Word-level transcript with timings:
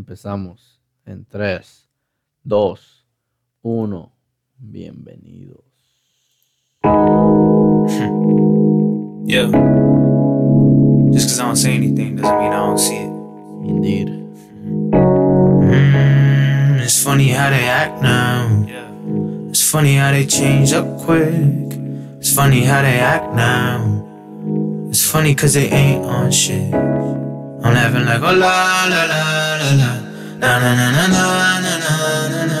Empezamos 0.00 0.80
en 1.04 1.26
3, 1.26 1.86
2, 2.42 3.06
1. 3.60 4.12
Bienvenidos. 4.56 5.62
Yeah. 9.26 9.46
Just 11.12 11.26
because 11.26 11.38
I 11.38 11.44
don't 11.44 11.56
say 11.56 11.74
anything 11.74 12.16
doesn't 12.16 12.38
mean 12.38 12.50
I 12.50 12.56
don't 12.56 12.78
see 12.78 12.96
it. 12.96 13.12
Indeed. 13.68 14.08
Mm, 15.68 16.80
it's 16.80 17.04
funny 17.04 17.28
how 17.28 17.50
they 17.50 17.68
act 17.68 18.00
now. 18.02 18.64
Yeah. 18.66 18.90
It's 19.50 19.62
funny 19.70 19.96
how 19.96 20.10
they 20.12 20.24
change 20.26 20.72
up 20.72 20.98
quick. 21.02 21.34
It's 22.18 22.34
funny 22.34 22.64
how 22.64 22.80
they 22.82 22.98
act 22.98 23.34
now. 23.34 24.02
It's 24.88 25.04
funny 25.08 25.34
cause 25.34 25.52
they 25.54 25.68
ain't 25.68 26.04
on 26.06 26.30
shit. 26.32 26.72
I'm 27.62 27.74
laughing 27.74 28.04
like 28.06 28.22
oh 28.22 28.32
la 28.42 28.86
la 28.92 29.02
la 29.12 29.20
la 29.60 29.70
la. 29.80 29.90
Na 30.40 30.50
na 30.62 30.70
na 30.74 30.86
na 30.96 31.04
na 31.14 31.22
na 31.64 31.72
na 32.32 32.42
na. 32.50 32.60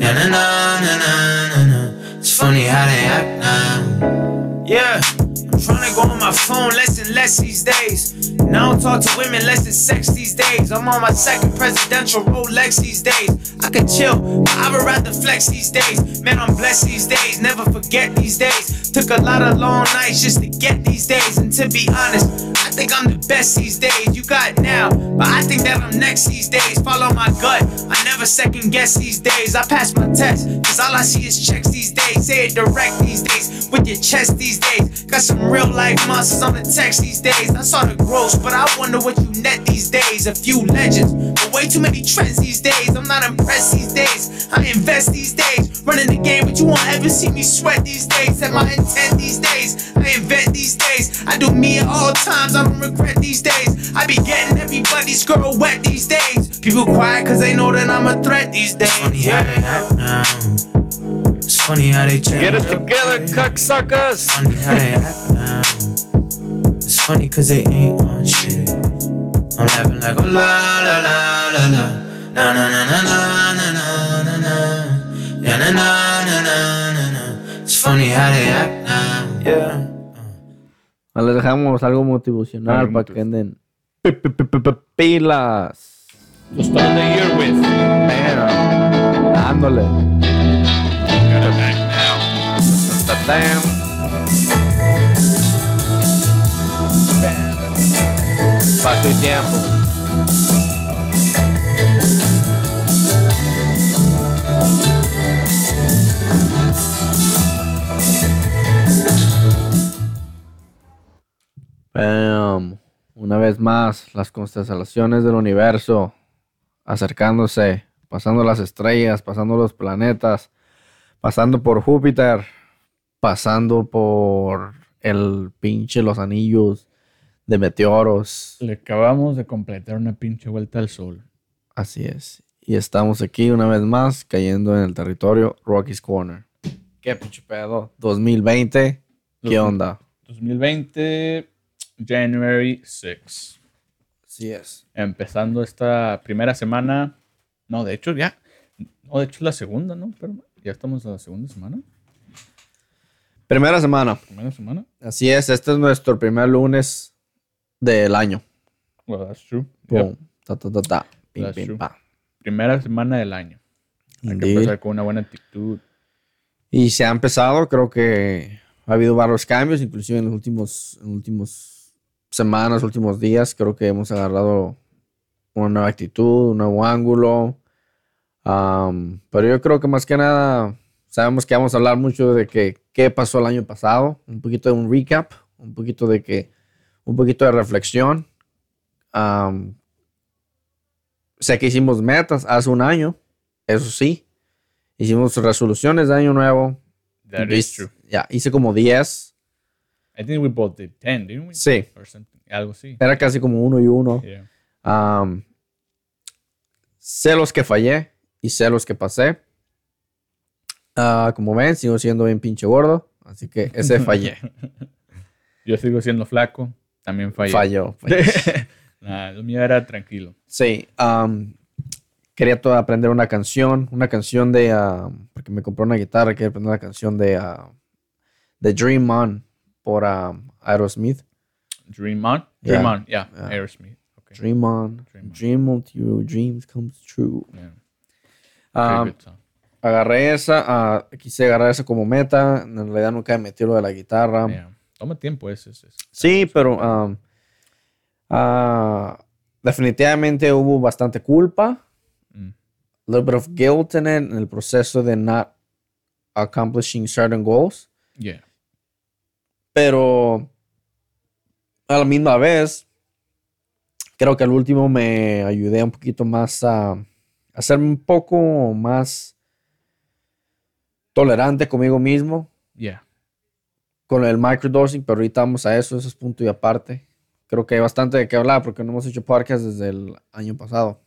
Yeah 0.00 0.12
na 0.18 0.24
na 0.34 0.42
na 0.84 0.92
na 1.02 1.12
na 1.52 1.60
na. 1.70 1.80
It's 2.18 2.32
funny 2.36 2.64
how 2.64 2.84
they 2.86 3.04
act 3.06 3.32
now. 3.40 4.64
Yeah. 4.66 5.19
Go 5.94 6.02
on 6.02 6.18
my 6.20 6.32
phone 6.32 6.70
less 6.70 6.98
and 6.98 7.14
less 7.14 7.38
these 7.38 7.64
days. 7.64 8.30
And 8.38 8.56
I 8.56 8.70
don't 8.70 8.80
talk 8.80 9.02
to 9.02 9.18
women 9.18 9.44
less 9.44 9.64
than 9.64 9.72
sex 9.72 10.08
these 10.10 10.34
days. 10.34 10.70
I'm 10.70 10.86
on 10.88 11.00
my 11.00 11.10
second 11.12 11.56
presidential 11.56 12.22
Rolex 12.22 12.80
these 12.80 13.02
days. 13.02 13.56
I 13.62 13.70
could 13.70 13.88
chill, 13.88 14.16
but 14.42 14.56
I 14.56 14.70
would 14.70 14.84
rather 14.86 15.12
flex 15.12 15.48
these 15.48 15.70
days. 15.70 16.22
Man, 16.22 16.38
I'm 16.38 16.54
blessed 16.54 16.86
these 16.86 17.06
days. 17.06 17.40
Never 17.40 17.64
forget 17.70 18.14
these 18.16 18.38
days. 18.38 18.90
Took 18.90 19.10
a 19.10 19.20
lot 19.22 19.42
of 19.42 19.58
long 19.58 19.84
nights 19.92 20.22
just 20.22 20.40
to 20.42 20.48
get 20.48 20.84
these 20.84 21.06
days. 21.06 21.38
And 21.38 21.52
to 21.54 21.68
be 21.68 21.88
honest, 21.88 22.26
I 22.66 22.70
think 22.70 22.92
I'm 22.96 23.10
the 23.10 23.26
best 23.26 23.56
these 23.56 23.78
days. 23.78 24.16
You 24.16 24.22
got 24.24 24.58
now, 24.58 24.90
but 24.90 25.26
I 25.26 25.42
think 25.42 25.62
that 25.62 25.82
I'm 25.82 25.98
next 25.98 26.26
these 26.26 26.48
days. 26.48 26.80
Follow 26.82 27.12
my 27.14 27.28
gut. 27.40 27.62
I 27.90 28.02
never 28.04 28.26
second 28.26 28.70
guess 28.70 28.94
these 28.96 29.18
days. 29.18 29.56
I 29.56 29.66
pass 29.66 29.94
my 29.94 30.06
test, 30.12 30.46
cause 30.64 30.78
all 30.78 30.94
I 30.94 31.02
see 31.02 31.26
is 31.26 31.46
checks 31.46 31.68
these 31.70 31.92
days. 31.92 32.26
Say 32.26 32.46
it 32.46 32.54
direct 32.54 33.00
these 33.00 33.22
days, 33.22 33.68
with 33.70 33.86
your 33.86 33.96
chest 33.96 34.38
these 34.38 34.58
days. 34.58 35.04
Got 35.04 35.22
some 35.22 35.50
real 35.50 35.66
life 35.66 35.79
monsters 36.06 36.42
on 36.42 36.54
the 36.54 36.62
text 36.62 37.00
these 37.00 37.20
days. 37.20 37.50
I 37.54 37.62
saw 37.62 37.84
the 37.84 37.96
gross, 37.96 38.36
but 38.36 38.52
I 38.52 38.66
wonder 38.78 38.98
what 38.98 39.16
you 39.18 39.42
net 39.42 39.64
these 39.66 39.88
days. 39.90 40.26
A 40.26 40.34
few 40.34 40.62
legends, 40.66 41.12
but 41.12 41.52
way 41.52 41.68
too 41.68 41.80
many 41.80 42.02
trends 42.02 42.36
these 42.36 42.60
days. 42.60 42.94
I'm 42.94 43.08
not 43.08 43.24
impressed 43.24 43.72
these 43.72 43.92
days. 43.92 44.48
I 44.52 44.64
invest 44.66 45.12
these 45.12 45.32
days, 45.32 45.82
running 45.86 46.08
the 46.08 46.20
game, 46.20 46.44
but 46.44 46.58
you 46.58 46.66
won't 46.66 46.86
ever 46.88 47.08
see 47.08 47.30
me 47.30 47.42
sweat 47.42 47.84
these 47.84 48.06
days. 48.06 48.38
Set 48.38 48.52
my 48.52 48.68
intent 48.70 49.18
these 49.18 49.38
days. 49.38 49.92
I 49.96 50.20
invent 50.20 50.52
these 50.52 50.76
days. 50.76 51.24
I 51.26 51.38
do 51.38 51.50
me 51.50 51.78
at 51.78 51.86
all 51.86 52.12
times. 52.12 52.54
I 52.56 52.64
don't 52.64 52.80
regret 52.80 53.16
these 53.16 53.42
days. 53.42 53.94
I 53.96 54.06
be 54.06 54.16
getting 54.16 54.58
everybody's 54.58 55.24
girl 55.24 55.56
wet 55.58 55.82
these 55.82 56.06
days. 56.06 56.60
People 56.60 56.84
quiet 56.84 57.26
cause 57.26 57.40
they 57.40 57.56
know 57.56 57.72
that 57.72 57.88
I'm 57.88 58.06
a 58.06 58.22
threat 58.22 58.52
these 58.52 58.74
days. 58.74 58.92
Funny 58.98 59.22
how 59.22 59.42
they 59.42 59.62
act 59.64 59.96
now. 59.96 60.22
It's 61.36 61.60
funny 61.60 61.88
how 61.88 62.06
they 62.06 62.20
change. 62.20 62.40
Get 62.40 62.54
it 62.54 62.68
together, 62.68 63.18
quick. 63.18 63.30
cocksuckers. 63.30 64.30
Funny 64.30 64.54
how 64.56 64.74
they 64.74 64.94
act 64.94 65.29
now. 65.40 66.76
It's 66.76 67.00
funny 67.00 67.28
cause 67.28 67.48
they 67.48 67.64
ain't 67.64 68.00
on 68.00 68.24
shit. 68.24 68.68
I'm 69.58 69.66
laughing 69.66 70.00
like 70.00 70.16
oh 70.20 70.24
la 70.28 70.80
la 70.84 70.96
la 71.04 71.16
la 71.54 71.62
la. 71.74 71.84
Na 72.36 72.44
na 72.56 72.64
na 72.68 72.80
na 72.88 72.98
na 73.02 73.16
na 73.58 73.66
na 73.72 73.86
na 74.28 74.34
na. 74.44 74.54
Yeah 75.44 75.56
na 75.60 75.68
na 75.72 75.86
na 76.28 76.36
na 76.44 76.56
na 76.96 77.04
na. 77.16 77.22
It's 77.64 77.76
funny 77.80 78.08
how 78.12 78.30
they 78.32 78.48
act 78.48 78.74
now. 78.86 79.24
Yeah. 79.44 79.86
Ah, 81.16 81.22
Les 81.22 81.34
dejamos 81.34 81.82
algo 81.82 82.04
motivacional 82.04 82.86
para 82.92 83.04
que 83.04 83.20
anden 83.20 83.56
pi- 84.02 84.12
pi- 84.12 84.30
pi- 84.30 84.44
pi- 84.46 84.60
pi- 84.62 84.80
pilas. 84.96 86.06
To 86.56 86.62
start 86.64 86.90
the 86.96 87.04
year 87.14 87.28
with. 87.36 87.58
Bam. 87.60 88.38
Dándole. 89.34 89.84
Got 91.30 91.44
it 91.46 91.54
back 91.58 91.76
now. 91.90 92.14
Ta-tam. 93.06 93.60
Paso 98.82 99.10
y 99.10 99.14
tiempo. 99.20 99.80
Una 113.14 113.36
vez 113.36 113.60
más, 113.60 114.12
las 114.14 114.32
constelaciones 114.32 115.22
del 115.22 115.34
universo 115.34 116.14
acercándose, 116.84 117.84
pasando 118.08 118.42
las 118.42 118.58
estrellas, 118.58 119.22
pasando 119.22 119.56
los 119.56 119.72
planetas, 119.72 120.50
pasando 121.20 121.62
por 121.62 121.80
Júpiter, 121.82 122.46
pasando 123.20 123.84
por 123.84 124.72
el 125.00 125.52
pinche 125.60 126.02
los 126.02 126.18
anillos 126.18 126.89
de 127.50 127.58
meteoros. 127.58 128.56
Le 128.60 128.74
acabamos 128.74 129.36
de 129.36 129.44
completar 129.44 129.96
una 129.96 130.12
pinche 130.12 130.48
vuelta 130.48 130.78
al 130.78 130.88
sol. 130.88 131.24
Así 131.74 132.04
es. 132.04 132.44
Y 132.60 132.76
estamos 132.76 133.22
aquí 133.22 133.50
una 133.50 133.66
vez 133.66 133.80
más 133.80 134.24
cayendo 134.24 134.78
en 134.78 134.84
el 134.84 134.94
territorio 134.94 135.56
Rocky's 135.64 136.00
Corner. 136.00 136.44
¿Qué 137.00 137.16
pinche 137.16 137.42
pedo? 137.42 137.92
2020. 137.98 139.02
¿Qué 139.42 139.58
onda? 139.58 139.98
2020, 140.28 141.50
January 142.06 142.82
6. 142.84 143.60
Así 144.24 144.52
es. 144.52 144.86
Empezando 144.94 145.64
esta 145.64 146.20
primera 146.22 146.54
semana. 146.54 147.18
No, 147.66 147.82
de 147.82 147.94
hecho 147.94 148.12
ya. 148.12 148.38
No, 149.02 149.18
de 149.18 149.24
hecho 149.24 149.38
es 149.38 149.42
la 149.42 149.52
segunda, 149.52 149.96
¿no? 149.96 150.14
Pero 150.20 150.34
ya 150.62 150.70
estamos 150.70 151.04
a 151.04 151.10
la 151.10 151.18
segunda 151.18 151.52
semana. 151.52 151.80
Primera 153.48 153.80
semana. 153.80 154.14
Primera 154.14 154.52
semana. 154.52 154.84
Así 155.00 155.28
es. 155.28 155.48
Este 155.48 155.72
es 155.72 155.78
nuestro 155.78 156.16
primer 156.16 156.48
lunes 156.48 157.09
del 157.80 158.14
año. 158.14 158.42
Well, 159.06 159.26
that's 159.26 159.42
true. 159.46 159.66
Boom. 159.88 160.10
Yep. 160.10 160.18
Ta, 160.44 160.56
ta, 160.56 160.70
ta, 160.70 160.82
ta. 160.82 161.06
Pim, 161.32 161.44
That's 161.44 161.56
pim, 161.56 161.66
true. 161.66 161.78
pa. 161.78 161.96
Primera 162.38 162.80
semana 162.80 163.18
del 163.18 163.32
año. 163.32 163.58
Hay 164.22 164.38
que 164.38 164.52
empezar 164.52 164.78
con 164.78 164.92
una 164.92 165.02
buena 165.02 165.20
actitud. 165.22 165.78
Y 166.70 166.90
se 166.90 167.04
ha 167.04 167.10
empezado, 167.10 167.68
creo 167.68 167.90
que 167.90 168.60
ha 168.86 168.92
habido 168.94 169.14
varios 169.14 169.44
cambios, 169.46 169.80
inclusive 169.80 170.18
en 170.18 170.26
los 170.26 170.34
últimos, 170.34 170.98
en 171.02 171.10
últimos 171.10 171.92
semanas, 172.30 172.82
últimos 172.82 173.18
días, 173.18 173.54
creo 173.54 173.74
que 173.74 173.88
hemos 173.88 174.12
agarrado 174.12 174.76
una 175.54 175.68
nueva 175.68 175.88
actitud, 175.88 176.50
un 176.52 176.58
nuevo 176.58 176.84
ángulo. 176.84 177.58
Am, 178.44 179.20
pero 179.30 179.48
yo 179.48 179.60
creo 179.60 179.80
que 179.80 179.88
más 179.88 180.06
que 180.06 180.16
nada, 180.16 180.76
sabemos 181.06 181.44
que 181.44 181.54
vamos 181.54 181.74
a 181.74 181.78
hablar 181.78 181.96
mucho 181.96 182.34
de 182.34 182.46
que, 182.46 182.78
qué 182.92 183.10
pasó 183.10 183.40
el 183.40 183.46
año 183.46 183.64
pasado, 183.64 184.20
un 184.26 184.40
poquito 184.40 184.68
de 184.68 184.74
un 184.74 184.90
recap, 184.90 185.32
un 185.58 185.74
poquito 185.74 186.06
de 186.06 186.22
que, 186.22 186.52
un 187.10 187.16
poquito 187.16 187.44
de 187.44 187.50
reflexión. 187.50 188.28
Sé 191.40 191.58
que 191.58 191.66
hicimos 191.66 192.00
metas 192.00 192.46
hace 192.48 192.70
un 192.70 192.80
año, 192.80 193.16
eso 193.66 193.90
sí. 193.90 194.28
Hicimos 194.96 195.36
resoluciones 195.36 196.06
de 196.08 196.14
año 196.14 196.32
nuevo. 196.32 196.80
That 197.28 197.48
is 197.48 197.72
true. 197.72 197.90
Ya, 198.08 198.26
hice 198.30 198.52
como 198.52 198.72
10. 198.72 199.34
I 200.18 200.24
think 200.24 200.40
we 200.40 200.48
both 200.48 200.76
did 200.76 200.90
10, 201.00 201.26
didn't 201.26 201.48
we? 201.48 201.54
Sí. 201.54 201.84
Or. 201.96 202.06
Algo 202.48 202.72
así. 202.72 202.96
Era 203.00 203.18
casi 203.18 203.40
como 203.40 203.64
uno 203.64 203.80
y 203.80 203.88
uno. 203.88 204.22
Yeah. 204.22 205.26
Sé 206.98 207.34
los 207.34 207.52
que 207.52 207.64
fallé 207.64 208.12
y 208.40 208.50
sé 208.50 208.70
los 208.70 208.86
que 208.86 208.94
pasé. 208.94 209.40
Ah, 210.94 211.32
como 211.34 211.56
ven, 211.56 211.74
sigo 211.74 211.98
siendo 211.98 212.24
bien 212.26 212.38
pinche 212.38 212.66
gordo. 212.66 213.10
Así 213.24 213.48
que 213.48 213.72
ese 213.74 213.98
fallé. 214.04 214.36
Yo 215.66 215.76
sigo 215.76 216.00
siendo 216.00 216.24
flaco. 216.24 216.72
También. 217.02 217.32
Falló. 217.32 217.52
falló. 217.98 218.16
Nah, 219.00 219.30
lo 219.32 219.42
mío 219.42 219.62
era 219.62 219.86
tranquilo. 219.86 220.34
Sí. 220.46 220.86
am, 220.96 221.54
quería 222.34 222.60
to- 222.60 222.74
aprender 222.74 223.10
una 223.10 223.26
canción. 223.26 223.88
Una 223.92 224.08
canción 224.08 224.52
de. 224.52 224.72
am, 224.72 225.28
porque 225.32 225.50
me 225.50 225.62
compré 225.62 225.84
una 225.84 225.96
guitarra. 225.96 226.34
Quería 226.34 226.48
aprender 226.48 226.68
una 226.68 226.78
canción 226.78 227.16
de. 227.16 227.36
ah, 227.36 227.70
de 228.58 228.74
Dream 228.74 229.08
On 229.08 229.44
por 229.82 230.04
am, 230.04 230.50
Aerosmith. 230.60 231.22
Dream 231.86 232.24
On? 232.24 232.44
Dream 232.60 232.82
Yeah. 232.82 232.90
On, 232.92 233.04
yeah. 233.06 233.30
Yeah. 233.34 233.48
Aerosmith. 233.48 233.98
Okay. 234.16 234.36
Dream 234.36 234.62
On. 234.64 235.06
Dream 235.32 235.68
On. 235.68 235.82
Dream 235.82 235.84
your 235.94 236.22
dreams 236.24 236.66
comes 236.66 237.00
true. 237.02 237.44
Yeah. 237.54 237.70
Song. 238.74 239.14
agarré 239.82 240.34
esa, 240.34 240.62
ah, 240.66 241.08
quise 241.18 241.46
agarrar 241.46 241.70
esa 241.70 241.84
como 241.84 242.04
meta. 242.04 242.62
En 242.62 242.76
realidad 242.76 243.12
nunca 243.12 243.36
me 243.38 243.44
metí 243.44 243.64
lo 243.64 243.74
de 243.74 243.82
la 243.82 243.90
guitarra. 243.92 244.46
Toma 245.00 245.14
tiempo 245.14 245.48
ese. 245.48 245.70
ese- 245.70 245.86
ese. 245.88 245.96
Sí, 246.10 246.44
pero 246.44 246.76
um, 246.76 247.16
ah, 248.28 249.18
definitivamente 249.62 250.52
hubo 250.52 250.78
bastante 250.78 251.22
culpa. 251.22 251.82
Mm. 252.34 252.50
A 252.50 252.54
little 253.06 253.22
bit 253.22 253.34
of 253.34 253.48
guilt 253.54 253.94
in 253.94 254.00
it, 254.06 254.30
en 254.30 254.36
el 254.36 254.46
proceso 254.46 255.02
de 255.02 255.16
not 255.16 255.56
accomplishing 256.34 257.08
certain 257.08 257.42
goals. 257.42 257.88
Yeah. 258.14 258.44
Pero 259.72 260.50
a 261.88 261.96
la 261.98 262.04
misma 262.04 262.36
vez, 262.36 262.86
creo 264.18 264.36
que 264.36 264.44
al 264.44 264.50
último 264.50 264.86
me 264.90 265.44
ayudé 265.44 265.82
un 265.82 265.90
poquito 265.92 266.26
más 266.26 266.62
a, 266.62 266.92
a 267.54 267.62
ser 267.62 267.78
un 267.78 267.96
poco 267.96 268.74
más 268.74 269.34
tolerante 271.14 271.66
conmigo 271.66 271.98
mismo 271.98 272.50
Yeah. 272.76 273.02
Con 274.10 274.24
el 274.24 274.38
microdosing, 274.38 275.04
pero 275.04 275.18
ahorita 275.18 275.42
vamos 275.42 275.64
a 275.66 275.78
eso, 275.78 275.96
eso 275.96 276.08
es 276.08 276.16
punto 276.16 276.42
y 276.42 276.48
aparte. 276.48 277.06
Creo 277.46 277.64
que 277.64 277.76
hay 277.76 277.80
bastante 277.80 278.18
de 278.18 278.26
qué 278.26 278.34
hablar 278.34 278.60
porque 278.60 278.82
no 278.82 278.90
hemos 278.90 279.06
hecho 279.06 279.24
podcast 279.24 279.64
desde 279.64 279.90
el 279.90 280.16
año 280.32 280.56
pasado. 280.56 281.00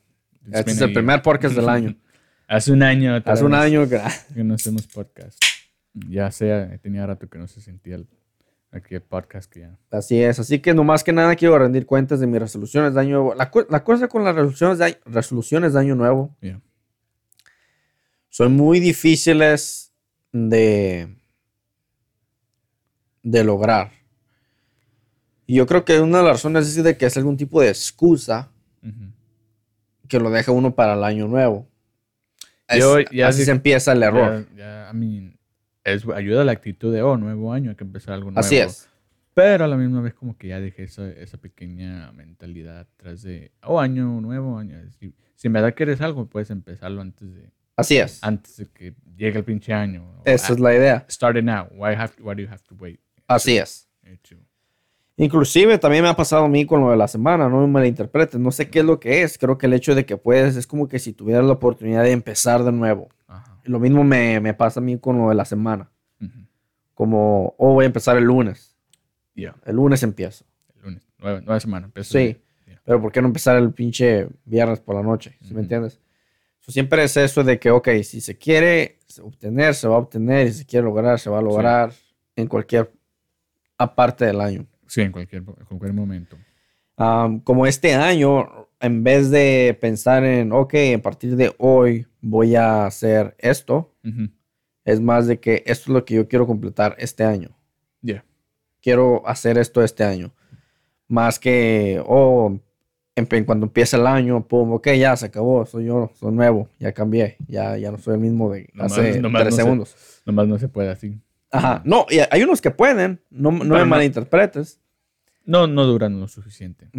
It's 0.48 0.60
Este 0.60 0.72
es 0.72 0.80
el 0.82 0.94
primer 0.94 1.22
podcast 1.22 1.54
del 1.54 1.68
año. 1.68 1.98
Hace 2.48 2.72
un 2.72 2.82
año. 2.82 3.22
Hace 3.26 3.44
un 3.44 3.54
año 3.56 3.90
que... 3.90 4.00
Que 4.34 4.42
no 4.46 4.54
hacemos 4.54 4.88
podcast. 4.88 5.38
Ya 5.94 6.32
sea, 6.32 6.78
tenía 6.78 7.06
rato 7.06 7.28
que 7.30 7.38
no 7.38 7.46
se 7.50 7.60
sentía 7.60 7.96
el, 7.96 8.08
aquí 8.72 8.96
el 8.96 9.02
podcast 9.02 9.52
que 9.52 9.60
ya. 9.60 9.78
Así 9.92 10.22
es, 10.24 10.40
así 10.40 10.60
que 10.60 10.74
nomás 10.74 11.04
que 11.04 11.12
nada 11.12 11.36
quiero 11.36 11.60
rendir 11.60 11.86
cuentas 11.86 12.22
de 12.22 12.28
mis 12.28 12.40
resoluciones 12.40 12.94
de 12.94 13.02
año 13.02 13.10
nuevo. 13.18 13.36
La, 13.36 13.52
la 13.70 13.84
cosa 13.84 14.08
con 14.08 14.24
las 14.24 14.34
resoluciones 14.34 14.78
de, 14.78 14.86
año- 14.86 14.96
resoluciones 15.08 15.74
de 15.74 15.80
año 15.82 15.96
nuevo 15.96 16.34
Yeah. 16.40 16.62
son 18.30 18.54
muy 18.56 18.80
difíciles 18.80 19.92
de, 20.32 21.18
de 23.24 23.44
lograr. 23.44 23.92
Y 25.48 25.56
yo 25.56 25.66
creo 25.66 25.84
que 25.84 26.00
una 26.00 26.20
de 26.20 26.24
las 26.26 26.34
razones 26.34 26.68
es 26.78 26.84
de 26.84 26.98
que 26.98 27.06
es 27.06 27.18
algún 27.18 27.38
tipo 27.38 27.62
de 27.62 27.70
excusa 27.70 28.50
que 30.08 30.20
lo 30.20 30.30
deja 30.30 30.52
uno 30.52 30.76
para 30.76 30.94
el 30.94 31.04
año 31.04 31.28
nuevo. 31.28 31.68
Es- 32.68 32.80
Yo 32.80 33.00
ya 33.12 33.28
así 33.30 33.44
se 33.46 33.52
empieza 33.52 33.92
el 33.94 34.04
error. 34.04 34.48
Ya, 34.56 34.86
ya, 34.86 34.92
I 34.94 34.96
mean, 34.96 35.38
es, 35.84 36.06
ayuda 36.08 36.42
a 36.42 36.46
la 36.46 36.52
actitud 36.52 36.94
de, 36.94 37.02
oh, 37.02 37.18
nuevo 37.18 37.52
año, 37.52 37.72
hay 37.72 37.76
que 37.76 37.84
empezar 37.84 38.14
algo 38.14 38.26
nuevo. 38.32 38.40
así 38.40 38.58
es. 38.58 38.88
Pero 39.34 39.66
a 39.66 39.68
la 39.68 39.76
misma 39.76 40.02
vez 40.02 40.14
como 40.14 40.38
que 40.38 40.50
ya 40.50 40.60
dejé 40.60 40.84
esa, 40.84 41.10
esa 41.10 41.38
pequeña 41.38 42.12
mentalidad 42.12 42.82
atrás 42.82 43.24
de, 43.24 43.52
oh, 43.64 43.80
año 43.80 44.22
nuevo, 44.22 44.58
año. 44.60 44.78
Si, 45.00 45.14
si 45.36 45.48
en 45.48 45.54
verdad 45.54 45.74
quieres 45.76 46.00
algo, 46.02 46.28
puedes 46.28 46.52
empezarlo 46.52 47.02
antes 47.02 47.34
de, 47.34 47.50
Así 47.76 47.98
es. 47.98 48.24
antes 48.24 48.58
de 48.58 48.66
que 48.68 48.94
llegue 49.18 49.40
el 49.40 49.44
pinche 49.44 49.74
año. 49.74 50.22
Esa 50.24 50.54
es 50.54 50.60
la 50.60 50.74
idea. 50.76 51.06
Start 51.10 51.38
it 51.38 51.44
now. 51.44 51.68
Why, 51.72 51.96
have, 51.96 52.14
why 52.22 52.36
do 52.36 52.44
you 52.44 52.48
have 52.50 52.62
to 52.70 52.76
wait? 52.76 53.00
Así 53.36 53.58
es. 53.58 53.88
Inclusive 55.16 55.78
también 55.78 56.04
me 56.04 56.10
ha 56.10 56.16
pasado 56.16 56.46
a 56.46 56.48
mí 56.50 56.66
con 56.66 56.82
lo 56.82 56.90
de 56.90 56.98
la 56.98 57.08
semana, 57.08 57.48
no 57.48 57.62
me 57.62 57.68
malinterpretes, 57.68 58.40
no 58.40 58.52
sé 58.52 58.70
qué 58.70 58.80
es 58.80 58.86
lo 58.86 59.00
que 59.00 59.22
es, 59.22 59.38
creo 59.38 59.60
que 59.60 59.68
el 59.68 59.74
hecho 59.74 59.94
de 59.94 60.06
que 60.06 60.18
puedes 60.18 60.56
es 60.56 60.66
como 60.66 60.88
que 60.88 60.98
si 60.98 61.14
tuvieras 61.14 61.46
la 61.46 61.54
oportunidad 61.54 62.04
de 62.04 62.12
empezar 62.12 62.64
de 62.64 62.72
nuevo. 62.72 63.10
Ajá. 63.28 63.60
Lo 63.64 63.80
mismo 63.80 64.04
me, 64.04 64.40
me 64.40 64.56
pasa 64.56 64.80
a 64.80 64.84
mí 64.84 64.98
con 64.98 65.20
lo 65.20 65.30
de 65.30 65.36
la 65.36 65.46
semana, 65.46 65.92
como, 66.96 67.54
oh, 67.58 67.74
voy 67.74 67.84
a 67.84 67.88
empezar 67.88 68.18
el 68.18 68.24
lunes, 68.24 68.76
Ya, 69.36 69.56
el 69.66 69.76
lunes 69.76 70.02
empiezo, 70.02 70.46
el 70.76 70.82
lunes. 70.82 71.08
Nueva, 71.20 71.42
nueva 71.42 71.60
semana. 71.60 71.86
empiezo 71.86 72.18
Sí. 72.18 72.38
pero 72.84 73.00
¿por 73.00 73.12
qué 73.12 73.22
no 73.22 73.28
empezar 73.28 73.56
el 73.58 73.72
pinche 73.72 74.28
viernes 74.46 74.80
por 74.80 74.96
la 74.96 75.04
noche? 75.04 75.38
¿Sí 75.42 75.54
me 75.54 75.62
entiendes? 75.62 76.00
So, 76.60 76.72
siempre 76.72 77.04
es 77.04 77.16
eso 77.18 77.44
de 77.44 77.60
que, 77.60 77.70
ok, 77.70 77.90
si 78.04 78.20
se 78.20 78.38
quiere 78.38 78.98
obtener, 79.22 79.76
se 79.76 79.88
va 79.88 79.96
a 79.96 80.00
obtener, 80.00 80.48
y 80.48 80.52
si 80.52 80.60
se 80.60 80.66
quiere 80.66 80.86
lograr, 80.86 81.20
se 81.20 81.30
va 81.30 81.38
a 81.38 81.42
lograr 81.42 81.94
en 82.36 82.48
cualquier 82.48 82.92
aparte 83.84 84.26
del 84.26 84.42
año. 84.42 84.66
Sí, 84.88 85.02
en 85.02 85.12
cualquier, 85.12 85.42
en 85.42 85.66
cualquier 85.66 85.94
momento. 85.94 86.38
Como 87.44 87.66
este 87.66 87.94
año, 87.96 88.68
en 88.80 89.04
vez 89.04 89.30
de 89.30 89.78
pensar 89.80 90.24
en, 90.24 90.52
ok, 90.52 90.74
a 90.98 91.02
partir 91.02 91.36
de 91.36 91.54
hoy 91.58 92.06
voy 92.22 92.56
a 92.56 92.86
hacer 92.86 93.36
esto, 93.40 93.94
es 94.86 95.02
más 95.02 95.28
de 95.28 95.40
que 95.40 95.64
esto 95.66 95.84
es 95.86 95.88
lo 95.90 96.06
que 96.06 96.16
yo 96.16 96.28
quiero 96.28 96.46
completar 96.46 96.96
este 97.00 97.24
año. 97.24 97.50
Ya. 98.02 98.24
Quiero 98.82 99.28
hacer 99.28 99.58
esto 99.58 99.84
este 99.84 100.04
año. 100.04 100.34
Más 101.08 101.40
que, 101.40 102.02
oh, 102.06 102.58
en, 103.16 103.46
cuando 103.46 103.66
empieza 103.66 103.98
el 103.98 104.08
año, 104.08 104.46
pum, 104.48 104.74
ok, 104.74 104.90
ya 104.98 105.16
se 105.16 105.28
acabó, 105.28 105.66
soy 105.66 105.86
yo, 105.86 106.12
soy 106.16 106.32
nuevo, 106.34 106.68
ya 106.80 106.92
cambié, 106.94 107.38
ya, 107.48 107.78
ya 107.78 107.92
no 107.92 107.98
soy 107.98 108.16
el 108.16 108.20
mismo 108.22 108.52
de 108.52 108.70
Nomás- 108.74 108.92
hace 108.98 109.22
nomás 109.22 109.42
tres 109.44 109.58
no 109.58 109.64
segundos. 109.64 110.22
Nomás 110.26 110.48
no 110.48 110.58
se 110.58 110.68
puede 110.68 110.90
así. 110.90 111.20
Ajá, 111.54 111.82
no, 111.86 112.06
y 112.10 112.18
hay 112.30 112.44
unos 112.44 112.60
que 112.62 112.72
pueden, 112.72 113.22
no, 113.30 113.52
no 113.52 113.60
Pero 113.60 113.70
me 113.76 113.80
no- 113.80 113.86
malinterpretes. 113.86 114.82
No, 115.46 115.68
no 115.68 115.86
duran 115.86 116.20
lo 116.22 116.28
suficiente. 116.30 116.90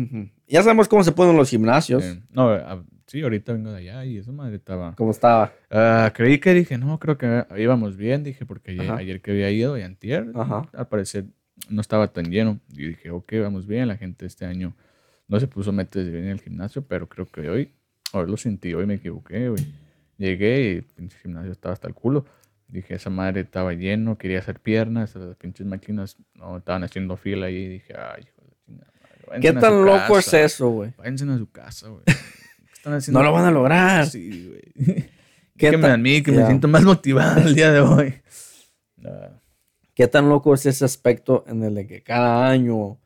Ya 0.46 0.62
sabemos 0.62 0.86
cómo 0.86 1.02
se 1.02 1.12
ponen 1.12 1.34
los 1.36 1.48
gimnasios, 1.50 2.04
Eh, 2.04 2.20
no, 2.30 2.50
ah, 2.50 2.82
sí, 3.06 3.22
ahorita 3.22 3.54
vengo 3.54 3.72
de 3.72 3.78
allá 3.78 4.04
y 4.04 4.18
esa 4.18 4.32
madre 4.32 4.56
estaba. 4.56 4.94
cómo 4.96 5.10
estaba. 5.12 5.52
Ah, 5.70 6.12
creí 6.14 6.38
que 6.38 6.52
dije, 6.52 6.76
no, 6.78 6.98
creo 6.98 7.16
que 7.18 7.46
íbamos 7.56 7.96
bien, 7.96 8.22
dije, 8.22 8.44
porque 8.46 8.78
ayer, 8.98 9.22
que 9.22 9.30
había 9.30 9.50
ido 9.50 9.78
y 9.78 9.82
antier, 9.82 10.30
Ajá. 10.34 10.68
al 10.74 10.88
parecer 10.88 11.24
no 11.70 11.80
estaba 11.80 12.08
tan 12.12 12.26
lleno. 12.30 12.60
Y 12.70 12.88
dije, 12.88 13.10
ok, 13.10 13.32
vamos 13.40 13.66
bien, 13.66 13.88
la 13.88 13.96
gente 13.96 14.26
este 14.26 14.44
año 14.44 14.76
no 15.26 15.40
se 15.40 15.46
puso 15.48 15.72
metes 15.72 16.04
de 16.04 16.12
bien 16.12 16.24
en 16.24 16.30
el 16.32 16.40
gimnasio, 16.42 16.82
pero 16.86 17.08
creo 17.08 17.24
que 17.26 17.48
hoy, 17.48 17.72
hoy 18.12 18.26
lo 18.30 18.36
sentí, 18.36 18.74
hoy 18.74 18.84
me 18.84 18.94
equivoqué, 18.96 19.48
güey. 19.48 19.64
Llegué 20.18 20.84
y 20.98 21.02
el 21.02 21.10
gimnasio 21.22 21.50
estaba 21.50 21.72
hasta 21.72 21.88
el 21.88 21.94
culo. 21.94 22.26
Dije, 22.74 22.94
esa 22.96 23.08
madre 23.08 23.42
estaba 23.42 23.72
lleno, 23.72 24.18
quería 24.18 24.40
hacer 24.40 24.58
piernas, 24.58 25.14
las 25.14 25.36
pinches 25.36 25.64
máquinas 25.64 26.16
no 26.34 26.56
estaban 26.56 26.82
haciendo 26.82 27.16
fila 27.16 27.46
ahí. 27.46 27.68
Dije, 27.68 27.94
ay, 27.96 28.24
hijo 28.24 28.42
de 28.48 28.56
chingada 28.66 28.92
madre. 29.00 29.40
¿Qué 29.40 29.52
tan 29.52 29.84
loco 29.84 30.18
es 30.18 30.34
eso, 30.34 30.70
güey? 30.70 30.92
Váyanse 30.98 31.24
a 31.30 31.38
su 31.38 31.50
casa, 31.52 31.88
güey. 31.88 32.02
¿Qué 32.06 32.72
están 32.74 32.94
haciendo? 32.94 33.20
No 33.20 33.26
lo 33.26 33.32
van 33.32 33.44
a 33.44 33.52
lograr. 33.52 34.06
Sí, 34.06 34.48
güey. 34.48 34.94
¿Qué 35.56 35.70
Que 35.70 35.76
me 35.76 35.82
ta- 35.84 35.94
a 35.94 35.96
mí, 35.96 36.20
que 36.20 36.32
me 36.32 36.44
siento 36.46 36.66
más 36.66 36.82
motivado 36.82 37.42
el 37.46 37.54
día 37.54 37.70
de 37.72 37.80
hoy. 37.80 38.14
Ah, 39.06 39.38
¿Qué 39.94 40.08
tan 40.08 40.28
loco 40.30 40.54
es 40.54 40.64
ese 40.66 40.84
aspecto 40.84 41.44
en 41.46 41.62
el 41.62 41.74
de 41.74 41.86
que 41.86 42.02
cada 42.02 42.48
año, 42.48 42.98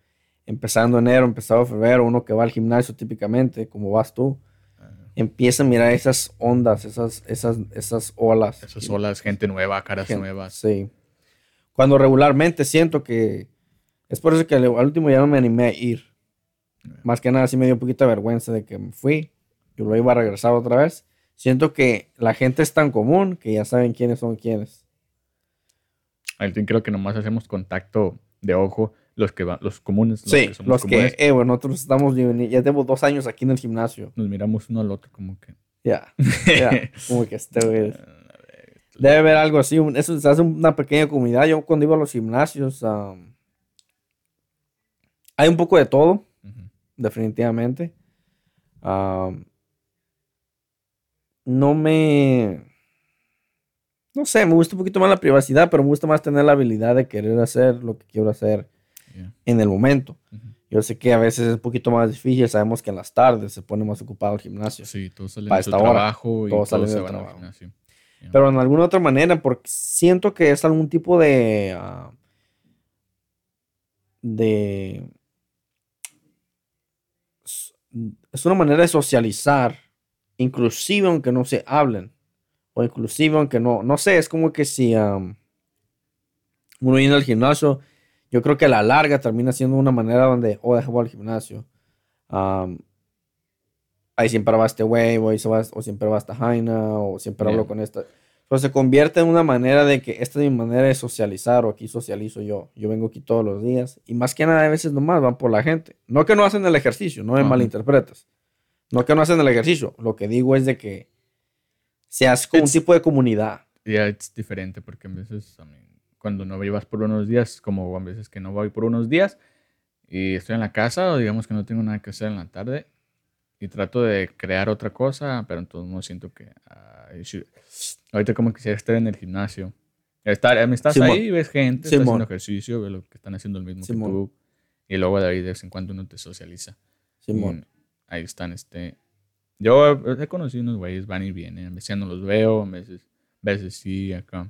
empezando 0.47 0.99
enero, 0.99 1.27
empezando 1.27 1.67
febrero, 1.67 2.05
uno 2.07 2.25
que 2.25 2.33
va 2.33 2.45
al 2.45 2.53
gimnasio 2.53 2.95
típicamente, 2.95 3.69
como 3.69 3.91
vas 3.91 4.15
tú, 4.15 4.41
empieza 5.21 5.65
a 5.65 5.67
mirar 5.67 5.93
esas 5.93 6.33
ondas, 6.39 6.85
esas, 6.85 7.25
esas, 7.27 7.59
esas 7.73 8.13
olas. 8.15 8.63
esas 8.63 8.89
olas, 8.89 9.21
gente 9.21 9.49
nueva, 9.49 9.83
caras 9.83 10.09
nuevas. 10.11 10.55
Sí. 10.55 10.91
Cuando 11.73 11.99
regularmente 11.99 12.65
siento 12.65 13.03
que 13.03 13.49
es 14.09 14.21
por 14.21 14.33
eso 14.33 14.47
que 14.47 14.55
al 14.55 14.69
último 14.69 15.11
ya 15.11 15.19
no 15.19 15.27
me 15.27 15.37
animé 15.37 15.65
a 15.65 15.73
ir. 15.73 16.05
Más 17.03 17.21
que 17.21 17.33
nada 17.33 17.49
sí 17.49 17.57
me 17.57 17.67
dio 17.67 17.75
un 17.75 17.81
poquito 17.81 18.05
de 18.05 18.11
vergüenza 18.11 18.53
de 18.53 18.65
que 18.65 18.79
me 18.79 18.93
fui. 18.93 19.33
Yo 19.77 19.87
lo 19.87 19.97
iba 19.97 20.13
a 20.13 20.15
regresar 20.15 20.53
otra 20.53 20.77
vez. 20.77 21.05
Siento 21.35 21.73
que 21.73 22.13
la 22.17 22.33
gente 22.33 22.63
es 22.63 22.73
tan 22.73 22.93
común 22.93 23.37
que 23.37 23.53
ya 23.53 23.65
saben 23.65 23.95
quiénes 23.95 24.21
son 24.21 24.37
quiénes. 24.37 24.87
Al 26.39 26.53
fin 26.53 26.65
creo 26.65 26.85
que 26.85 26.93
nomás 26.93 27.17
hacemos 27.17 27.49
contacto 27.49 28.21
de 28.41 28.55
ojo 28.55 28.93
los 29.19 29.33
que 29.33 29.43
van, 29.43 29.59
los 29.61 29.81
comunes. 29.81 30.23
Los 30.23 30.31
Sí, 30.31 30.49
que 30.49 30.63
los 30.63 30.83
comunes, 30.83 31.17
que, 31.17 31.27
eh, 31.27 31.33
bueno, 31.33 31.53
nosotros 31.53 31.81
estamos, 31.81 32.15
ya 32.17 32.63
tengo 32.63 32.85
dos 32.85 33.03
años 33.03 33.27
aquí 33.27 33.45
en 33.45 33.51
el 33.51 33.59
gimnasio. 33.59 34.13
nos 34.15 34.29
miramos 34.29 34.71
uno 34.71 34.81
al 34.81 34.91
otro 34.93 35.11
como 35.11 35.39
que. 35.41 35.55
Ya, 35.83 36.15
ya, 36.47 36.91
como 37.09 37.27
que 37.27 37.35
este 37.35 37.67
güey. 37.67 37.93
Debe 38.97 39.17
haber 39.17 39.37
algo 39.37 39.59
así, 39.59 39.79
eso 39.97 40.19
se 40.21 40.29
hace 40.29 40.43
una 40.43 40.75
pequeña 40.77 41.09
comunidad. 41.09 41.47
Yo 41.47 41.63
cuando 41.63 41.85
iba 41.85 41.97
a 41.97 41.99
los 41.99 42.13
gimnasios, 42.13 42.85
am, 42.85 43.35
hay 45.37 45.49
un 45.49 45.57
poco 45.57 45.77
de 45.77 45.87
todo, 45.87 46.25
definitivamente. 46.97 47.93
Am, 48.81 49.45
no 51.45 51.75
me... 51.75 52.65
No 54.15 54.25
sé, 54.25 54.47
me 54.47 54.55
gusta 54.55 54.75
un 54.75 54.79
poquito 54.81 55.01
más 55.01 55.11
la 55.11 55.17
privacidad, 55.17 55.71
pero 55.71 55.83
me 55.83 55.89
gusta 55.89 56.07
más 56.07 56.23
tener 56.23 56.45
la 56.45 56.53
habilidad 56.53 56.95
de 56.95 57.09
querer 57.09 57.39
hacer 57.39 57.83
lo 57.83 57.99
que 57.99 58.07
quiero 58.07 58.31
hacer 58.31 58.69
Yeah. 59.19 59.33
en 59.47 59.61
el 59.61 59.69
momento. 59.69 60.17
Yo 60.71 60.83
sé 60.83 60.99
que 60.99 61.13
a 61.15 61.19
veces 61.19 61.47
es 61.49 61.55
un 61.55 61.61
poquito 61.61 61.91
más 61.91 62.11
difícil, 62.11 62.47
sabemos 62.49 62.83
que 62.83 62.91
en 62.91 62.97
las 62.97 63.13
tardes 63.15 63.53
se 63.53 63.63
pone 63.63 63.85
más 63.85 64.01
ocupado 64.03 64.35
el 64.35 64.41
gimnasio. 64.41 64.85
Sí, 64.85 65.09
todos 65.11 65.33
salen 65.33 65.49
Para 65.49 65.59
de 65.59 65.63
su 65.65 65.71
esta 65.71 65.79
hora, 65.83 65.91
trabajo 65.93 66.47
y 66.47 66.51
todos 66.51 66.69
todos, 66.69 66.69
salen 66.69 66.89
se 66.89 66.95
del 66.97 67.07
trabajo. 67.07 67.35
gimnasio. 67.37 67.73
Yeah. 68.21 68.31
Pero 68.33 68.49
en 68.51 68.57
alguna 68.59 68.85
otra 68.85 69.01
manera, 69.01 69.41
porque 69.41 69.63
siento 69.71 70.35
que 70.35 70.51
es 70.51 70.65
algún 70.65 70.89
tipo 70.89 71.19
de. 71.19 71.75
ah, 71.79 72.13
de. 74.23 75.09
Es 78.33 78.45
una 78.45 78.55
manera 78.55 78.83
de 78.83 78.89
socializar, 78.89 79.77
inclusive 80.37 81.09
aunque 81.09 81.33
no 81.33 81.45
se 81.45 81.65
hablen, 81.67 82.13
o 82.75 82.85
inclusive 82.85 83.37
aunque 83.39 83.59
no. 83.59 83.83
No 83.83 83.97
sé, 83.97 84.19
es 84.19 84.29
como 84.29 84.53
que 84.53 84.65
si 84.65 84.95
uno 84.95 85.37
viene 86.81 87.15
al 87.15 87.25
gimnasio, 87.25 87.81
yo 88.31 88.43
creo 88.43 88.57
que 88.57 88.67
a 88.67 88.69
la 88.69 88.83
larga 88.83 89.21
termina 89.21 89.53
siendo 89.53 89.77
una 89.77 89.91
manera 89.93 90.25
donde, 90.25 90.59
oh, 90.63 90.77
deja 90.77 90.91
voy 90.91 91.05
al 91.05 91.11
gimnasio. 91.11 91.65
Am, 92.29 92.79
ahí 94.17 94.29
siempre 94.29 94.57
va 94.57 94.67
este 94.67 94.83
güey, 94.83 95.17
o, 95.19 95.27
o 95.27 95.83
siempre 95.83 96.09
va 96.09 96.19
esta 96.19 96.35
Jaina, 96.35 96.99
o 96.99 97.19
siempre 97.19 97.49
hablo 97.49 97.63
Yeah. 97.63 97.69
con 97.69 97.81
esta. 97.81 98.05
Pero 98.49 98.59
se 98.59 98.71
convierte 98.73 99.21
en 99.21 99.27
una 99.29 99.43
manera 99.43 99.85
de 99.85 100.01
que 100.01 100.19
esta 100.23 100.39
es 100.43 100.51
mi 100.51 100.57
manera 100.57 100.83
de 100.83 100.95
socializar, 100.95 101.65
o 101.67 101.69
aquí 101.71 101.87
socializo 101.87 102.41
yo. 102.41 102.71
Yo 102.75 102.89
vengo 102.89 103.07
aquí 103.09 103.21
todos 103.21 103.45
los 103.45 103.63
días. 103.63 104.01
Y 104.07 104.15
más 104.15 104.35
que 104.35 104.47
nada, 104.47 104.65
a 104.65 104.69
veces 104.69 104.93
nomás 104.93 105.21
van 105.21 105.37
por 105.37 105.51
la 105.51 105.63
gente. 105.63 105.97
No 106.07 106.25
que 106.25 106.35
no 106.35 106.45
hacen 106.45 106.65
el 106.65 106.75
ejercicio, 106.75 107.23
no 107.25 107.35
me 107.35 107.41
Ajá. 107.41 107.49
malinterpretes. 107.51 108.27
No 108.91 109.05
que 109.05 109.15
no 109.15 109.21
hacen 109.21 109.39
el 109.39 109.49
ejercicio. 109.49 109.95
Lo 109.99 110.17
que 110.17 110.29
digo 110.29 110.57
es 110.57 110.65
de 110.65 110.79
que 110.79 111.11
se 112.09 112.27
hace 112.27 112.49
como 112.49 112.63
un 112.63 112.69
It's- 112.69 112.73
tipo 112.73 112.95
de 112.95 113.03
comunidad. 113.03 113.67
Ya 113.85 114.07
es 114.07 114.35
diferente 114.35 114.81
porque 114.81 115.09
a 115.09 115.11
veces, 115.11 115.57
I 115.59 115.65
mean, 115.67 115.88
cuando 116.19 116.45
no 116.45 116.63
ibas 116.65 116.85
por 116.85 117.03
unos 117.03 117.29
días, 117.29 117.61
como 117.61 117.97
a 117.97 118.01
veces 118.01 118.29
que 118.29 118.41
no 118.41 118.53
voy 118.53 118.71
por 118.71 118.85
unos 118.85 119.09
días 119.09 119.39
y 120.09 120.35
estoy 120.35 120.55
en 120.55 120.61
la 120.61 120.73
casa 120.73 121.13
o 121.13 121.19
digamos 121.19 121.47
que 121.47 121.55
no 121.55 121.65
tengo 121.65 121.83
nada 121.83 122.01
que 122.01 122.11
hacer 122.11 122.29
en 122.29 122.37
la 122.37 122.47
tarde, 122.47 122.87
y 123.61 123.67
trato 123.69 124.03
de 124.03 124.31
crear 124.37 124.69
otra 124.69 124.91
cosa, 124.91 125.45
pero 125.49 125.61
entonces 125.61 125.93
no 125.93 126.01
siento 126.01 126.33
que... 126.33 126.45
I 127.13 127.23
should- 127.23 127.47
ahorita 128.13 128.33
como 128.35 128.53
quisiera 128.53 128.77
estar 128.77 128.95
en 128.95 129.09
el 129.09 129.17
gimnasio. 129.17 129.73
Estar, 130.23 130.57
eh, 130.59 130.75
estás 130.75 130.95
Simón. 130.95 131.11
ahí, 131.11 131.31
ves 131.31 131.49
gente, 131.49 131.89
estás 131.89 132.01
haciendo 132.03 132.25
ejercicio, 132.25 132.81
ves 132.83 132.93
lo 132.93 133.03
que 133.09 133.19
están 133.19 133.35
haciendo 133.35 133.59
el 133.59 133.65
mismo 133.65 133.83
Simón. 133.83 134.11
que 134.11 134.13
tú. 134.13 134.33
Y 134.89 134.97
luego 134.97 135.21
de 135.21 135.27
ahí 135.29 135.41
de 135.41 135.49
vez 135.49 135.65
en 135.65 135.71
cuando 135.71 135.93
uno 135.93 136.07
te 136.07 136.19
socializa. 136.19 136.77
Simón. 137.19 137.67
Y 137.67 138.15
ahí 138.15 138.23
están, 138.23 138.53
este... 138.53 138.97
Yo 139.59 139.93
he 139.93 140.29
conocido 140.29 140.63
unos 140.63 140.77
güeyes, 140.77 141.07
van 141.07 141.25
y 141.25 141.33
vienen. 141.33 141.67
A 141.67 141.71
veces 141.71 141.89
ya 141.89 141.97
no 141.97 142.07
los 142.07 142.23
veo, 142.23 142.63
a 142.63 142.65
veces, 142.65 143.01
a 143.03 143.07
veces 143.43 143.75
sí, 143.75 144.13
acá. 144.13 144.49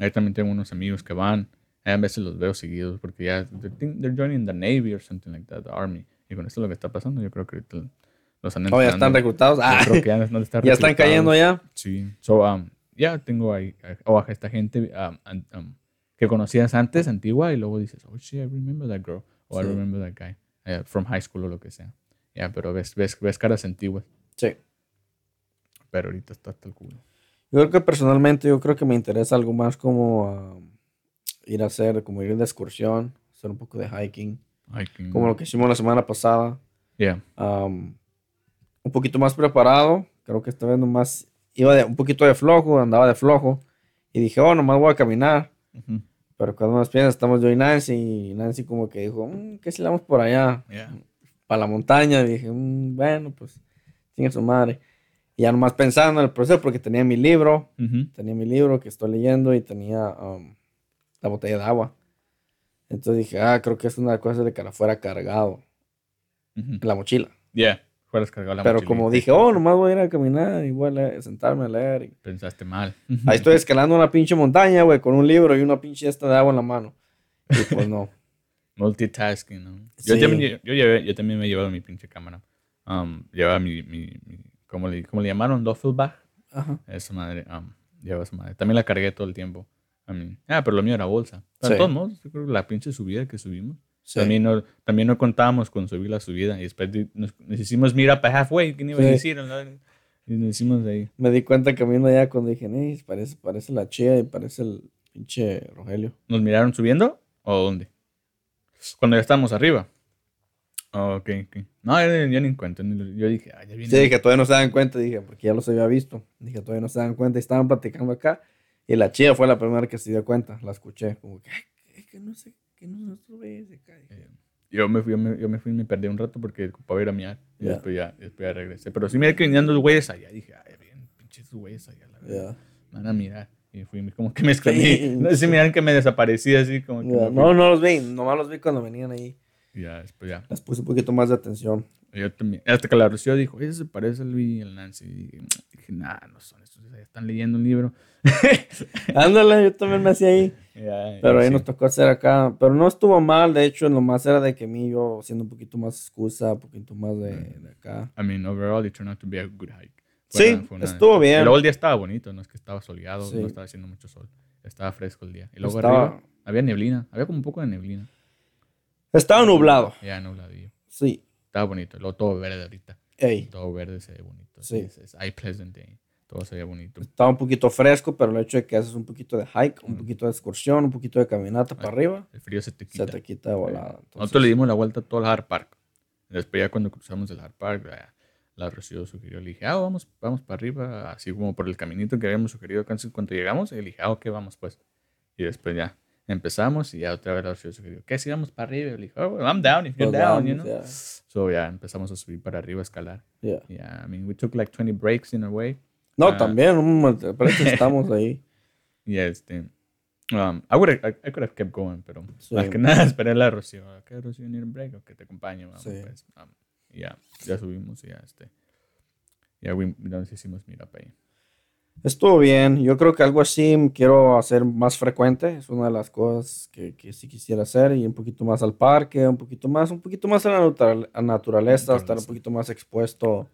Ahí 0.00 0.10
también 0.10 0.34
tengo 0.34 0.50
unos 0.50 0.72
amigos 0.72 1.02
que 1.04 1.12
van. 1.12 1.48
A 1.84 1.96
veces 1.96 2.18
los 2.18 2.38
veo 2.38 2.52
seguidos 2.54 2.98
porque 3.00 3.24
ya 3.24 3.44
they're, 3.46 3.74
they're 4.00 4.14
joining 4.16 4.46
the 4.46 4.52
Navy 4.52 4.92
or 4.92 5.00
something 5.00 5.30
like 5.30 5.46
that, 5.46 5.62
the 5.62 5.70
Army. 5.70 6.04
Y 6.28 6.34
con 6.34 6.46
esto 6.46 6.60
lo 6.60 6.66
que 6.68 6.74
está 6.74 6.90
pasando, 6.90 7.22
yo 7.22 7.30
creo 7.30 7.46
que 7.46 7.62
los 8.42 8.56
han 8.56 8.72
Oh, 8.72 8.82
ya 8.82 8.90
están 8.90 9.12
reclutados. 9.14 9.58
Ah, 9.62 9.80
creo 9.84 10.02
que 10.02 10.08
ya, 10.08 10.16
no 10.16 10.38
están 10.40 10.62
ya 10.64 10.72
están 10.72 10.94
cayendo 10.94 11.34
ya. 11.34 11.62
Sí. 11.74 12.12
So, 12.20 12.42
um, 12.44 12.68
ya 12.96 13.18
tengo 13.18 13.52
ahí, 13.54 13.74
o 14.04 14.24
esta 14.28 14.48
gente 14.50 14.92
um, 14.94 15.38
um, 15.58 15.74
que 16.16 16.28
conocías 16.28 16.74
antes, 16.74 17.08
antigua, 17.08 17.52
y 17.52 17.56
luego 17.56 17.78
dices, 17.78 18.04
oh, 18.04 18.16
shit, 18.18 18.40
I 18.40 18.44
remember 18.44 18.88
that 18.88 19.00
girl. 19.04 19.22
O 19.48 19.60
I 19.60 19.64
Sí. 19.64 19.70
remember 19.70 20.00
that 20.00 20.14
guy. 20.18 20.36
eh, 20.66 20.82
from 20.84 21.04
high 21.06 21.20
school 21.22 21.44
o 21.44 21.48
lo 21.48 21.58
que 21.58 21.70
sea. 21.70 21.92
Ya, 22.34 22.52
pero 22.52 22.72
ves, 22.72 22.94
ves, 22.94 23.18
ves 23.20 23.38
caras 23.38 23.64
antiguas. 23.64 24.04
Sí. 24.36 24.54
Pero 25.90 26.08
ahorita 26.08 26.32
está 26.34 26.50
hasta 26.50 26.68
el 26.68 26.74
culo. 26.74 26.96
Yo 27.52 27.58
creo 27.60 27.70
que 27.70 27.80
personalmente, 27.80 28.48
yo 28.48 28.60
creo 28.60 28.76
que 28.76 28.84
me 28.84 28.94
interesa 28.94 29.34
algo 29.34 29.52
más 29.52 29.76
como 29.76 30.28
ah, 30.28 30.56
ir 31.46 31.62
a 31.62 31.66
hacer, 31.66 32.02
como 32.04 32.22
ir 32.22 32.36
de 32.36 32.44
excursión, 32.44 33.12
hacer 33.32 33.50
un 33.50 33.56
poco 33.56 33.78
de 33.78 33.88
hiking, 33.88 34.38
Hiking. 34.72 35.10
como 35.10 35.26
lo 35.26 35.36
que 35.36 35.44
hicimos 35.44 35.68
la 35.68 35.74
semana 35.74 36.06
pasada. 36.06 36.58
Yeah. 36.96 37.22
Am, 37.36 37.94
un 38.82 38.92
poquito 38.92 39.18
más 39.18 39.34
preparado, 39.34 40.06
creo 40.22 40.42
que 40.42 40.50
esta 40.50 40.66
vez 40.66 40.78
nomás 40.78 41.26
iba 41.54 41.74
de, 41.74 41.84
un 41.84 41.96
poquito 41.96 42.24
de 42.24 42.34
flojo, 42.34 42.78
andaba 42.78 43.08
de 43.08 43.14
flojo, 43.14 43.58
y 44.12 44.20
dije, 44.20 44.40
oh, 44.40 44.54
nomás 44.54 44.78
voy 44.78 44.92
a 44.92 44.94
caminar. 44.96 45.50
Pero 46.36 46.56
cuando 46.56 46.78
nos 46.78 46.88
piensas, 46.88 47.14
estamos 47.14 47.42
yo 47.42 47.50
y 47.50 47.56
Nancy, 47.56 47.94
y 48.30 48.34
Nancy 48.34 48.64
como 48.64 48.88
que 48.88 49.00
dijo, 49.00 49.26
"Mm, 49.26 49.58
¿qué 49.58 49.70
si 49.70 49.82
vamos 49.82 50.00
por 50.02 50.20
allá? 50.20 50.64
Yeah. 50.70 50.90
Para 51.46 51.60
la 51.60 51.66
montaña. 51.66 52.22
Y 52.22 52.28
dije, 52.28 52.50
"Mm, 52.50 52.96
bueno, 52.96 53.30
pues, 53.32 53.60
tiene 54.14 54.30
su 54.30 54.40
madre. 54.40 54.80
Y 55.40 55.44
ya 55.44 55.52
nomás 55.52 55.72
pensando 55.72 56.20
en 56.20 56.26
el 56.26 56.32
proceso, 56.34 56.60
porque 56.60 56.78
tenía 56.78 57.02
mi 57.02 57.16
libro, 57.16 57.70
Ujú. 57.78 58.08
tenía 58.14 58.34
mi 58.34 58.44
libro 58.44 58.78
que 58.78 58.90
estoy 58.90 59.10
leyendo 59.12 59.54
y 59.54 59.62
tenía 59.62 60.10
um, 60.10 60.54
la 61.22 61.30
botella 61.30 61.56
de 61.56 61.64
agua. 61.64 61.94
Entonces 62.90 63.16
dije, 63.24 63.40
ah, 63.40 63.62
creo 63.62 63.78
que 63.78 63.86
es 63.86 63.96
una 63.96 64.18
cosa 64.20 64.44
de 64.44 64.52
que 64.52 64.62
la 64.62 64.70
fuera 64.70 65.00
cargado 65.00 65.62
la 66.82 66.94
mochila. 66.94 67.30
Yeah. 67.54 67.80
Fueras 68.08 68.30
cargado 68.30 68.54
la 68.56 68.62
Pero 68.64 68.82
como 68.84 69.10
dije, 69.10 69.30
oh, 69.30 69.50
nomás 69.50 69.76
voy 69.76 69.92
a 69.92 69.94
ir 69.94 70.00
a 70.00 70.08
caminar 70.10 70.62
y 70.66 70.72
voy 70.72 70.88
a 70.88 70.90
leer- 70.90 71.22
sentarme 71.22 71.64
a 71.64 71.68
leer. 71.68 72.02
y- 72.02 72.08
Pensaste 72.20 72.66
mal. 72.66 72.94
Ahí 73.26 73.36
estoy 73.36 73.54
escalando 73.54 73.94
una 73.96 74.10
pinche 74.10 74.34
montaña, 74.34 74.82
güey, 74.82 75.00
con 75.00 75.14
un 75.14 75.26
libro 75.26 75.56
y 75.56 75.62
una 75.62 75.80
pinche 75.80 76.06
esta 76.06 76.28
de 76.28 76.36
agua 76.36 76.50
en 76.50 76.56
la 76.56 76.62
mano. 76.62 76.92
Y 77.48 77.74
pues 77.74 77.88
no. 77.88 78.10
Multitasking, 78.76 79.64
¿no? 79.64 79.90
Yo, 80.04 80.18
también, 80.20 80.60
yo, 80.62 80.74
llevé- 80.74 81.02
yo 81.04 81.14
también 81.14 81.38
me 81.38 81.46
he 81.46 81.48
llevado 81.48 81.70
mi 81.70 81.80
pinche 81.80 82.08
cámara. 82.08 82.42
Um, 82.86 83.22
llevaba 83.32 83.58
mi, 83.58 83.82
mi, 83.84 84.06
mi- 84.26 84.44
¿cómo, 84.70 84.88
le, 84.88 85.04
¿cómo 85.04 85.22
le 85.22 85.28
llamaron? 85.28 85.62
Duffel 85.64 85.92
bag. 85.92 86.14
Ajá. 86.50 86.78
Esa 86.86 87.12
madre, 87.12 87.44
um, 87.50 87.70
lleva 88.02 88.22
esa 88.22 88.36
madre. 88.36 88.54
También 88.54 88.76
la 88.76 88.84
cargué 88.84 89.12
todo 89.12 89.26
el 89.28 89.34
tiempo. 89.34 89.66
I 90.08 90.12
mean, 90.12 90.38
ah, 90.48 90.62
pero 90.64 90.76
lo 90.76 90.82
mío 90.82 90.94
era 90.94 91.04
bolsa. 91.04 91.44
Pero 91.60 91.68
Sí. 91.68 91.72
de 91.74 91.78
todos 91.78 91.90
modos, 91.90 92.22
yo 92.22 92.30
creo 92.30 92.46
que 92.46 92.52
la 92.52 92.66
pinche 92.66 92.92
subida 92.92 93.26
que 93.28 93.38
subimos. 93.38 93.76
Sí. 94.02 94.18
También, 94.18 94.42
no, 94.42 94.64
también 94.84 95.06
no 95.06 95.16
contábamos 95.18 95.70
con 95.70 95.86
subir 95.88 96.10
la 96.10 96.18
subida. 96.18 96.58
Y 96.58 96.62
después 96.64 96.90
nos, 97.14 97.32
nos 97.38 97.60
hicimos 97.60 97.94
mira 97.94 98.20
para 98.20 98.40
halfway. 98.40 98.74
¿Qué 98.74 98.82
iba 98.84 98.98
a 98.98 99.02
Sí. 99.04 99.08
decir? 99.10 99.36
¿no? 99.36 99.44
Y 100.26 100.32
nos 100.34 100.48
hicimos 100.50 100.84
ahí. 100.86 101.08
Me 101.16 101.30
di 101.30 101.42
cuenta 101.42 101.74
camino 101.74 102.06
allá 102.08 102.28
cuando 102.28 102.50
dije, 102.50 102.66
"Ey, 102.66 103.00
parece, 103.06 103.36
parece 103.40 103.72
la 103.72 103.88
chía 103.88 104.18
y 104.18 104.22
parece 104.24 104.62
el 104.62 104.82
pinche 105.12 105.60
Rogelio. 105.76 106.12
¿Nos 106.28 106.40
miraron 106.42 106.74
subiendo? 106.74 107.20
¿O 107.42 107.56
dónde? 107.56 107.88
Cuando 108.98 109.16
ya 109.16 109.20
estábamos 109.20 109.52
arriba. 109.52 109.86
Oh, 110.92 111.14
ok, 111.16 111.30
ok. 111.46 111.56
No, 111.82 112.00
yo, 112.04 112.26
yo 112.26 112.40
ni 112.40 112.48
en 112.48 112.54
cuenta. 112.56 112.82
Yo 112.82 113.28
dije, 113.28 113.52
ah, 113.54 113.62
ya 113.64 113.74
viene. 113.76 113.86
Sí, 113.86 113.96
dije, 113.98 114.18
todavía 114.18 114.38
no 114.38 114.44
se 114.44 114.52
dan 114.54 114.70
cuenta, 114.70 114.98
dije, 114.98 115.20
porque 115.20 115.46
ya 115.46 115.54
los 115.54 115.68
había 115.68 115.86
visto. 115.86 116.24
Dije, 116.40 116.60
todavía 116.60 116.80
no 116.80 116.88
se 116.88 116.98
dan 116.98 117.14
cuenta 117.14 117.38
y 117.38 117.40
estaban 117.40 117.68
platicando 117.68 118.12
acá. 118.12 118.40
Y 118.88 118.96
la 118.96 119.12
chía 119.12 119.34
fue 119.36 119.46
la 119.46 119.56
primera 119.58 119.86
que 119.86 119.98
se 119.98 120.10
dio 120.10 120.24
cuenta, 120.24 120.58
la 120.62 120.72
escuché, 120.72 121.14
como 121.16 121.40
que, 121.40 121.50
"Ay, 121.50 122.04
que, 122.10 122.18
no 122.18 122.34
sé, 122.34 122.54
que 122.74 122.88
no 122.88 122.98
nos 123.06 123.20
sube 123.20 123.60
ese. 123.60 123.74
Dije, 123.74 124.28
Yo 124.72 124.88
me 124.88 125.00
fui, 125.02 125.12
yo 125.12 125.18
me, 125.18 125.38
yo 125.38 125.48
me 125.48 125.58
fui 125.60 125.70
y 125.70 125.74
me 125.76 125.84
perdí 125.84 126.08
un 126.08 126.18
rato 126.18 126.40
porque 126.40 126.66
ocupaba 126.66 127.00
ir 127.02 127.08
a 127.08 127.12
miar. 127.12 127.38
Y 127.60 127.66
Ya. 127.66 127.70
después, 127.72 127.94
ya, 127.94 128.14
después 128.18 128.48
ya 128.48 128.52
regresé. 128.52 128.90
Pero 128.90 129.08
sí 129.08 129.16
miré 129.18 129.36
que 129.36 129.44
venían 129.44 129.66
los 129.66 129.78
güeyes 129.78 130.10
allá. 130.10 130.28
Dije, 130.30 130.54
ay, 130.54 130.74
bien, 130.80 131.08
pinches 131.16 131.52
güeyes 131.52 131.88
allá. 131.88 132.06
La 132.08 132.18
verdad. 132.20 132.56
Me 132.90 132.98
Van 132.98 133.06
a 133.06 133.12
mirar. 133.12 133.48
Y 133.72 133.84
fui 133.84 134.10
como 134.10 134.34
que 134.34 134.42
me 134.42 134.50
escondí. 134.52 134.98
No 135.20 135.30
sé 135.30 135.36
si 135.36 135.46
miran 135.46 135.70
que 135.70 135.80
me 135.82 135.92
desaparecí 135.92 136.56
así 136.56 136.82
como 136.82 137.02
que. 137.02 137.06
Me 137.08 137.26
fui. 137.26 137.34
No, 137.34 137.54
no 137.54 137.70
los 137.70 137.80
vi, 137.80 138.00
nomás 138.00 138.36
los 138.36 138.48
vi 138.48 138.58
cuando 138.58 138.82
venían 138.82 139.12
ahí. 139.12 139.36
Ya, 139.74 140.00
después 140.02 140.28
ya. 140.30 140.44
Les 140.50 140.60
puse 140.60 140.80
un 140.80 140.86
poquito 140.86 141.12
más 141.12 141.28
de 141.28 141.34
atención. 141.36 141.84
Yo 142.12 142.32
también. 142.32 142.60
Hasta 142.66 142.88
que 142.88 142.96
la 142.96 143.08
Rocío 143.08 143.36
dijo, 143.36 143.60
ese 143.60 143.72
se 143.72 143.84
parece 143.84 144.22
al 144.22 144.32
Luis 144.32 144.58
y 144.58 144.62
al 144.62 144.74
Nancy. 144.74 145.04
Y 145.04 145.76
dije, 145.76 145.92
nah, 145.92 146.18
no 146.32 146.40
son 146.40 146.60
estos. 146.62 146.82
Están 146.94 147.26
leyendo 147.26 147.56
un 147.56 147.62
libro. 147.64 147.92
Ándale, 149.14 149.62
yo 149.64 149.74
también 149.74 150.02
me 150.02 150.10
hacía 150.10 150.28
ahí. 150.28 150.52
Ya, 150.72 151.18
Pero 151.20 151.40
ahí 151.40 151.48
sí. 151.48 151.52
nos 151.52 151.62
tocó 151.64 151.84
hacer 151.84 152.08
acá. 152.08 152.56
Pero 152.58 152.72
no 152.74 152.88
estuvo 152.88 153.20
mal, 153.20 153.52
de 153.52 153.64
hecho, 153.66 153.90
nomás 153.90 154.24
era 154.24 154.40
de 154.40 154.54
que 154.54 154.66
mí 154.66 154.88
yo 154.90 155.18
haciendo 155.20 155.44
un 155.44 155.50
poquito 155.50 155.76
más 155.76 155.94
excusa, 156.00 156.54
un 156.54 156.60
poquito 156.60 156.94
más 156.94 157.18
de, 157.18 157.36
de 157.58 157.68
acá. 157.70 158.10
I 158.16 158.22
mean, 158.22 158.46
overall, 158.46 158.86
it 158.86 158.94
turned 158.94 159.10
out 159.10 159.18
to 159.18 159.26
be 159.28 159.38
a 159.38 159.44
good 159.44 159.68
hike. 159.78 159.92
Sí, 160.28 160.52
una- 160.54 160.66
una- 160.76 160.84
estuvo 160.86 161.18
bien. 161.18 161.40
Y 161.40 161.44
luego 161.44 161.56
el 161.56 161.62
día 161.62 161.70
estaba 161.70 161.94
bonito, 161.96 162.32
no 162.32 162.40
es 162.40 162.48
que 162.48 162.56
estaba 162.56 162.80
soleado, 162.80 163.28
Sí. 163.30 163.36
no 163.36 163.46
estaba 163.46 163.66
haciendo 163.66 163.88
mucho 163.88 164.08
sol. 164.08 164.30
Estaba 164.64 164.90
fresco 164.92 165.26
el 165.26 165.34
día. 165.34 165.50
Y 165.54 165.60
luego 165.60 165.78
Estaba- 165.80 166.06
arriba 166.06 166.22
había 166.46 166.62
neblina, 166.62 167.06
había 167.10 167.26
como 167.26 167.36
un 167.38 167.42
poco 167.42 167.60
de 167.60 167.66
neblina. 167.66 168.08
Estaba 169.12 169.44
nublado, 169.44 169.94
Ya 170.02 170.20
nubladillo. 170.20 170.70
sí. 170.88 171.24
Estaba 171.46 171.64
bonito. 171.66 171.98
Luego 171.98 172.14
todo 172.14 172.38
verde 172.38 172.62
ahorita. 172.62 172.96
Ey, 173.18 173.46
Todo 173.46 173.72
verde 173.72 174.00
se 174.00 174.12
ve 174.12 174.22
bonito. 174.22 174.62
Sí. 174.62 174.88
Eye 175.18 175.32
pleasant 175.32 175.74
day. 175.74 175.98
Todo 176.28 176.44
se 176.44 176.54
ve 176.54 176.62
bonito. 176.62 177.00
estaba 177.00 177.28
un 177.28 177.36
poquito 177.36 177.68
fresco, 177.70 178.16
pero 178.16 178.30
el 178.30 178.38
hecho 178.44 178.56
de 178.56 178.64
que 178.66 178.76
haces 178.76 178.94
un 178.94 179.04
poquito 179.04 179.36
de 179.36 179.46
hike, 179.46 179.82
un 179.82 179.96
poquito 179.96 180.26
de 180.26 180.30
excursión, 180.30 180.84
un 180.84 180.92
poquito 180.92 181.18
de 181.18 181.26
caminata 181.26 181.74
para 181.74 181.88
arriba, 181.88 182.28
El 182.32 182.40
frío 182.40 182.62
se 182.62 182.70
te 182.70 182.84
se 182.84 182.90
quita. 182.92 183.06
te 183.06 183.20
quita 183.20 183.50
de 183.50 183.56
volada. 183.56 183.88
Entonces, 183.98 184.14
Nosotros 184.14 184.42
le 184.42 184.48
dimos 184.48 184.68
la 184.68 184.74
vuelta 184.74 185.00
a 185.00 185.02
todo 185.02 185.18
el 185.20 185.26
Hard 185.26 185.48
Park. 185.48 185.76
Después 186.28 186.60
ya 186.62 186.68
cuando 186.68 186.88
cruzamos 186.92 187.28
el 187.32 187.40
Hard 187.40 187.54
Park, 187.54 187.84
la 188.54 188.70
Rocío 188.70 189.04
sugirió, 189.06 189.40
le 189.40 189.48
dije, 189.48 189.66
ah, 189.66 189.74
vamos, 189.74 190.06
vamos 190.20 190.40
para 190.40 190.54
arriba, 190.56 191.10
así 191.10 191.32
como 191.32 191.52
por 191.56 191.68
el 191.68 191.76
caminito 191.76 192.16
que 192.20 192.26
habíamos 192.28 192.52
sugerido 192.52 192.84
cuando 193.12 193.34
llegamos. 193.34 193.72
Y 193.72 193.76
le 193.76 193.82
dije, 193.82 194.02
ah, 194.02 194.12
ok, 194.12 194.26
vamos 194.30 194.56
pues. 194.56 194.78
Y 195.36 195.42
después 195.42 195.74
ya 195.76 195.96
empezamos 196.32 196.94
y 196.94 197.00
ya 197.00 197.12
otra 197.12 197.34
vez 197.34 197.44
la 197.44 197.50
Rocío 197.50 197.72
sugirió, 197.72 198.02
¿qué 198.04 198.18
si 198.18 198.30
vamos 198.30 198.50
para 198.50 198.68
arriba? 198.68 198.88
Y 198.92 198.96
le 198.96 199.02
dije, 199.08 199.20
oh, 199.20 199.38
I'm 199.40 199.62
down 199.62 199.86
if 199.86 199.96
you're 199.96 200.10
Pues 200.10 200.22
down, 200.22 200.46
you 200.46 200.54
know. 200.54 200.66
ya. 200.66 200.82
So 200.84 201.50
ya 201.50 201.66
empezamos 201.66 202.10
a 202.10 202.16
subir 202.16 202.42
para 202.42 202.58
arriba, 202.58 202.80
a 202.80 202.82
escalar. 202.82 203.24
Yeah. 203.40 203.60
Yeah, 203.68 204.02
I 204.04 204.08
mean, 204.08 204.26
we 204.26 204.34
took 204.34 204.54
like 204.54 204.70
20 204.72 204.92
breaks 204.92 205.32
in 205.32 205.44
a 205.44 205.50
way. 205.50 205.78
No, 206.16 206.28
Ah. 206.28 206.36
también, 206.36 206.76
parece 207.36 207.64
que 207.64 207.70
estamos 207.70 208.10
ahí. 208.10 208.42
Y 209.06 209.16
este, 209.18 209.60
um, 210.32 210.62
I, 210.70 210.76
would 210.76 210.90
I, 210.90 211.08
I 211.26 211.30
could 211.32 211.42
have 211.42 211.54
kept 211.54 211.72
going, 211.72 212.02
pero 212.02 212.24
Sí. 212.38 212.54
más 212.54 212.68
que 212.68 212.78
nada 212.78 213.02
esperé 213.04 213.34
la 213.34 213.50
Rocío. 213.50 213.84
¿Qué 214.04 214.20
Rocío 214.20 214.48
need 214.48 214.62
a 214.62 214.66
break 214.66 214.94
o 214.94 215.04
que 215.04 215.14
te 215.14 215.24
acompañe? 215.24 215.66
Vamos, 215.66 215.82
Sí. 215.82 215.90
pues. 216.02 216.26
Um, 216.36 216.48
ya, 216.92 217.16
ya 217.44 217.56
subimos 217.58 218.02
y 218.04 218.08
ya 218.08 218.20
este. 218.24 218.50
Ya 219.60 219.74
we- 219.74 219.94
nos 219.98 220.30
hicimos 220.32 220.62
mira 220.66 220.86
para 220.86 221.04
ahí. 221.04 221.12
Estuvo 222.02 222.38
bien. 222.38 222.82
Yo 222.82 222.96
creo 222.96 223.14
que 223.14 223.22
algo 223.22 223.40
así 223.42 223.76
quiero 223.94 224.38
hacer 224.38 224.64
más 224.64 224.96
frecuente. 224.96 225.56
Es 225.56 225.68
una 225.68 225.86
de 225.86 225.90
las 225.92 226.08
cosas 226.10 226.68
que, 226.72 226.94
que 226.96 227.12
sí 227.12 227.28
quisiera 227.28 227.62
hacer. 227.62 227.92
Y 227.96 228.06
un 228.06 228.14
poquito 228.14 228.44
más 228.44 228.62
al 228.62 228.72
parque, 228.74 229.28
un 229.28 229.36
poquito 229.36 229.68
más, 229.68 229.90
un 229.90 230.00
poquito 230.00 230.26
más 230.26 230.46
a 230.46 230.50
la 230.50 230.60
natural- 230.60 231.10
a 231.12 231.20
naturaleza, 231.22 231.94
estar 231.96 232.16
un 232.16 232.24
poquito 232.24 232.50
más 232.50 232.70
expuesto. 232.70 233.46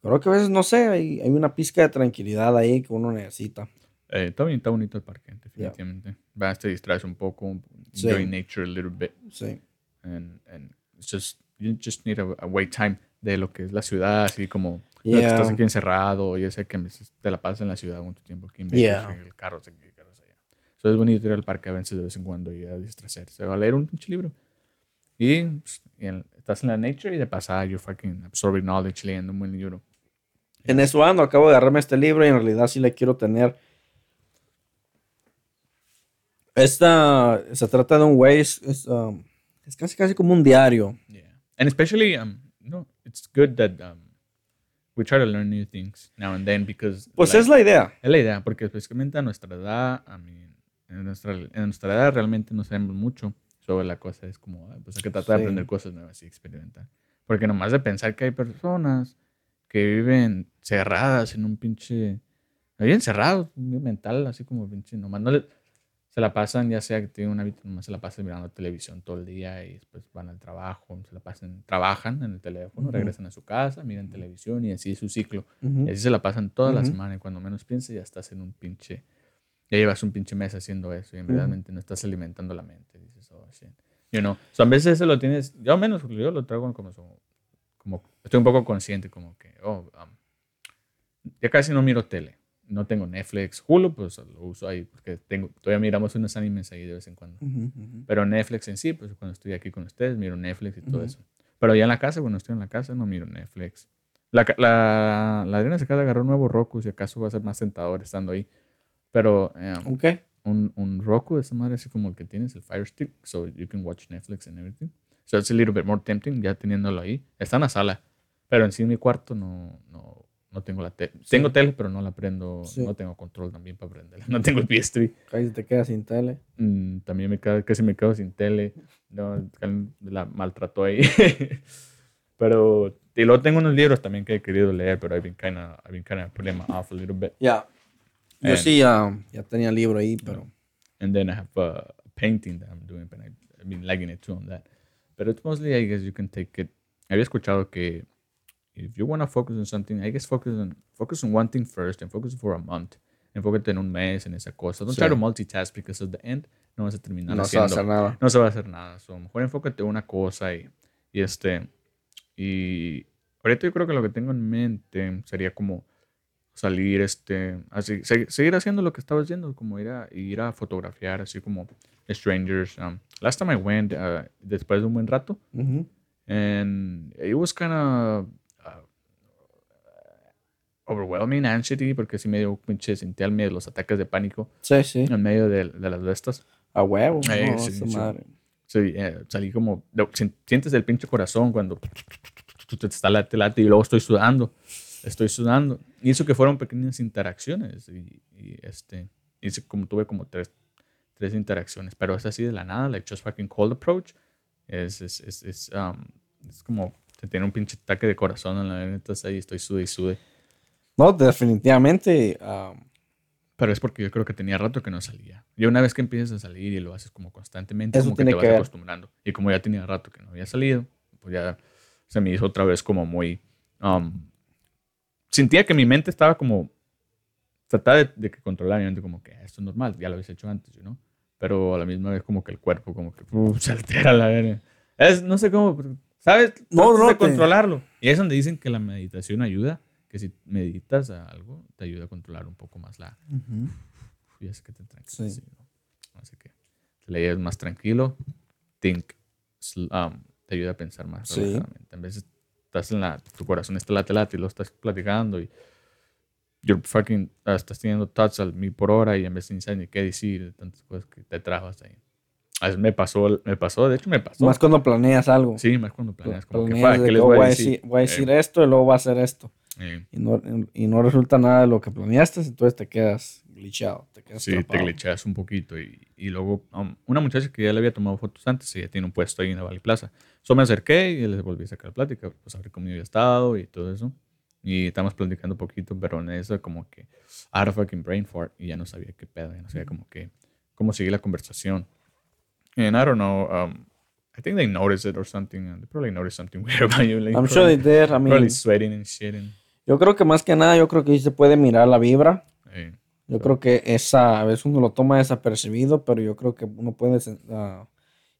Creo 0.00 0.20
que 0.20 0.28
a 0.28 0.32
veces, 0.32 0.48
no 0.48 0.62
sé, 0.62 0.88
hay, 0.88 1.20
hay 1.20 1.30
una 1.30 1.54
pizca 1.54 1.82
de 1.82 1.88
tranquilidad 1.88 2.56
ahí 2.56 2.82
que 2.82 2.92
uno 2.92 3.10
necesita. 3.10 3.68
Eh, 4.10 4.26
está, 4.28 4.44
bien, 4.44 4.58
está 4.58 4.70
bonito 4.70 4.96
el 4.96 5.02
parque, 5.02 5.34
definitivamente. 5.42 6.14
Vas, 6.34 6.58
te 6.58 6.68
distraes 6.68 7.02
un 7.04 7.14
poco, 7.16 7.58
Sí. 7.92 8.08
enjoy 8.08 8.26
nature 8.26 8.62
a 8.62 8.66
little 8.66 8.90
bit. 8.96 9.10
Sí. 9.30 9.60
And, 10.02 10.38
and 10.46 10.70
it's 10.96 11.10
just, 11.10 11.40
you 11.58 11.76
just 11.82 12.06
need 12.06 12.20
a, 12.20 12.34
a 12.38 12.46
wait 12.46 12.70
time 12.74 12.98
de 13.20 13.36
lo 13.36 13.52
que 13.52 13.64
es 13.64 13.72
la 13.72 13.82
ciudad, 13.82 14.24
así 14.26 14.46
como 14.46 14.82
no, 15.10 15.16
que 15.16 15.20
Yeah. 15.22 15.34
estás 15.36 15.50
aquí 15.50 15.62
encerrado. 15.62 16.36
Yo 16.38 16.50
sé 16.50 16.66
que 16.66 16.78
te 17.20 17.30
la 17.30 17.40
pasas 17.40 17.60
en 17.62 17.68
la 17.68 17.76
ciudad 17.76 18.02
mucho 18.02 18.22
tiempo 18.22 18.48
aquí 18.48 18.62
en 18.62 18.70
Yeah. 18.70 19.06
Vegas, 19.08 19.26
el 19.26 19.34
carro 19.34 19.58
aquí, 19.58 19.70
el 19.82 19.92
carro 19.94 20.10
allá. 20.10 20.34
So 20.76 20.90
es 20.90 20.96
bonito 20.96 21.26
ir 21.26 21.32
al 21.32 21.42
parque 21.44 21.68
a 21.68 21.72
veces 21.72 21.98
de 21.98 22.04
vez 22.04 22.16
en 22.16 22.24
cuando 22.24 22.52
y 22.54 22.64
a 22.64 22.76
distraerse, 22.76 23.42
a 23.44 23.56
leer 23.56 23.74
un 23.74 23.86
pinche 23.86 24.10
libro. 24.10 24.30
Y, 25.18 25.42
pues, 25.44 25.82
y 25.98 26.06
en- 26.06 26.24
estás 26.36 26.62
en 26.62 26.68
la 26.68 26.76
nature 26.76 27.14
y 27.14 27.18
de 27.18 27.26
pasada 27.26 27.64
you're 27.64 27.78
fucking 27.78 28.24
absorbing 28.26 28.62
knowledge 28.64 29.04
leyendo 29.06 29.32
un 29.32 29.38
buen 29.40 29.52
libro. 29.52 29.82
En 30.64 30.78
eso 30.80 31.02
ando, 31.04 31.22
acabo 31.22 31.48
de 31.48 31.56
agarrarme 31.56 31.80
este 31.80 31.96
libro 31.96 32.24
y 32.24 32.28
en 32.28 32.34
realidad 32.34 32.66
sí 32.68 32.78
le 32.80 32.92
quiero 32.94 33.16
tener. 33.16 33.56
Esta 36.54 37.42
se 37.52 37.68
trata 37.68 37.98
de 37.98 38.04
un 38.04 38.16
güey, 38.16 38.40
es, 38.40 38.60
es, 38.62 38.86
um, 38.86 39.22
es 39.64 39.76
casi 39.76 39.96
casi 39.96 40.14
como 40.14 40.32
un 40.32 40.42
diario. 40.42 40.98
Yeah. 41.06 41.40
And 41.56 41.68
especially, 41.68 42.16
um, 42.16 42.40
no, 42.60 42.86
it's 43.04 43.28
good 43.32 43.54
that 43.56 43.80
um, 43.80 44.00
we 44.98 45.04
try 45.04 45.18
to 45.18 45.24
learn 45.24 45.48
new 45.48 45.64
things 45.64 46.12
now 46.16 46.34
and 46.34 46.44
then 46.44 46.66
because 46.66 47.08
Pues 47.14 47.30
like, 47.32 47.40
es 47.40 47.48
la 47.48 47.60
idea. 47.60 47.92
es 48.02 48.10
la 48.10 48.18
idea, 48.18 48.44
porque 48.44 48.64
específicamente 48.66 49.16
a 49.18 49.22
nuestra 49.22 49.54
edad, 49.56 50.02
a 50.06 50.18
mí, 50.18 50.32
en 50.88 51.04
nuestra, 51.04 51.32
en 51.34 51.64
nuestra 51.64 51.94
edad 51.94 52.12
realmente 52.12 52.52
no 52.54 52.64
sabemos 52.64 52.94
mucho 52.96 53.34
sobre 53.60 53.86
la 53.86 53.98
cosa. 53.98 54.26
Es 54.26 54.38
como, 54.38 54.68
pues 54.84 54.96
hay 54.96 55.02
que 55.02 55.10
tratar 55.10 55.36
de 55.36 55.40
Sí. 55.40 55.44
aprender 55.44 55.66
cosas 55.66 55.92
nuevas 55.94 56.22
y 56.22 56.26
experimentar. 56.26 56.88
Porque 57.26 57.46
nomás 57.46 57.72
de 57.72 57.78
pensar 57.80 58.16
que 58.16 58.24
hay 58.24 58.30
personas 58.32 59.16
que 59.68 59.84
viven 59.86 60.50
cerradas 60.60 61.34
en 61.34 61.44
un 61.44 61.56
pinche... 61.56 62.20
Viven 62.78 63.00
cerrados, 63.00 63.48
mental, 63.56 64.26
así 64.26 64.44
como 64.44 64.68
pinche... 64.70 64.96
Nomás 64.96 65.20
no 65.20 65.30
le- 65.32 65.46
se 66.18 66.22
la 66.22 66.32
pasan, 66.32 66.68
ya 66.68 66.80
sea 66.80 67.00
que 67.00 67.06
tienen 67.06 67.30
un 67.30 67.38
hábito, 67.38 67.60
nomás 67.62 67.84
se 67.84 67.92
la 67.92 67.98
pasan 67.98 68.24
mirando 68.24 68.48
televisión 68.48 69.02
todo 69.02 69.18
el 69.18 69.24
día 69.24 69.64
y 69.64 69.74
después 69.74 70.02
van 70.12 70.28
al 70.28 70.40
trabajo, 70.40 71.00
se 71.08 71.14
la 71.14 71.20
pasan, 71.20 71.62
trabajan 71.64 72.20
en 72.24 72.32
el 72.32 72.40
teléfono, 72.40 72.88
Ujú. 72.88 72.96
regresan 72.96 73.26
a 73.26 73.30
su 73.30 73.44
casa, 73.44 73.84
miran 73.84 74.10
televisión 74.10 74.64
y 74.64 74.72
así 74.72 74.90
es 74.90 74.98
su 74.98 75.08
ciclo. 75.08 75.44
Ujú. 75.62 75.86
Y 75.86 75.90
así 75.90 76.00
se 76.02 76.10
la 76.10 76.20
pasan 76.20 76.50
toda 76.50 76.72
la 76.72 76.80
Ujú. 76.80 76.90
semana 76.90 77.14
y 77.14 77.18
cuando 77.18 77.38
menos 77.38 77.64
pienses 77.64 77.94
ya 77.94 78.02
estás 78.02 78.32
en 78.32 78.40
un 78.40 78.52
pinche... 78.52 79.04
Ya 79.70 79.78
llevas 79.78 80.02
un 80.02 80.10
pinche 80.10 80.34
mes 80.34 80.56
haciendo 80.56 80.92
eso 80.92 81.16
y 81.16 81.22
realmente 81.22 81.70
no 81.70 81.78
estás 81.78 82.02
alimentando 82.02 82.52
la 82.52 82.62
mente. 82.62 82.98
Dices, 82.98 83.30
oh, 83.30 83.46
shit. 83.52 83.68
You 84.10 84.18
know, 84.18 84.36
so, 84.50 84.64
a 84.64 84.66
veces 84.66 84.94
eso 84.94 85.06
lo 85.06 85.20
tienes... 85.20 85.54
Yo 85.62 85.74
al 85.74 85.78
menos 85.78 86.02
yo 86.02 86.32
lo 86.32 86.44
traigo 86.44 86.74
como... 86.74 86.92
como 87.76 88.02
estoy 88.24 88.38
un 88.38 88.44
poco 88.44 88.64
consciente 88.64 89.08
como 89.08 89.38
que, 89.38 89.54
oh, 89.62 89.88
um, 90.02 91.30
ya 91.40 91.48
casi 91.48 91.72
no 91.72 91.80
miro 91.80 92.04
tele. 92.06 92.34
No 92.68 92.86
tengo 92.86 93.06
Netflix, 93.06 93.64
Hulu, 93.66 93.94
pues 93.94 94.18
lo 94.18 94.42
uso 94.42 94.68
ahí 94.68 94.84
porque 94.84 95.16
tengo, 95.16 95.50
todavía 95.60 95.80
miramos 95.80 96.14
unos 96.14 96.36
animes 96.36 96.70
ahí 96.72 96.84
de 96.86 96.94
vez 96.94 97.06
en 97.08 97.14
cuando. 97.14 97.38
Ujú, 97.40 97.72
ujú. 97.74 98.04
Pero 98.06 98.26
Netflix 98.26 98.68
en 98.68 98.76
sí, 98.76 98.92
pues 98.92 99.14
cuando 99.14 99.32
estoy 99.32 99.52
aquí 99.54 99.70
con 99.70 99.84
ustedes, 99.84 100.16
miro 100.18 100.36
Netflix 100.36 100.78
y 100.78 100.82
todo 100.82 100.98
Ujú. 100.98 101.06
eso. 101.06 101.18
Pero 101.58 101.74
ya 101.74 101.84
en 101.84 101.88
la 101.88 101.98
casa, 101.98 102.20
cuando 102.20 102.36
estoy 102.38 102.52
en 102.52 102.60
la 102.60 102.68
casa, 102.68 102.94
no 102.94 103.06
miro 103.06 103.26
Netflix. 103.26 103.88
La, 104.30 104.44
la, 104.58 105.44
la 105.46 105.56
Adriana 105.58 105.78
se 105.78 105.84
acaba 105.84 105.98
de 106.00 106.04
agarrar 106.04 106.20
un 106.20 106.28
nuevo 106.28 106.46
Roku, 106.48 106.82
si 106.82 106.88
acaso 106.90 107.20
va 107.20 107.28
a 107.28 107.30
ser 107.30 107.42
más 107.42 107.58
tentador 107.58 108.02
estando 108.02 108.32
ahí. 108.32 108.46
Pero 109.10 109.52
eh, 109.56 109.74
Ok. 109.86 110.04
un, 110.44 110.72
un 110.76 111.02
Roku, 111.02 111.38
esa 111.38 111.54
madre 111.54 111.74
así 111.76 111.88
como 111.88 112.08
el 112.10 112.14
que 112.14 112.24
tienes, 112.24 112.54
el 112.54 112.62
Fire 112.62 112.86
Stick, 112.86 113.10
so 113.22 113.46
you 113.48 113.66
can 113.66 113.84
watch 113.84 114.08
Netflix 114.10 114.46
and 114.46 114.58
everything. 114.58 114.88
So 115.24 115.38
it's 115.38 115.50
a 115.50 115.54
little 115.54 115.72
bit 115.74 115.84
more 115.84 116.00
tempting 116.04 116.42
ya 116.42 116.54
teniéndolo 116.54 117.00
ahí. 117.00 117.24
Está 117.38 117.56
en 117.56 117.62
la 117.62 117.68
sala, 117.68 118.02
pero 118.48 118.64
en 118.64 118.72
sí 118.72 118.82
en 118.82 118.88
mi 118.90 118.96
cuarto 118.96 119.34
no, 119.34 119.80
no, 119.90 120.26
no 120.50 120.62
tengo 120.62 120.82
la 120.82 120.90
tele. 120.90 121.12
Tengo 121.28 121.52
tele, 121.52 121.72
pero 121.72 121.88
no 121.88 122.00
la 122.00 122.10
prendo, 122.12 122.64
Sí. 122.64 122.84
no 122.84 122.94
tengo 122.94 123.14
control 123.16 123.52
también 123.52 123.76
para 123.76 123.90
prenderla. 123.92 124.24
No 124.28 124.40
tengo 124.40 124.60
el 124.60 124.66
PS3. 124.68 125.12
Casi 125.30 125.50
te 125.50 125.64
quedas 125.66 125.88
sin 125.88 126.04
tele. 126.04 126.38
Mm, 126.56 126.98
también 127.00 127.30
me 127.30 127.38
quedo, 127.38 127.64
casi 127.64 127.82
me 127.82 127.94
quedo 127.94 128.14
sin 128.14 128.32
tele. 128.32 128.72
No, 129.10 129.48
la 130.02 130.24
maltrató 130.24 130.84
ahí. 130.84 131.00
pero, 132.36 132.96
y 133.14 133.24
luego 133.24 133.42
tengo 133.42 133.58
unos 133.58 133.74
libros 133.74 134.00
también 134.00 134.24
que 134.24 134.36
he 134.36 134.42
querido 134.42 134.72
leer, 134.72 134.98
pero 134.98 135.14
I've 135.16 135.22
been 135.22 135.34
kind 135.34 135.58
of, 135.58 135.78
I've 135.84 135.92
been 135.92 136.04
kind 136.04 136.20
of 136.20 136.30
putting 136.32 136.56
them 136.58 136.64
off 136.74 136.92
a 136.92 136.94
little 136.94 137.14
bit. 137.16 137.34
Ya. 137.40 137.66
Yo 138.40 138.50
And- 138.50 138.58
sí 138.58 138.78
ya, 138.78 139.18
ya 139.32 139.42
tenía 139.42 139.72
libro 139.72 139.98
ahí, 139.98 140.16
pero. 140.16 140.46
And 141.00 141.12
then 141.14 141.28
I 141.28 141.32
have 141.34 141.48
a 141.56 141.94
painting 142.14 142.58
that 142.60 142.68
I'm 142.70 142.86
doing, 142.86 143.06
but 143.08 143.20
I, 143.20 143.26
I've 143.60 143.68
been 143.68 143.86
lagging 143.86 144.10
it 144.10 144.20
too 144.20 144.34
on 144.34 144.46
that. 144.46 144.64
But 145.16 145.28
it's 145.28 145.44
mostly, 145.44 145.74
I 145.74 145.84
guess, 145.86 146.02
you 146.02 146.12
can 146.12 146.28
take 146.28 146.60
it. 146.62 146.70
Había 147.08 147.22
escuchado 147.22 147.70
que 147.70 148.04
if 148.78 148.96
you 148.96 149.06
want 149.06 149.22
to 149.22 149.26
focus 149.26 149.56
on 149.56 149.66
something, 149.66 150.00
I 150.02 150.10
guess 150.10 150.26
focus 150.26 150.54
on 150.54 150.76
focus 150.94 151.22
on 151.24 151.34
one 151.34 151.48
thing 151.48 151.64
first 151.64 152.02
and 152.02 152.10
focus 152.10 152.34
for 152.34 152.54
a 152.54 152.58
month. 152.58 152.96
Enfócate 153.34 153.70
en 153.70 153.78
un 153.78 153.90
mes 153.92 154.26
en 154.26 154.34
esa 154.34 154.52
cosa. 154.52 154.84
Don't 154.84 154.96
try 154.96 155.08
to 155.08 155.16
multitask 155.16 155.72
because 155.74 156.02
at 156.02 156.10
the 156.10 156.18
end 156.26 156.46
no 156.76 156.84
vas 156.84 156.94
a 156.94 156.98
terminar 156.98 157.36
No 157.36 157.44
se 157.44 157.56
va 157.58 157.64
a 157.64 157.66
hacer 157.66 157.84
nada. 157.84 158.18
no 158.20 158.28
se 158.30 158.38
va 158.38 158.46
a 158.46 158.48
hacer 158.48 158.66
nada. 158.68 158.98
So, 159.00 159.18
mejor 159.18 159.42
enfócate 159.42 159.82
en 159.82 159.88
una 159.88 160.06
cosa 160.06 160.54
y, 160.54 160.68
y 161.12 161.20
este. 161.20 161.68
Y 162.36 163.06
ahorita 163.44 163.66
yo 163.66 163.72
creo 163.72 163.86
que 163.86 163.92
lo 163.92 164.02
que 164.02 164.08
tengo 164.08 164.30
en 164.30 164.48
mente 164.48 165.22
sería 165.26 165.52
como 165.54 165.84
salir, 166.54 167.00
este, 167.00 167.58
así, 167.70 168.02
se- 168.02 168.28
seguir 168.30 168.54
haciendo 168.56 168.82
lo 168.82 168.92
que 168.92 169.00
estaba 169.00 169.20
haciendo, 169.20 169.54
como 169.54 169.78
ir 169.78 169.88
a, 169.88 170.08
ir 170.10 170.40
a 170.40 170.52
fotografiar, 170.52 171.20
así 171.20 171.40
como 171.40 171.66
strangers. 172.10 172.76
Um, 172.78 172.98
last 173.20 173.38
time 173.38 173.52
I 173.52 173.56
went, 173.56 173.92
uh, 173.92 174.22
después 174.40 174.80
de 174.80 174.86
un 174.86 174.94
buen 174.94 175.06
rato, 175.06 175.38
and 176.26 177.14
it 177.18 177.34
was 177.34 177.52
kind 177.52 177.72
of 177.72 178.26
overwhelming, 180.88 181.44
anxiety, 181.46 181.94
porque 181.94 182.18
sí 182.18 182.28
me 182.28 182.38
dio 182.38 182.56
pinche, 182.56 182.96
sentía 182.96 183.26
el 183.26 183.32
miedo, 183.32 183.50
los 183.50 183.68
ataques 183.68 183.96
de 183.98 184.06
pánico 184.06 184.50
Sí, 184.60 184.82
sí. 184.82 185.04
en 185.08 185.22
medio 185.22 185.48
de, 185.48 185.68
de 185.68 185.90
las 185.90 186.02
de 186.02 186.12
estas. 186.12 186.46
A 186.72 186.82
huevo. 186.82 187.20
Eh, 187.30 187.50
no, 187.50 187.58
sí, 187.58 187.70
esa 187.70 187.86
sí. 187.86 187.96
madre. 187.96 188.24
Sí, 188.66 188.78
eh, 188.96 189.20
salí 189.28 189.50
como, 189.50 189.84
sientes 190.46 190.72
el 190.74 190.84
pinche 190.84 191.06
corazón 191.06 191.52
cuando 191.52 191.78
te 192.78 192.86
está 192.86 193.08
late, 193.08 193.36
late 193.36 193.62
y 193.62 193.64
luego 193.64 193.82
estoy 193.82 194.00
sudando, 194.00 194.52
estoy 195.02 195.28
sudando. 195.30 195.80
Y 196.02 196.10
eso 196.10 196.26
que 196.26 196.34
fueron 196.34 196.58
pequeñas 196.58 197.00
interacciones 197.00 197.88
y, 197.88 198.22
y, 198.36 198.58
este, 198.62 199.08
hice 199.40 199.66
como, 199.66 199.86
tuve 199.86 200.04
como 200.06 200.26
tres, 200.26 200.52
tres 201.14 201.32
interacciones, 201.32 201.94
pero 201.94 202.14
es 202.14 202.26
así 202.26 202.44
de 202.44 202.52
la 202.52 202.64
nada, 202.64 202.90
like 202.90 203.06
just 203.08 203.24
fucking 203.24 203.48
cold 203.48 203.72
approach, 203.72 204.12
es, 204.66 205.00
es, 205.00 205.20
es, 205.20 205.42
es, 205.44 205.70
um, 205.74 206.04
es 206.46 206.62
como, 206.62 206.94
te 207.18 207.26
tiene 207.26 207.46
un 207.46 207.52
pinche 207.52 207.78
ataque 207.82 208.06
de 208.06 208.14
corazón 208.14 208.58
en 208.58 208.68
la 208.68 208.84
neta, 208.86 209.14
ahí, 209.24 209.38
estoy 209.38 209.58
sude 209.58 209.82
y 209.82 209.86
sude. 209.86 210.18
No, 210.98 211.12
definitivamente. 211.12 212.38
Pero 213.56 213.72
es 213.72 213.80
porque 213.80 214.02
yo 214.02 214.10
creo 214.10 214.24
que 214.24 214.34
tenía 214.34 214.56
rato 214.58 214.82
que 214.82 214.90
no 214.90 215.00
salía. 215.00 215.44
Y 215.56 215.64
una 215.66 215.80
vez 215.80 215.94
que 215.94 216.00
empiezas 216.00 216.30
a 216.32 216.38
salir 216.38 216.72
y 216.74 216.80
lo 216.80 216.94
haces 216.94 217.10
como 217.10 217.32
constantemente, 217.32 217.98
como 218.00 218.14
que 218.16 218.24
te 218.24 218.34
vas 218.34 218.42
que 218.44 218.54
acostumbrando. 218.54 219.10
Y 219.24 219.32
como 219.32 219.50
ya 219.50 219.60
tenía 219.60 219.84
rato 219.86 220.10
que 220.10 220.22
no 220.22 220.30
había 220.30 220.46
salido, 220.46 220.84
pues 221.20 221.32
ya 221.34 221.56
se 222.06 222.20
me 222.20 222.30
hizo 222.30 222.46
otra 222.46 222.64
vez 222.64 222.82
como 222.82 223.04
muy... 223.04 223.40
um, 223.80 224.12
sentía 225.28 225.64
que 225.64 225.74
mi 225.74 225.86
mente 225.86 226.10
estaba 226.10 226.36
como... 226.36 226.70
Trataba 227.66 227.98
de, 227.98 228.10
de 228.16 228.30
que 228.30 228.40
controlar 228.40 228.78
mi 228.78 228.86
mente 228.86 229.02
como 229.02 229.22
que 229.22 229.34
"Ah, 229.34 229.42
esto 229.44 229.60
es 229.60 229.64
normal, 229.64 229.96
ya 229.98 230.08
lo 230.08 230.14
habías 230.14 230.30
hecho 230.30 230.48
antes, 230.48 230.76
¿no? 230.82 230.96
Pero 231.36 231.74
a 231.74 231.78
la 231.78 231.84
misma 231.84 232.10
vez 232.10 232.22
como 232.22 232.42
que 232.42 232.50
el 232.52 232.58
cuerpo 232.58 232.94
como 232.94 233.12
que 233.12 233.24
uf, 233.30 233.58
se 233.60 233.72
altera 233.72 234.12
la 234.12 234.28
verga. 234.28 234.62
Es, 234.96 235.22
no 235.22 235.36
sé 235.36 235.50
cómo, 235.50 235.76
¿sabes? 236.18 236.54
No, 236.70 236.96
no, 236.96 237.08
de 237.08 237.16
controlarlo. 237.16 237.82
Y 238.00 238.08
es 238.08 238.16
donde 238.18 238.36
dicen 238.36 238.56
que 238.56 238.70
la 238.70 238.78
meditación 238.78 239.42
ayuda, 239.42 239.80
que 240.08 240.18
si 240.18 240.32
meditas 240.44 241.10
a 241.10 241.24
algo, 241.26 241.64
te 241.76 241.84
ayuda 241.84 242.04
a 242.04 242.08
controlar 242.08 242.46
un 242.46 242.54
poco 242.54 242.78
más 242.78 242.98
la, 242.98 243.18
y 244.40 244.48
hace 244.48 244.62
que 244.62 244.72
te 244.72 244.84
tranquilices. 244.84 245.34
Sí. 245.36 245.42
¿no? 245.58 246.20
Así 246.20 246.36
que 246.36 246.50
te 247.04 247.12
lees 247.12 247.38
más 247.38 247.58
tranquilo, 247.58 248.16
think, 248.80 249.12
um, 249.90 250.22
te 250.46 250.54
ayuda 250.54 250.70
a 250.72 250.76
pensar 250.76 251.06
más 251.06 251.28
Sí. 251.28 251.40
relajadamente. 251.40 251.94
En 251.94 252.02
vez 252.02 252.16
estás 252.64 252.90
en 252.92 253.00
la, 253.00 253.18
tu 253.36 253.44
corazón 253.44 253.76
está 253.76 253.92
late 253.92 254.12
late 254.14 254.36
y 254.36 254.40
lo 254.40 254.46
estás 254.46 254.70
platicando 254.70 255.40
y 255.40 255.50
you're 256.62 256.82
fucking, 256.84 257.30
ah, 257.44 257.54
estás 257.54 257.78
teniendo 257.78 258.08
thoughts 258.08 258.40
al 258.40 258.52
mil 258.52 258.72
por 258.72 258.90
hora 258.90 259.16
y 259.16 259.24
en 259.24 259.34
vez 259.34 259.48
de 259.48 259.60
sabes 259.60 259.78
ni 259.78 259.86
qué 259.88 260.02
decir, 260.02 260.54
tantas 260.56 260.82
cosas 260.82 261.06
que 261.06 261.22
te 261.22 261.38
trabas 261.40 261.80
ahí. 261.82 261.96
A 262.60 262.66
veces 262.66 262.80
me 262.80 262.92
pasó, 262.92 263.40
me 263.44 263.56
pasó, 263.56 263.88
de 263.88 263.96
hecho 263.96 264.10
me 264.10 264.18
pasó. 264.20 264.44
Más 264.44 264.58
cuando 264.58 264.82
planeas 264.82 265.28
algo. 265.28 265.56
sí, 265.58 265.78
más 265.78 265.92
cuando 265.92 266.12
planeas, 266.14 266.44
como 266.46 266.64
que, 266.64 266.72
Planeas 266.72 266.88
"Fuck, 266.88 266.98
de 266.98 266.98
¿qué 267.02 267.06
que, 267.06 267.12
les 267.12 267.22
voy 267.22 267.34
a 267.34 267.36
voy 267.36 267.46
a 267.46 267.48
decir? 267.50 267.80
voy 267.84 267.98
a 267.98 268.00
decir 268.02 268.30
Eh, 268.30 268.38
esto 268.40 268.64
y 268.64 268.66
luego 268.66 268.84
voy 268.84 268.92
a 268.94 268.96
hacer 268.96 269.18
esto. 269.18 269.52
Y 270.10 270.18
no, 270.18 270.42
y 270.74 270.86
no 270.88 271.02
resulta 271.02 271.38
nada 271.38 271.60
de 271.62 271.66
lo 271.68 271.80
que 271.80 271.90
planeaste, 271.90 272.40
entonces 272.40 272.74
te 272.74 272.88
quedas 272.88 273.44
glitchado. 273.48 274.08
Te 274.12 274.22
quedas 274.22 274.42
Sí, 274.42 274.50
te 274.52 274.58
atrapado. 274.58 274.84
glitcheas 274.84 275.24
un 275.26 275.34
poquito. 275.34 275.78
Y, 275.78 276.00
y 276.16 276.30
luego, 276.30 276.64
um, 276.72 276.96
una 277.06 277.20
muchacha 277.20 277.50
que 277.52 277.62
ya 277.62 277.72
le 277.72 277.78
había 277.78 277.92
tomado 277.92 278.16
fotos 278.16 278.46
antes, 278.48 278.74
ella 278.76 278.88
tiene 278.88 279.04
un 279.06 279.12
puesto 279.12 279.42
ahí 279.42 279.50
en 279.50 279.56
la 279.56 279.62
Valley 279.62 279.78
Plaza. 279.80 280.10
So 280.42 280.54
me 280.54 280.62
acerqué 280.62 281.10
y 281.10 281.26
les 281.26 281.42
volví 281.42 281.64
a 281.64 281.68
sacar 281.68 281.92
plática, 281.92 282.30
pues 282.42 282.54
a 282.54 282.58
ver 282.58 282.70
cómo 282.70 282.88
había 282.88 283.02
estado 283.02 283.56
y 283.56 283.66
todo 283.66 283.92
eso. 283.92 284.12
Y 284.62 284.88
estamos 284.88 285.14
platicando 285.14 285.54
un 285.54 285.58
poquito, 285.58 285.98
pero 285.98 286.20
en 286.20 286.30
eso 286.30 286.60
como 286.60 286.88
que 286.90 287.06
out 287.52 287.68
of 287.68 287.76
fucking 287.76 288.02
brain 288.02 288.26
fart 288.26 288.52
y 288.58 288.66
ya 288.68 288.76
no 288.76 288.84
sabía 288.84 289.12
qué 289.16 289.26
pedo, 289.26 289.54
ya 289.54 289.62
no 289.62 289.68
sabía 289.70 289.86
como 289.86 290.08
que 290.08 290.30
cómo 290.74 290.92
seguir 290.92 291.12
la 291.12 291.20
conversación. 291.20 291.86
And 292.76 292.96
I 292.96 293.04
don't 293.04 293.16
know, 293.18 293.48
um, 293.50 293.86
I 294.36 294.40
think 294.42 294.56
they 294.56 294.66
noticed 294.66 295.04
it 295.08 295.16
or 295.16 295.24
something. 295.26 295.58
and 295.68 295.80
They 295.82 295.86
probably 295.86 296.10
noticed 296.10 296.36
something 296.36 296.62
weird 296.64 296.82
about 296.82 297.06
you. 297.06 297.18
Like, 297.20 297.36
I'm 297.36 297.46
sure 297.46 297.66
they 297.66 297.76
probably, 297.76 297.92
did. 298.00 298.10
I 298.12 298.18
mean, 298.18 298.28
probably 298.30 298.50
sweating 298.50 298.92
and 298.92 299.06
shit. 299.06 299.34
Yo 299.88 299.98
creo 299.98 300.14
que 300.14 300.24
más 300.24 300.42
que 300.44 300.54
nada, 300.54 300.76
yo 300.76 300.86
creo 300.86 301.02
que 301.02 301.12
sí 301.12 301.18
se 301.20 301.30
puede 301.32 301.56
mirar 301.56 301.88
la 301.88 301.98
vibra. 301.98 302.44
eh, 302.72 302.92
Yo 303.26 303.40
creo 303.40 303.58
que 303.58 303.82
esa, 303.86 304.38
a 304.40 304.44
veces 304.44 304.64
uno 304.66 304.80
lo 304.80 304.90
toma 304.92 305.18
desapercibido, 305.18 306.04
pero 306.04 306.22
yo 306.22 306.36
creo 306.36 306.54
que 306.54 306.64
uno 306.66 306.92
puede, 306.92 307.18
ah, 307.50 307.86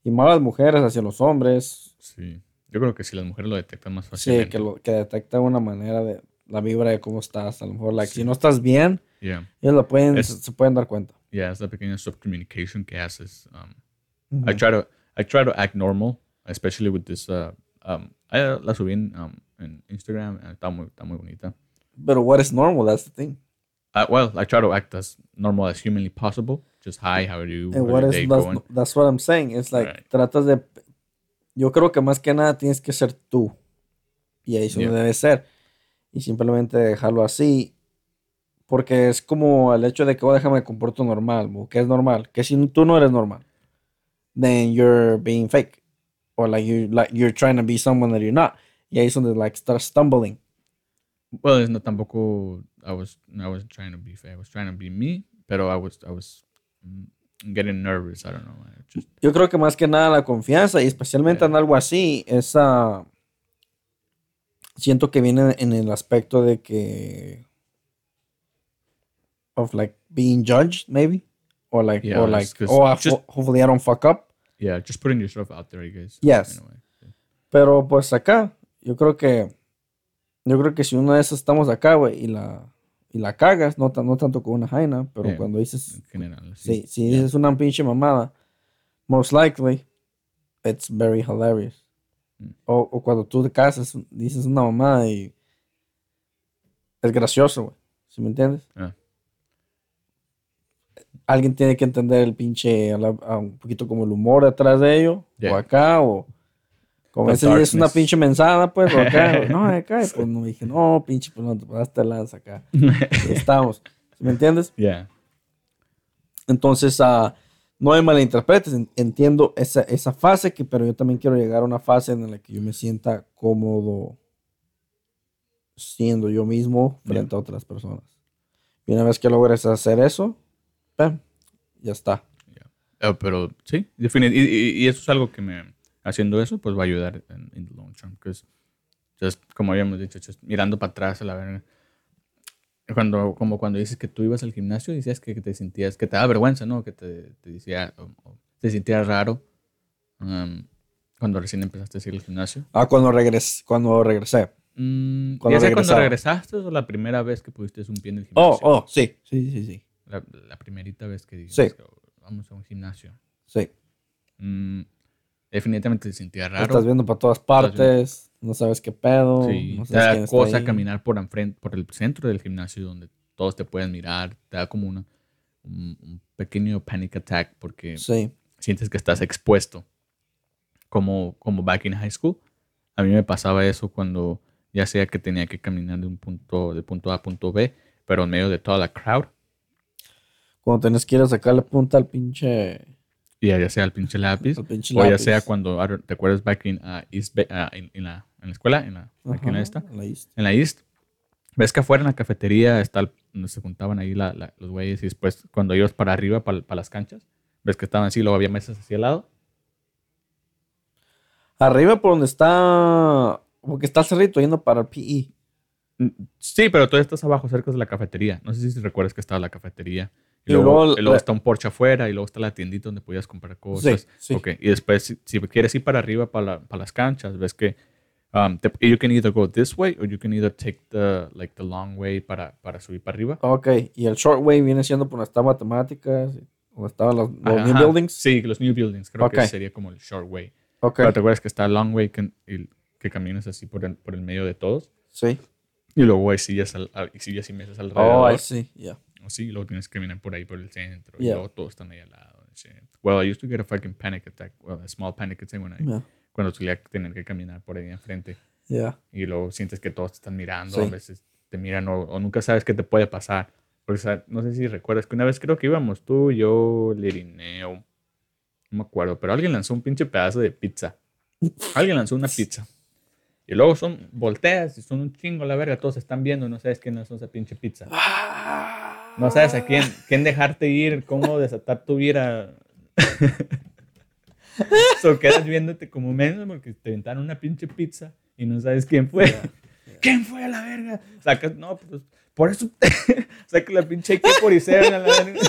y 0.05 0.11
más 0.11 0.29
las 0.29 0.41
mujeres 0.41 0.83
hacia 0.83 1.03
los 1.03 1.21
hombres, 1.21 1.97
sí. 1.99 2.41
Yo 2.71 2.81
creo 2.81 2.95
que 2.95 3.03
si 3.03 3.17
las 3.17 3.25
mujeres 3.25 3.49
lo 3.49 3.57
detectan 3.57 3.95
más 3.95 4.05
sí, 4.05 4.11
fácilmente. 4.11 4.51
que, 4.51 4.59
lo, 4.59 4.75
que 4.77 4.93
detecta 4.93 5.41
una 5.41 5.59
manera 5.59 6.05
de 6.05 6.21
la 6.47 6.61
vibra 6.61 6.91
de 6.91 7.01
cómo 7.01 7.19
estás. 7.21 7.63
A 7.63 7.67
lo 7.67 7.73
mejor, 7.73 7.95
like, 7.95 8.13
si 8.13 8.25
no 8.25 8.33
estás 8.33 8.61
bien, 8.63 9.01
Yeah. 9.21 9.49
ellos 9.61 9.75
lo 9.75 9.89
pueden, 9.89 10.17
Es- 10.19 10.27
se, 10.29 10.53
pueden 10.53 10.75
dar 10.75 10.87
cuenta. 10.87 11.15
yeah, 11.33 11.51
es 11.51 11.61
la 11.61 11.67
pequeña 11.69 11.99
subcommunication 11.99 12.85
que 12.85 13.01
haces. 13.01 13.49
Um, 13.53 14.45
I 14.49 14.55
try 14.55 14.71
to 14.71 14.87
I 15.19 15.25
try 15.25 15.45
to 15.45 15.53
act 15.57 15.75
normal, 15.75 16.21
especially 16.45 16.89
with 16.89 17.03
this. 17.05 17.29
Uh, 17.29 17.51
um, 17.85 18.11
I, 18.31 18.39
la 18.63 18.75
subí 18.75 18.93
en, 18.93 19.17
um, 19.19 19.33
en 19.59 19.83
Instagram, 19.89 20.39
eh, 20.43 20.53
está 20.53 20.71
muy, 20.71 20.87
está 20.87 21.05
muy 21.05 21.17
bonita. 21.17 21.55
Pero 22.07 22.23
what 22.23 22.41
is 22.41 22.53
normal, 22.53 22.87
that's 22.87 23.05
the 23.05 23.11
thing. 23.11 23.37
Uh, 23.95 24.07
well, 24.09 24.31
I 24.37 24.45
try 24.45 24.61
to 24.61 24.73
act 24.73 24.95
as 24.95 25.17
normal 25.35 25.67
as 25.69 25.81
humanly 25.85 26.11
possible. 26.11 26.63
Just 26.85 27.01
hi, 27.01 27.27
how 27.27 27.39
are 27.41 27.49
you? 27.49 27.73
And 27.75 27.89
what 27.91 28.05
is 28.05 28.29
that's, 28.29 28.45
going? 28.45 28.63
that's 28.71 28.95
what 28.95 29.07
I'm 29.09 29.19
saying. 29.19 29.51
It's 29.53 29.73
like 29.73 29.87
Right. 29.89 30.09
tratas 30.09 30.47
de 30.47 30.61
yo 31.55 31.73
creo 31.73 31.91
que 31.91 32.01
más 32.01 32.21
que 32.21 32.33
nada 32.35 32.57
tienes 32.57 32.81
que 32.81 32.93
ser 32.93 33.13
tú. 33.13 33.53
Y 34.45 34.57
ahí 34.57 34.67
es 34.67 34.75
donde 34.75 34.91
Yeah. 34.91 34.99
debe 34.99 35.13
ser. 35.15 35.45
Y 36.13 36.21
simplemente 36.21 36.77
dejarlo 36.79 37.25
así. 37.25 37.75
Porque 38.67 39.09
es 39.09 39.23
como 39.23 39.75
el 39.75 39.85
hecho 39.85 40.05
de 40.05 40.17
que, 40.17 40.25
oh, 40.25 40.33
déjame 40.33 40.57
me 40.57 40.65
comporto 40.65 41.03
normal. 41.03 41.51
o 41.57 41.69
que 41.69 41.81
es 41.81 41.87
normal? 41.87 42.29
Que 42.31 42.45
si 42.45 42.55
tú 42.69 42.85
no 42.85 42.97
eres 42.97 43.11
normal, 43.11 43.45
then 44.41 44.73
you're 44.73 45.17
being 45.19 45.49
fake. 45.49 45.83
Or 46.37 46.49
like, 46.49 46.65
you, 46.65 46.87
like 46.93 47.11
you're 47.13 47.33
trying 47.33 47.57
to 47.57 47.63
be 47.65 47.77
someone 47.79 48.13
that 48.13 48.21
you're 48.21 48.31
not. 48.33 48.55
Y 48.91 48.99
ahí 48.99 49.07
es 49.07 49.15
donde 49.15 49.35
like 49.35 49.57
start 49.57 49.81
stumbling. 49.81 50.39
Well, 51.43 51.61
it's 51.61 51.69
not 51.71 51.85
tampoco. 51.85 52.63
I 52.85 52.93
was 52.93 53.19
I 53.39 53.47
wasn't 53.49 53.71
trying 53.71 53.93
to 53.93 53.99
be 53.99 54.17
fake. 54.17 54.33
I 54.33 54.37
was 54.37 54.49
trying 54.49 54.67
to 54.67 54.73
be 54.77 54.89
me, 54.91 55.25
pero 55.47 55.71
I 55.71 55.77
was 55.77 55.99
I 56.07 56.11
was 56.11 56.45
mm, 56.87 57.07
getting 57.55 57.83
nervous. 57.83 58.25
I 58.25 58.31
don't 58.31 58.45
know. 58.45 58.55
I 58.65 58.83
just 58.89 59.09
Yo 59.21 59.33
creo 59.33 59.49
que 59.51 59.59
más 59.59 59.77
que 59.77 59.87
nada 59.87 60.09
la 60.09 60.25
confianza, 60.25 60.83
y 60.83 60.87
especialmente 60.87 61.45
en 61.45 61.55
algo 61.55 61.77
así, 61.77 62.25
esa. 62.27 63.05
Siento 64.77 65.11
que 65.11 65.21
viene 65.21 65.55
en 65.59 65.73
el 65.73 65.91
aspecto 65.91 66.43
de 66.43 66.61
que. 66.63 67.45
Of 69.57 69.75
like 69.75 69.97
being 70.09 70.45
judged, 70.45 70.89
maybe. 70.89 71.25
Or 71.71 71.83
like, 71.85 72.07
Yeah, 72.07 72.21
or 72.21 72.29
like, 72.29 72.49
oh, 72.69 72.85
I 72.85 72.95
just- 72.95 73.09
ho- 73.09 73.25
hopefully 73.29 73.61
I 73.61 73.67
don't 73.67 73.83
fuck 73.83 74.05
up. 74.05 74.31
yeah, 74.59 74.79
just 74.81 75.01
putting 75.01 75.21
yourself 75.21 75.51
out 75.51 75.69
there, 75.71 75.83
I 75.83 75.89
guess. 75.91 76.19
Yes. 76.23 76.61
way. 76.61 76.77
Pero 77.51 77.87
pues 77.87 78.13
acá, 78.13 78.53
yo 78.81 78.97
creo 78.97 79.17
que. 79.17 79.55
Yo 80.45 80.59
creo 80.59 80.75
que 80.75 80.85
si 80.85 80.97
una 80.97 81.15
de 81.17 81.21
esas 81.21 81.39
estamos 81.39 81.69
acá, 81.69 81.95
güey, 81.95 82.25
y 82.25 82.27
la. 82.29 82.67
Y 83.11 83.19
la 83.19 83.37
cagas, 83.37 83.79
no, 83.79 83.91
no 84.05 84.17
tanto 84.19 84.43
con 84.43 84.53
una 84.55 84.69
jaina, 84.69 85.09
pero 85.15 85.29
Yeah. 85.29 85.37
cuando 85.39 85.59
dices. 85.59 85.95
En 85.97 86.03
general. 86.05 86.57
Sí, 86.57 86.85
si 86.87 87.03
yeah. 87.09 87.17
dices 87.17 87.35
una 87.35 87.57
pinche 87.57 87.83
mamada, 87.83 88.33
most 89.07 89.33
likely, 89.33 89.87
it's 90.63 90.91
very 90.95 91.21
hilarious. 91.23 91.85
Mm. 92.39 92.51
O, 92.67 92.79
o 92.93 93.03
cuando 93.03 93.25
tú 93.25 93.43
te 93.43 93.51
casas, 93.51 93.97
dices 94.11 94.45
una 94.45 94.63
mamada 94.63 95.07
y 95.09 95.33
es 97.01 97.13
gracioso, 97.13 97.63
güey. 97.65 97.77
¿Sí 98.09 98.21
me 98.21 98.29
entiendes? 98.29 98.69
Ah. 98.77 98.95
Alguien 101.27 101.55
tiene 101.55 101.77
que 101.77 101.85
entender 101.85 102.23
el 102.23 102.35
pinche, 102.35 102.95
un 102.95 103.59
poquito 103.59 103.87
como 103.87 104.05
el 104.05 104.13
humor 104.13 104.45
detrás 104.45 104.81
de 104.81 105.01
ello, 105.01 105.25
Yeah. 105.39 105.53
o 105.53 105.57
acá, 105.57 106.03
o 106.03 106.27
como 107.25 107.31
ese 107.33 107.47
es 107.63 107.75
una 107.75 107.89
pinche 107.89 108.17
mensada, 108.17 108.73
pues, 108.73 108.95
acá, 108.95 109.45
no, 109.49 109.65
acá, 109.67 110.05
y 110.05 110.07
pues 110.09 110.27
no 110.27 110.45
dije, 110.45 110.65
no, 110.67 111.03
pinche, 111.07 111.33
pues 111.35 111.45
no 111.45 111.57
te 111.59 111.67
pasaste 111.67 112.05
lanza 112.05 112.37
acá. 112.37 112.63
Estamos. 113.29 113.83
¿Sí 114.17 114.25
me 114.25 114.31
entiendes? 114.31 114.73
yeah. 114.77 115.09
Entonces, 116.47 117.01
ah, 117.01 117.35
no 117.79 117.91
me 117.91 118.03
malinterpretes, 118.03 118.73
en- 118.73 118.89
entiendo 118.97 119.53
esa, 119.57 119.83
esa 119.83 120.13
fase, 120.13 120.53
que, 120.55 120.65
pero 120.65 120.87
yo 120.87 120.95
también 120.95 121.19
quiero 121.19 121.37
llegar 121.37 121.63
a 121.63 121.65
una 121.65 121.79
fase 121.81 122.13
en 122.13 122.31
la 122.31 122.39
que 122.39 122.53
yo 122.53 122.63
me 122.63 122.73
sienta 122.73 123.27
cómodo 123.35 124.17
siendo 125.77 126.29
yo 126.31 126.45
mismo 126.45 127.01
frente 127.05 127.35
a 127.35 127.39
otras 127.39 127.65
personas. 127.65 128.03
Y 128.87 128.93
una 128.93 129.05
vez 129.05 129.19
que 129.19 129.29
logres 129.29 129.67
hacer 129.67 129.99
eso, 130.01 130.37
pam, 130.97 131.19
ya 131.81 131.93
está. 131.93 132.23
Eh, 133.01 133.15
pero 133.19 133.51
sí, 133.65 133.87
y, 133.97 134.07
y- 134.27 134.71
y 134.85 134.89
eso 134.89 135.01
es 135.01 135.09
algo 135.09 135.31
que 135.31 135.41
me, 135.43 135.63
haciendo 136.09 136.41
eso, 136.43 136.59
pues 136.59 136.77
va 136.77 136.83
a 136.83 136.87
ayudar 136.87 137.25
en, 137.29 137.51
the 137.69 137.75
long 137.75 137.93
term. 137.95 138.13
Because 138.13 138.45
just, 139.21 139.43
como 139.55 139.73
habíamos 139.73 139.99
dicho, 139.99 140.19
just 140.25 140.43
mirando 140.43 140.79
para 140.79 140.91
atrás 140.91 141.23
a 141.23 141.25
la 141.25 141.35
verga. 141.35 141.63
Cuando, 142.95 143.35
como 143.35 143.59
cuando 143.59 143.79
dices 143.79 143.99
que 143.99 144.09
tú 144.09 144.23
ibas 144.23 144.43
al 144.43 144.53
gimnasio, 144.55 144.95
decías 144.95 145.21
que, 145.21 145.35
te 145.35 145.53
sentías, 145.53 145.99
que 145.99 146.07
te 146.07 146.17
da 146.17 146.27
vergüenza, 146.27 146.65
¿no? 146.65 146.83
Que 146.83 146.93
te, 146.93 147.35
te 147.43 147.51
decía, 147.51 147.93
o- 147.99 148.11
o 148.25 148.39
te 148.61 148.71
sentías 148.71 149.07
raro 149.07 149.45
um, 150.21 150.67
cuando 151.19 151.39
recién 151.39 151.63
empezaste 151.63 151.99
a 151.99 152.01
ir 152.09 152.15
al 152.15 152.23
gimnasio. 152.23 152.65
Ah, 152.73 152.87
cuando, 152.87 153.13
regres, 153.13 153.63
cuando 153.67 154.03
regresé. 154.03 154.51
Mm, 154.75 155.37
Cuando 155.37 155.61
ya 155.61 155.73
cuando 155.75 155.95
regresaste 155.97 156.57
o 156.57 156.71
la 156.71 156.87
primera 156.87 157.23
vez 157.23 157.43
que 157.43 157.51
pusiste 157.51 157.83
un 157.89 157.97
pie 157.97 158.13
en 158.13 158.19
el 158.19 158.29
Oh, 158.35 158.53
gimnasio. 158.57 158.67
oh, 158.67 158.85
sí, 158.89 159.17
sí, 159.25 159.51
sí, 159.51 159.67
sí. 159.67 159.83
La, 160.07 160.23
la 160.49 160.57
primerita 160.57 161.07
vez 161.07 161.27
que 161.27 161.37
Sí. 161.49 161.63
dijiste, 161.63 161.85
vamos 162.23 162.51
a 162.51 162.55
un 162.55 162.65
gimnasio. 162.65 163.13
sí. 163.47 163.69
Mm, 164.39 164.83
definitivamente 165.51 166.09
te 166.09 166.13
sentía 166.13 166.49
raro. 166.49 166.65
Estás 166.65 166.85
viendo 166.85 167.05
para 167.05 167.19
todas 167.19 167.39
partes, 167.39 168.31
no 168.41 168.55
sabes 168.55 168.81
qué 168.81 168.93
pedo. 168.93 169.45
Sí, 169.45 169.75
no 169.77 169.83
te 169.85 169.89
sabes 169.89 170.05
da 170.05 170.11
quién 170.13 170.25
está 170.25 170.37
cosa 170.37 170.65
caminar 170.65 171.03
por, 171.03 171.19
enfrente, 171.19 171.59
por 171.61 171.75
el 171.75 171.87
centro 171.91 172.29
del 172.29 172.41
gimnasio 172.41 172.85
donde 172.85 173.09
todos 173.35 173.57
te 173.57 173.65
pueden 173.65 173.91
mirar. 173.93 174.37
Te 174.49 174.57
da 174.57 174.67
como 174.67 174.89
una, 174.89 175.05
un, 175.63 175.97
un 176.03 176.21
pequeño 176.37 176.81
panic 176.81 177.17
attack 177.17 177.55
porque 177.59 177.97
Sí, 177.99 178.31
sientes 178.59 178.89
que 178.91 178.97
estás 178.97 179.21
expuesto. 179.21 179.85
Como, 180.89 181.37
como 181.39 181.63
back 181.63 181.85
in 181.85 181.95
high 181.95 182.11
school. 182.11 182.39
A 182.97 183.03
mí 183.03 183.11
me 183.11 183.23
pasaba 183.23 183.65
eso 183.67 183.89
cuando 183.89 184.41
ya 184.73 184.87
sea 184.87 185.07
que 185.07 185.19
tenía 185.19 185.47
que 185.47 185.61
caminar 185.61 185.99
de 185.99 186.07
un 186.07 186.17
punto, 186.17 186.75
de 186.75 186.83
punto 186.83 187.11
A 187.11 187.17
a 187.17 187.23
punto 187.23 187.53
B, 187.53 187.75
pero 188.07 188.25
en 188.25 188.31
medio 188.31 188.49
de 188.49 188.59
toda 188.59 188.79
la 188.79 188.89
crowd. 188.93 189.27
cuando 190.61 190.81
tenés 190.89 191.05
que 191.07 191.17
ir 191.17 191.23
a 191.23 191.27
sacarle 191.27 191.63
punta 191.63 191.97
al 191.97 192.07
pinche, 192.07 192.85
Y 193.41 193.49
ya 193.49 193.71
sea 193.71 193.85
el 193.85 193.93
pinche 193.93 194.19
lápiz. 194.19 194.59
pinche 194.67 194.95
O 194.99 195.05
ya 195.09 195.17
sea 195.19 195.41
cuando, 195.43 195.79
¿te 196.01 196.15
acuerdas 196.15 196.43
back 196.43 196.67
in, 196.67 196.77
uh, 196.83 197.03
East 197.11 197.35
Bay- 197.37 197.47
uh, 197.51 198.01
la, 198.01 198.27
en 198.41 198.49
la 198.49 198.53
escuela? 198.53 198.85
En 198.85 198.95
la, 198.95 199.11
aquí 199.33 199.47
en 199.47 199.53
la 199.53 199.59
Ajá, 199.59 199.61
esta. 199.61 199.85
la 199.93 200.05
East. 200.05 200.31
en 200.37 200.45
la 200.45 200.53
East, 200.53 200.81
ves 201.57 201.73
que 201.73 201.81
afuera 201.81 202.03
en 202.03 202.07
la 202.09 202.15
cafetería 202.15 202.81
está 202.81 203.01
el- 203.01 203.13
donde 203.33 203.49
se 203.49 203.61
juntaban 203.61 203.99
ahí 204.01 204.15
la- 204.15 204.33
la- 204.33 204.55
los 204.59 204.71
güeyes 204.71 205.01
y 205.03 205.07
después 205.07 205.47
cuando 205.53 205.75
ibas 205.77 205.93
para 205.93 206.13
arriba, 206.13 206.43
para, 206.43 206.63
para 206.63 206.77
las 206.77 206.91
canchas, 206.91 207.27
ves 207.63 207.77
que 207.77 207.85
estaban 207.85 208.09
así, 208.09 208.23
luego 208.23 208.35
había 208.35 208.49
mesas 208.49 208.79
hacia 208.79 208.97
el 208.97 209.03
lado. 209.03 209.29
Arriba 211.59 212.01
por 212.01 212.13
donde 212.13 212.27
está. 212.27 213.41
Porque 213.61 213.87
está 213.87 214.01
el 214.01 214.07
cerrito 214.07 214.41
yendo 214.41 214.63
para 214.63 214.81
el 214.83 214.87
PE. 214.87 215.33
Mm, 215.99 216.09
Sí, 216.39 216.69
pero 216.69 216.89
tú 216.89 216.97
estás 216.97 217.23
abajo, 217.25 217.49
cerca 217.49 217.71
de 217.73 217.79
la 217.79 217.87
cafetería. 217.87 218.41
No 218.45 218.55
sé 218.55 218.71
si 218.71 218.81
recuerdas 218.81 219.13
que 219.13 219.21
estaba 219.21 219.41
la 219.41 219.49
cafetería. 219.49 220.11
Y 220.47 220.51
Y 220.51 220.55
luego, 220.55 220.71
luego 220.87 220.93
y 220.93 221.03
luego 221.03 221.11
la- 221.13 221.17
está 221.19 221.33
un 221.33 221.41
porche 221.41 221.69
afuera 221.69 222.09
y 222.09 222.13
luego 222.13 222.25
está 222.27 222.41
la 222.41 222.53
tiendita 222.55 222.89
donde 222.89 223.01
podías 223.03 223.27
comprar 223.27 223.59
cosas. 223.59 224.07
sí. 224.19 224.35
Ok, 224.35 224.49
y 224.61 224.69
después 224.71 225.03
si, 225.05 225.19
si 225.25 225.41
quieres 225.41 225.75
ir 225.75 225.85
para 225.85 225.99
arriba, 225.99 226.31
para, 226.31 226.47
la- 226.47 226.61
para 226.61 226.81
las 226.81 226.93
canchas, 226.93 227.37
ves 227.39 227.53
que 227.55 227.77
um, 228.33 228.59
te- 228.59 228.71
you 228.87 228.97
can 228.99 229.11
either 229.11 229.31
go 229.33 229.49
this 229.49 229.77
way 229.77 229.97
or 230.01 230.07
you 230.07 230.19
can 230.19 230.33
either 230.33 230.51
take 230.51 230.81
the, 230.91 231.29
like, 231.35 231.55
the 231.55 231.63
long 231.63 231.99
way 231.99 232.21
para, 232.21 232.57
para 232.63 232.81
subir 232.81 233.03
para 233.03 233.17
arriba. 233.17 233.39
Ok, 233.43 233.69
y 233.95 234.07
el 234.07 234.15
short 234.15 234.41
way 234.43 234.61
viene 234.63 234.83
siendo 234.85 235.07
por 235.09 235.19
donde 235.19 235.29
está 235.29 235.43
matemáticas, 235.43 236.33
donde 236.73 236.87
estaban 236.89 237.17
los, 237.17 237.31
los 237.31 237.41
Ajá, 237.45 237.65
new 237.65 237.75
ajá. 237.75 237.85
buildings. 237.85 238.13
Sí, 238.13 238.41
los 238.43 238.61
new 238.61 238.73
buildings. 238.75 239.11
Creo 239.11 239.27
Ok. 239.27 239.35
que 239.35 239.47
sería 239.49 239.73
como 239.73 239.91
el 239.91 239.99
short 239.99 240.27
way. 240.31 240.53
Ok, 240.81 240.97
Pero 240.99 241.13
te 241.13 241.19
acuerdas 241.21 241.41
que 241.41 241.49
está 241.49 241.67
long 241.69 241.95
way 241.95 242.09
que, 242.11 242.31
el- 242.47 242.69
que 242.99 243.11
caminas 243.11 243.47
así 243.47 243.67
por 243.67 243.85
el, 243.85 243.97
por 243.97 244.15
el 244.15 244.23
medio 244.23 244.45
de 244.47 244.55
todos. 244.55 244.91
sí. 245.11 245.39
Y 245.95 246.03
luego 246.03 246.31
hay 246.31 246.39
sillas, 246.39 246.77
al, 246.77 246.91
al- 246.95 247.11
y 247.13 247.19
sillas 247.19 247.51
y 247.51 247.53
mesas 247.53 247.77
alrededor. 247.81 248.31
Oh, 248.31 248.33
I 248.33 248.39
see, 248.39 248.71
yeah. 248.77 248.97
O 249.25 249.31
sí, 249.31 249.47
luego 249.51 249.67
tienes 249.67 249.89
que 249.89 249.95
caminar 249.95 250.21
por 250.21 250.35
ahí 250.35 250.45
por 250.45 250.59
el 250.59 250.71
centro. 250.71 251.19
Yeah. 251.19 251.31
Y 251.31 251.33
luego 251.35 251.51
todos 251.51 251.71
están 251.71 251.91
ahí 251.91 252.01
al 252.01 252.11
lado. 252.11 252.39
Well, 253.03 253.25
I 253.25 253.31
used 253.31 253.41
to 253.41 253.47
get 253.49 253.61
a 253.61 253.65
fucking 253.65 253.95
panic 253.95 254.27
attack. 254.27 254.53
Well, 254.61 254.81
a 254.83 254.89
small 254.89 255.15
panic 255.15 255.41
attack 255.43 255.63
when 255.63 255.73
I- 255.75 255.85
Yeah, 255.85 256.03
cuando 256.33 256.53
solía 256.53 256.81
tener 256.83 257.13
que 257.15 257.25
caminar 257.25 257.61
por 257.63 257.77
ahí 257.77 257.89
enfrente. 257.89 258.37
yeah. 258.67 258.99
Y 259.13 259.27
luego 259.27 259.51
sientes 259.53 259.79
que 259.81 259.91
todos 259.91 260.13
te 260.13 260.17
están 260.17 260.37
mirando. 260.37 260.77
Sí. 260.77 260.83
A 260.83 260.91
veces 260.91 261.23
te 261.49 261.57
miran 261.59 261.87
o, 261.89 262.01
o 262.03 262.19
nunca 262.21 262.43
sabes 262.43 262.65
qué 262.65 262.75
te 262.75 262.83
puede 262.83 263.07
pasar. 263.07 263.51
Porque, 263.85 263.99
o 264.01 264.03
sea, 264.03 264.25
no 264.27 264.43
sé 264.43 264.55
si 264.55 264.67
recuerdas 264.67 265.07
que 265.07 265.15
una 265.15 265.25
vez 265.25 265.39
creo 265.41 265.57
que 265.57 265.67
íbamos 265.67 266.03
tú, 266.05 266.31
yo, 266.33 266.95
Lirineo. 266.97 267.75
No 268.71 268.79
me 268.79 268.83
acuerdo, 268.83 269.19
pero 269.19 269.33
alguien 269.33 269.53
lanzó 269.53 269.73
un 269.73 269.81
pinche 269.83 270.05
pedazo 270.05 270.41
de 270.41 270.51
pizza. 270.51 270.97
Alguien 271.75 271.97
lanzó 271.97 272.17
una 272.17 272.29
pizza. 272.29 272.67
Y 273.47 273.55
luego 273.55 273.75
son 273.77 274.09
volteas 274.13 274.77
y 274.77 274.83
son 274.83 275.01
un 275.01 275.13
chingo 275.15 275.45
la 275.47 275.57
verga. 275.57 275.79
Todos 275.79 275.97
están 275.97 276.23
viendo 276.23 276.47
y 276.47 276.51
no 276.51 276.59
sabes 276.61 276.79
quién 276.81 276.97
lanzó 276.97 277.15
esa 277.15 277.29
pinche 277.29 277.57
pizza. 277.57 277.87
No 279.19 279.31
sabes 279.31 279.55
a 279.55 279.65
quién, 279.65 279.83
quién 280.07 280.25
dejarte 280.25 280.69
ir, 280.69 281.05
cómo 281.05 281.39
desatar 281.39 281.85
tu 281.85 281.99
ira. 281.99 282.55
so 285.03 285.19
quedas 285.19 285.45
viéndote 285.45 285.91
como 285.91 286.13
menos 286.13 286.47
porque 286.47 286.73
te 286.73 286.91
inventaron 286.91 287.25
una 287.25 287.39
pinche 287.39 287.67
pizza 287.67 288.13
y 288.37 288.47
no 288.47 288.61
sabes 288.61 288.87
quién 288.87 289.11
fue. 289.11 289.35
¿Quién 290.01 290.25
fue 290.25 290.45
a 290.45 290.49
la 290.49 290.63
verga? 290.63 291.01
Sacas, 291.23 291.57
no, 291.57 291.77
pues 291.77 292.03
por 292.35 292.51
eso 292.51 292.71
sacas 293.47 293.75
la 293.75 293.83
pinche 293.83 294.15
AK-47 294.15 294.87
a 294.87 294.91
la 294.91 294.99
verga. 295.01 295.41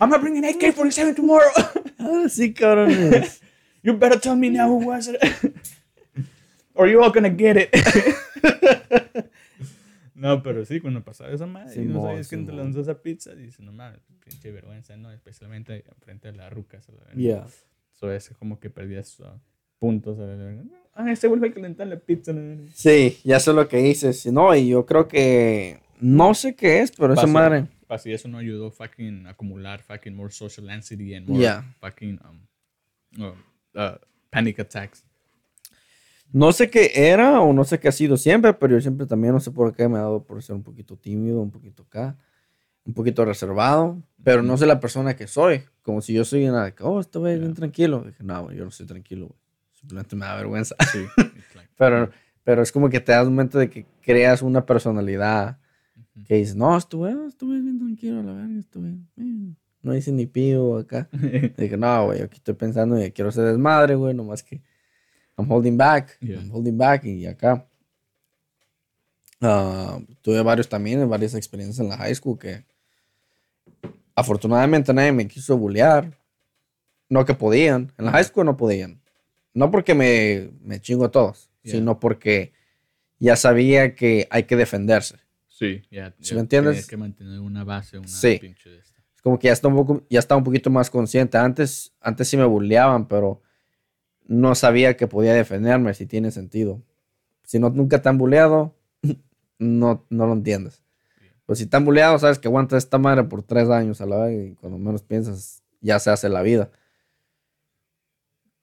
I'm 0.00 0.10
gonna 0.10 0.18
bring 0.18 0.36
an 0.36 0.44
AK-47 0.44 1.16
tomorrow. 1.16 1.50
Ah, 1.98 2.28
sí, 2.28 2.54
cabrones. 2.54 3.40
You 3.82 3.94
better 3.94 4.18
tell 4.18 4.36
me 4.36 4.50
now 4.50 4.68
who 4.68 4.86
was 4.86 5.08
it. 5.08 5.20
Or 6.74 6.86
you 6.86 7.02
all 7.02 7.10
gonna 7.10 7.30
get 7.30 7.56
it. 7.56 7.70
no, 10.18 10.42
pero 10.42 10.64
sí, 10.64 10.80
cuando 10.80 11.02
pasaba 11.02 11.30
esa 11.30 11.46
madre 11.46 11.82
y 11.82 11.86
no 11.86 12.02
sabías 12.02 12.28
quién 12.28 12.44
te 12.44 12.50
Simón. 12.50 12.64
lanzó 12.66 12.80
esa 12.80 13.00
pizza, 13.00 13.34
dices, 13.34 13.60
no 13.60 13.72
mames, 13.72 14.00
pinche 14.24 14.50
vergüenza, 14.50 14.96
¿no? 14.96 15.12
Especialmente 15.12 15.84
frente 16.00 16.28
a 16.28 16.32
las 16.32 16.52
rucas. 16.52 16.88
la 16.88 17.14
yeah. 17.14 17.46
So 17.94 18.12
es 18.12 18.30
como 18.38 18.58
que 18.60 18.68
perdías 18.70 19.18
uh, 19.20 19.38
puntos. 19.78 20.18
a 20.18 20.22
la 20.22 20.34
verga. 20.34 20.64
Ah, 20.94 21.14
se 21.14 21.28
vuelve 21.28 21.48
a 21.48 21.52
calentar 21.52 21.86
la 21.86 21.98
pizza. 21.98 22.32
a 22.32 22.34
la 22.34 22.40
verga. 22.40 22.64
Sí, 22.74 23.18
ya 23.24 23.38
sé 23.40 23.52
lo 23.52 23.68
que 23.68 23.78
dices. 23.78 24.26
No, 24.26 24.54
y 24.54 24.68
yo 24.68 24.84
creo 24.86 25.06
que. 25.08 25.80
No 26.00 26.34
sé 26.34 26.54
qué 26.54 26.80
es, 26.80 26.92
pero 26.92 27.14
esa 27.14 27.26
madre. 27.26 27.66
Pa, 27.86 27.98
si 27.98 28.12
eso 28.12 28.28
no 28.28 28.38
ayudó 28.38 28.70
fucking 28.70 29.26
acumular 29.26 29.82
fucking 29.82 30.14
more 30.14 30.30
social 30.30 30.68
anxiety 30.70 31.14
and 31.14 31.26
more 31.28 31.40
Yeah. 31.40 31.74
fucking 31.80 32.20
um, 32.24 33.22
uh, 33.24 33.78
uh, 33.78 33.98
panic 34.30 34.58
attacks. 34.58 35.04
No 36.32 36.52
sé 36.52 36.68
qué 36.70 36.90
era 36.94 37.40
o 37.40 37.52
no 37.52 37.64
sé 37.64 37.78
qué 37.80 37.88
ha 37.88 37.92
sido 37.92 38.16
siempre, 38.16 38.52
pero 38.54 38.74
yo 38.74 38.80
siempre 38.80 39.06
también 39.06 39.32
no 39.32 39.40
sé 39.40 39.50
por 39.50 39.74
qué 39.74 39.88
me 39.88 39.96
ha 39.96 40.02
dado 40.02 40.22
por 40.24 40.42
ser 40.42 40.56
un 40.56 40.62
poquito 40.62 40.96
tímido, 40.96 41.40
un 41.40 41.50
poquito 41.50 41.84
acá, 41.84 42.16
un 42.84 42.92
poquito 42.94 43.24
reservado, 43.24 44.02
pero 44.22 44.42
no 44.42 44.56
sé 44.58 44.66
la 44.66 44.78
persona 44.80 45.16
que 45.16 45.26
soy. 45.26 45.62
Como 45.82 46.02
si 46.02 46.12
yo 46.12 46.24
soy 46.24 46.46
una 46.46 46.66
de 46.66 46.74
que, 46.74 46.82
oh, 46.84 47.00
este 47.00 47.18
güey 47.18 47.34
es 47.34 47.40
bien 47.40 47.54
tranquilo. 47.54 48.02
Dije, 48.06 48.22
no, 48.22 48.52
yo 48.52 48.64
no 48.64 48.70
soy 48.70 48.86
tranquilo, 48.86 49.26
güey. 49.28 49.38
Simplemente 49.72 50.16
me 50.16 50.26
da 50.26 50.36
vergüenza. 50.36 50.74
Sí. 50.92 50.98
like- 51.54 51.70
Pero, 51.76 52.10
pero 52.44 52.62
es 52.62 52.72
como 52.72 52.90
que 52.90 53.00
te 53.00 53.12
das 53.12 53.26
cuenta 53.28 53.58
de 53.58 53.70
que 53.70 53.86
creas 54.02 54.42
una 54.42 54.66
personalidad 54.66 55.58
que 56.26 56.34
dices, 56.34 56.56
no, 56.56 56.76
este 56.76 56.96
güey, 56.96 57.14
este 57.26 57.46
güey 57.46 57.58
es 57.58 57.64
bien 57.64 57.78
tranquilo, 57.78 58.22
la 58.22 58.32
verdad, 58.32 58.58
este 58.58 58.78
güey, 58.80 58.92
eh, 59.18 59.54
no 59.82 59.92
dice 59.92 60.12
ni 60.12 60.26
pío 60.26 60.76
acá. 60.78 61.08
Dije, 61.56 61.76
no, 61.76 62.06
güey, 62.06 62.20
aquí 62.22 62.36
estoy 62.36 62.54
pensando 62.54 62.96
que 62.96 63.12
quiero 63.12 63.30
ser 63.30 63.44
desmadre, 63.44 63.94
güey, 63.94 64.12
nomás 64.14 64.42
que 64.42 64.60
I'm 65.38 65.46
holding 65.48 65.76
back, 65.76 66.18
Yeah. 66.20 66.38
I'm 66.40 66.50
holding 66.50 66.76
back 66.76 67.04
y 67.04 67.24
acá. 67.26 67.64
ah, 69.40 70.00
tuve 70.20 70.42
varios 70.42 70.68
también, 70.68 71.08
varias 71.08 71.34
experiencias 71.34 71.78
en 71.78 71.88
la 71.88 71.96
high 71.96 72.14
school 72.14 72.36
que 72.38 72.64
afortunadamente 74.14 74.92
nadie 74.92 75.12
me 75.12 75.26
quiso 75.28 75.56
bullear. 75.56 76.16
No 77.08 77.24
que 77.24 77.34
podían, 77.34 77.92
en 77.96 78.04
la 78.04 78.10
high 78.12 78.24
school 78.24 78.44
no 78.44 78.56
podían. 78.56 79.00
No 79.54 79.70
porque 79.70 79.94
me, 79.94 80.50
me 80.60 80.80
chingo 80.80 81.04
a 81.06 81.10
todos, 81.10 81.48
Yeah. 81.62 81.74
sino 81.76 81.98
porque 82.00 82.52
ya 83.18 83.34
sabía 83.36 83.94
que 83.94 84.26
hay 84.30 84.44
que 84.44 84.56
defenderse. 84.56 85.16
Sí, 85.48 85.82
ya. 85.90 86.14
¿Sí 86.20 86.30
ya 86.30 86.34
me 86.36 86.40
entiendes? 86.42 86.72
Tienes 86.74 86.86
que 86.86 86.96
mantener 86.96 87.40
una 87.40 87.64
base, 87.64 87.98
una 87.98 88.06
Sí. 88.08 88.38
pinche 88.40 88.70
de 88.70 88.78
esta. 88.78 89.00
Es 89.14 89.22
como 89.22 89.38
que 89.38 89.48
ya 89.48 89.52
está 89.52 89.66
un 89.68 89.74
poco, 89.74 90.02
ya 90.08 90.18
estaba 90.20 90.38
un 90.38 90.44
poquito 90.44 90.70
más 90.70 90.88
consciente. 90.90 91.36
Antes, 91.38 91.92
antes 92.00 92.28
sí 92.28 92.36
me 92.36 92.44
bulleaban, 92.44 93.08
pero 93.08 93.42
no 94.28 94.54
sabía 94.54 94.96
que 94.96 95.08
podía 95.08 95.34
defenderme, 95.34 95.92
si 95.94 96.06
tiene 96.06 96.30
sentido. 96.30 96.80
Si 97.42 97.58
no, 97.58 97.70
nunca 97.70 98.00
te 98.00 98.08
han 98.08 98.18
bulleado, 98.18 98.76
no, 99.58 100.06
no 100.10 100.26
lo 100.26 100.32
entiendes. 100.34 100.82
Pues 101.46 101.58
si 101.58 101.66
te 101.66 101.76
han 101.76 101.84
bulleado, 101.84 102.18
sabes 102.18 102.38
que 102.38 102.46
aguanta 102.46 102.76
esta 102.76 102.98
madre 102.98 103.24
por 103.24 103.42
tres 103.42 103.68
años 103.70 104.00
a 104.00 104.06
la 104.06 104.18
vez 104.26 104.50
y 104.50 104.54
cuando 104.54 104.78
menos 104.78 105.02
piensas, 105.02 105.62
ya 105.80 105.98
se 105.98 106.10
hace 106.10 106.28
la 106.28 106.42
vida. 106.42 106.70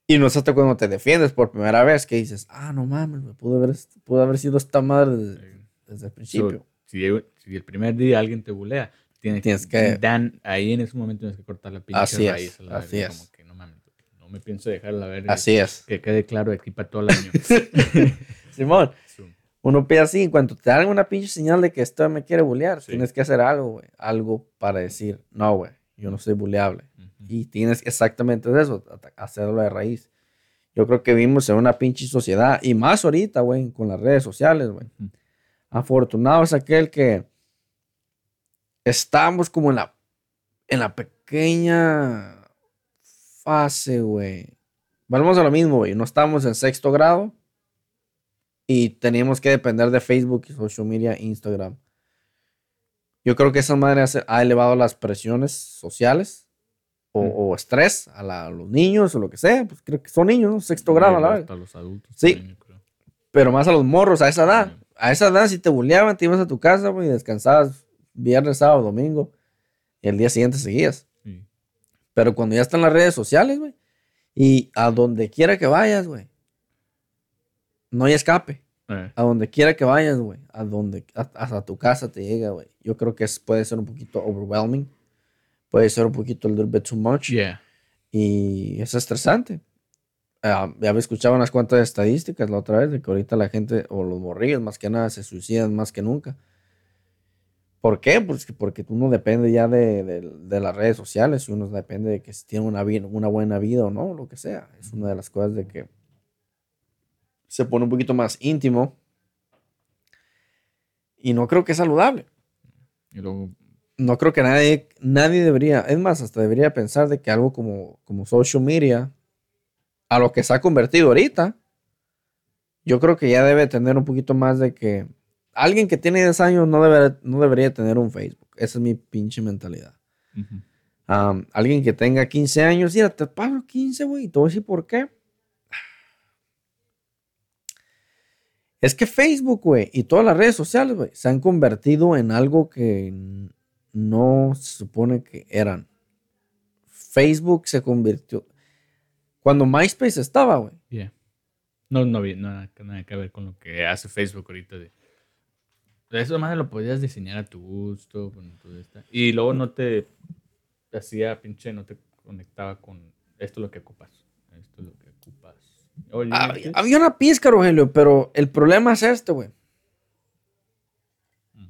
Y 0.07 0.19
no 0.19 0.27
es 0.27 0.37
hasta 0.37 0.53
cuando 0.53 0.77
te 0.77 0.87
defiendes 0.87 1.31
por 1.33 1.49
primera 1.51 1.83
vez 1.83 2.05
que 2.05 2.15
dices, 2.15 2.45
ah, 2.49 2.71
no 2.71 2.85
mames, 2.85 3.23
pudo 3.37 3.57
haber, 3.57 3.75
pudo 4.03 4.21
haber 4.21 4.37
sido 4.37 4.57
esta 4.57 4.81
madre 4.83 5.15
desde, 5.17 5.61
desde 5.87 6.05
el 6.07 6.13
principio. 6.13 6.59
So, 6.59 6.65
si, 6.85 6.99
si 7.43 7.55
el 7.55 7.63
primer 7.63 7.95
día 7.95 8.19
alguien 8.19 8.43
te 8.43 8.51
bulea, 8.51 8.91
tienes, 9.19 9.41
Tienes 9.41 9.65
que- 9.65 9.97
Dan, 9.97 10.39
ahí 10.43 10.73
en 10.73 10.81
ese 10.81 10.95
momento 10.95 11.21
tienes 11.21 11.37
que 11.37 11.43
cortar 11.43 11.71
la 11.73 11.79
pinche 11.79 11.99
Así 11.99 12.27
es, 12.27 12.59
a 12.59 12.63
la 12.63 12.77
así 12.77 12.99
es. 12.99 13.17
Como 13.17 13.31
que 13.31 13.43
no 13.43 13.55
mames, 13.55 13.77
no 14.19 14.24
me 14.35 14.41
pienso 14.41 14.69
dejar 14.69 14.93
la 14.93 15.07
verga. 15.07 15.33
Así 15.33 15.55
es. 15.57 15.83
Que 15.87 16.01
quede 16.01 16.25
claro 16.25 16.51
de 16.51 16.57
aquí 16.57 16.69
para 16.71 16.89
todo 16.89 17.03
el 17.03 17.09
año. 17.09 17.31
Simón. 18.51 18.91
So, 19.07 19.23
Uno 19.61 19.87
pide 19.87 19.99
así, 19.99 20.23
en 20.23 20.29
cuanto 20.31 20.55
te 20.57 20.69
dan 20.69 20.87
una 20.87 21.07
pinche 21.07 21.29
señal 21.29 21.61
de 21.61 21.71
que 21.71 21.81
esto 21.81 22.07
me 22.09 22.23
quiere 22.25 22.41
bullear, 22.43 22.81
Sí. 22.81 22.91
tienes 22.91 23.13
que 23.13 23.21
hacer 23.21 23.39
algo, 23.39 23.69
güey. 23.71 23.85
Algo 23.97 24.45
para 24.57 24.79
decir, 24.81 25.21
no, 25.31 25.55
güey, 25.55 25.71
yo 25.95 26.11
no 26.11 26.17
soy 26.17 26.33
bulleable. 26.33 26.83
ujú. 26.97 27.07
Y 27.27 27.45
tienes 27.45 27.81
exactamente 27.87 28.49
eso, 28.61 28.83
hacerlo 29.15 29.61
de 29.61 29.69
raíz. 29.69 30.11
Yo 30.75 30.85
creo 30.85 31.01
que 31.01 31.13
vivimos 31.13 31.47
en 31.49 31.55
una 31.55 31.73
pinche 31.79 32.05
sociedad, 32.07 32.59
y 32.61 32.73
más 32.73 33.05
ahorita, 33.05 33.39
güey, 33.39 33.71
con 33.71 33.87
las 33.87 33.99
redes 34.01 34.21
sociales, 34.23 34.67
güey. 34.69 34.87
Ujú. 34.99 35.09
Afortunado 35.69 36.43
es 36.43 36.51
aquel 36.51 36.89
que 36.89 37.23
estamos 38.83 39.49
como 39.49 39.69
en 39.69 39.77
la, 39.77 39.95
en 40.67 40.79
la 40.79 40.93
pequeña 40.95 42.34
fase, 43.45 44.01
güey. 44.01 44.57
Volvemos 45.07 45.37
a 45.37 45.43
lo 45.43 45.51
mismo, 45.51 45.77
güey. 45.77 45.93
No 45.95 46.03
estamos 46.03 46.43
en 46.45 46.55
sexto 46.55 46.91
grado 46.91 47.31
y 48.67 48.89
teníamos 48.89 49.39
que 49.39 49.51
depender 49.51 49.91
de 49.91 50.01
Facebook 50.01 50.47
y 50.49 50.53
social 50.53 50.87
media, 50.87 51.15
Instagram. 51.17 51.77
Yo 53.23 53.35
creo 53.35 53.51
que 53.51 53.59
esa 53.59 53.75
madre 53.75 54.03
ha 54.27 54.41
elevado 54.41 54.75
las 54.75 54.95
presiones 54.95 55.51
sociales 55.51 56.47
o, 57.11 57.23
Mm. 57.23 57.31
o 57.35 57.55
estrés 57.55 58.07
a, 58.09 58.23
la- 58.23 58.47
a 58.47 58.49
los 58.49 58.67
niños 58.67 59.13
o 59.15 59.19
lo 59.19 59.29
que 59.29 59.37
sea. 59.37 59.65
Pues 59.65 59.81
creo 59.83 60.01
que 60.01 60.09
son 60.09 60.27
niños, 60.27 60.51
¿no? 60.51 60.59
Sexto 60.59 60.93
grado 60.93 61.17
a 61.17 61.21
la 61.21 61.29
vez. 61.29 61.41
Hasta 61.41 61.55
los 61.55 61.75
adultos. 61.75 62.11
Sí. 62.17 62.33
también, 62.33 62.55
yo 62.57 62.65
creo. 62.65 62.81
Pero 63.31 63.51
más 63.51 63.67
a 63.67 63.71
los 63.71 63.83
morros 63.85 64.21
a 64.21 64.27
esa 64.29 64.43
edad. 64.45 64.67
Sí. 64.77 64.85
A 64.97 65.11
esa 65.11 65.27
edad, 65.27 65.47
si 65.47 65.59
te 65.59 65.69
bulleaban, 65.69 66.17
te 66.17 66.25
ibas 66.25 66.39
a 66.39 66.47
tu 66.47 66.59
casa, 66.59 66.89
güey, 66.89 67.07
y 67.07 67.11
descansabas 67.11 67.85
viernes, 68.13 68.57
sábado, 68.57 68.81
domingo. 68.81 69.31
Y 70.01 70.07
el 70.07 70.17
día 70.17 70.29
siguiente 70.29 70.57
seguías. 70.57 71.07
Pero 72.15 72.33
cuando 72.33 72.55
ya 72.55 72.63
están 72.63 72.81
las 72.81 72.91
redes 72.91 73.13
sociales, 73.13 73.59
güey, 73.59 73.75
y 74.33 74.71
a 74.75 74.89
donde 74.89 75.29
quiera 75.29 75.57
que 75.59 75.67
vayas, 75.67 76.07
güey, 76.07 76.27
no 77.91 78.05
hay 78.05 78.13
escape. 78.13 78.61
Eh, 78.87 79.11
A 79.15 79.23
donde 79.23 79.49
quiera 79.49 79.75
que 79.75 79.83
vayas, 79.85 80.19
güey, 80.19 80.39
a 80.53 80.63
donde, 80.63 81.05
a- 81.15 81.29
hasta 81.35 81.63
tu 81.65 81.77
casa 81.77 82.11
te 82.11 82.23
llega, 82.23 82.49
güey. 82.51 82.67
Yo 82.81 82.95
creo 82.97 83.15
que 83.15 83.23
es- 83.23 83.39
puede 83.39 83.65
ser 83.65 83.79
un 83.79 83.85
poquito 83.85 84.23
overwhelming. 84.23 84.87
Puede 85.69 85.89
ser 85.89 86.05
un 86.05 86.11
poquito 86.11 86.47
a 86.47 86.51
little 86.51 86.65
bit 86.67 86.83
too 86.87 86.95
much. 86.95 87.29
yeah. 87.31 87.59
Y 88.11 88.79
es 88.81 88.93
estresante. 88.93 89.59
Ah, 90.43 90.71
ya 90.79 90.89
había 90.89 90.99
escuchado 90.99 91.33
unas 91.35 91.49
cuantas 91.51 91.79
estadísticas 91.81 92.49
la 92.49 92.59
otra 92.59 92.77
vez 92.77 92.91
de 92.91 93.01
que 93.01 93.09
ahorita 93.11 93.35
la 93.35 93.49
gente, 93.49 93.85
o 93.89 94.03
los 94.03 94.19
morrillos 94.19 94.61
más 94.61 94.77
que 94.77 94.89
nada, 94.91 95.09
se 95.09 95.23
suicidan 95.23 95.75
más 95.75 95.91
que 95.91 96.01
nunca. 96.03 96.37
¿Por 97.85 97.99
qué? 97.99 98.19
Pues 98.19 98.47
que 98.47 98.51
porque 98.53 98.83
uno 98.89 99.11
depende 99.11 99.51
ya 99.51 99.67
de, 99.67 100.03
de- 100.03 100.21
de 100.21 100.59
las 100.59 100.75
redes 100.75 100.97
sociales 100.97 101.47
y 101.47 101.51
uno 101.51 101.67
depende 101.67 102.09
de 102.09 102.23
que 102.23 102.33
si 102.33 102.43
tiene 102.47 102.65
una, 102.65 102.83
vi- 102.83 102.97
una 102.97 103.27
buena 103.27 103.59
vida 103.59 103.85
o 103.85 103.91
no, 103.91 104.15
lo 104.15 104.27
que 104.27 104.37
sea. 104.37 104.71
Es 104.79 104.91
una 104.91 105.09
de 105.09 105.13
las 105.15 105.29
cosas 105.29 105.53
de 105.53 105.67
que 105.67 105.87
se 107.47 107.65
pone 107.65 107.83
un 107.85 107.89
poquito 107.89 108.13
más 108.13 108.37
íntimo 108.39 108.95
y 111.17 111.33
no 111.33 111.47
creo 111.47 111.63
que 111.63 111.71
es 111.71 111.77
saludable 111.77 112.25
Y 113.11 113.19
luego, 113.21 113.51
no 113.97 114.17
creo 114.17 114.33
que 114.33 114.43
nadie, 114.43 114.89
nadie 115.01 115.43
debería, 115.43 115.81
es 115.81 115.99
más, 115.99 116.21
hasta 116.21 116.41
debería 116.41 116.73
pensar 116.73 117.09
de 117.09 117.21
que 117.21 117.31
algo 117.31 117.53
como, 117.53 117.99
como 118.05 118.25
social 118.25 118.63
media, 118.63 119.13
a 120.09 120.19
lo 120.19 120.31
que 120.31 120.43
se 120.43 120.53
ha 120.53 120.61
convertido 120.61 121.09
ahorita, 121.09 121.57
yo 122.83 122.99
creo 122.99 123.17
que 123.17 123.29
ya 123.29 123.43
debe 123.43 123.67
tener 123.67 123.97
un 123.97 124.05
poquito 124.05 124.33
más 124.33 124.59
de 124.59 124.73
que 124.73 125.07
alguien 125.55 125.87
que 125.87 125.97
tiene 125.97 126.21
10 126.21 126.39
años 126.41 126.67
no, 126.67 126.83
debe, 126.83 127.17
no 127.23 127.39
debería 127.39 127.73
tener 127.73 127.97
un 127.97 128.11
Facebook. 128.11 128.49
Esa 128.57 128.77
es 128.77 128.81
mi 128.81 128.93
pinche 128.93 129.41
mentalidad. 129.41 129.95
alguien 131.53 131.83
que 131.83 131.93
tenga 131.93 132.27
15 132.27 132.63
años, 132.63 132.93
mira, 132.93 133.09
te 133.09 133.25
pago 133.25 133.65
15, 133.65 134.03
güey, 134.03 134.25
y 134.25 134.27
te 134.27 134.37
voy 134.37 134.47
a 134.47 134.49
decir 134.49 134.65
por 134.65 134.85
qué. 134.85 135.09
Es 138.81 138.93
que 138.93 139.07
Facebook, 139.07 139.61
güey, 139.61 139.89
y 139.93 140.03
todas 140.03 140.23
las 140.23 140.37
redes 140.37 140.55
sociales, 140.55 140.95
güey, 140.95 141.09
se 141.13 141.27
han 141.29 141.39
convertido 141.39 142.15
en 142.15 142.31
algo 142.31 142.69
que 142.69 143.11
no 143.93 144.53
se 144.55 144.77
supone 144.77 145.23
que 145.23 145.47
eran. 145.49 145.87
Facebook 146.85 147.67
se 147.67 147.81
convirtió. 147.81 148.45
Cuando 149.39 149.65
MySpace 149.65 150.19
estaba, 150.19 150.57
güey. 150.57 150.73
Yeah. 150.89 151.13
No, 151.89 152.05
no 152.05 152.21
vi 152.21 152.35
nada, 152.35 152.69
nada 152.83 153.03
que 153.05 153.15
ver 153.15 153.31
con 153.31 153.45
lo 153.45 153.57
que 153.57 153.85
hace 153.85 154.09
Facebook 154.09 154.45
ahorita. 154.49 154.77
De, 154.77 154.91
eso 156.11 156.39
más 156.39 156.55
lo 156.57 156.69
podías 156.69 157.01
diseñar 157.01 157.37
a 157.37 157.45
tu 157.45 157.59
gusto. 157.59 158.31
con 158.31 158.77
esto. 158.77 159.03
Y 159.11 159.31
luego 159.33 159.53
no 159.53 159.71
te, 159.71 160.07
te 160.89 160.97
hacía 160.97 161.41
pinche, 161.41 161.73
no 161.73 161.85
te 161.85 161.97
conectaba 162.23 162.79
con 162.79 163.15
esto 163.39 163.59
es 163.59 163.61
lo 163.63 163.71
que 163.71 163.79
ocupas. 163.79 164.09
Esto 164.59 164.81
es 164.81 164.87
lo 164.87 164.93
que 164.97 165.09
ocupas. 165.09 165.55
Oye, 166.11 166.29
Había, 166.33 166.63
¿qué? 166.63 166.71
había 166.73 166.97
una 166.97 167.17
pizca, 167.17 167.49
Rogelio, 167.49 167.91
pero 167.91 168.31
el 168.33 168.49
problema 168.49 168.93
es 168.93 169.03
este, 169.03 169.31
güey. 169.31 169.49
Mm. 171.53 171.67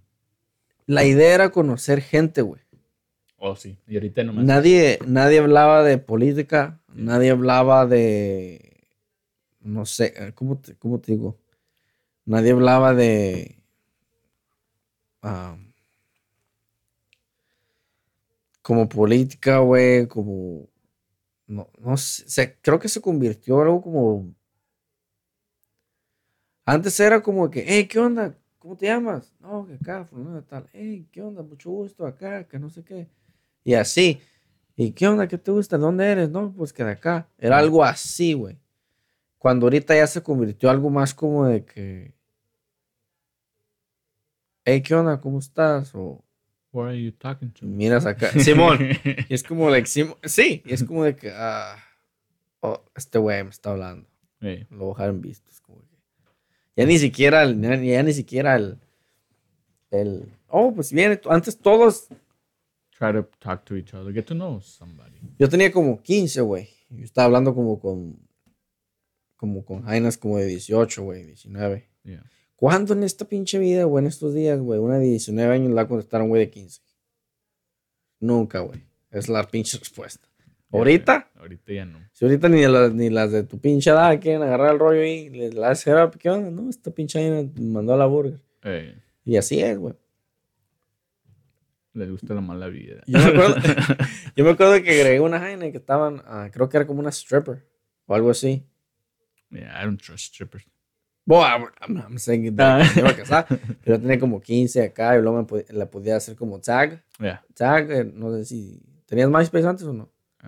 La 0.88 1.06
idea 1.06 1.34
era 1.34 1.50
conocer 1.50 2.02
gente, 2.02 2.42
güey. 2.42 2.62
Oh, 3.38 3.56
sí. 3.56 3.78
Y 3.88 3.96
ahorita 3.96 4.24
nomás. 4.24 4.46
Nadie, 4.46 5.00
nadie 5.06 5.40
hablaba 5.40 5.84
de 5.84 5.98
política, 5.98 6.80
nadie 6.94 7.32
hablaba 7.32 7.86
de, 7.86 8.88
no 9.62 9.86
sé, 9.86 10.14
eh, 10.16 10.32
¿cómo 10.34 10.58
te, 10.58 10.76
cómo 10.76 11.00
te 11.00 11.12
digo? 11.14 11.38
Nadie 12.26 12.52
hablaba 12.52 12.94
de, 12.94 13.64
como 18.62 18.90
política, 18.90 19.60
güey, 19.60 20.08
como, 20.08 20.68
no, 21.48 21.70
no 21.80 21.98
sé, 21.98 22.58
creo 22.62 22.80
que 22.80 22.90
se 22.90 23.02
convirtió 23.02 23.62
algo 23.62 23.82
como, 23.82 24.34
antes 26.66 27.00
era 27.00 27.22
como 27.22 27.50
que, 27.50 27.64
hey, 27.68 27.88
¿qué 27.88 28.00
onda? 28.00 28.36
¿Cómo 28.58 28.76
te 28.76 28.88
llamas? 28.88 29.32
No, 29.40 29.68
que 29.68 29.76
acá, 29.76 30.06
fulano 30.06 30.44
tal, 30.44 30.68
hey, 30.74 31.08
¿qué 31.12 31.22
onda? 31.22 31.44
Mucho 31.44 31.70
gusto, 31.70 32.08
acá, 32.08 32.48
que 32.48 32.58
no 32.58 32.72
sé 32.72 32.84
qué. 32.84 33.08
Y 33.64 33.76
así. 33.76 34.20
¿Y 34.76 34.92
qué 34.92 35.08
onda? 35.08 35.28
¿Qué 35.28 35.38
te 35.38 35.52
gusta? 35.52 35.78
¿De 35.78 35.84
dónde 35.84 36.06
eres? 36.06 36.30
No, 36.30 36.52
pues 36.52 36.74
que 36.74 36.84
de 36.84 36.92
acá. 36.92 37.28
Era 37.38 37.60
algo 37.60 37.84
así, 37.84 38.34
güey. 38.34 38.58
Cuando 39.38 39.68
ahorita 39.68 39.96
ya 39.96 40.08
se 40.08 40.24
convirtió 40.24 40.70
algo 40.72 40.90
más 40.90 41.14
como 41.14 41.46
de 41.46 41.64
que. 41.64 42.16
Hey, 44.66 44.82
¿qué 44.82 44.96
onda? 44.96 45.20
¿Cómo 45.22 45.40
estás? 45.40 45.92
O 45.94 46.24
What 46.72 46.88
are 46.90 47.02
you 47.02 47.12
talking 47.12 47.52
to? 47.54 47.66
miras 47.66 48.06
acá. 48.06 48.32
Simón. 48.40 48.80
Y 49.30 49.34
es 49.34 49.44
como 49.44 49.72
de 49.72 49.82
que. 49.82 49.88
Sim- 49.88 50.16
Sí, 50.24 50.62
y 50.66 50.74
es 50.74 50.84
como 50.84 51.04
de 51.04 51.16
que. 51.16 51.32
ah, 51.34 51.78
oh, 52.62 52.84
este 52.96 53.18
güey 53.18 53.44
me 53.44 53.50
está 53.52 53.72
hablando. 53.72 54.08
Lo 54.70 54.90
dejaron 54.90 55.22
vistos. 55.22 55.62
Como 55.62 55.80
que- 55.82 55.96
ya 56.76 56.86
ni 56.86 56.98
siquiera, 56.98 57.44
el- 57.44 57.62
ya, 57.62 57.76
ya 57.76 58.04
ni 58.04 58.12
siquiera 58.14 58.56
el, 58.58 58.78
el, 59.92 60.34
oh, 60.48 60.74
pues 60.74 60.92
viene, 60.92 61.20
antes 61.30 61.58
todos, 61.58 62.08
Try 62.98 63.12
to 63.14 63.30
talk 63.40 63.64
to 63.66 63.76
each 63.76 63.94
other, 63.94 64.14
get 64.14 64.26
to 64.26 64.34
know 64.34 64.62
somebody. 64.62 65.20
yo 65.38 65.48
tenía 65.50 65.70
como 65.72 66.02
15, 66.02 66.42
güey. 66.42 66.70
Yo 66.90 67.04
estaba 67.04 67.26
hablando 67.26 67.54
como 67.56 67.80
con, 67.80 68.18
como 69.38 69.64
con 69.66 69.84
jainas 69.84 70.18
como 70.18 70.38
de 70.38 70.46
18, 70.48 71.04
güey, 71.04 71.24
19. 71.26 71.90
Yeah. 72.04 72.24
¿Cuándo 72.56 72.94
en 72.94 73.04
esta 73.04 73.26
pinche 73.26 73.60
vida, 73.60 73.84
güey, 73.84 74.04
en 74.04 74.08
estos 74.08 74.34
días, 74.34 74.60
güey, 74.60 74.80
una 74.80 74.98
de 74.98 75.06
19 75.06 75.54
años 75.54 75.70
le 75.70 75.76
va 75.76 75.82
a 75.82 75.88
contestar 75.88 76.22
a 76.22 76.24
un 76.24 76.30
güey 76.30 76.46
de 76.46 76.50
15? 76.52 76.82
Nunca, 78.20 78.60
güey. 78.60 78.84
Es 79.12 79.28
la 79.30 79.44
pinche 79.46 79.78
respuesta. 79.78 80.28
¿Ahorita? 80.72 81.30
Ahorita 81.36 81.72
ya 81.74 81.86
no. 81.86 82.00
Si 82.12 82.26
ahorita 82.26 82.50
ni 82.50 82.66
las, 82.66 82.94
ni 82.94 83.10
las 83.10 83.32
de 83.32 83.44
tu 83.44 83.60
pinche 83.60 83.90
edad 83.92 84.20
quieren 84.20 84.42
agarrar 84.42 84.74
el 84.74 84.80
rollo 84.80 85.04
y 85.04 85.30
le 85.30 85.52
la 85.54 85.70
haces, 85.70 85.94
"Ah, 85.94 86.10
¿qué 86.18 86.30
onda? 86.30 86.50
No, 86.52 86.70
esta 86.70 86.92
pinche 86.92 87.30
me 87.30 87.50
mandó 87.62 87.94
a 87.94 87.98
la 87.98 88.06
burger. 88.08 88.42
Eh, 88.64 88.98
Y 89.24 89.38
así 89.38 89.60
es, 89.62 89.78
güey. 89.78 89.94
les 91.94 92.10
gusta 92.12 92.34
la 92.34 92.42
mala 92.42 92.68
vida. 92.68 93.02
Yo 93.08 93.20
me 93.20 93.26
acuerdo, 93.26 93.56
yo 94.36 94.44
me 94.44 94.50
acuerdo 94.52 94.74
que 94.84 94.90
agregué 95.00 95.20
una 95.22 95.40
jaina 95.40 95.72
que 95.72 95.78
estaban, 95.78 96.22
ah, 96.26 96.50
creo 96.52 96.68
que 96.68 96.76
era 96.78 96.86
como 96.88 97.00
una 97.00 97.10
stripper 97.12 97.66
o 98.06 98.16
algo 98.16 98.30
así. 98.32 98.66
Yeah, 99.50 99.82
I 99.82 99.86
don't 99.86 100.02
trust 100.02 100.34
strippers. 100.34 100.66
Boy, 101.26 101.44
I'm, 101.44 101.64
I'm- 101.82 102.04
I'm 102.08 102.18
saying 102.20 102.56
that 102.56 102.96
me 102.96 103.02
iba 103.02 103.10
a 103.10 103.16
casar, 103.16 103.48
pero 103.84 104.00
tenía 104.00 104.20
como 104.20 104.40
15 104.40 104.84
acá 104.84 105.18
y 105.18 105.22
luego 105.22 105.38
me 105.38 105.44
pod- 105.48 105.66
la 105.72 105.90
podía 105.90 106.18
hacer 106.18 106.36
como 106.36 106.60
tag. 106.60 107.04
Yeah. 107.20 107.44
Tag, 107.56 107.92
eh, 107.92 108.04
no 108.14 108.32
sé 108.38 108.46
si. 108.46 108.80
¿Tenías 109.08 109.30
MySpace 109.30 109.66
antes 109.66 109.86
o 109.88 109.94
no? 109.94 110.10
Uh, 110.44 110.48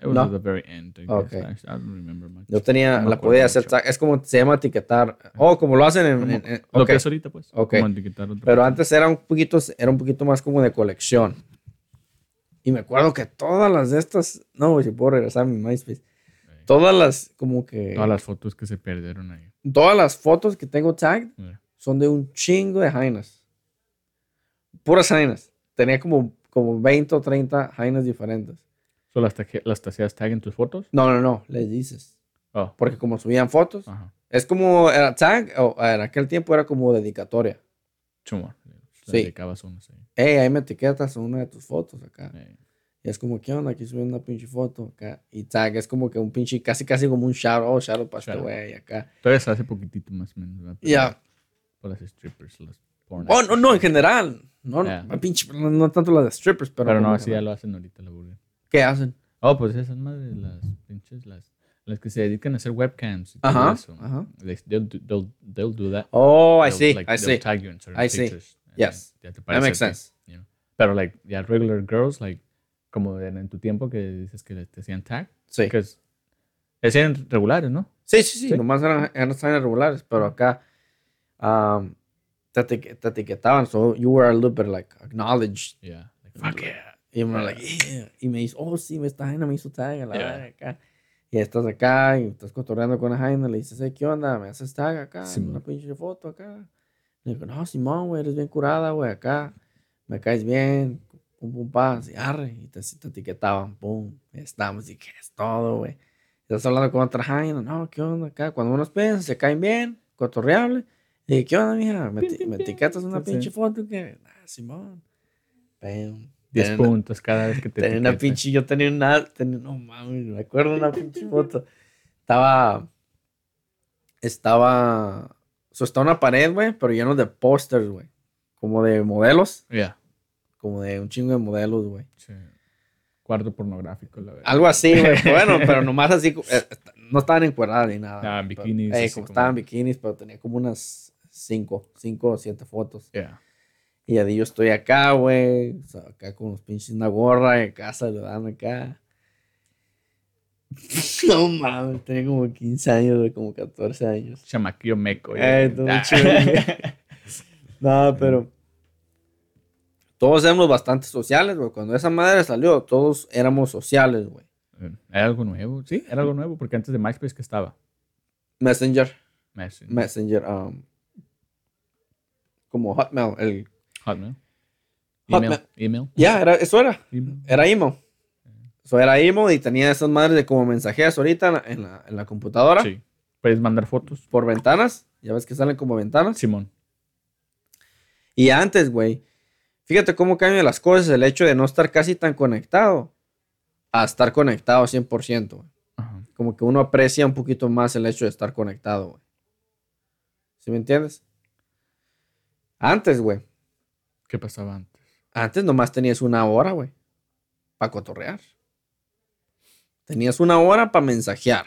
it 0.00 0.04
was 0.06 0.14
No. 0.14 0.22
at 0.22 0.30
the 0.30 0.38
very 0.38 0.62
end. 0.66 0.98
I. 0.98 1.06
Okay. 1.08 1.40
I, 1.40 1.54
don't 1.66 1.94
remember 1.94 2.28
much. 2.28 2.44
Yo 2.48 2.60
tenía, 2.62 3.00
No 3.00 3.08
la 3.08 3.18
podía 3.20 3.46
hacer 3.46 3.64
tag. 3.64 3.82
Es 3.86 3.96
como 3.96 4.22
se 4.22 4.36
llama 4.36 4.56
etiquetar. 4.56 5.16
Oh, 5.38 5.56
como 5.58 5.74
lo 5.76 5.86
hacen 5.86 6.04
en. 6.04 6.20
Como- 6.20 6.32
en- 6.32 6.42
en- 6.46 6.62
Lo 6.72 6.84
que 6.84 6.94
es 6.96 7.06
ahorita, 7.06 7.30
pues. 7.30 7.48
Ok. 7.54 7.76
Como 7.80 7.86
etiquetar 7.86 8.24
otra 8.30 8.40
Pero 8.44 8.56
persona. 8.56 8.66
antes 8.66 8.92
era 8.92 9.08
un 9.08 9.16
poquito, 9.16 9.58
era 9.78 9.90
un 9.90 9.96
poquito 9.98 10.24
más 10.26 10.42
como 10.42 10.60
de 10.60 10.70
colección. 10.72 11.34
Y 12.62 12.72
me 12.72 12.80
acuerdo 12.80 13.12
que 13.14 13.24
todas 13.26 13.70
las 13.72 13.90
de 13.90 13.98
estas, 13.98 14.42
no, 14.54 14.82
si 14.82 14.90
puedo 14.90 15.10
regresar 15.12 15.42
a 15.42 15.46
mi 15.46 15.56
MySpace. 15.56 16.02
Todas 16.66 16.94
las, 16.94 17.30
como 17.36 17.66
que, 17.66 17.94
Todas 17.94 18.08
las 18.08 18.22
fotos 18.22 18.54
que 18.54 18.66
se 18.66 18.78
perdieron 18.78 19.30
ahí. 19.32 19.50
todas 19.72 19.96
las 19.96 20.16
fotos 20.16 20.56
que 20.56 20.66
tengo 20.66 20.94
tagged 20.94 21.28
Yeah. 21.36 21.60
son 21.76 21.98
de 21.98 22.08
un 22.08 22.32
chingo 22.32 22.80
de 22.80 22.90
jainas. 22.90 23.44
Puras 24.82 25.08
jainas. 25.08 25.50
Tenía 25.74 25.98
como, 26.00 26.32
como 26.50 26.80
20 26.80 27.14
o 27.14 27.20
30 27.20 27.68
jainas 27.68 28.04
diferentes. 28.04 28.56
¿Solo 29.12 29.26
las, 29.28 29.34
las 29.64 29.86
hacías 29.86 30.14
tag 30.14 30.32
en 30.32 30.40
tus 30.40 30.54
fotos? 30.54 30.86
No, 30.92 31.08
no, 31.12 31.20
no, 31.20 31.44
les 31.48 31.70
dices. 31.70 32.16
Oh. 32.52 32.72
Porque 32.76 32.96
como 32.98 33.18
subían 33.18 33.48
fotos, 33.50 33.86
Ajá. 33.88 34.12
es 34.28 34.46
como, 34.46 34.90
era 34.90 35.14
tag, 35.14 35.52
o 35.58 35.76
en 35.78 36.00
aquel 36.00 36.26
tiempo 36.28 36.54
era 36.54 36.64
como 36.66 36.92
dedicatoria. 36.92 37.58
Chumor. 38.24 38.54
Sí. 39.04 39.18
dedicabas 39.18 39.62
unos 39.64 39.90
ahí. 39.90 39.98
Hey, 40.16 40.36
ahí 40.38 40.48
me 40.50 40.60
etiquetas 40.60 41.16
una 41.16 41.38
de 41.38 41.46
tus 41.46 41.64
fotos 41.66 42.02
acá. 42.02 42.32
Y 43.06 43.10
es 43.10 43.18
como, 43.18 43.38
¿qué 43.40 43.52
onda? 43.52 43.70
Aquí 43.72 43.84
subiendo 43.86 44.16
una 44.16 44.24
pinche 44.24 44.46
foto 44.46 44.92
acá. 44.96 45.22
Y 45.30 45.44
tag 45.44 45.76
es 45.76 45.86
como 45.86 46.10
que 46.10 46.18
un 46.18 46.30
pinche, 46.30 46.62
casi 46.62 46.86
casi 46.86 47.06
como 47.06 47.26
un 47.26 47.32
shout, 47.32 47.62
oh, 47.66 47.78
shout 47.78 47.98
out 48.00 48.08
para 48.10 48.20
este 48.20 48.34
güey 48.36 48.72
acá. 48.72 49.12
Se 49.22 49.50
hace 49.50 49.62
poquitito 49.62 50.10
más 50.14 50.34
o 50.36 50.40
menos. 50.40 50.78
Ya. 50.80 51.20
Por 51.80 51.90
las 51.90 52.00
strippers, 52.00 52.58
las 52.60 52.80
porn 53.06 53.26
Oh, 53.28 53.42
no, 53.42 53.56
no, 53.56 53.74
en 53.74 53.80
general. 53.80 54.42
No, 54.62 54.82
no, 54.82 54.88
Yeah. 54.88 55.20
pinche, 55.20 55.46
no, 55.52 55.68
no 55.68 55.90
tanto 55.92 56.10
las 56.12 56.24
de 56.24 56.30
strippers, 56.30 56.70
pero. 56.70 56.86
Pero 56.88 57.00
no, 57.02 57.12
así 57.12 57.30
ya 57.30 57.42
lo 57.42 57.50
hacen 57.50 57.74
ahorita 57.74 58.02
la 58.02 58.08
burger. 58.10 58.38
¿Qué 58.70 58.82
hacen? 58.82 59.14
Oh, 59.40 59.58
pues 59.58 59.76
esas 59.76 59.98
madres, 59.98 60.34
las 60.38 60.58
pinches, 60.86 61.26
las, 61.26 61.52
las 61.84 62.00
que 62.00 62.08
se 62.08 62.22
dedican 62.22 62.54
a 62.54 62.56
hacer 62.56 62.72
webcams. 62.72 63.36
y 63.36 63.38
todo 63.40 63.50
Ajá, 63.52 63.72
eso. 63.74 63.94
ajá. 64.00 64.26
They, 64.42 64.56
they'll, 64.66 64.88
do- 64.88 65.00
they'll, 65.06 65.30
they'll 65.54 65.74
do 65.76 65.90
that. 65.92 66.06
Oh, 66.12 66.62
I 66.64 66.70
They'll, 66.70 66.78
see, 66.78 66.94
like, 66.94 67.10
I 67.12 67.16
they'll 67.18 67.36
see. 67.36 67.38
tag 67.38 67.60
you 67.62 67.68
in 67.70 67.78
certain 67.78 68.02
I 68.02 68.08
see. 68.08 68.20
pictures, 68.22 68.56
Yes. 68.78 69.12
That 69.20 69.60
makes 69.60 69.76
sense. 69.76 70.14
you 70.26 70.38
know. 70.38 70.44
Pero, 70.78 70.94
like, 70.94 71.18
ya 71.26 71.42
regular 71.42 71.82
girls, 71.82 72.22
like, 72.22 72.40
como 72.94 73.18
en, 73.18 73.48
tu 73.48 73.58
tiempo 73.58 73.90
que 73.90 73.98
dices 73.98 74.44
que 74.44 74.66
te 74.66 74.80
hacían 74.80 75.02
tag. 75.02 75.28
Sí. 75.46 75.68
Que 75.68 75.78
es, 75.78 75.98
hacían 76.80 77.28
regulares, 77.28 77.68
¿no? 77.68 77.90
Sí, 78.04 78.22
sí, 78.22 78.38
sí, 78.38 78.48
Sí. 78.50 78.56
nomás 78.56 78.84
eran, 78.84 79.10
eran 79.14 79.62
regulares, 79.62 80.04
pero 80.04 80.26
acá 80.26 80.62
um, 81.40 81.92
te, 82.52 82.62
te 82.62 83.08
etiquetaban, 83.08 83.66
so 83.66 83.96
you 83.96 84.12
were 84.12 84.28
a 84.28 84.32
little 84.32 84.50
bit 84.50 84.68
like 84.68 84.94
acknowledged. 85.00 85.76
Yeah. 85.80 86.12
Like, 86.22 86.38
Fuck 86.38 86.60
yeah. 86.62 86.96
Y 87.10 87.24
me 87.24 87.42
like, 87.42 87.60
yeah. 87.60 88.12
Y 88.20 88.28
me 88.28 88.42
hizo, 88.42 88.56
oh, 88.60 88.76
sí, 88.76 89.00
me 89.00 89.08
está 89.08 89.26
Jaina 89.26 89.44
me 89.44 89.54
hizo 89.54 89.70
tag 89.70 90.00
a 90.00 90.06
la 90.06 90.14
Yeah. 90.14 90.44
acá. 90.44 90.78
Y 91.32 91.38
estás 91.38 91.66
acá 91.66 92.20
y 92.20 92.28
estás 92.28 92.52
cotorreando 92.52 92.96
con 92.96 93.10
la 93.10 93.18
Jaina, 93.18 93.48
le 93.48 93.58
dices, 93.58 93.80
hey, 93.80 93.90
¿qué 93.90 94.06
onda? 94.06 94.38
¿Me 94.38 94.50
haces 94.50 94.72
tag 94.72 94.98
acá? 94.98 95.26
Simón. 95.26 95.50
Una 95.50 95.60
pinche 95.64 95.92
foto 95.96 96.28
acá. 96.28 96.64
Le 97.24 97.34
digo, 97.34 97.44
no, 97.44 97.66
Simón, 97.66 98.06
güey, 98.06 98.20
eres 98.20 98.36
bien 98.36 98.46
curada, 98.46 98.92
güey, 98.92 99.10
acá. 99.10 99.52
Me 100.06 100.20
caes 100.20 100.44
bien. 100.44 101.00
Pum, 101.44 101.52
pum, 101.52 101.70
pa. 101.70 102.00
Y 102.10 102.16
arre. 102.16 102.56
Y 102.58 102.68
te, 102.68 102.80
te 102.80 103.08
etiquetaban, 103.08 103.74
pum. 103.74 104.14
Estamos, 104.32 104.88
y 104.88 104.96
que 104.96 105.10
es 105.20 105.30
todo, 105.32 105.76
güey. 105.78 105.98
Estás 106.42 106.64
hablando 106.64 106.90
con 106.90 107.02
otra 107.02 107.22
Jaina, 107.22 107.60
no, 107.60 107.88
¿qué 107.90 108.00
onda 108.00 108.28
acá? 108.28 108.50
Cuando 108.52 108.72
unos 108.72 108.88
piensan, 108.88 109.22
se 109.22 109.36
caen 109.36 109.60
bien, 109.60 109.98
cotorreable. 110.16 110.84
Y 111.26 111.44
¿qué 111.44 111.56
onda, 111.58 111.74
mija? 111.74 112.10
Me, 112.10 112.22
eti- 112.22 112.38
pim, 112.38 112.48
me 112.48 112.56
etiquetas 112.56 113.04
una 113.04 113.18
Sí. 113.22 113.30
pinche 113.32 113.50
foto 113.50 113.86
que, 113.86 114.16
ah, 114.24 114.30
Simón. 114.46 115.02
Bam. 115.82 116.28
10 116.50 116.66
Tenía 116.68 116.74
una- 116.80 116.88
puntos 116.88 117.20
cada 117.20 117.48
vez 117.48 117.60
que 117.60 117.68
te 117.68 117.82
Tenía 117.82 117.98
una 117.98 118.16
pinche, 118.16 118.50
yo 118.50 118.64
tenía 118.64 118.88
una, 118.88 119.22
tenía, 119.24 119.58
no 119.58 119.76
mames, 119.78 120.24
me 120.24 120.40
acuerdo 120.40 120.74
una 120.74 120.90
pinche 120.92 121.26
foto. 121.28 121.66
Estaba, 122.20 122.88
estaba, 124.22 125.24
o 125.70 125.74
sea, 125.74 125.84
está 125.84 126.00
una 126.00 126.20
pared, 126.20 126.52
güey, 126.52 126.72
pero 126.72 126.92
lleno 126.94 127.14
de 127.14 127.26
pósters, 127.26 127.88
güey. 127.88 128.06
Como 128.54 128.82
de 128.82 129.02
modelos, 129.02 129.66
Yeah. 129.68 129.98
Como 130.64 130.80
de 130.80 130.98
un 130.98 131.10
chingo 131.10 131.32
de 131.32 131.36
modelos, 131.36 131.84
güey. 131.84 132.06
Sí. 132.16 132.32
Cuarto 133.22 133.52
pornográfico, 133.54 134.18
la 134.22 134.32
verdad. 134.32 134.42
Algo 134.50 134.66
así, 134.66 134.98
güey. 134.98 135.14
Bueno, 135.24 135.58
pero 135.66 135.82
nomás 135.82 136.10
así, 136.10 136.28
eh, 136.50 136.62
no 137.10 137.18
estaban 137.18 137.42
encuadradas 137.42 137.88
ni 137.88 137.98
nada. 137.98 138.16
Estaban 138.16 138.48
Pero, 138.48 138.62
bikinis, 138.62 138.94
eh, 138.94 139.04
así 139.04 139.14
como 139.14 139.26
como- 139.26 139.32
estaban 139.34 139.54
bikinis, 139.54 139.98
pero 139.98 140.14
tenía 140.14 140.38
como 140.38 140.56
unas 140.56 141.12
cinco, 141.28 141.86
cinco 141.96 142.30
o 142.30 142.38
siete 142.38 142.64
fotos. 142.64 143.10
Yeah. 143.12 143.38
Y 144.06 144.14
yo 144.36 144.42
estoy 144.42 144.70
acá, 144.70 145.12
güey. 145.12 145.72
o 145.84 145.86
sea, 145.86 146.00
acá 146.08 146.34
con 146.34 146.52
los 146.52 146.62
pinches 146.62 146.88
una 146.94 147.08
gorra 147.08 147.62
y 147.62 147.68
acá 147.68 147.92
saludando 147.92 148.48
acá. 148.54 148.98
No 151.28 151.48
mames, 151.48 152.04
tenía 152.06 152.24
como 152.24 152.50
15 152.52 152.90
años, 152.90 153.18
güey, 153.18 153.30
como 153.32 153.52
14 153.54 154.06
años. 154.06 154.44
Chamaquillo 154.46 154.96
meco. 154.96 155.34
Eh, 155.36 155.74
Ah. 155.88 156.02
chido. 156.02 156.30
No, 157.80 158.16
pero. 158.18 158.50
Todos 160.18 160.44
éramos 160.44 160.68
bastante 160.68 161.06
sociales, 161.06 161.56
güey. 161.56 161.70
Cuando 161.70 161.94
esa 161.94 162.10
madre 162.10 162.44
salió, 162.44 162.82
todos 162.82 163.28
éramos 163.32 163.70
sociales, 163.70 164.28
güey. 164.28 164.46
Era 165.10 165.24
algo 165.24 165.44
nuevo. 165.44 165.82
Sí, 165.86 166.04
era 166.08 166.22
algo 166.22 166.34
nuevo 166.34 166.56
porque 166.56 166.76
antes 166.76 166.92
de 166.92 166.98
MySpace 166.98 167.34
que 167.34 167.42
estaba. 167.42 167.76
Messenger. 168.60 169.14
Messenger. 169.54 169.94
Messenger. 169.94 170.44
um, 170.44 170.82
como 172.68 172.94
Hotmail. 172.94 173.34
El, 173.38 173.68
Hotmail. 174.04 174.36
Hotmail. 175.30 175.52
Email. 175.52 175.60
Email. 175.76 176.08
ya, 176.16 176.40
era, 176.40 176.54
eso 176.54 176.80
era. 176.80 177.00
Email. 177.12 177.38
Era 177.46 177.66
emo. 177.66 177.98
Eso 178.84 178.98
era 178.98 179.18
emo 179.18 179.50
y 179.50 179.58
tenía 179.58 179.90
esas 179.90 180.10
madres 180.10 180.34
de 180.34 180.44
como 180.44 180.66
mensajeras 180.66 181.16
ahorita 181.16 181.48
en 181.48 181.54
la, 181.54 181.62
en 181.66 181.82
la, 181.82 182.04
en 182.06 182.16
la 182.16 182.26
computadora. 182.26 182.82
Sí. 182.82 183.00
Puedes 183.40 183.60
mandar 183.60 183.86
fotos. 183.86 184.26
Por 184.28 184.44
ventanas. 184.44 185.06
Ya 185.22 185.32
ves 185.32 185.46
que 185.46 185.54
salen 185.54 185.76
como 185.76 185.94
ventanas. 185.94 186.36
Simón. 186.36 186.70
Y 188.34 188.50
antes, 188.50 188.90
güey. 188.90 189.24
Fíjate 189.84 190.14
cómo 190.14 190.38
cambian 190.38 190.64
las 190.64 190.80
cosas 190.80 191.08
el 191.08 191.22
hecho 191.22 191.44
de 191.44 191.54
no 191.54 191.64
estar 191.64 191.90
casi 191.90 192.14
tan 192.14 192.34
conectado 192.34 193.12
a 193.92 194.04
estar 194.04 194.32
conectado 194.32 194.84
100%. 194.86 195.48
güey. 195.56 195.68
Ajá. 195.96 196.22
Como 196.34 196.56
que 196.56 196.64
uno 196.64 196.80
aprecia 196.80 197.26
un 197.26 197.34
poquito 197.34 197.68
más 197.68 197.94
el 197.96 198.06
hecho 198.06 198.24
de 198.24 198.30
estar 198.30 198.52
conectado, 198.52 199.10
güey. 199.10 199.22
¿Sí 200.60 200.70
me 200.70 200.78
entiendes? 200.78 201.22
Antes, 202.78 203.20
güey. 203.20 203.40
¿Qué 204.28 204.38
pasaba 204.38 204.74
antes? 204.74 205.00
Antes 205.32 205.64
nomás 205.64 205.92
tenías 205.92 206.22
una 206.22 206.44
hora, 206.46 206.72
güey. 206.72 206.92
Para 207.78 207.90
cotorrear. 207.90 208.40
Tenías 210.04 210.40
una 210.40 210.58
hora 210.58 210.90
para 210.92 211.04
mensajear. 211.04 211.66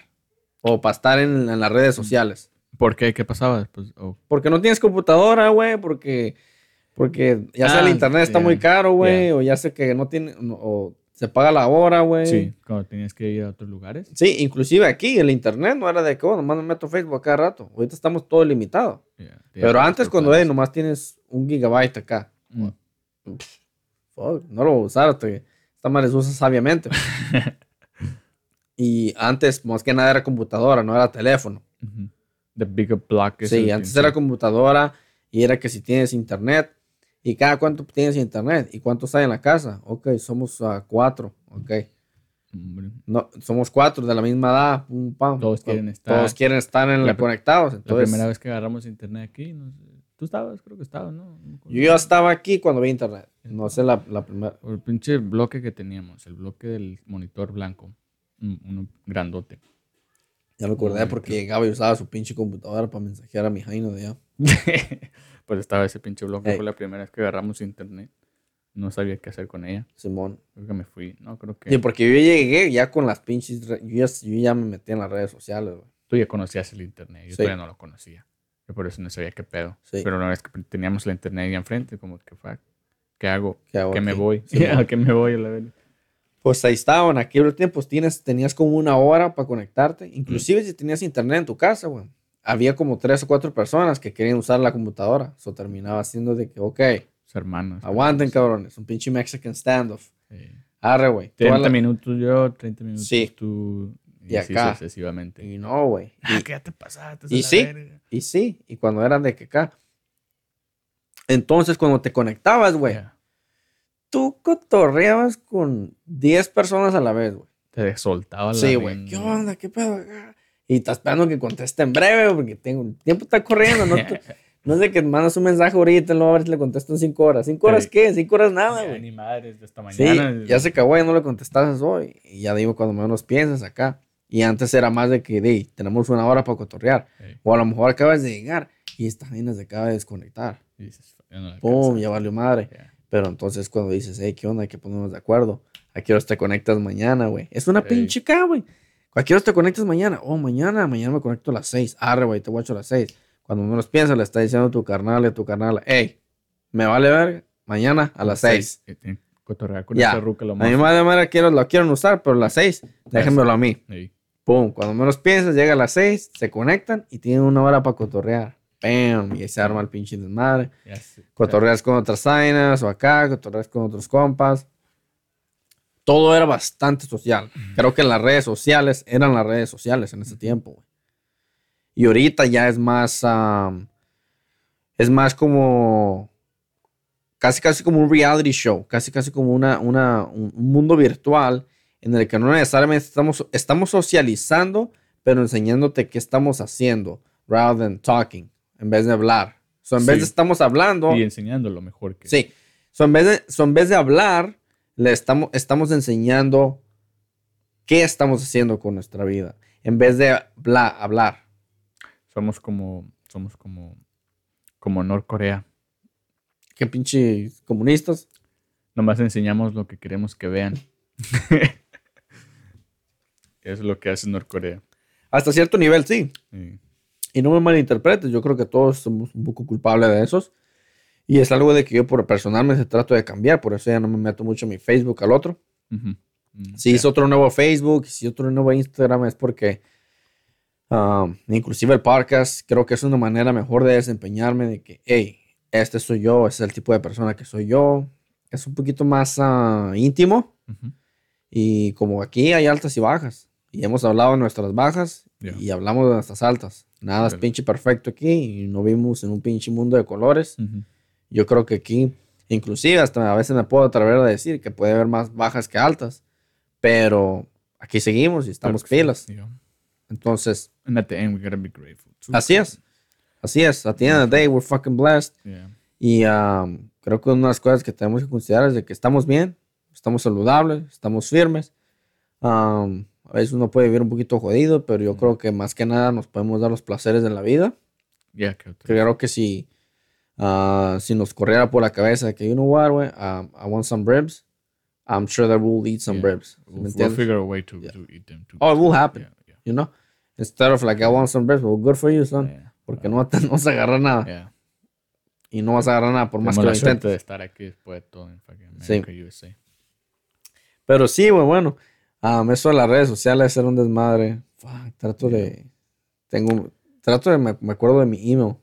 O 0.62 0.82
para 0.82 0.94
estar 0.94 1.20
en, 1.20 1.50
en 1.50 1.60
las 1.60 1.72
redes 1.72 1.96
sociales. 1.96 2.52
¿Por 2.78 2.96
qué? 2.96 3.14
¿Qué 3.14 3.24
pasaba 3.26 3.60
después? 3.60 3.94
Oh, 3.98 4.18
Porque 4.28 4.50
no 4.50 4.60
tienes 4.62 4.80
computadora, 4.80 5.50
güey. 5.50 5.78
Porque, 5.78 6.36
porque 6.98 7.46
ya 7.54 7.70
sea 7.70 7.80
el 7.80 7.88
Ah, 7.88 7.90
internet 7.92 8.24
está 8.24 8.40
muy 8.40 8.58
caro, 8.58 8.94
güey. 8.94 9.32
O 9.32 9.42
ya 9.42 9.56
sé 9.56 9.72
que 9.72 9.94
no 9.96 10.08
tiene. 10.10 10.36
o 10.52 10.94
se 11.14 11.28
paga 11.28 11.52
la 11.52 11.68
hora, 11.68 12.02
güey. 12.02 12.26
sí, 12.28 12.54
cuando 12.66 12.86
tenías 12.86 13.14
que 13.14 13.28
ir 13.30 13.44
a 13.44 13.50
otros 13.50 13.70
lugares. 13.70 14.08
Sí, 14.14 14.36
inclusive 14.40 14.86
aquí 14.86 15.18
el 15.18 15.32
internet 15.32 15.76
no 15.76 15.90
era 15.90 16.04
de 16.04 16.16
que, 16.18 16.26
oh, 16.26 16.36
nomás 16.36 16.58
me 16.58 16.64
meto 16.64 16.88
Facebook 16.88 17.22
cada 17.22 17.38
rato. 17.38 17.72
Ahorita 17.76 17.96
estamos 17.96 18.28
todo 18.28 18.46
limitado. 18.46 19.04
Yeah, 19.18 19.42
Pero 19.52 19.80
antes 19.80 20.10
cuando 20.10 20.30
planes. 20.30 20.46
eh, 20.46 20.48
nomás 20.48 20.72
tienes 20.72 21.20
un 21.28 21.48
gigabyte 21.48 21.98
acá. 21.98 22.32
Mm. 22.50 22.68
Fuck, 24.14 24.44
no 24.50 24.64
lo 24.64 24.72
voy 24.74 24.84
a 24.84 24.86
usar 24.86 25.10
esta 25.10 25.90
madre 25.90 26.10
se 26.10 26.16
usa 26.16 26.32
sabiamente. 26.32 26.90
Y 28.80 29.12
antes, 29.18 29.66
más 29.66 29.82
que 29.82 29.92
nada, 29.92 30.12
era 30.12 30.24
computadora, 30.24 30.84
no 30.84 30.94
era 30.94 31.12
teléfono. 31.12 31.64
The 32.56 32.66
bigger 32.66 32.98
block. 33.10 33.44
Sí, 33.46 33.72
antes 33.72 33.96
era 33.96 34.14
computadora 34.14 34.94
y 35.32 35.42
era 35.44 35.60
que 35.60 35.68
si 35.68 35.82
tienes 35.82 36.14
internet. 36.14 36.77
¿Y 37.28 37.36
cada 37.36 37.58
cuánto 37.60 37.84
tienes 37.86 38.16
internet? 38.16 38.70
¿Y 38.72 38.80
cuántos 38.80 39.14
hay 39.14 39.26
en 39.26 39.30
la 39.32 39.42
casa? 39.42 39.82
Ok, 39.84 40.08
somos 40.18 40.62
ah, 40.62 40.86
cuatro. 40.88 41.34
Ok. 41.50 41.72
Hombre, 42.54 42.90
No, 43.06 43.30
somos 43.42 43.70
cuatro 43.70 44.06
de 44.08 44.16
la 44.16 44.22
misma 44.22 44.50
edad. 44.52 44.86
pum, 44.88 45.14
pam. 45.14 45.38
Todos 45.38 45.60
quieren 45.62 45.90
estar. 45.90 46.16
Todos 46.20 46.34
quieren 46.34 46.58
estar 46.58 46.88
en 46.90 47.06
La 47.06 47.18
conectados. 47.18 47.74
La 47.74 47.96
primera 47.98 48.28
vez 48.28 48.40
que 48.40 48.50
agarramos 48.50 48.86
internet 48.86 49.30
aquí, 49.30 49.52
no 49.52 49.70
sé, 49.74 49.84
tú 50.16 50.24
estabas, 50.24 50.62
creo 50.62 50.78
que 50.78 50.84
estabas, 50.84 51.14
¿no? 51.14 51.38
Yo 51.66 51.84
ya 51.84 51.96
estaba 51.96 52.32
aquí 52.32 52.60
cuando 52.60 52.80
vi 52.80 52.92
internet. 52.92 53.28
No 53.44 53.68
sé 53.70 53.84
la, 53.84 54.02
la 54.10 54.26
primera. 54.26 54.58
El 54.64 54.80
pinche 54.80 55.18
bloque 55.18 55.62
que 55.62 55.74
teníamos, 55.74 56.26
el 56.28 56.34
bloque 56.36 56.68
del 56.68 57.02
monitor 57.08 57.52
blanco, 57.52 57.94
un- 58.40 58.62
uno 58.64 58.88
grandote. 59.06 59.60
Ya 60.58 60.68
me 60.68 60.74
acordé 60.74 61.06
porque 61.08 61.34
llegaba 61.34 61.66
y 61.68 61.70
usaba 61.70 61.96
su 61.96 62.08
pinche 62.10 62.34
computadora 62.34 62.90
para 62.90 63.04
mensajear 63.06 63.46
a 63.46 63.50
mi 63.50 63.62
Jaino 63.62 63.92
de 63.92 64.08
allá. 64.08 64.18
pues 65.46 65.60
estaba 65.60 65.86
ese 65.86 66.00
pinche 66.00 66.26
bloque, 66.26 66.50
Ey. 66.52 66.56
fue 66.56 66.66
la 66.66 66.74
primera 66.76 67.04
vez 67.04 67.12
que 67.12 67.22
agarramos 67.22 67.62
internet. 67.62 68.10
No 68.74 68.92
sabía 68.92 69.18
qué 69.18 69.30
hacer 69.30 69.48
con 69.48 69.66
ella. 69.66 69.88
Simón. 69.96 70.40
Creo 70.54 70.68
que 70.68 70.74
me 70.74 70.84
fui. 70.84 71.16
No, 71.20 71.38
creo 71.40 71.58
que 71.58 71.70
Sí, 71.72 71.78
porque 71.80 72.08
yo 72.08 72.14
llegué 72.14 72.72
ya 72.72 72.92
con 72.92 73.08
las 73.08 73.20
pinches. 73.20 73.62
Yo 73.62 73.76
ya, 73.82 74.06
yo 74.06 74.38
ya 74.40 74.54
me 74.54 74.66
metí 74.66 74.92
en 74.92 75.00
las 75.00 75.10
redes 75.10 75.32
sociales, 75.32 75.74
güey. 75.76 75.88
tú 76.08 76.16
ya 76.16 76.28
conocías 76.28 76.72
el 76.74 76.82
internet. 76.84 77.24
Yo 77.26 77.32
Sí. 77.32 77.38
todavía 77.38 77.56
no 77.58 77.66
lo 77.66 77.76
conocía. 77.78 78.26
Yo 78.68 78.74
por 78.76 78.86
eso 78.86 79.02
no 79.02 79.10
sabía 79.10 79.32
qué 79.32 79.44
pedo. 79.44 79.78
Sí. 79.84 80.02
Pero 80.04 80.18
una 80.18 80.30
vez 80.30 80.44
que 80.44 80.52
teníamos 80.64 81.06
la 81.08 81.14
internet 81.14 81.46
ahí 81.48 81.56
enfrente, 81.56 81.98
como 81.98 82.20
que 82.20 82.36
fuck, 82.36 82.60
¿qué 83.18 83.28
hago? 83.28 83.58
¿Qué 83.72 83.80
hago 83.80 83.92
¿Qué 83.94 84.02
me 84.02 84.14
voy? 84.14 84.44
Simón. 84.46 84.78
¿A 84.78 84.86
qué 84.86 84.96
me 84.96 85.12
voy 85.14 85.34
a 85.34 85.38
la 85.38 85.50
verga? 85.50 85.72
Pues 86.48 86.64
ahí 86.66 86.74
estaba, 86.74 87.10
en 87.12 87.18
aquel 87.18 87.54
tiempo 87.56 87.82
tienes, 87.84 88.24
tenías 88.24 88.54
como 88.56 88.72
una 88.78 88.96
hora 88.98 89.36
para 89.36 89.48
conectarte. 89.48 90.08
Inclusive 90.14 90.64
si 90.64 90.74
tenías 90.74 91.02
internet 91.02 91.40
en 91.40 91.46
tu 91.46 91.58
casa, 91.58 91.88
güey. 91.88 92.06
Había 92.44 92.76
como 92.76 92.98
tres 92.98 93.22
o 93.24 93.28
cuatro 93.28 93.54
personas 93.54 94.00
que 94.00 94.14
querían 94.14 94.38
usar 94.38 94.60
la 94.62 94.72
computadora. 94.72 95.34
Eso 95.38 95.54
terminaba 95.54 96.04
siendo 96.06 96.36
de 96.36 96.50
que, 96.50 96.60
ok, 96.62 96.80
hermanos. 97.34 97.84
aguanten, 97.84 98.30
cabrones. 98.30 98.78
Un 98.78 98.86
pinche 98.86 99.12
Mexican 99.12 99.54
standoff. 99.54 100.08
Sí. 100.30 100.38
Arre, 100.80 101.10
güey. 101.10 101.28
Toda 101.30 101.50
30 101.52 101.60
la- 101.60 101.70
minutos 101.70 102.18
yo, 102.20 102.54
30 102.54 102.84
minutos 102.86 103.08
Sí. 103.08 103.34
tú. 103.36 103.94
Y, 104.24 104.34
Y 104.34 104.38
acá. 104.38 104.74
sucesivamente. 104.74 105.46
Y 105.46 105.58
no, 105.58 105.86
güey. 105.88 106.14
Ah, 106.22 106.40
ya 106.48 106.60
te 106.62 106.72
pasaste. 106.72 107.28
y 107.30 107.44
sí. 107.44 107.64
verga. 107.66 108.00
Y 108.10 108.22
sí, 108.22 108.62
y 108.68 108.78
cuando 108.78 109.06
eran 109.06 109.22
de 109.24 109.36
que 109.36 109.44
acá. 109.46 109.78
Entonces, 111.28 111.78
cuando 111.78 112.00
te 112.00 112.14
conectabas, 112.14 112.74
güey. 112.76 112.98
Tú 114.10 114.38
cotorreabas 114.42 115.38
con 115.38 115.96
10 116.06 116.50
personas 116.50 116.96
a 116.96 117.02
la 117.02 117.14
vez, 117.14 117.36
güey. 117.36 117.48
Te 117.72 117.96
soltaba 117.98 118.48
la 118.48 118.54
Sí, 118.54 118.76
güey. 118.76 119.06
¿Qué 119.06 119.18
onda? 119.18 119.56
¿Qué 119.56 119.70
pedo 119.70 119.96
acá? 119.96 120.36
Y 120.68 120.78
estás 120.78 120.98
esperando 120.98 121.28
que 121.28 121.40
conteste 121.40 121.84
en 121.84 121.94
breve, 121.94 122.34
porque 122.34 122.56
tengo, 122.56 122.84
el 122.84 122.96
tiempo 122.98 123.24
está 123.26 123.44
corriendo. 123.44 123.86
No, 123.86 123.96
Te- 123.96 124.20
no 124.66 124.74
es 124.74 124.80
de 124.80 124.92
que 124.92 125.02
mandas 125.02 125.38
un 125.38 125.44
mensaje 125.44 125.78
ahorita 125.78 126.14
luego 126.14 126.32
a 126.32 126.34
ver 126.34 126.44
si 126.44 126.50
le 126.50 126.58
contesto 126.58 126.92
en 126.94 127.00
5 127.00 127.24
horas. 127.24 127.48
¿5 127.48 127.60
horas 127.68 127.84
Sí. 127.86 127.90
qué? 127.92 128.14
5 128.14 128.36
horas 128.36 128.52
nada, 128.52 128.84
güey. 128.86 129.00
Ni 129.02 129.12
madres 129.12 129.60
de 129.60 129.66
esta 129.66 129.82
Sí, 129.92 130.04
mañana. 130.04 130.44
ya 130.46 130.60
se 130.60 130.70
acabó, 130.70 130.98
ya 130.98 131.04
no 131.04 131.14
le 131.14 131.22
contestas 131.22 131.82
hoy. 131.82 132.20
Y 132.24 132.42
ya 132.42 132.54
digo, 132.56 132.76
cuando 132.76 132.94
menos 133.00 133.24
piensas 133.24 133.64
acá. 133.64 134.00
Y 134.30 134.42
antes 134.42 134.74
era 134.74 134.90
más 134.90 135.10
de 135.10 135.22
que, 135.22 135.40
"Dey, 135.40 135.64
tenemos 135.64 136.10
una 136.10 136.26
hora 136.28 136.44
para 136.44 136.58
cotorrear. 136.58 137.08
Sí. 137.18 137.26
O 137.44 137.54
a 137.54 137.58
lo 137.58 137.64
mejor 137.64 137.90
acabas 137.92 138.24
de 138.24 138.32
llegar 138.32 138.68
y 138.98 139.08
esta 139.08 139.26
vaina 139.30 139.54
se 139.54 139.62
acaba 139.62 139.86
de 139.86 139.94
desconectar. 139.94 140.60
Y 140.78 140.84
dices, 140.86 141.16
ya 141.30 141.40
no 141.40 141.50
la 141.52 141.60
Pum, 141.60 141.98
ya 141.98 142.10
valió 142.10 142.32
madre. 142.34 142.68
Ya. 142.70 142.94
Pero 143.10 143.28
entonces 143.28 143.70
cuando 143.70 143.92
dices, 143.92 144.20
hey, 144.22 144.34
¿qué 144.34 144.48
onda? 144.48 144.64
Hay 144.64 144.68
que 144.68 144.78
ponernos 144.78 145.12
de 145.12 145.18
acuerdo. 145.18 145.62
¿A 145.94 146.02
qué 146.02 146.14
horas 146.14 146.26
te 146.26 146.38
conectas 146.38 146.80
mañana, 146.80 147.28
güey? 147.28 147.48
Es 147.52 147.68
una 147.68 147.84
pinche 147.84 148.20
acá, 148.20 148.44
güey. 148.44 148.64
¿A 149.16 149.24
qué 149.24 149.34
horas 149.34 149.44
te 149.44 149.54
conectas 149.54 149.86
mañana? 149.86 150.20
Oh, 150.22 150.38
mañana, 150.38 150.86
mañana 150.88 151.16
me 151.16 151.22
conecto 151.22 151.52
a 151.52 151.56
las 151.56 151.68
6. 151.68 151.98
Arre, 152.00 152.26
güey, 152.26 152.42
te 152.42 152.52
guacho 152.52 152.74
a 152.74 152.78
las 152.78 152.88
6. 152.88 153.16
Cuando 153.44 153.64
menos 153.64 153.88
piensas, 153.88 154.18
le 154.18 154.24
está 154.24 154.42
diciendo 154.42 154.68
a 154.68 154.72
tu 154.72 154.84
carnal 154.84 155.24
y 155.24 155.28
a 155.28 155.34
tu 155.34 155.46
carnal, 155.46 155.82
hey, 155.86 156.20
me 156.72 156.86
vale 156.86 157.10
ver 157.10 157.46
mañana 157.66 158.12
a 158.16 158.26
las 158.26 158.42
6. 158.42 158.84
Y 158.86 158.96
tiene 158.96 159.18
que 159.18 159.28
Cotorrear 159.44 159.86
con 159.86 159.98
esa 159.98 160.20
ruca 160.20 160.44
lo 160.44 160.54
A 160.54 160.56
más. 160.58 160.70
mi 160.70 160.76
madre, 160.76 161.04
madre 161.06 161.30
quiero, 161.30 161.50
lo 161.50 161.66
quieren 161.70 161.90
usar, 161.90 162.22
pero 162.22 162.36
a 162.36 162.40
las 162.40 162.54
6, 162.54 162.86
déjenmelo 163.06 163.50
a 163.50 163.58
mí. 163.58 163.82
Pum, 164.44 164.74
cuando 164.74 164.94
menos 164.94 165.18
piensas, 165.18 165.56
llega 165.56 165.72
a 165.72 165.76
las 165.78 165.92
6, 165.94 166.32
se 166.38 166.50
conectan 166.52 167.06
y 167.10 167.20
tienen 167.20 167.44
una 167.44 167.64
hora 167.64 167.82
para 167.82 167.96
cotorrear. 167.96 168.57
Pam, 168.80 169.36
y 169.36 169.42
ahí 169.42 169.48
se 169.48 169.62
arma 169.62 169.82
el 169.82 169.90
pinche 169.90 170.18
desmadre. 170.18 170.70
Ya 170.86 170.96
sé. 170.96 171.26
Cotorreas 171.34 171.82
con 171.82 171.96
otras 171.96 172.22
zainas 172.22 172.84
o 172.84 172.90
acá, 172.90 173.28
cotorreas 173.30 173.68
con 173.68 173.84
otros 173.84 174.08
compas. 174.08 174.68
Todo 176.04 176.36
era 176.36 176.46
bastante 176.46 177.06
social. 177.06 177.52
Creo 177.76 177.94
que 177.94 178.04
las 178.04 178.22
redes 178.22 178.46
sociales 178.46 179.04
eran 179.08 179.34
las 179.34 179.46
redes 179.46 179.70
sociales 179.70 180.14
en 180.14 180.22
ese 180.22 180.38
tiempo. 180.38 180.72
güey. 180.72 180.86
Y 181.96 182.06
ahorita 182.06 182.46
ya 182.46 182.70
es 182.70 182.78
más, 182.78 183.26
es 184.98 185.10
más 185.10 185.36
como, 185.36 186.30
casi 187.40 187.60
casi 187.60 187.84
como 187.84 188.00
un 188.00 188.10
reality 188.10 188.52
show, 188.52 188.86
casi 188.88 189.12
casi 189.12 189.32
como 189.32 189.52
una, 189.54 189.80
una, 189.80 190.24
un 190.24 190.54
un 190.56 190.72
mundo 190.72 190.96
virtual 190.96 191.66
en 192.00 192.16
el 192.16 192.28
que 192.28 192.40
no 192.40 192.52
necesariamente 192.52 193.06
estamos, 193.06 193.46
estamos 193.52 193.90
socializando, 193.90 194.92
pero 195.24 195.42
enseñándote 195.42 196.08
qué 196.08 196.20
estamos 196.20 196.62
haciendo, 196.62 197.20
rather 197.48 197.80
than 197.80 198.00
talking, 198.00 198.50
en 198.80 198.90
vez 198.90 199.06
de 199.06 199.14
hablar. 199.14 199.58
So, 199.82 199.98
en 199.98 200.06
vez 200.06 200.18
de 200.18 200.24
estamos 200.26 200.60
hablando, 200.62 201.16
Y 201.16 201.24
enseñando 201.24 201.70
lo 201.70 201.82
mejor 201.82 202.16
que. 202.18 202.28
Sí. 202.28 202.52
So, 202.92 203.06
en, 203.06 203.14
vez 203.14 203.26
de, 203.26 203.44
so, 203.52 203.64
en 203.64 203.74
vez 203.74 203.90
de 203.90 203.96
hablar, 203.96 204.60
le 204.96 205.12
estamos, 205.12 205.50
estamos 205.54 205.92
enseñando 205.92 206.82
qué 207.86 208.04
estamos 208.04 208.44
haciendo 208.44 208.80
con 208.80 208.96
nuestra 208.96 209.24
vida. 209.24 209.56
En 209.84 209.98
vez 209.98 210.18
de 210.18 210.38
bla- 210.58 210.96
hablar. 211.00 211.46
Somos 212.34 212.60
como. 212.60 213.10
Somos 213.30 213.56
como. 213.56 213.98
Como 214.80 215.04
Norcorea. 215.04 215.66
¿Qué 216.76 216.86
pinche 216.86 217.52
comunistas? 217.66 218.28
Nomás 218.94 219.20
enseñamos 219.20 219.74
lo 219.74 219.88
que 219.88 219.98
queremos 219.98 220.36
que 220.36 220.48
vean. 220.48 220.74
Es 223.62 223.80
lo 223.82 224.00
que 224.00 224.10
hace 224.10 224.30
Norcorea. 224.30 224.82
Hasta 225.30 225.52
cierto 225.52 225.78
nivel, 225.78 226.06
sí. 226.06 226.32
Sí. 226.52 226.80
Y 227.38 227.42
no 227.44 227.52
me 227.52 227.60
malinterpretes, 227.60 228.32
yo 228.32 228.42
creo 228.42 228.56
que 228.58 228.66
todos 228.66 228.98
somos 228.98 229.36
un 229.36 229.44
poco 229.44 229.64
culpables 229.66 230.10
de 230.10 230.24
esos. 230.24 230.52
Y 231.28 231.40
es 231.40 231.52
algo 231.52 231.74
de 231.74 231.86
que 231.86 231.94
yo 231.96 232.08
por 232.08 232.26
personalmente 232.26 232.84
trato 232.86 233.14
de 233.14 233.24
cambiar, 233.24 233.62
por 233.62 233.74
eso 233.76 233.92
ya 233.92 234.00
no 234.00 234.08
me 234.08 234.18
meto 234.18 234.44
mucho 234.44 234.66
en 234.66 234.70
mi 234.70 234.78
Facebook 234.80 235.24
al 235.24 235.32
otro. 235.34 235.60
Ujú. 235.92 236.16
Mm, 236.54 236.76
Si 236.76 236.92
hice 236.92 237.08
otro 237.08 237.28
nuevo 237.28 237.50
Facebook, 237.52 238.08
si 238.08 238.26
otro 238.26 238.50
nuevo 238.50 238.72
Instagram 238.74 239.26
es 239.26 239.36
porque 239.36 239.82
um, 240.90 241.36
inclusive 241.48 241.94
el 241.94 242.02
podcast 242.02 242.62
creo 242.68 242.86
que 242.86 242.94
es 242.96 243.04
una 243.04 243.18
manera 243.18 243.54
mejor 243.54 243.84
de 243.84 243.94
desempeñarme 243.94 244.68
de 244.68 244.82
que, 244.82 245.02
hey, 245.06 245.38
este 245.72 246.00
soy 246.00 246.22
yo, 246.22 246.48
este 246.48 246.64
es 246.64 246.70
el 246.70 246.74
tipo 246.74 246.94
de 246.94 247.00
persona 247.00 247.36
que 247.36 247.46
soy 247.46 247.68
yo. 247.68 248.08
Es 248.50 248.66
un 248.66 248.74
poquito 248.74 249.04
más 249.06 249.38
ah, 249.40 249.92
íntimo 249.96 250.56
Ujú. 250.68 250.92
y 251.52 251.92
como 251.94 252.24
aquí 252.24 252.54
hay 252.54 252.66
altas 252.66 252.96
y 252.98 253.00
bajas. 253.00 253.48
Y 253.72 253.84
hemos 253.84 254.04
hablado 254.06 254.32
de 254.32 254.38
nuestras 254.38 254.74
bajas 254.74 255.26
Ya. 255.40 255.52
y 255.60 255.70
hablamos 255.70 256.08
de 256.08 256.14
nuestras 256.16 256.42
altas. 256.42 256.87
Nada 257.02 257.28
es 257.28 257.36
pinche 257.36 257.64
perfecto 257.64 258.10
aquí 258.10 258.64
y 258.64 258.68
no 258.68 258.84
vivimos 258.84 259.24
en 259.24 259.32
un 259.32 259.42
pinche 259.42 259.70
mundo 259.72 259.98
de 259.98 260.06
colores. 260.06 260.56
Yo 261.30 261.46
creo 261.46 261.66
que 261.66 261.76
aquí, 261.76 262.14
inclusive 262.48 263.00
hasta 263.00 263.32
a 263.32 263.36
veces 263.36 263.56
me 263.56 263.64
puedo 263.64 263.86
atrever 263.86 264.18
a 264.18 264.26
decir 264.26 264.62
que 264.62 264.72
puede 264.72 264.94
haber 264.94 265.08
más 265.08 265.34
bajas 265.36 265.68
que 265.68 265.78
altas, 265.78 266.24
pero 266.80 267.46
aquí 267.80 268.00
seguimos 268.00 268.48
y 268.48 268.52
estamos 268.52 268.82
sí, 268.82 268.88
pilas. 268.90 269.26
yeah. 269.28 269.48
Entonces, 270.10 270.72
And 270.86 270.98
at 270.98 271.08
the 271.08 271.18
end, 271.20 271.36
we 271.36 271.42
gotta 271.42 271.58
be 271.58 271.70
grateful. 271.70 272.14
too. 272.20 272.32
así 272.34 272.56
es. 272.56 272.80
Así 273.42 273.62
es. 273.64 273.86
At 273.86 273.98
the 273.98 274.08
end 274.08 274.24
of 274.24 274.30
the 274.30 274.36
day, 274.38 274.48
we're 274.48 274.66
fucking 274.66 274.96
blessed. 274.96 275.34
Yeah. 275.44 275.70
Y 276.00 276.24
um, 276.26 276.90
creo 277.02 277.20
que 277.20 277.30
una 277.30 277.42
de 277.42 277.48
las 277.50 277.60
cosas 277.60 277.84
que 277.84 277.92
tenemos 277.92 278.24
que 278.24 278.30
considerar 278.30 278.70
es 278.70 278.74
de 278.74 278.86
que 278.86 278.94
estamos 278.94 279.26
bien, 279.26 279.58
estamos 279.94 280.22
saludables, 280.22 280.84
estamos 280.92 281.30
firmes. 281.30 281.74
Um, 282.40 283.06
a 283.30 283.34
veces 283.34 283.54
uno 283.54 283.70
puede 283.72 283.88
vivir 283.88 284.02
un 284.02 284.10
poquito 284.10 284.40
jodido, 284.40 284.86
pero 284.86 285.04
yo 285.04 285.16
creo 285.18 285.38
que 285.38 285.52
más 285.52 285.76
que 285.76 285.86
nada 285.86 286.12
nos 286.12 286.28
podemos 286.28 286.60
dar 286.62 286.72
los 286.72 286.82
placeres 286.82 287.24
de 287.24 287.30
la 287.30 287.42
vida. 287.42 287.74
Yeah, 288.34 288.56
que 288.56 288.70
otro- 288.70 288.86
Creo 288.86 289.18
que 289.18 289.28
si, 289.28 289.68
ah, 290.38 290.98
si 291.00 291.16
nos 291.16 291.34
corriera 291.34 291.72
por 291.72 291.82
la 291.82 291.92
cabeza 291.92 292.34
que, 292.34 292.48
you 292.48 292.54
know 292.54 292.66
what, 292.66 292.92
um, 292.92 293.50
I 293.56 293.68
want 293.68 293.86
some 293.86 294.04
ribs, 294.06 294.46
I'm 295.08 295.28
sure 295.28 295.48
that 295.48 295.60
we'll 295.62 295.86
eat 295.88 296.00
some 296.02 296.20
Yeah. 296.20 296.30
ribs. 296.32 296.58
We'll, 296.68 296.84
¿Me 296.84 296.90
we'll 296.96 297.10
figure 297.16 297.36
a 297.38 297.44
way 297.44 297.64
to, 297.64 297.80
Yeah. 297.82 297.92
to 297.94 298.06
eat 298.10 298.26
them 298.28 298.46
too. 298.46 298.58
Oh, 298.60 298.74
it 298.74 298.80
will 298.80 298.94
happen. 298.94 299.24
Yeah, 299.24 299.34
yeah. 299.48 299.56
You 299.66 299.74
know? 299.74 299.90
Instead 300.38 300.72
of 300.72 300.84
like, 300.84 301.02
I 301.04 301.08
want 301.08 301.30
some 301.30 301.48
ribs, 301.52 301.64
well, 301.64 301.78
good 301.78 301.96
for 301.96 302.12
you, 302.12 302.26
son. 302.26 302.48
Yeah. 302.50 302.74
Porque 302.86 303.10
no, 303.10 303.26
te- 303.28 303.40
no 303.42 303.50
vas 303.52 303.66
a 303.68 303.72
agarrar 303.72 304.00
nada. 304.00 304.26
Yeah. 304.26 304.54
Y 305.50 305.62
no 305.62 305.74
vas 305.76 305.88
a 305.88 305.92
agarrar 305.92 306.14
nada 306.14 306.30
por 306.30 306.42
más 306.42 306.58
que 306.58 306.64
lo 306.66 306.74
intentes. 306.74 307.10
de 307.10 307.16
estar 307.16 307.42
aquí 307.42 307.64
después 307.66 308.02
de 308.04 308.08
todo 308.10 308.30
en 308.30 308.42
fucking 308.42 308.82
Sí. 308.82 308.94
America, 308.94 309.12
USA. 309.26 309.56
Pero 310.86 311.08
sí, 311.08 311.30
güey, 311.30 311.46
bueno. 311.46 311.78
Um, 312.22 312.52
eso 312.52 312.70
de 312.70 312.76
las 312.76 312.90
redes 312.90 313.10
sociales 313.10 313.56
es 313.56 313.64
un 313.64 313.76
desmadre. 313.76 314.42
Fuck, 314.58 314.98
trato 314.98 315.30
de. 315.30 315.66
Tengo. 316.30 316.72
Trato 317.02 317.30
de. 317.30 317.38
Me, 317.38 317.58
me 317.60 317.74
acuerdo 317.74 318.00
de 318.00 318.06
mi 318.06 318.32
email. 318.32 318.56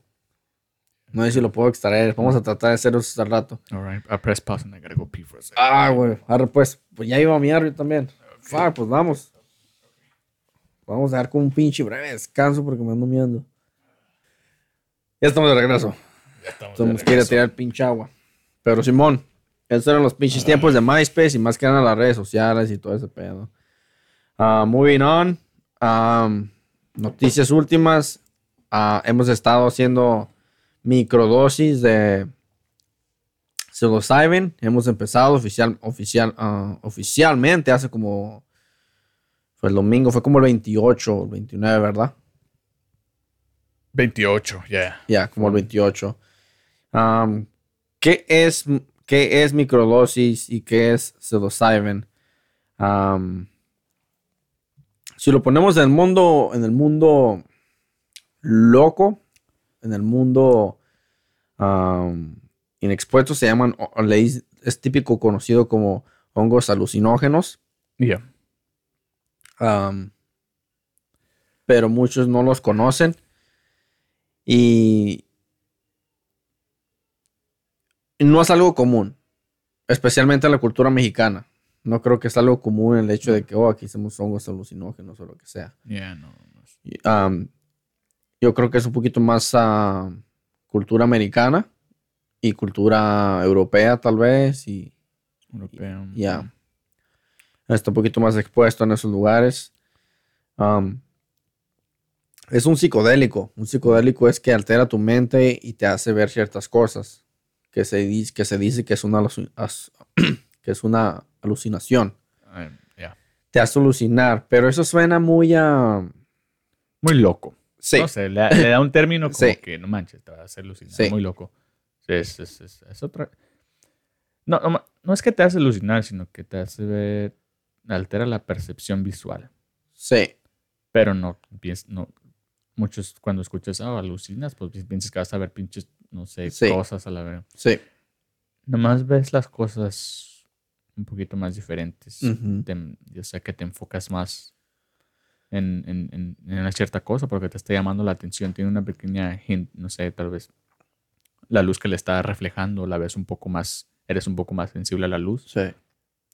No 1.11 1.23
sé 1.23 1.31
si 1.31 1.41
lo 1.41 1.51
puedo 1.51 1.69
extraer. 1.69 2.13
Vamos 2.13 2.35
a 2.35 2.43
tratar 2.43 2.71
de 2.71 2.73
hacer 2.75 2.95
eso 2.95 3.21
al 3.21 3.29
rato. 3.29 3.59
All 3.71 3.87
right, 3.87 4.03
I 4.11 4.17
press 4.17 4.41
pause 4.41 4.65
and 4.65 4.75
I 4.75 4.79
gotta 4.79 4.95
go 4.95 5.05
pee 5.05 5.23
for 5.23 5.39
a 5.39 5.41
second. 5.41 5.57
Ah, 5.59 5.89
güey. 5.89 6.17
Ahora 6.27 6.45
pues. 6.45 6.79
Pues 6.93 7.07
ya 7.07 7.19
iba 7.19 7.35
a 7.35 7.39
miar 7.39 7.63
yo 7.63 7.73
también. 7.73 8.09
Fuck, 8.41 8.73
pues 8.75 8.89
vamos. 8.89 9.31
Vamos 10.85 11.13
a 11.13 11.17
dar 11.17 11.29
con 11.29 11.41
un 11.41 11.51
pinche 11.51 11.83
breve 11.83 12.11
descanso 12.11 12.63
porque 12.63 12.83
me 12.83 12.91
ando 12.91 13.05
miando. 13.05 13.43
Ya 15.21 15.29
estamos 15.29 15.49
de 15.49 15.55
regreso. 15.55 15.95
Ya 16.43 16.49
estamos 16.49 16.79
Entonces 16.79 17.03
quiere 17.03 17.25
tirar 17.25 17.49
pinche 17.55 17.83
agua. 17.83 18.09
Pero 18.61 18.83
Simón, 18.83 19.23
esos 19.67 19.87
eran 19.87 20.03
los 20.03 20.13
pinches 20.13 20.45
tiempos 20.45 20.73
de 20.73 20.81
MySpace 20.81 21.35
y 21.35 21.39
más 21.39 21.57
que 21.57 21.65
nada 21.65 21.81
las 21.81 21.97
redes 21.97 22.15
sociales 22.15 22.69
y 22.71 22.77
todo 22.77 22.95
ese 22.95 23.07
pedo. 23.07 23.49
Ah, 24.37 24.65
moving 24.67 25.01
on. 25.01 25.37
um, 25.81 26.49
noticias 26.95 27.51
últimas. 27.51 28.19
Ah, 28.69 29.01
hemos 29.05 29.27
estado 29.29 29.67
haciendo 29.67 30.29
microdosis 30.83 31.81
de 31.81 32.27
psilocybin. 33.71 34.53
Hemos 34.61 34.87
empezado 34.87 35.33
oficial, 35.33 35.77
oficial, 35.81 36.33
ah, 36.37 36.77
oficialmente 36.81 37.71
hace 37.71 37.89
como... 37.89 38.43
Fue 39.55 39.69
el 39.69 39.75
domingo, 39.75 40.11
fue 40.11 40.21
como 40.21 40.37
el 40.39 40.43
28 40.43 41.15
o 41.15 41.23
el 41.23 41.29
29, 41.29 41.79
¿verdad? 41.79 42.13
28, 43.93 44.63
ya. 44.69 45.01
Ya, 45.07 45.29
como 45.29 45.47
el 45.47 45.53
28. 45.53 46.17
Um, 46.91 47.45
¿qué, 47.99 48.25
es, 48.27 48.65
¿Qué 49.05 49.43
es 49.43 49.53
microdosis 49.53 50.49
y 50.49 50.61
qué 50.61 50.93
es 50.93 51.15
psilocybin? 51.19 52.07
Um, 52.79 53.47
si 55.17 55.31
lo 55.31 55.41
ponemos 55.41 55.77
en 55.77 55.83
el 55.83 55.89
mundo, 55.89 56.51
en 56.53 56.63
el 56.63 56.71
mundo 56.71 57.43
loco, 58.41 59.21
en 59.81 59.93
el 59.93 60.01
mundo 60.01 60.79
um, 61.59 62.35
inexpuesto, 62.79 63.35
se 63.35 63.45
llaman, 63.45 63.75
es 64.63 64.81
típico 64.81 65.19
conocido 65.19 65.67
como 65.67 66.05
hongos 66.33 66.69
alucinógenos. 66.69 67.59
Um, 69.59 70.09
pero 71.65 71.89
muchos 71.89 72.27
no 72.27 72.43
los 72.43 72.61
conocen. 72.61 73.15
Y 74.45 75.24
no 78.19 78.41
es 78.41 78.49
algo 78.49 78.75
común, 78.75 79.17
especialmente 79.87 80.47
en 80.47 80.51
la 80.51 80.59
cultura 80.59 80.89
mexicana. 80.89 81.47
No 81.83 82.01
creo 82.01 82.19
que 82.19 82.27
es 82.29 82.37
algo 82.37 82.61
común 82.61 82.97
el 82.97 83.11
hecho 83.11 83.31
de 83.31 83.43
que, 83.43 83.55
oh, 83.55 83.69
aquí 83.69 83.85
hacemos 83.85 84.19
hongos 84.19 84.47
alucinógenos 84.49 85.19
o 85.19 85.25
lo 85.25 85.37
que 85.37 85.45
sea. 85.45 85.75
Ya, 85.83 86.15
no. 86.15 86.33
um, 87.05 87.47
yo 88.41 88.53
creo 88.53 88.69
que 88.69 88.77
es 88.77 88.85
un 88.85 88.91
poquito 88.91 89.19
más 89.19 89.51
ah, 89.53 90.11
cultura 90.67 91.03
americana 91.03 91.67
y 92.41 92.53
cultura 92.53 93.41
europea, 93.43 93.97
tal 93.97 94.17
vez. 94.17 94.67
Y 94.67 94.93
Europeo. 95.53 96.07
ya. 96.15 96.51
Está 97.67 97.89
un 97.91 97.95
poquito 97.95 98.19
más 98.19 98.37
expuesto 98.37 98.83
en 98.83 98.91
esos 98.91 99.11
lugares. 99.11 99.73
Um, 100.57 100.99
es 102.49 102.65
un 102.65 102.77
psicodélico. 102.77 103.51
Un 103.55 103.65
psicodélico 103.65 104.29
es 104.29 104.39
que 104.39 104.53
altera 104.53 104.87
tu 104.87 104.99
mente 104.99 105.59
y 105.61 105.73
te 105.73 105.87
hace 105.87 106.13
ver 106.13 106.29
ciertas 106.29 106.69
cosas. 106.69 107.24
Que 107.75 107.83
se, 107.83 107.97
dice, 107.97 108.33
que 108.33 108.45
se 108.45 108.57
dice 108.57 108.85
que 108.85 108.93
es 108.93 109.03
una, 109.03 109.21
que 110.61 110.71
es 110.71 110.83
una 110.85 111.25
alucinación. 111.41 112.15
Ah. 112.47 112.69
Te 113.51 113.59
hace 113.61 113.79
alucinar. 113.79 114.47
Pero 114.49 114.67
eso 114.69 114.83
suena 114.83 115.19
muy 115.19 115.53
a. 115.53 116.09
Muy 117.01 117.13
loco. 117.15 117.55
sí. 117.79 117.99
No 117.99 118.07
sé, 118.07 118.27
le, 118.29 118.49
le 118.49 118.69
da 118.69 118.79
un 118.81 118.91
término 118.91 119.29
como 119.29 119.37
Sí. 119.47 119.57
que 119.57 119.77
no 119.77 119.87
manches, 119.87 120.21
te 120.23 120.31
va 120.31 120.39
a 120.41 120.43
hacer 120.45 120.63
alucinar. 120.65 120.93
Sí. 120.93 121.09
Muy 121.09 121.21
loco. 121.21 121.51
Es, 122.07 122.39
es, 122.39 122.59
es, 122.61 122.81
es 122.83 123.03
otra. 123.03 123.29
No, 124.45 124.59
no, 124.59 124.83
no 125.03 125.13
es 125.13 125.21
que 125.21 125.31
te 125.31 125.43
hace 125.43 125.57
alucinar, 125.57 126.03
sino 126.03 126.29
que 126.31 126.43
te 126.43 126.57
hace 126.59 126.85
ver. 126.85 127.35
Altera 127.87 128.25
la 128.25 128.43
percepción 128.43 129.03
visual. 129.03 129.49
Sí. 129.93 130.35
Pero 130.91 131.13
no 131.13 131.39
no. 131.87 132.07
Muchos 132.77 133.15
cuando 133.21 133.41
escuchas, 133.41 133.79
ah, 133.79 133.97
alucinas, 133.99 134.53
pues 134.55 134.71
pi- 134.71 134.83
piensas 134.83 135.11
que 135.11 135.19
vas 135.19 135.33
a 135.33 135.37
ver 135.37 135.51
pinches, 135.53 135.87
no 136.15 136.25
sé, 136.25 136.49
Sí. 136.49 136.69
cosas 136.69 137.05
a 137.07 137.11
la 137.11 137.23
vez. 137.23 137.43
Sí. 137.53 137.79
Nomás 138.65 139.05
ves 139.05 139.31
las 139.33 139.47
cosas 139.47 140.47
un 140.95 141.05
poquito 141.05 141.35
más 141.37 141.55
diferentes. 141.55 142.23
Ujú. 142.23 142.63
Te- 142.63 143.19
o 143.19 143.23
sea, 143.23 143.39
que 143.39 143.53
te 143.53 143.63
enfocas 143.63 144.09
más 144.09 144.53
en, 145.51 145.83
en, 145.87 146.09
en- 146.11 146.37
en 146.47 146.59
una 146.59 146.71
cierta 146.71 147.01
cosa 147.01 147.27
porque 147.27 147.49
te 147.49 147.57
está 147.57 147.73
llamando 147.73 148.03
la 148.03 148.11
atención. 148.11 148.53
Tiene 148.53 148.69
una 148.71 148.83
pequeña 148.83 149.39
hint, 149.47 149.69
no 149.73 149.89
sé, 149.89 150.11
tal 150.11 150.29
vez 150.29 150.49
la 151.49 151.61
luz 151.61 151.77
que 151.77 151.87
le 151.87 151.95
está 151.95 152.21
reflejando, 152.23 152.87
la 152.87 152.97
ves 152.97 153.15
un 153.15 153.25
poco 153.25 153.49
más, 153.49 153.87
eres 154.07 154.25
un 154.25 154.35
poco 154.35 154.53
más 154.55 154.71
sensible 154.71 155.05
a 155.05 155.09
la 155.09 155.19
luz 155.19 155.43
Sí. 155.51 155.61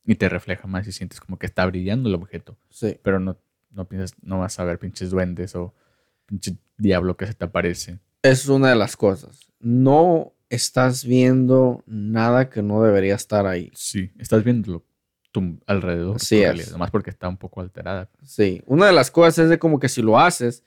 y 0.05 0.15
te 0.15 0.29
refleja 0.29 0.67
más 0.67 0.87
y 0.87 0.91
sientes 0.93 1.19
como 1.19 1.37
que 1.37 1.47
está 1.47 1.65
brillando 1.65 2.07
el 2.07 2.15
objeto. 2.15 2.57
Sí. 2.69 2.97
Pero 3.03 3.19
no, 3.19 3.37
no 3.71 3.85
piensas, 3.89 4.15
no 4.23 4.39
vas 4.39 4.57
a 4.59 4.63
ver 4.63 4.79
pinches 4.79 5.09
duendes 5.09 5.53
o 5.55 5.73
pinche 6.27 6.55
diablo 6.77 7.17
que 7.17 7.25
se 7.27 7.33
te 7.33 7.43
aparece. 7.45 7.99
Es 8.23 8.47
una 8.47 8.69
de 8.69 8.75
las 8.75 8.95
cosas. 8.95 9.39
No 9.59 10.33
estás 10.49 11.05
viendo 11.05 11.83
nada 11.87 12.49
que 12.49 12.61
no 12.61 12.83
debería 12.83 13.15
estar 13.15 13.45
ahí. 13.47 13.71
Sí, 13.73 14.11
estás 14.19 14.43
viendo 14.43 14.83
tu 15.31 15.57
alrededor. 15.65 16.17
realidad, 16.29 16.71
Nomás 16.71 16.91
porque 16.91 17.09
está 17.09 17.27
un 17.29 17.37
poco 17.37 17.61
alterada. 17.61 18.09
Sí, 18.23 18.61
una 18.65 18.85
de 18.87 18.93
las 18.93 19.09
cosas 19.09 19.39
es 19.45 19.49
de 19.49 19.59
como 19.59 19.79
que 19.79 19.89
si 19.89 20.01
lo 20.01 20.19
haces, 20.19 20.63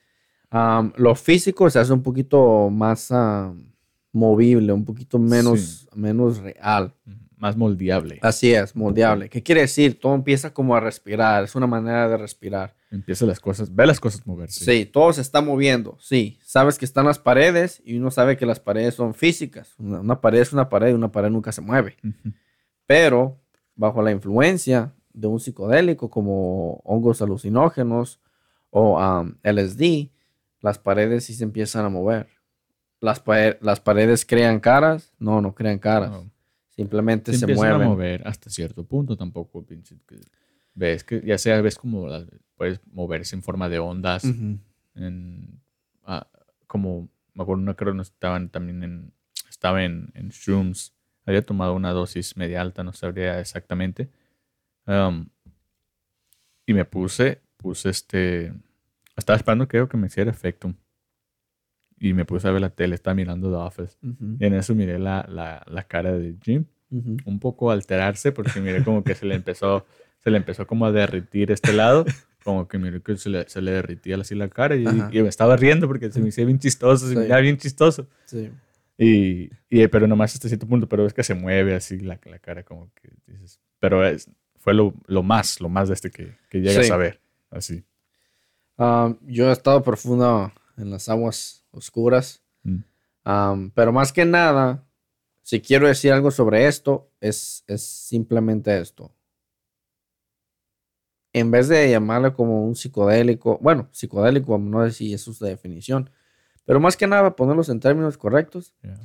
am, 0.51 0.93
lo 0.97 1.15
físico 1.15 1.69
se 1.71 1.79
hace 1.79 1.93
un 1.93 2.03
poquito 2.03 2.71
más 2.71 3.11
am, 3.13 3.73
movible, 4.13 4.73
un 4.73 4.85
poquito 4.85 5.19
menos, 5.19 5.61
Sí. 5.61 5.87
menos 5.95 6.39
real. 6.39 6.95
Más 7.37 7.57
moldeable. 7.57 8.18
Así 8.22 8.53
es, 8.55 8.74
moldeable. 8.76 9.28
¿Qué 9.28 9.43
quiere 9.43 9.62
decir? 9.62 9.99
Todo 9.99 10.14
empieza 10.14 10.53
como 10.55 10.74
a 10.76 10.80
respirar, 10.80 11.45
es 11.45 11.55
una 11.55 11.66
manera 11.66 12.09
de 12.09 12.16
respirar. 12.16 12.74
Empieza 12.91 13.26
las 13.26 13.41
cosas, 13.41 13.74
ve 13.74 13.87
las 13.87 13.99
cosas 14.01 14.24
moverse. 14.26 14.64
Sí, 14.64 14.87
todo 14.87 15.12
se 15.12 15.20
está 15.20 15.41
moviendo, 15.41 15.97
sí. 16.01 16.39
Sabes 16.43 16.78
que 16.78 16.85
están 16.85 17.07
las 17.07 17.18
paredes 17.18 17.82
y 17.85 17.97
uno 17.99 18.11
sabe 18.11 18.37
que 18.37 18.47
las 18.47 18.61
paredes 18.61 18.95
son 18.95 19.14
físicas. 19.14 19.74
Una, 19.78 20.01
una 20.01 20.20
pared 20.20 20.41
es 20.41 20.53
una 20.53 20.68
pared 20.68 20.91
y 20.91 20.93
una 20.95 21.11
pared 21.11 21.28
nunca 21.30 21.51
se 21.53 21.61
mueve. 21.61 21.97
Pero 22.87 23.41
bajo 23.74 24.03
la 24.03 24.11
influencia 24.12 24.93
de 25.12 25.26
un 25.26 25.41
psicodélico 25.41 26.11
como 26.11 26.74
hongos 26.85 27.22
alucinógenos 27.22 28.20
o 28.70 28.99
LSD, 29.43 30.11
las 30.61 30.78
paredes 30.78 31.24
sí 31.24 31.35
se 31.35 31.45
empiezan 31.45 31.85
a 31.85 31.89
mover. 31.89 32.28
Las, 33.01 33.20
pa- 33.20 33.57
las 33.61 33.80
paredes 33.80 34.24
crean 34.24 34.61
caras, 34.61 35.12
no, 35.18 35.41
no 35.41 35.55
crean 35.55 35.78
caras. 35.78 36.11
Simplemente 36.77 37.33
se 37.33 37.39
se, 37.41 37.47
mueven. 37.55 37.83
a 37.83 37.85
mover 37.89 38.27
hasta 38.27 38.51
cierto 38.51 38.85
punto 38.85 39.16
tampoco. 39.16 39.64
Ves 40.75 41.05
que 41.05 41.20
ya 41.25 41.39
sea, 41.39 41.61
ves 41.61 41.77
como 41.77 42.09
las- 42.09 42.27
puedes 42.57 42.81
moverse 42.93 43.37
en 43.37 43.43
forma 43.43 43.68
de 43.68 43.79
ondas, 43.79 44.25
en, 44.95 45.61
ah, 46.05 46.27
como, 46.66 47.09
me 47.35 47.43
acuerdo, 47.43 47.62
no 47.62 47.77
creo 47.77 47.95
que 47.95 48.03
estaban 48.03 48.49
también 48.49 48.83
en, 48.83 49.12
estaba 49.49 49.85
en, 49.85 50.11
en 50.14 50.29
shrooms, 50.31 50.93
había 51.27 51.43
tomado 51.43 51.75
una 51.75 51.93
dosis 51.93 52.37
media 52.37 52.61
alta, 52.61 52.83
no 52.85 52.93
sabría 52.93 53.41
exactamente. 53.41 54.11
Um, 54.87 55.29
y 56.66 56.75
me 56.75 56.85
puse, 56.85 57.41
puse 57.57 57.91
este, 57.91 58.53
estaba 59.16 59.37
esperando 59.37 59.68
creo 59.68 59.89
que 59.89 59.97
me 59.97 60.07
hiciera 60.09 60.31
efecto. 60.31 60.75
Y 61.99 62.13
me 62.13 62.25
puse 62.25 62.49
a 62.49 62.51
ver 62.51 62.61
la 62.61 62.71
tele, 62.71 62.95
estaba 62.95 63.15
mirando 63.15 63.51
The 63.51 63.57
Office. 63.57 63.97
ujú, 64.03 64.37
Y 64.41 64.45
en 64.47 64.55
eso 64.55 64.75
miré 64.75 64.99
la, 64.99 65.25
la, 65.29 65.65
la 65.69 65.83
cara 65.85 66.13
de 66.13 66.37
Jim 66.43 66.65
ujú. 66.91 67.17
un 67.25 67.39
poco 67.41 67.71
alterarse 67.71 68.33
porque 68.33 68.61
miré 68.61 68.83
como 68.85 69.03
que 69.05 69.15
se 69.15 69.27
le 69.27 69.35
empezó, 69.35 69.87
se 70.23 70.31
le 70.31 70.37
empezó 70.39 70.67
como 70.67 70.87
a 70.87 70.93
derritir 70.93 71.51
este 71.53 71.73
lado, 71.73 72.05
como 72.45 72.67
que 72.69 72.79
miré 72.79 73.01
que 73.01 73.17
se 73.17 73.31
le, 73.31 73.49
se 73.49 73.63
le 73.63 73.71
derritía 73.71 74.17
así 74.17 74.35
la 74.35 74.49
cara 74.49 74.77
y, 74.77 74.83
y 74.85 75.23
me 75.23 75.29
estaba 75.29 75.57
riendo 75.57 75.87
porque 75.87 76.11
se 76.11 76.21
me 76.21 76.29
hacía 76.29 76.45
bien 76.45 76.59
chistoso, 76.59 77.07
se 77.07 77.13
Sí. 77.13 77.17
me 77.17 77.23
miraba 77.25 77.41
bien 77.41 77.57
chistoso. 77.57 78.07
Sí. 78.27 78.51
Y, 78.99 79.51
y, 79.71 79.87
pero 79.89 80.07
nomás 80.07 80.35
hasta 80.35 80.47
cierto 80.49 80.67
punto, 80.69 80.89
pero 80.89 81.05
es 81.07 81.13
que 81.15 81.23
se 81.25 81.35
mueve 81.35 81.75
así 81.75 81.99
la, 81.99 82.21
la 82.25 82.39
cara 82.39 82.63
como 82.65 82.91
que 82.95 83.11
dices, 83.27 83.59
pero 83.81 84.07
es, 84.07 84.31
fue 84.59 84.73
lo, 84.75 84.95
lo 85.07 85.23
más, 85.23 85.61
lo 85.61 85.69
más 85.69 85.89
de 85.89 85.95
este 85.95 86.11
que, 86.11 86.35
que 86.49 86.61
llegas 86.61 86.87
Sí. 86.87 86.93
a 86.93 86.97
ver, 86.97 87.21
así. 87.51 87.85
Am, 88.77 89.17
yo 89.23 89.49
he 89.49 89.53
estado 89.53 89.83
profundo 89.83 90.53
en 90.77 90.91
las 90.91 91.09
aguas 91.09 91.64
oscuras, 91.70 92.41
Mm. 92.62 93.68
pero 93.75 93.93
más 93.93 94.12
que 94.12 94.25
nada, 94.25 94.85
si 95.43 95.61
quiero 95.61 95.87
decir 95.89 96.12
algo 96.12 96.31
sobre 96.31 96.66
esto, 96.66 97.11
es, 97.20 97.64
es 97.66 97.83
simplemente 97.83 98.79
esto. 98.79 99.12
En 101.33 101.51
vez 101.51 101.68
de 101.68 101.91
llamarle 101.91 102.33
como 102.33 102.64
un 102.66 102.77
psicodélico, 102.77 103.59
bueno, 103.61 103.89
psicodélico, 103.93 104.57
no 104.59 104.85
sé 104.87 104.93
si 104.93 105.12
eso 105.14 105.31
es 105.31 105.41
la 105.41 105.49
definición, 105.49 106.11
pero 106.64 106.81
más 106.81 106.97
que 106.97 107.07
nada, 107.07 107.35
ponerlos 107.37 107.68
en 107.68 107.81
términos 107.81 108.16
correctos, 108.16 108.72
Yeah. 108.83 109.01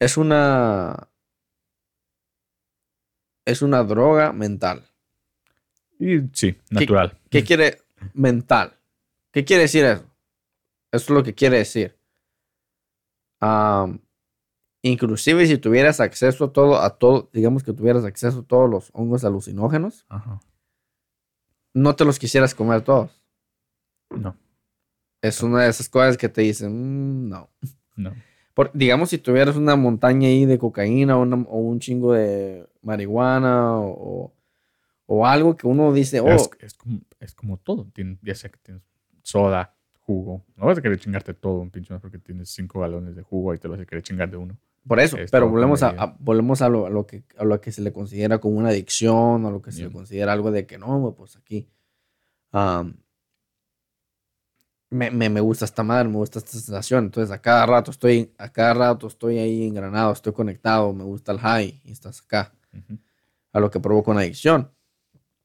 es 0.00 0.16
una, 0.16 1.08
es 3.44 3.62
una 3.62 3.82
droga 3.84 4.32
mental. 4.32 4.84
Y 5.98 6.20
sí, 6.32 6.56
natural. 6.70 7.18
¿Qué 7.30 7.44
quiere 7.44 7.78
mental? 8.14 8.74
¿Qué 9.30 9.44
quiere 9.44 9.62
decir 9.62 9.84
eso? 9.84 10.04
Eso 10.92 11.04
es 11.04 11.10
lo 11.10 11.22
que 11.22 11.34
quiere 11.34 11.58
decir. 11.58 11.98
Inclusive 14.84 15.46
si 15.46 15.58
tuvieras 15.58 16.00
acceso 16.00 16.46
a 16.46 16.52
todo, 16.52 16.80
a 16.80 16.98
todo, 16.98 17.30
digamos 17.32 17.62
que 17.62 17.72
tuvieras 17.72 18.04
acceso 18.04 18.40
a 18.40 18.42
todos 18.42 18.68
los 18.68 18.90
hongos 18.92 19.24
alucinógenos, 19.24 20.04
Ajá. 20.08 20.40
no 21.72 21.94
te 21.94 22.04
los 22.04 22.18
quisieras 22.18 22.54
comer 22.54 22.82
todos. 22.82 23.10
No, 24.10 24.36
Es 25.22 25.40
una 25.42 25.62
de 25.62 25.70
esas 25.70 25.88
cosas 25.88 26.16
que 26.18 26.28
te 26.28 26.42
dicen, 26.42 26.72
"Mm, 26.72 27.28
no. 27.28 27.48
no. 27.96 28.12
Por- 28.54 28.72
digamos, 28.74 29.10
si 29.10 29.18
tuvieras 29.18 29.54
una 29.56 29.76
montaña 29.76 30.26
ahí 30.28 30.44
de 30.46 30.58
cocaína 30.58 31.16
o, 31.16 31.22
una- 31.22 31.46
o 31.48 31.58
un 31.58 31.78
chingo 31.78 32.12
de 32.12 32.68
marihuana 32.82 33.78
o, 33.78 34.34
o 35.06 35.26
algo 35.26 35.56
que 35.56 35.66
uno 35.68 35.92
dice, 35.92 36.20
oh, 36.20 36.28
Es, 36.28 36.50
es 36.58 36.74
como, 36.74 37.00
es 37.20 37.34
como 37.36 37.56
todo. 37.56 37.86
Ya 38.20 38.34
sea 38.34 38.50
que 38.50 38.58
tienes 38.58 38.82
soda, 39.22 39.71
jugo. 40.04 40.44
No 40.56 40.66
vas 40.66 40.78
a 40.78 40.82
querer 40.82 40.98
chingarte 40.98 41.34
todo 41.34 41.60
un 41.60 41.70
pinche 41.70 41.92
más 41.92 42.00
porque 42.02 42.18
tienes 42.18 42.50
cinco 42.50 42.80
galones 42.80 43.16
de 43.16 43.22
jugo 43.22 43.54
y 43.54 43.58
te 43.58 43.68
lo 43.68 43.72
vas 43.74 43.82
a 43.82 43.86
querer 43.86 44.02
chingar 44.02 44.30
de 44.30 44.36
uno. 44.36 44.56
por 44.86 45.00
eso, 45.00 45.16
es 45.16 45.30
pero 45.30 45.48
volvemos, 45.48 45.82
a, 45.82 46.16
volvemos 46.18 46.60
a, 46.62 46.68
lo, 46.68 46.86
a 46.86 46.90
lo 46.90 47.06
que, 47.06 47.24
a 47.36 47.44
lo 47.44 47.60
que 47.60 47.72
se 47.72 47.82
le 47.82 47.92
considera 47.92 48.38
como 48.38 48.56
una 48.56 48.70
adicción, 48.70 49.46
a 49.46 49.50
lo 49.50 49.62
que 49.62 49.72
se 49.72 49.84
le 49.84 49.92
considera 49.92 50.32
algo 50.32 50.50
de 50.50 50.66
que 50.66 50.78
no, 50.78 51.14
pues 51.16 51.36
aquí. 51.36 51.68
am, 52.50 52.96
me, 54.90 55.10
me, 55.10 55.30
me 55.30 55.40
gusta 55.40 55.64
esta 55.64 55.82
madre, 55.82 56.08
me 56.08 56.16
gusta 56.16 56.38
esta 56.38 56.52
sensación. 56.52 57.04
Entonces, 57.06 57.30
a 57.32 57.40
cada 57.40 57.64
rato 57.64 57.90
estoy, 57.90 58.32
a 58.36 58.50
cada 58.52 58.74
rato 58.74 59.06
estoy 59.06 59.38
ahí 59.38 59.66
engranado, 59.66 60.12
estoy 60.12 60.32
conectado, 60.34 60.92
me 60.92 61.04
gusta 61.04 61.32
el 61.32 61.38
high 61.38 61.80
y 61.84 61.92
estás 61.92 62.20
acá. 62.22 62.52
A 63.52 63.60
lo 63.60 63.70
que 63.70 63.80
provoca 63.80 64.10
una 64.10 64.20
adicción. 64.20 64.70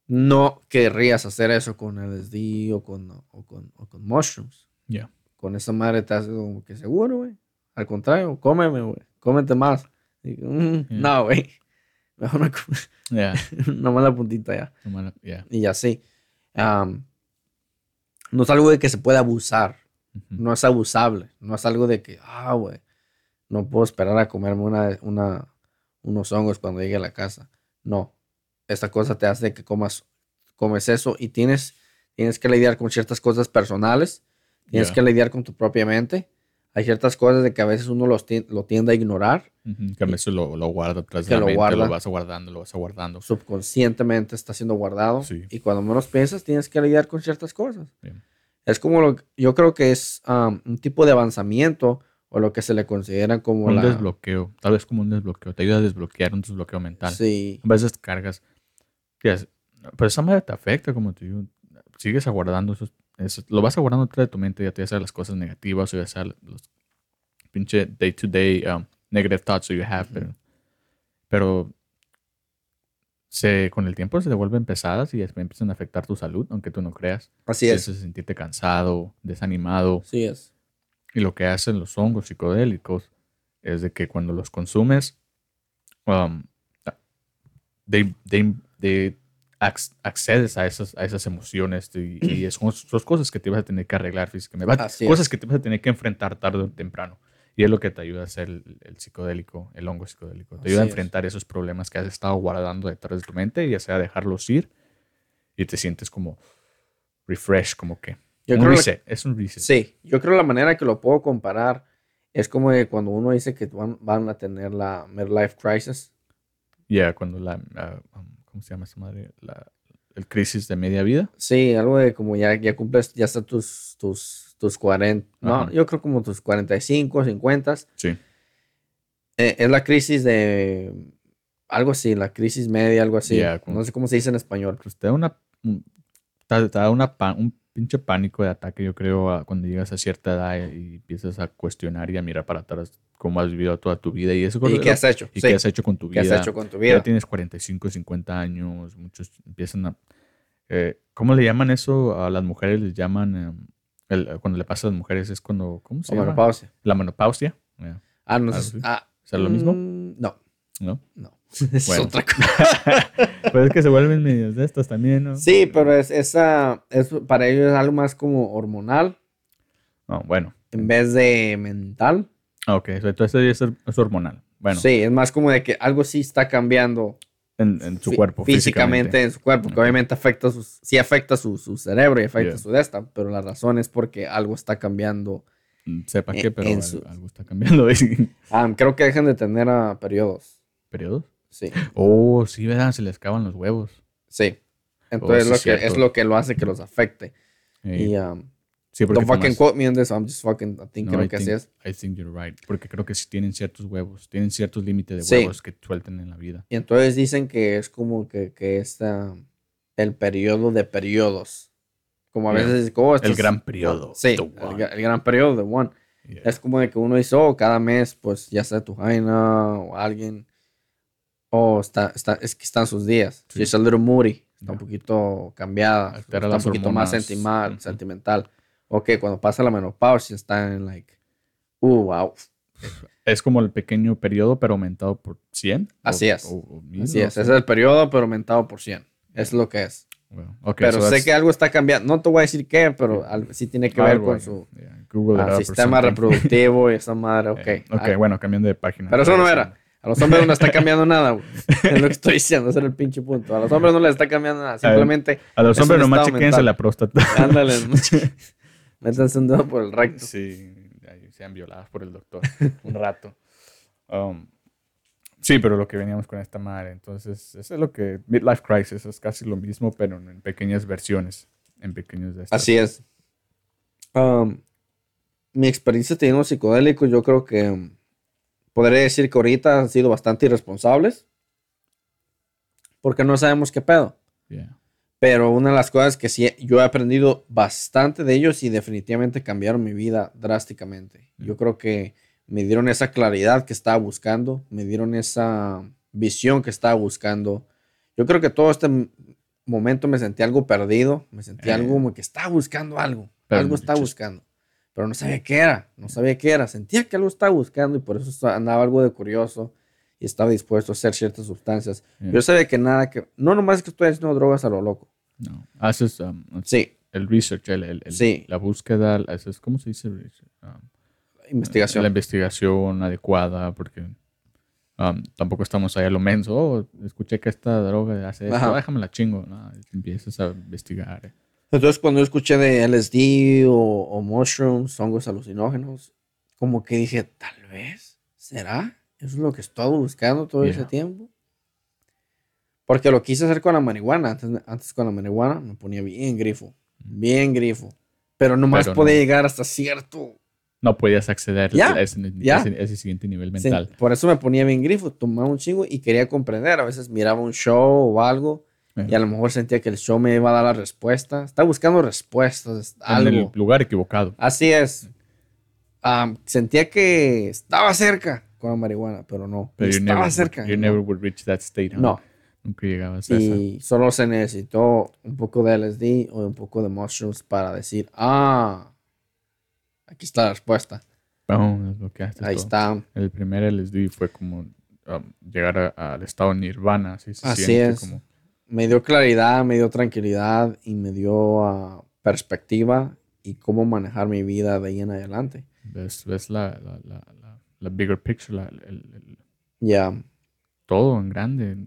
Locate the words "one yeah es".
215.63-216.59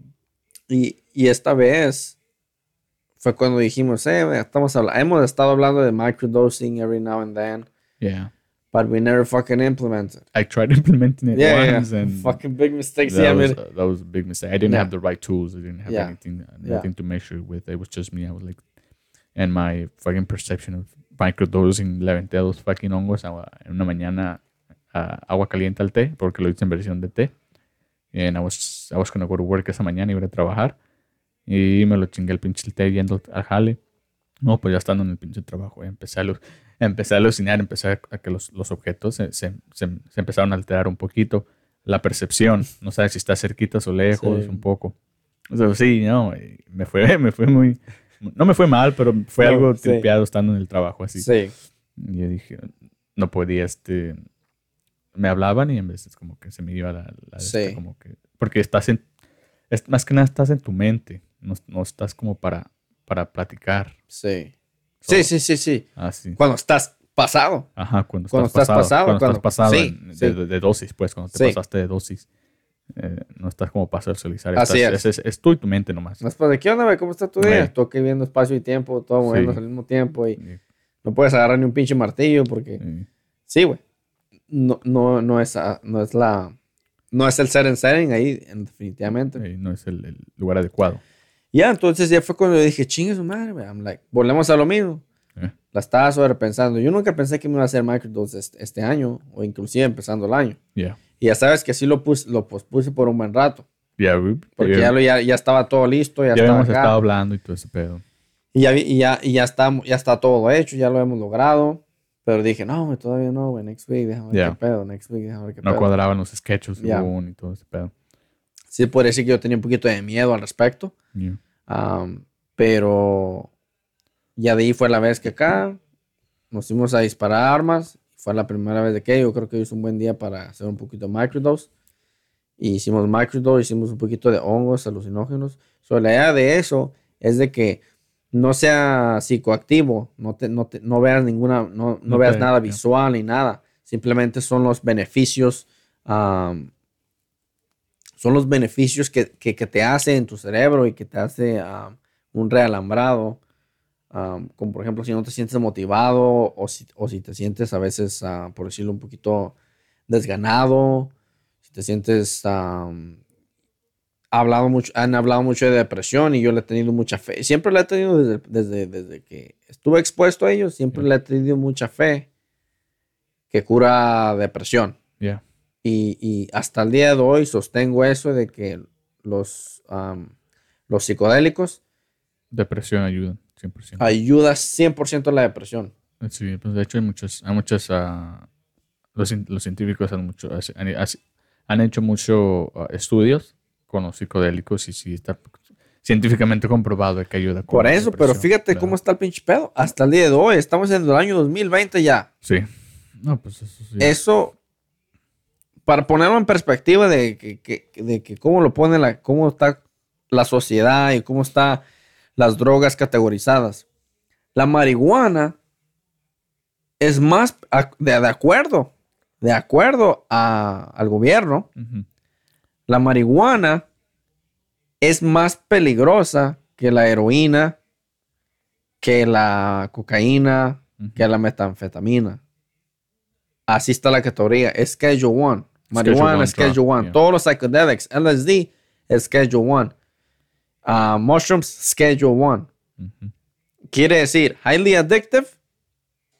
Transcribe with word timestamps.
Y, 0.67 1.03
y 1.13 1.27
esta 1.27 1.53
vez 1.53 2.17
fue 3.17 3.35
cuando 3.35 3.59
dijimos, 3.59 4.07
eh, 4.07 4.39
estamos 4.39 4.75
habla- 4.75 4.99
hemos 4.99 5.23
estado 5.23 5.51
hablando 5.51 5.81
de 5.81 5.91
microdosing 5.91 6.79
every 6.79 6.99
now 6.99 7.19
and 7.21 7.35
then, 7.35 7.65
Yeah. 7.99 8.33
But 8.71 8.87
we 8.87 8.99
never 8.99 9.25
fucking 9.25 9.59
implemented. 9.59 10.23
I 10.33 10.43
tried 10.43 10.71
implementing 10.77 11.29
it 11.29 11.37
Yeah, 11.39 11.73
once 11.75 11.91
yeah. 11.91 11.99
and 12.01 12.11
fucking 12.21 12.55
big 12.55 12.73
mistakes. 12.73 13.13
that, 13.15 13.23
Yeah, 13.23 13.31
I 13.31 13.33
was, 13.33 13.49
mean, 13.55 13.59
uh, 13.59 13.69
that 13.75 13.85
was 13.87 14.01
a 14.01 14.05
big 14.05 14.25
mistake. 14.27 14.49
I 14.51 14.57
didn't 14.57 14.73
Yeah. 14.73 14.79
have 14.79 14.91
the 14.91 14.99
right 14.99 15.19
tools. 15.21 15.55
I 15.55 15.59
didn't 15.59 15.79
have 15.79 15.91
Yeah. 15.93 16.07
anything, 16.07 16.41
uh, 16.41 16.45
Yeah. 16.63 16.75
nothing 16.75 16.93
to 16.95 17.03
measure 17.03 17.37
it 17.37 17.45
with. 17.47 17.67
It 17.69 17.77
was 17.79 17.89
just 17.89 18.13
me. 18.13 18.25
I 18.25 18.31
was 18.31 18.43
like, 18.43 18.61
and 19.35 19.53
my 19.53 19.89
fucking 19.97 20.25
perception 20.25 20.73
of 20.75 20.85
microdosing, 21.19 21.99
le 22.01 22.11
aventé 22.11 22.37
dos 22.37 22.61
fucking 22.61 22.91
hongos 22.91 23.23
agua- 23.25 23.49
en 23.65 23.73
una 23.73 23.85
mañana 23.85 24.41
uh, 24.93 25.17
agua 25.27 25.47
caliente 25.47 25.81
al 25.83 25.91
té, 25.91 26.13
porque 26.17 26.41
lo 26.43 26.49
hice 26.49 26.65
en 26.65 26.69
versión 26.69 26.99
de 27.01 27.07
té. 27.09 27.31
And 28.13 28.35
I 28.35 28.39
was, 28.41 28.89
I 28.91 28.97
was 28.97 29.09
gonna 29.11 29.25
go 29.25 29.37
to 29.37 29.43
work 29.43 29.69
esa 29.69 29.83
mañana 29.83 30.11
y 30.11 30.15
ir 30.17 30.23
a 30.23 30.27
trabajar. 30.27 30.77
Y 31.45 31.85
me 31.85 31.95
lo 31.97 32.05
chingué 32.07 32.33
el 32.33 32.39
pinche 32.39 32.69
té 32.71 32.91
yendo 32.91 33.21
al 33.31 33.43
jale. 33.43 33.77
No, 34.41 34.57
pues 34.59 34.71
ya 34.73 34.77
estando 34.79 35.03
en 35.03 35.11
el 35.11 35.17
pinche 35.17 35.41
trabajo, 35.43 35.83
empecé 35.83 36.19
a, 36.19 36.23
alu- 36.23 36.39
empecé 36.85 37.13
a 37.13 37.17
alucinar, 37.17 37.59
empecé 37.59 37.87
a, 37.89 38.01
a 38.09 38.17
que 38.17 38.29
los, 38.29 38.51
los 38.53 38.71
objetos 38.71 39.15
se, 39.15 39.31
se, 39.33 39.53
se, 39.73 39.87
se 40.09 40.19
empezaron 40.19 40.51
a 40.51 40.55
alterar 40.55 40.87
un 40.87 40.97
poquito. 40.97 41.45
La 41.83 42.01
percepción, 42.01 42.63
no 42.81 42.91
sabes 42.91 43.13
si 43.13 43.17
está 43.17 43.35
cerquitas 43.35 43.87
o 43.87 43.93
lejos, 43.93 44.43
Sí. 44.43 44.49
un 44.49 44.59
poco. 44.59 44.95
O 45.49 45.57
sea, 45.57 45.73
sí, 45.75 46.01
no, 46.05 46.33
me 46.69 46.85
fue, 46.85 47.17
me 47.19 47.31
fue 47.31 47.47
muy... 47.47 47.79
No 48.35 48.45
me 48.45 48.53
fue 48.53 48.67
mal, 48.67 48.93
pero 48.93 49.13
fue 49.27 49.45
No, 49.45 49.51
algo 49.51 49.75
sí. 49.75 49.81
tripeado 49.83 50.23
estando 50.23 50.53
en 50.53 50.59
el 50.61 50.67
trabajo 50.67 51.03
así. 51.03 51.21
sí. 51.21 51.49
Y 52.07 52.17
yo 52.17 52.27
dije, 52.29 52.57
no 53.15 53.31
podía, 53.31 53.65
este... 53.65 54.15
Me 55.13 55.27
hablaban 55.27 55.69
y 55.71 55.77
en 55.77 55.87
vez 55.89 56.05
es 56.07 56.15
como 56.15 56.39
que 56.39 56.51
se 56.51 56.61
me 56.61 56.71
iba 56.73 56.93
la... 56.93 57.01
la 57.03 57.37
de 57.37 57.37
esta, 57.37 57.67
Sí. 57.67 57.73
como 57.75 57.97
que, 57.97 58.15
porque 58.37 58.59
estás 58.59 58.87
en... 58.89 59.03
Es, 59.69 59.87
más 59.89 60.05
que 60.05 60.13
nada 60.13 60.25
estás 60.25 60.49
en 60.51 60.59
tu 60.59 60.71
mente, 60.71 61.21
no, 61.39 61.53
no 61.67 61.81
estás 61.81 62.13
como 62.15 62.39
para, 62.39 62.71
para 63.05 63.31
platicar. 63.33 63.95
Sí. 64.07 64.53
Sí, 65.01 65.23
sí, 65.23 65.39
sí, 65.39 65.57
sí. 65.57 65.87
Así. 65.95 66.33
Cuando 66.35 66.55
estás 66.55 66.95
pasado. 67.15 67.69
Ajá, 67.75 68.03
cuando 68.03 68.27
estás, 68.27 68.31
Cuando 68.31 68.47
estás 68.47 68.67
pasado, 68.67 68.79
pasado, 68.81 69.05
Cuando, 69.05 69.19
cuando- 69.19 69.37
estás 69.37 69.55
pasado 69.57 69.71
sí, 69.73 69.97
en- 70.07 70.15
sí. 70.15 70.25
De, 70.31 70.45
de- 70.45 70.59
dosis, 70.59 70.93
pues, 70.93 71.13
cuando 71.13 71.29
te 71.31 71.37
Sí. 71.39 71.45
pasaste 71.53 71.77
de 71.79 71.87
dosis. 71.87 72.29
eh, 72.97 73.15
no 73.37 73.47
estás 73.47 73.71
como 73.71 73.89
para 73.89 74.01
socializar. 74.01 74.53
Así 74.59 74.81
estás- 74.81 75.05
es. 75.05 75.19
Es, 75.19 75.25
es 75.25 75.39
tú 75.39 75.53
y 75.53 75.55
tu 75.57 75.65
mente 75.65 75.93
nomás. 75.93 76.19
De, 76.19 76.59
¿qué 76.59 76.69
onda, 76.71 76.83
güey? 76.83 76.97
¿Cómo 76.97 77.11
está 77.11 77.25
tu 77.29 77.39
día? 77.39 77.63
Estoy 77.63 77.85
aquí 77.85 78.01
viendo 78.01 78.25
espacio 78.25 78.53
y 78.53 78.59
tiempo, 78.59 79.01
todo 79.01 79.21
moviéndose 79.21 79.55
Sí. 79.59 79.63
al 79.63 79.67
mismo 79.69 79.85
tiempo 79.85 80.27
y 80.27 80.59
no 81.03 81.13
puedes 81.13 81.33
agarrar 81.33 81.57
ni 81.57 81.63
un 81.63 81.71
pinche 81.71 81.95
martillo 81.95 82.43
porque... 82.43 83.05
Sí, 83.45 83.63
güey. 83.63 83.79
No, 84.49 84.81
no, 84.83 85.21
no, 85.21 85.39
es, 85.39 85.55
ah, 85.55 85.79
no 85.83 86.01
es 86.01 86.13
la... 86.13 86.53
No 87.11 87.27
es 87.29 87.39
el 87.39 87.47
and 87.65 87.77
setting 87.77 88.11
ahí, 88.11 88.43
en- 88.47 88.65
definitivamente. 88.65 89.39
no 89.57 89.71
es 89.71 89.87
el, 89.87 90.03
el 90.05 90.17
lugar 90.35 90.57
adecuado. 90.57 90.99
Ya, 91.53 91.69
entonces 91.69 92.09
ya 92.09 92.21
fue 92.21 92.35
cuando 92.35 92.57
yo 92.57 92.63
dije, 92.63 92.85
chingue 92.85 93.15
su 93.15 93.23
madre. 93.23 93.51
I'm 93.65 93.83
like, 93.83 94.01
volvemos 94.11 94.49
a 94.49 94.55
lo 94.55 94.65
mismo. 94.65 95.01
Eh. 95.35 95.51
La 95.73 95.79
estaba 95.79 96.11
sobrepensando. 96.11 96.79
Yo 96.79 96.91
nunca 96.91 97.15
pensé 97.15 97.39
que 97.39 97.47
me 97.47 97.53
iba 97.55 97.61
a 97.63 97.65
hacer 97.65 97.83
microdose 97.83 98.39
este, 98.39 98.63
este 98.63 98.81
año, 98.81 99.19
o 99.33 99.43
inclusive 99.43 99.83
empezando 99.85 100.25
el 100.25 100.33
año. 100.33 100.57
Ya. 100.75 100.97
Y 101.19 101.27
ya 101.27 101.35
sabes 101.35 101.63
que 101.63 101.73
sí 101.73 101.85
lo, 101.85 102.03
puse, 102.03 102.29
lo 102.29 102.47
pospuse 102.47 102.91
por 102.91 103.07
un 103.09 103.17
buen 103.17 103.33
rato. 103.33 103.65
Ya, 103.97 104.15
güey, 104.15 104.35
Porque 104.55 104.73
ya, 104.73 104.79
ya, 104.79 104.91
lo, 104.91 104.99
ya, 104.99 105.21
ya 105.21 105.35
estaba 105.35 105.67
todo 105.67 105.85
listo, 105.85 106.23
ya, 106.23 106.29
ya 106.29 106.33
estaba 106.35 106.49
habíamos 106.49 106.69
acá. 106.69 106.79
estado 106.79 106.95
hablando 106.95 107.35
y 107.35 107.39
todo 107.39 107.53
ese 107.53 107.67
pedo. 107.67 108.01
Y 108.53 108.61
ya, 108.61 108.75
y 108.75 108.97
ya, 108.97 109.19
y 109.21 109.33
ya, 109.33 109.43
está, 109.43 109.71
ya 109.85 109.95
está 109.95 110.19
todo 110.19 110.49
hecho, 110.49 110.75
ya 110.75 110.89
lo 110.89 110.99
hemos 110.99 111.19
logrado. 111.19 111.85
Pero 112.23 112.43
dije, 112.43 112.65
no, 112.65 112.97
todavía 112.97 113.31
no, 113.31 113.49
güey. 113.51 113.63
Next 113.63 113.89
week, 113.89 114.07
déjame 114.07 114.31
ver 114.31 114.49
qué 114.51 114.55
pedo. 114.55 114.85
Next 114.85 115.09
week, 115.11 115.23
déjame 115.25 115.45
ver 115.47 115.55
qué 115.55 115.61
No 115.61 115.71
pedo. 115.71 115.79
cuadraban 115.79 116.17
los 116.17 116.29
sketches 116.29 116.77
según 116.77 117.29
y 117.29 117.33
todo 117.33 117.53
ese 117.53 117.65
pedo. 117.65 117.91
Sí, 118.71 118.85
puede 118.85 119.07
decir 119.09 119.25
que 119.25 119.31
yo 119.31 119.39
tenía 119.41 119.57
un 119.57 119.61
poquito 119.61 119.89
de 119.89 120.01
miedo 120.01 120.33
al 120.33 120.39
respecto. 120.39 120.93
Ya. 121.13 121.37
Am, 121.65 122.23
pero 122.55 123.49
ya 124.37 124.55
de 124.55 124.63
ahí 124.63 124.71
fue 124.73 124.87
la 124.87 124.99
vez 124.99 125.19
que 125.19 125.27
acá 125.29 125.77
nos 126.49 126.67
fuimos 126.67 126.93
a 126.93 126.99
disparar 126.99 127.53
armas. 127.53 127.99
Fue 128.15 128.33
la 128.33 128.47
primera 128.47 128.81
vez 128.81 128.93
de 128.93 129.03
que 129.03 129.19
yo 129.19 129.33
creo 129.33 129.49
que 129.49 129.57
hoy 129.57 129.63
es 129.63 129.71
un 129.73 129.81
buen 129.81 129.99
día 129.99 130.17
para 130.17 130.43
hacer 130.49 130.67
un 130.67 130.77
poquito 130.77 131.05
de 131.07 131.13
microdose. 131.13 131.69
Y 132.57 132.75
hicimos 132.75 133.09
microdose, 133.09 133.61
hicimos 133.63 133.91
un 133.91 133.97
poquito 133.97 134.31
de 134.31 134.37
hongos 134.39 134.87
alucinógenos. 134.87 135.59
So, 135.81 135.99
la 135.99 136.11
idea 136.11 136.31
de 136.31 136.57
eso 136.57 136.93
es 137.19 137.37
de 137.37 137.51
que 137.51 137.81
no 138.31 138.53
sea 138.53 139.17
psicoactivo, 139.19 140.09
no, 140.17 140.35
te, 140.35 140.47
no, 140.47 140.65
te- 140.67 140.79
no 140.79 141.01
veas 141.01 141.25
ninguna, 141.25 141.63
no, 141.63 141.69
no 141.69 141.99
No 142.03 142.17
veas 142.17 142.37
nada 142.39 142.59
ya. 142.59 142.61
visual 142.61 143.11
ni 143.13 143.23
nada. 143.23 143.63
Simplemente 143.83 144.39
son 144.39 144.63
los 144.63 144.81
beneficios 144.81 145.67
am, 146.05 146.71
son 148.21 148.33
los 148.35 148.47
beneficios 148.47 149.09
que, 149.09 149.31
que- 149.39 149.55
que 149.55 149.65
te 149.67 149.81
hace 149.81 150.15
en 150.15 150.25
tu 150.27 150.37
cerebro 150.37 150.85
y 150.85 150.93
que 150.93 151.05
te 151.05 151.17
hace 151.17 151.59
ah, 151.59 151.97
un 152.33 152.49
realambrado 152.51 153.39
um, 154.13 154.47
como 154.55 154.71
por 154.73 154.83
ejemplo 154.83 155.03
si 155.03 155.11
no 155.11 155.23
te 155.23 155.31
sientes 155.31 155.57
motivado 155.59 156.53
o 156.55 156.67
si, 156.67 156.85
o 156.95 157.07
si 157.07 157.19
te 157.21 157.33
sientes 157.33 157.73
a 157.73 157.79
veces, 157.79 158.21
ah, 158.23 158.51
por 158.53 158.67
decirlo 158.67 158.91
un 158.91 158.99
poquito, 158.99 159.55
desganado, 160.07 161.09
si 161.61 161.71
te 161.71 161.81
sientes... 161.81 162.43
um, 162.45 163.17
ha 164.33 164.39
hablado 164.39 164.69
mucho, 164.69 164.91
han 164.95 165.13
hablado 165.15 165.43
mucho 165.43 165.65
de 165.65 165.71
depresión 165.71 166.35
y 166.35 166.41
yo 166.41 166.51
le 166.53 166.59
he 166.59 166.63
tenido 166.63 166.93
mucha 166.93 167.17
fe. 167.17 167.43
Siempre 167.43 167.71
le 167.73 167.81
he 167.81 167.83
tenido 167.83 168.17
desde, 168.17 168.41
desde, 168.47 168.87
desde 168.87 169.23
que 169.23 169.55
estuve 169.67 169.99
expuesto 169.99 170.45
a 170.45 170.51
ellos, 170.53 170.73
siempre 170.75 171.03
le 171.03 171.15
he 171.15 171.19
tenido 171.19 171.57
mucha 171.57 171.89
fe 171.89 172.31
que 173.49 173.63
cura 173.65 174.33
depresión. 174.37 174.97
Yeah. 175.19 175.43
Y, 175.83 176.17
y 176.21 176.47
hasta 176.53 176.83
el 176.83 176.91
día 176.91 177.15
de 177.15 177.21
hoy 177.21 177.45
sostengo 177.45 178.05
eso 178.05 178.33
de 178.33 178.47
que 178.47 178.81
los, 179.23 179.81
um, 179.89 180.27
los 180.87 181.03
psicodélicos 181.03 181.83
Depresión 182.51 183.03
ayuda, 183.03 183.37
100%. 183.61 183.95
ayudan 183.99 184.55
100% 184.55 185.27
a 185.27 185.31
la 185.31 185.41
depresión. 185.43 185.93
Sí, 186.29 186.57
pues 186.57 186.73
de 186.73 186.81
hecho 186.81 186.97
hay 186.97 187.03
muchos, 187.03 187.41
hay 187.45 187.53
muchas, 187.53 187.87
ah, 187.89 188.49
los, 189.13 189.33
los 189.47 189.63
científicos 189.63 190.11
han, 190.11 190.25
mucho, 190.25 190.49
han, 191.65 191.81
hecho 191.81 192.01
muchos 192.01 192.67
estudios 192.89 193.55
con 193.87 194.03
los 194.03 194.17
psicodélicos 194.17 194.87
y 194.89 194.93
sí 194.93 195.13
está 195.13 195.39
científicamente 196.03 196.67
comprobado 196.67 197.25
que 197.25 197.37
ayuda 197.37 197.63
con 197.63 197.77
Por 197.77 197.87
eso, 197.87 198.11
pero 198.11 198.35
fíjate 198.35 198.75
cómo 198.75 198.95
está 198.95 199.11
el 199.11 199.17
pinche 199.17 199.41
pedo. 199.43 199.71
Hasta 199.73 200.03
el 200.03 200.11
día 200.11 200.29
de 200.29 200.35
hoy, 200.35 200.57
estamos 200.57 200.91
en 200.91 201.03
el 201.03 201.15
año 201.15 201.37
2020 201.37 202.03
ya. 202.03 202.33
Sí. 202.41 202.57
No, 203.21 203.41
pues 203.41 203.61
eso 203.61 203.83
sí. 203.83 203.97
Eso, 203.99 204.60
para 205.91 206.07
ponerlo 206.07 206.37
en 206.37 206.45
perspectiva 206.45 207.09
de 207.09 207.37
que, 207.37 207.59
que- 207.59 207.91
de 208.01 208.23
que 208.23 208.37
cómo 208.37 208.61
lo 208.61 208.73
pone 208.73 208.97
la, 208.97 209.19
cómo 209.21 209.49
está 209.49 209.81
la 210.29 210.45
sociedad 210.45 211.11
y 211.11 211.21
cómo 211.21 211.41
están 211.41 211.81
las 212.37 212.57
drogas 212.57 212.95
categorizadas. 212.95 213.87
La 214.53 214.65
marihuana 214.65 215.57
es 216.97 217.19
más 217.19 217.57
de, 217.99 218.21
de 218.21 218.27
acuerdo, 218.29 218.93
de 219.41 219.51
acuerdo 219.51 220.25
a- 220.29 220.93
al 220.95 221.09
gobierno, 221.09 221.69
la 222.87 222.99
marihuana 222.99 223.83
es 225.01 225.21
más 225.21 225.57
peligrosa 225.57 226.57
que 226.77 226.89
la 226.89 227.09
heroína, 227.09 227.79
que 229.01 229.25
la 229.25 229.89
cocaína, 229.91 230.83
que 231.15 231.27
la 231.27 231.37
metanfetamina. 231.37 232.39
Así 233.65 233.91
está 233.91 234.09
la 234.09 234.21
categoría. 234.21 234.69
Es 234.69 234.91
Schedule 234.93 235.25
1. 235.37 235.67
Marihuana 235.91 236.47
Schedule 236.47 236.73
drug, 236.73 236.87
1. 236.87 237.03
yeah. 237.03 237.11
Todos 237.11 237.31
los 237.31 237.43
psychedelics, 237.43 238.07
LSD 238.11 238.69
Schedule 239.19 239.63
1. 239.63 239.93
Ah, 240.83 241.17
mushrooms, 241.19 241.67
Schedule 241.67 242.31
1. 242.33 242.67
Ujú. 242.99 243.31
Quiere 243.91 244.17
decir, 244.19 244.57
highly 244.65 244.95
addictive, 244.95 245.47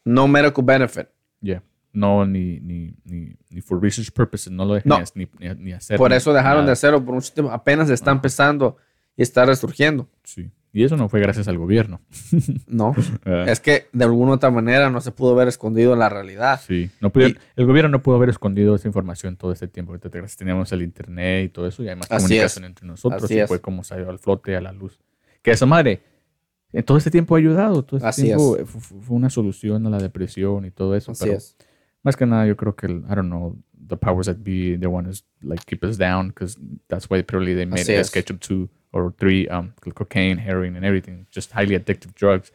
no 0.06 0.28
medical 0.28 0.64
benefit. 0.64 1.08
Yeah. 1.42 1.62
No, 1.94 2.26
ni, 2.26 2.60
ni, 2.62 2.94
ni, 3.04 3.36
ni 3.50 3.62
for 3.62 3.78
research 3.82 4.12
purposes, 4.14 4.50
no 4.52 4.64
lo 4.64 4.76
dejan 4.76 4.88
No. 4.90 5.04
ni, 5.14 5.28
ni, 5.40 5.54
ni 5.56 5.74
hacer. 5.74 5.98
Por 5.98 6.14
eso 6.14 6.32
dejaron 6.32 6.66
de 6.66 6.72
hacerlo 6.72 7.04
por 7.04 7.16
un. 7.16 7.52
Apenas 7.52 7.90
está 7.90 8.12
empezando 8.12 8.78
y 9.18 9.24
está 9.24 9.46
resurgiendo. 9.46 10.08
Sí. 10.24 10.50
Y 10.74 10.84
eso 10.86 10.96
no 10.96 11.10
fue 11.10 11.20
gracias 11.20 11.48
al 11.50 11.58
gobierno. 11.58 12.00
No. 12.68 12.96
¿verdad? 13.26 13.50
es 13.50 13.60
que 13.60 13.88
de 13.92 14.06
alguna 14.06 14.34
otra 14.34 14.52
manera 14.52 14.90
no 14.90 15.02
se 15.02 15.12
pudo 15.12 15.32
haber 15.34 15.48
escondido 15.50 15.96
la 15.98 16.08
realidad. 16.08 16.62
Sí, 16.66 16.90
no 17.02 17.12
pudieron- 17.12 17.38
el 17.58 17.66
gobierno 17.66 17.90
no 17.90 18.02
pudo 18.02 18.16
haber 18.16 18.30
escondido 18.30 18.76
esa 18.76 18.88
información 18.88 19.36
todo 19.36 19.52
este 19.52 19.68
tiempo. 19.68 19.94
Gracias 20.02 20.38
teníamos 20.38 20.72
el 20.72 20.82
internet 20.82 21.46
y 21.46 21.50
todo 21.50 21.68
eso 21.68 21.84
y 21.84 21.90
hay 21.90 21.96
más 21.96 22.08
comunicación 22.08 22.64
es. 22.64 22.70
entre 22.70 22.88
nosotros 22.88 23.24
Así 23.24 23.36
y 23.36 23.40
es. 23.40 23.48
fue 23.50 23.60
como 23.60 23.84
salió 23.84 24.10
al 24.10 24.20
flote, 24.20 24.56
a 24.56 24.62
la 24.62 24.72
luz. 24.72 25.00
Que 25.42 25.52
esa 25.52 25.66
madre, 25.66 26.02
en 26.72 26.84
todo 26.86 26.98
este 26.98 27.12
tiempo 27.12 27.36
ha 27.36 27.40
ayudado. 27.40 27.84
Todo 27.84 27.98
este 27.98 28.08
Así 28.08 28.24
tiempo 28.24 28.56
es. 28.58 28.70
fu- 28.70 28.80
fu- 28.80 29.02
fue 29.02 29.16
una 29.18 29.30
solución 29.30 29.86
a 29.88 29.90
la 29.90 29.98
depresión 29.98 30.64
y 30.66 30.72
todo 30.72 30.96
eso. 30.96 31.12
Así 31.12 31.26
pero 31.26 31.38
es. 31.38 31.58
más 32.04 32.16
que 32.16 32.26
nada 32.26 32.48
yo 32.48 32.56
creo 32.56 32.76
que, 32.78 32.86
el, 32.86 33.00
I 33.10 33.16
don't 33.16 33.26
know, 33.28 33.58
the 33.92 33.98
powers 33.98 34.26
that 34.26 34.44
be, 34.44 34.76
they 34.76 34.88
want 34.88 35.08
to 35.08 35.22
like 35.44 35.64
keep 35.68 35.84
us 35.84 35.98
down 35.98 36.30
because 36.30 36.58
that's 36.88 37.08
why 37.10 37.22
probably 37.22 37.54
they 37.54 37.66
made 37.68 37.88
es. 37.88 38.08
Schedule 38.08 38.40
2 38.40 38.68
or 38.94 39.14
3, 39.20 39.48
um, 39.50 39.74
cocaine, 39.94 40.38
heroin 40.40 40.76
and 40.76 40.84
everything. 40.84 41.28
Just 41.32 41.52
highly 41.54 41.76
addictive 41.76 42.14
drugs. 42.16 42.52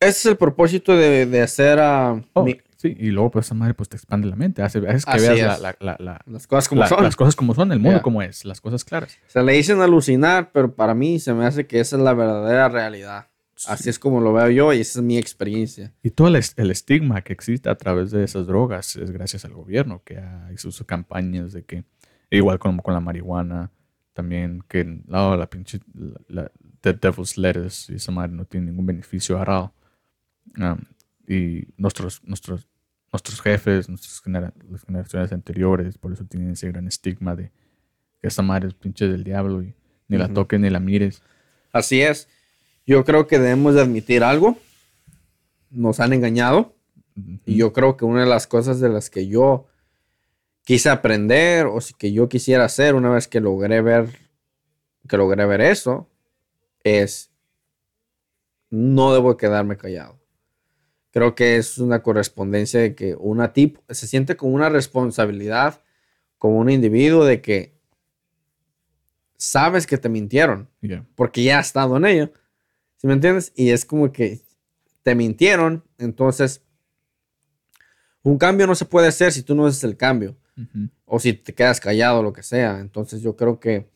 Ese 0.00 0.18
es 0.20 0.26
el 0.26 0.36
propósito 0.36 0.96
de, 0.96 1.24
de 1.26 1.40
hacer 1.40 1.78
a 1.78 2.20
Oh, 2.34 2.44
mi- 2.44 2.60
sí, 2.76 2.94
y 2.98 3.10
luego 3.10 3.30
pues 3.30 3.46
esa 3.46 3.54
madre 3.54 3.72
pues 3.74 3.88
te 3.88 3.96
expande 3.96 4.26
la 4.28 4.36
mente. 4.36 4.60
Hace, 4.62 4.78
hace 4.86 5.04
que 5.04 5.10
Así 5.12 5.28
veas 5.28 5.60
la, 5.60 5.76
la, 5.80 5.96
la, 5.96 5.96
la, 5.98 6.20
las 6.26 6.46
cosas 6.46 6.68
como 6.68 6.86
son. 6.86 7.02
las 7.02 7.16
cosas 7.16 7.34
como 7.36 7.54
son, 7.54 7.72
el 7.72 7.78
mundo 7.78 7.96
Yeah. 7.98 8.02
como 8.02 8.20
es, 8.20 8.44
las 8.44 8.60
cosas 8.60 8.84
claras. 8.84 9.16
Se 9.28 9.42
le 9.42 9.52
dicen 9.54 9.80
alucinar, 9.80 10.50
pero 10.52 10.74
para 10.74 10.94
mí 10.94 11.18
se 11.20 11.32
me 11.32 11.46
hace 11.46 11.66
que 11.66 11.80
esa 11.80 11.96
es 11.96 12.02
la 12.02 12.12
verdadera 12.12 12.68
realidad. 12.68 13.28
Así 13.68 13.88
es 13.90 13.98
como 13.98 14.20
lo 14.20 14.32
veo 14.32 14.50
yo 14.50 14.72
y 14.72 14.80
esa 14.80 14.98
es 15.00 15.04
mi 15.04 15.18
experiencia. 15.18 15.92
Y 16.02 16.10
todo 16.10 16.28
el, 16.28 16.40
el 16.56 16.70
estigma 16.70 17.22
que 17.22 17.32
existe 17.32 17.68
a 17.68 17.74
través 17.76 18.10
de 18.10 18.24
esas 18.24 18.46
drogas 18.46 18.96
es 18.96 19.10
gracias 19.10 19.44
al 19.44 19.52
gobierno, 19.54 20.02
que 20.04 20.18
ha- 20.18 20.50
hizo 20.52 20.70
sus 20.70 20.86
campañas 20.86 21.52
de 21.52 21.64
que, 21.64 21.84
igual 22.30 22.58
como 22.58 22.82
con 22.82 22.94
la 22.94 23.00
marihuana, 23.00 23.70
también 24.12 24.62
que 24.68 24.84
no, 24.84 25.36
la 25.36 25.48
pinche, 25.48 25.80
la, 25.94 26.20
la- 26.28 26.52
the 26.80 26.92
devil's 26.92 27.38
lettuce 27.38 27.92
y 27.92 27.96
esa 27.96 28.12
madre 28.12 28.32
no 28.32 28.44
tiene 28.44 28.66
ningún 28.66 28.86
beneficio 28.86 29.36
agarrado. 29.36 29.72
Um, 30.58 30.80
y 31.26 31.66
nuestros, 31.78 32.22
nuestros, 32.24 32.68
nuestros 33.10 33.40
jefes, 33.40 33.88
nuestras 33.88 34.20
genera- 34.20 34.52
las 34.70 34.84
generaciones 34.84 35.32
anteriores, 35.32 35.96
por 35.98 36.12
eso 36.12 36.24
tienen 36.26 36.50
ese 36.50 36.68
gran 36.68 36.86
estigma 36.86 37.34
de 37.34 37.50
que 38.20 38.28
esa 38.28 38.42
madre 38.42 38.68
es 38.68 38.74
pinche 38.74 39.08
del 39.08 39.24
diablo 39.24 39.62
y 39.62 39.74
ni 40.08 40.18
la 40.18 40.26
Ujú. 40.26 40.34
toques 40.34 40.60
ni 40.60 40.68
la 40.70 40.80
mires. 40.80 41.22
Así 41.72 42.02
es. 42.02 42.28
Yo 42.86 43.04
creo 43.04 43.26
que 43.26 43.38
debemos 43.38 43.74
de 43.74 43.82
admitir 43.82 44.22
algo. 44.22 44.58
Nos 45.70 46.00
han 46.00 46.12
engañado. 46.12 46.74
Y 47.46 47.56
yo 47.56 47.72
creo 47.72 47.96
que 47.96 48.04
una 48.04 48.20
de 48.22 48.28
las 48.28 48.46
cosas 48.46 48.80
de 48.80 48.88
las 48.88 49.08
que 49.08 49.28
yo 49.28 49.66
quise 50.64 50.90
aprender 50.90 51.66
o 51.66 51.78
que 51.96 52.12
yo 52.12 52.28
quisiera 52.28 52.64
hacer 52.64 52.94
una 52.94 53.10
vez 53.10 53.28
que 53.28 53.40
logré 53.40 53.80
ver 53.82 54.08
que 55.08 55.16
logré 55.16 55.44
ver 55.46 55.60
eso 55.60 56.08
es 56.82 57.30
no 58.70 59.12
debo 59.12 59.36
quedarme 59.36 59.76
callado. 59.76 60.18
Creo 61.10 61.34
que 61.34 61.56
es 61.56 61.78
una 61.78 62.02
correspondencia 62.02 62.80
de 62.80 62.94
que 62.94 63.14
una 63.14 63.52
tipo 63.52 63.82
se 63.88 64.06
siente 64.06 64.36
como 64.36 64.54
una 64.54 64.68
responsabilidad 64.68 65.80
como 66.38 66.58
un 66.58 66.70
individuo 66.70 67.24
de 67.24 67.40
que 67.40 67.78
sabes 69.36 69.86
que 69.86 69.98
te 69.98 70.08
mintieron 70.08 70.68
Yeah. 70.80 71.06
porque 71.14 71.42
ya 71.42 71.58
has 71.58 71.66
estado 71.68 71.96
en 71.96 72.04
ello. 72.04 72.32
¿Sí 72.96 73.06
me 73.06 73.14
entiendes? 73.14 73.52
Y 73.54 73.70
es 73.70 73.84
como 73.84 74.12
que 74.12 74.40
te 75.02 75.14
mintieron, 75.14 75.84
entonces 75.98 76.62
un 78.22 78.38
cambio 78.38 78.66
no 78.66 78.74
se 78.74 78.86
puede 78.86 79.08
hacer 79.08 79.32
si 79.32 79.42
tú 79.42 79.54
no 79.54 79.66
haces 79.66 79.84
el 79.84 79.96
cambio 79.96 80.36
o 81.04 81.18
si 81.18 81.34
te 81.34 81.52
quedas 81.52 81.80
callado, 81.80 82.22
lo 82.22 82.32
que 82.32 82.42
sea. 82.42 82.80
Entonces 82.80 83.20
yo 83.20 83.36
creo 83.36 83.60
que 83.60 83.90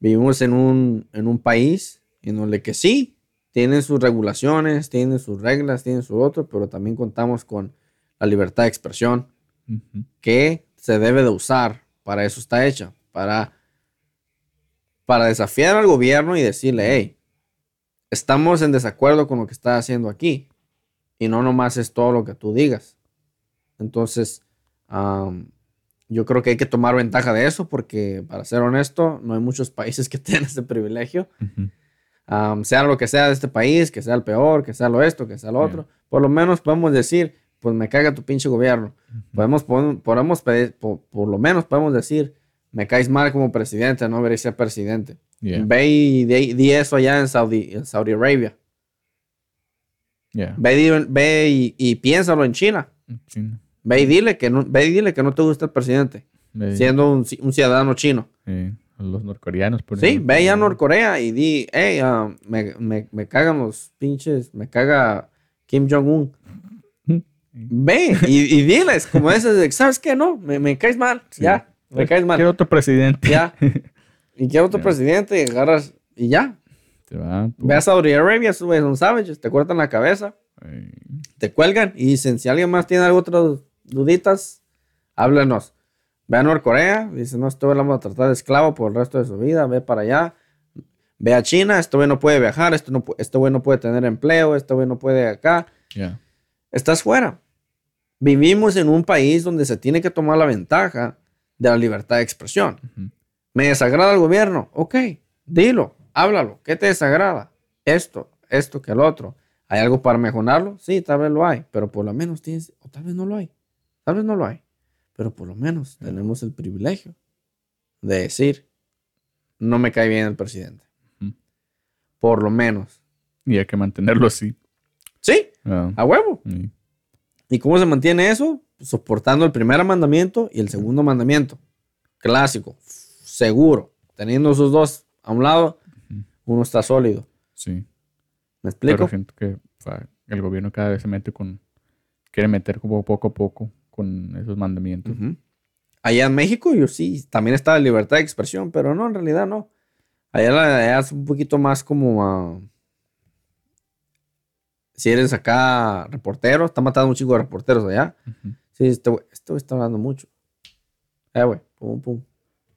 vivimos 0.00 0.40
en 0.40 0.52
un, 0.52 1.08
en 1.12 1.26
un 1.26 1.38
país 1.38 2.02
en 2.22 2.36
donde 2.36 2.62
que 2.62 2.72
sí, 2.72 3.18
tienen 3.50 3.82
sus 3.82 4.00
regulaciones, 4.00 4.88
tienen 4.90 5.18
sus 5.18 5.40
reglas, 5.42 5.84
tienen 5.84 6.02
su 6.02 6.18
otro, 6.18 6.48
pero 6.48 6.68
también 6.68 6.96
contamos 6.96 7.44
con 7.44 7.74
la 8.18 8.26
libertad 8.26 8.64
de 8.64 8.68
expresión 8.68 9.28
que 10.20 10.66
se 10.76 10.98
debe 10.98 11.22
de 11.22 11.28
usar. 11.28 11.84
Para 12.02 12.24
eso 12.24 12.40
está 12.40 12.66
hecha, 12.66 12.92
para, 13.12 13.52
para 15.04 15.26
desafiar 15.26 15.76
al 15.76 15.86
gobierno 15.86 16.36
y 16.36 16.42
decirle, 16.42 16.96
hey, 16.96 17.18
estamos 18.14 18.62
en 18.62 18.72
desacuerdo 18.72 19.26
con 19.26 19.38
lo 19.38 19.46
que 19.46 19.52
está 19.52 19.76
haciendo 19.76 20.08
aquí. 20.08 20.48
Y 21.18 21.28
no 21.28 21.42
nomás 21.42 21.76
es 21.76 21.92
todo 21.92 22.10
lo 22.12 22.24
que 22.24 22.34
tú 22.34 22.52
digas. 22.54 22.96
Entonces, 23.78 24.42
yo 26.08 26.24
creo 26.26 26.42
que 26.42 26.50
hay 26.50 26.56
que 26.56 26.66
tomar 26.66 26.94
ventaja 26.94 27.32
de 27.32 27.46
eso 27.46 27.68
porque, 27.68 28.24
para 28.26 28.44
ser 28.44 28.62
honesto, 28.62 29.20
no 29.22 29.34
hay 29.34 29.40
muchos 29.40 29.70
países 29.80 30.08
que 30.08 30.18
tengan 30.18 30.44
ese 30.44 30.62
privilegio. 30.62 31.28
Am, 32.26 32.64
sea 32.64 32.82
lo 32.84 32.96
que 32.96 33.06
sea 33.06 33.26
de 33.26 33.32
este 33.34 33.48
país, 33.48 33.90
que 33.90 34.00
sea 34.02 34.14
el 34.14 34.22
peor, 34.22 34.62
que 34.64 34.72
sea 34.74 34.88
lo 34.88 35.02
esto, 35.02 35.26
que 35.28 35.38
sea 35.38 35.52
lo 35.52 35.60
otro, 35.60 35.86
por 36.08 36.22
lo 36.22 36.28
menos 36.28 36.60
podemos 36.60 36.92
decir, 36.92 37.36
pues 37.60 37.74
me 37.74 37.88
caga 37.88 38.14
tu 38.14 38.22
pinche 38.22 38.48
gobierno. 38.48 38.94
Podemos, 39.34 39.62
podemos, 39.64 40.02
podemos 40.02 40.42
pedir- 40.42 40.74
por, 40.78 41.00
por 41.10 41.28
lo 41.28 41.38
menos 41.38 41.64
podemos 41.64 41.92
decir, 41.92 42.34
me 42.72 42.86
caes 42.86 43.08
mal 43.08 43.30
como 43.32 43.52
presidente, 43.52 44.08
no 44.08 44.16
debería 44.16 44.38
ser 44.38 44.56
presidente. 44.56 45.18
Yeah. 45.44 45.62
Ve 45.66 45.86
y 45.86 46.24
di, 46.24 46.54
di 46.54 46.70
eso 46.72 46.96
allá 46.96 47.20
en 47.20 47.28
Saudi, 47.28 47.70
en 47.72 47.84
Saudi 47.84 48.12
Arabia. 48.12 48.56
Yeah. 50.32 50.54
Ve, 50.56 50.80
y 50.80 50.90
ve 51.08 51.48
y, 51.50 51.74
y 51.76 51.94
piénsalo 51.96 52.44
en 52.44 52.52
China. 52.52 52.88
China. 53.26 53.60
Ve 53.82 54.00
y 54.00 54.06
dile 54.06 54.38
que 54.38 54.48
no, 54.50 54.64
ve 54.66 54.86
y 54.86 54.90
dile 54.92 55.12
que 55.12 55.22
no 55.22 55.34
te 55.34 55.42
gusta 55.42 55.66
el 55.66 55.70
presidente, 55.70 56.24
Ve- 56.54 56.74
siendo 56.76 57.12
un, 57.12 57.24
ci- 57.24 57.38
un 57.40 57.52
ciudadano 57.52 57.92
chino. 57.94 58.28
eh, 58.46 58.72
los 58.98 59.22
norcoreanos, 59.22 59.82
por 59.82 59.98
Sí, 59.98 60.06
ejemplo. 60.06 60.26
ve 60.28 60.34
allá 60.36 60.52
a 60.54 60.56
Norcorea 60.56 61.20
y 61.20 61.30
di, 61.32 61.66
hey, 61.72 61.98
ah, 62.02 62.34
me, 62.48 62.74
me, 62.78 63.06
me 63.12 63.28
cagan 63.28 63.58
los 63.58 63.92
pinches, 63.98 64.54
me 64.54 64.68
caga 64.70 65.28
Kim 65.66 65.86
Jong-un. 65.90 66.32
Ve 67.52 68.16
y, 68.26 68.38
y 68.58 68.62
diles, 68.62 69.06
como 69.06 69.30
ese, 69.30 69.70
¿sabes 69.72 69.98
qué? 69.98 70.16
No, 70.16 70.36
me, 70.38 70.58
me 70.58 70.78
caes 70.78 70.96
mal, 70.96 71.22
Sí. 71.30 71.42
ya, 71.42 71.68
me 71.90 72.06
caes 72.06 72.24
mal. 72.24 72.36
Quiero 72.38 72.50
otro 72.52 72.66
presidente. 72.68 73.28
Ya. 73.28 73.54
Y 74.36 74.48
quiero 74.48 74.66
otro 74.66 74.78
Ya. 74.78 74.84
presidente 74.84 75.38
y 75.42 75.50
agarras 75.50 75.94
y 76.16 76.28
ya. 76.28 76.58
Se 77.08 77.16
va. 77.16 77.50
Ve 77.58 77.74
a 77.74 77.80
Saudi 77.80 78.12
Arabia, 78.12 78.52
subes 78.52 78.82
un 78.82 78.96
Savages, 78.96 79.40
te 79.40 79.50
cortan 79.50 79.76
la 79.76 79.88
cabeza, 79.88 80.34
te 81.38 81.52
cuelgan 81.52 81.92
y 81.96 82.06
dicen, 82.06 82.38
si 82.38 82.48
alguien 82.48 82.70
más 82.70 82.86
tiene 82.86 83.08
otras 83.10 83.60
duditas, 83.84 84.62
háblenos. 85.14 85.74
Ve 86.26 86.38
a 86.38 86.42
Norcorea, 86.42 87.10
dice, 87.12 87.36
no, 87.36 87.48
güey 87.48 87.74
lo 87.76 87.82
vamos 87.84 87.96
a 87.96 88.00
tratar 88.00 88.28
de 88.28 88.32
esclavo 88.32 88.74
por 88.74 88.90
el 88.90 88.96
resto 88.96 89.18
de 89.18 89.26
su 89.26 89.36
vida, 89.38 89.66
ve 89.66 89.80
para 89.82 90.00
allá. 90.02 90.34
Ve 91.18 91.34
a 91.34 91.42
China, 91.42 91.78
este 91.78 91.96
güey 91.96 92.08
no 92.08 92.18
puede 92.18 92.40
viajar, 92.40 92.72
este, 92.74 92.90
no, 92.90 93.04
este 93.18 93.38
güey 93.38 93.52
no 93.52 93.62
puede 93.62 93.78
tener 93.78 94.04
empleo, 94.04 94.56
este 94.56 94.72
güey 94.74 94.86
no 94.86 94.98
puede 94.98 95.28
acá. 95.28 95.66
Ya. 95.94 96.18
Estás 96.72 97.02
fuera. 97.02 97.40
Vivimos 98.18 98.76
en 98.76 98.88
un 98.88 99.04
país 99.04 99.44
donde 99.44 99.64
se 99.66 99.76
tiene 99.76 100.00
que 100.00 100.10
tomar 100.10 100.38
la 100.38 100.46
ventaja 100.46 101.18
de 101.58 101.68
la 101.68 101.76
libertad 101.76 102.16
de 102.16 102.22
expresión. 102.22 102.80
Ujú. 102.96 103.10
¿Me 103.54 103.68
desagrada 103.68 104.12
el 104.12 104.18
gobierno? 104.18 104.68
Ok, 104.72 104.96
dilo, 105.46 105.96
háblalo. 106.12 106.60
¿Qué 106.64 106.76
te 106.76 106.86
desagrada? 106.86 107.52
Esto, 107.84 108.30
esto, 108.48 108.82
que 108.82 108.92
el 108.92 109.00
otro. 109.00 109.36
¿Hay 109.68 109.80
algo 109.80 110.02
para 110.02 110.18
mejorarlo? 110.18 110.76
Sí, 110.78 111.00
tal 111.00 111.20
vez 111.20 111.30
lo 111.30 111.46
hay, 111.46 111.64
pero 111.70 111.90
por 111.90 112.04
lo 112.04 112.12
menos 112.12 112.42
tienes, 112.42 112.72
o 112.80 112.88
tal 112.88 113.04
vez 113.04 113.14
no 113.14 113.24
lo 113.24 113.36
hay. 113.36 113.50
Tal 114.02 114.16
vez 114.16 114.24
no 114.24 114.36
lo 114.36 114.44
hay, 114.44 114.62
pero 115.14 115.34
por 115.34 115.48
lo 115.48 115.54
menos 115.54 115.96
tenemos 115.98 116.42
el 116.42 116.52
privilegio 116.52 117.14
de 118.02 118.20
decir, 118.20 118.68
no 119.58 119.78
me 119.78 119.90
cae 119.92 120.08
bien 120.08 120.26
el 120.26 120.36
presidente. 120.36 120.84
Por 122.18 122.42
lo 122.42 122.50
menos. 122.50 123.00
Y 123.46 123.56
hay 123.58 123.66
que 123.66 123.76
mantenerlo 123.76 124.26
así. 124.26 124.54
Sí, 125.20 125.48
Ah, 125.66 125.90
a 125.96 126.04
huevo. 126.04 126.42
¿Y 127.48 127.58
cómo 127.58 127.78
se 127.78 127.86
mantiene 127.86 128.28
eso? 128.28 128.60
Soportando 128.80 129.46
el 129.46 129.52
primer 129.52 129.82
mandamiento 129.84 130.50
y 130.52 130.60
el 130.60 130.68
segundo 130.68 131.02
mandamiento. 131.02 131.58
Clásico, 132.18 132.76
seguro. 133.34 133.92
Teniendo 134.14 134.52
esos 134.52 134.70
dos 134.70 135.06
a 135.22 135.32
un 135.32 135.42
lado, 135.42 135.80
uno 136.44 136.62
está 136.62 136.82
sólido. 136.82 137.26
sí. 137.54 137.84
¿Me 138.62 138.70
explico? 138.70 138.96
Pero 138.96 139.08
siento 139.08 139.34
que 139.34 139.58
el 140.28 140.40
gobierno 140.40 140.72
cada 140.72 140.88
vez 140.88 141.02
se 141.02 141.08
mete 141.08 141.32
con. 141.32 141.60
Quiere 142.30 142.48
meter 142.48 142.80
como 142.80 143.04
poco 143.04 143.28
a 143.28 143.34
poco 143.34 143.70
con 143.90 144.34
esos 144.38 144.56
mandamientos. 144.56 145.14
Allá 146.02 146.24
en 146.24 146.34
México, 146.34 146.74
yo 146.74 146.88
sí, 146.88 147.26
también 147.28 147.54
está 147.54 147.72
la 147.72 147.80
libertad 147.80 148.16
de 148.16 148.22
expresión, 148.22 148.70
pero 148.70 148.94
no, 148.94 149.06
en 149.06 149.12
realidad 149.12 149.46
no. 149.46 149.68
Allá, 150.32 150.98
es 150.98 151.12
un 151.12 151.26
poquito 151.26 151.58
más 151.58 151.84
como. 151.84 152.24
ah, 152.24 152.58
si 154.94 155.10
eres 155.10 155.34
acá 155.34 156.06
reportero, 156.06 156.64
está 156.64 156.80
matando 156.80 157.10
un 157.10 157.14
chico 157.14 157.32
de 157.32 157.40
reporteros 157.40 157.84
allá. 157.84 158.16
Sí, 158.72 158.86
este 158.86 159.10
güey 159.10 159.24
este 159.30 159.54
está 159.56 159.74
hablando 159.74 159.98
mucho. 159.98 160.26
Eh, 161.34 161.44
güey, 161.44 161.60
pum, 161.78 162.00
pum. 162.00 162.22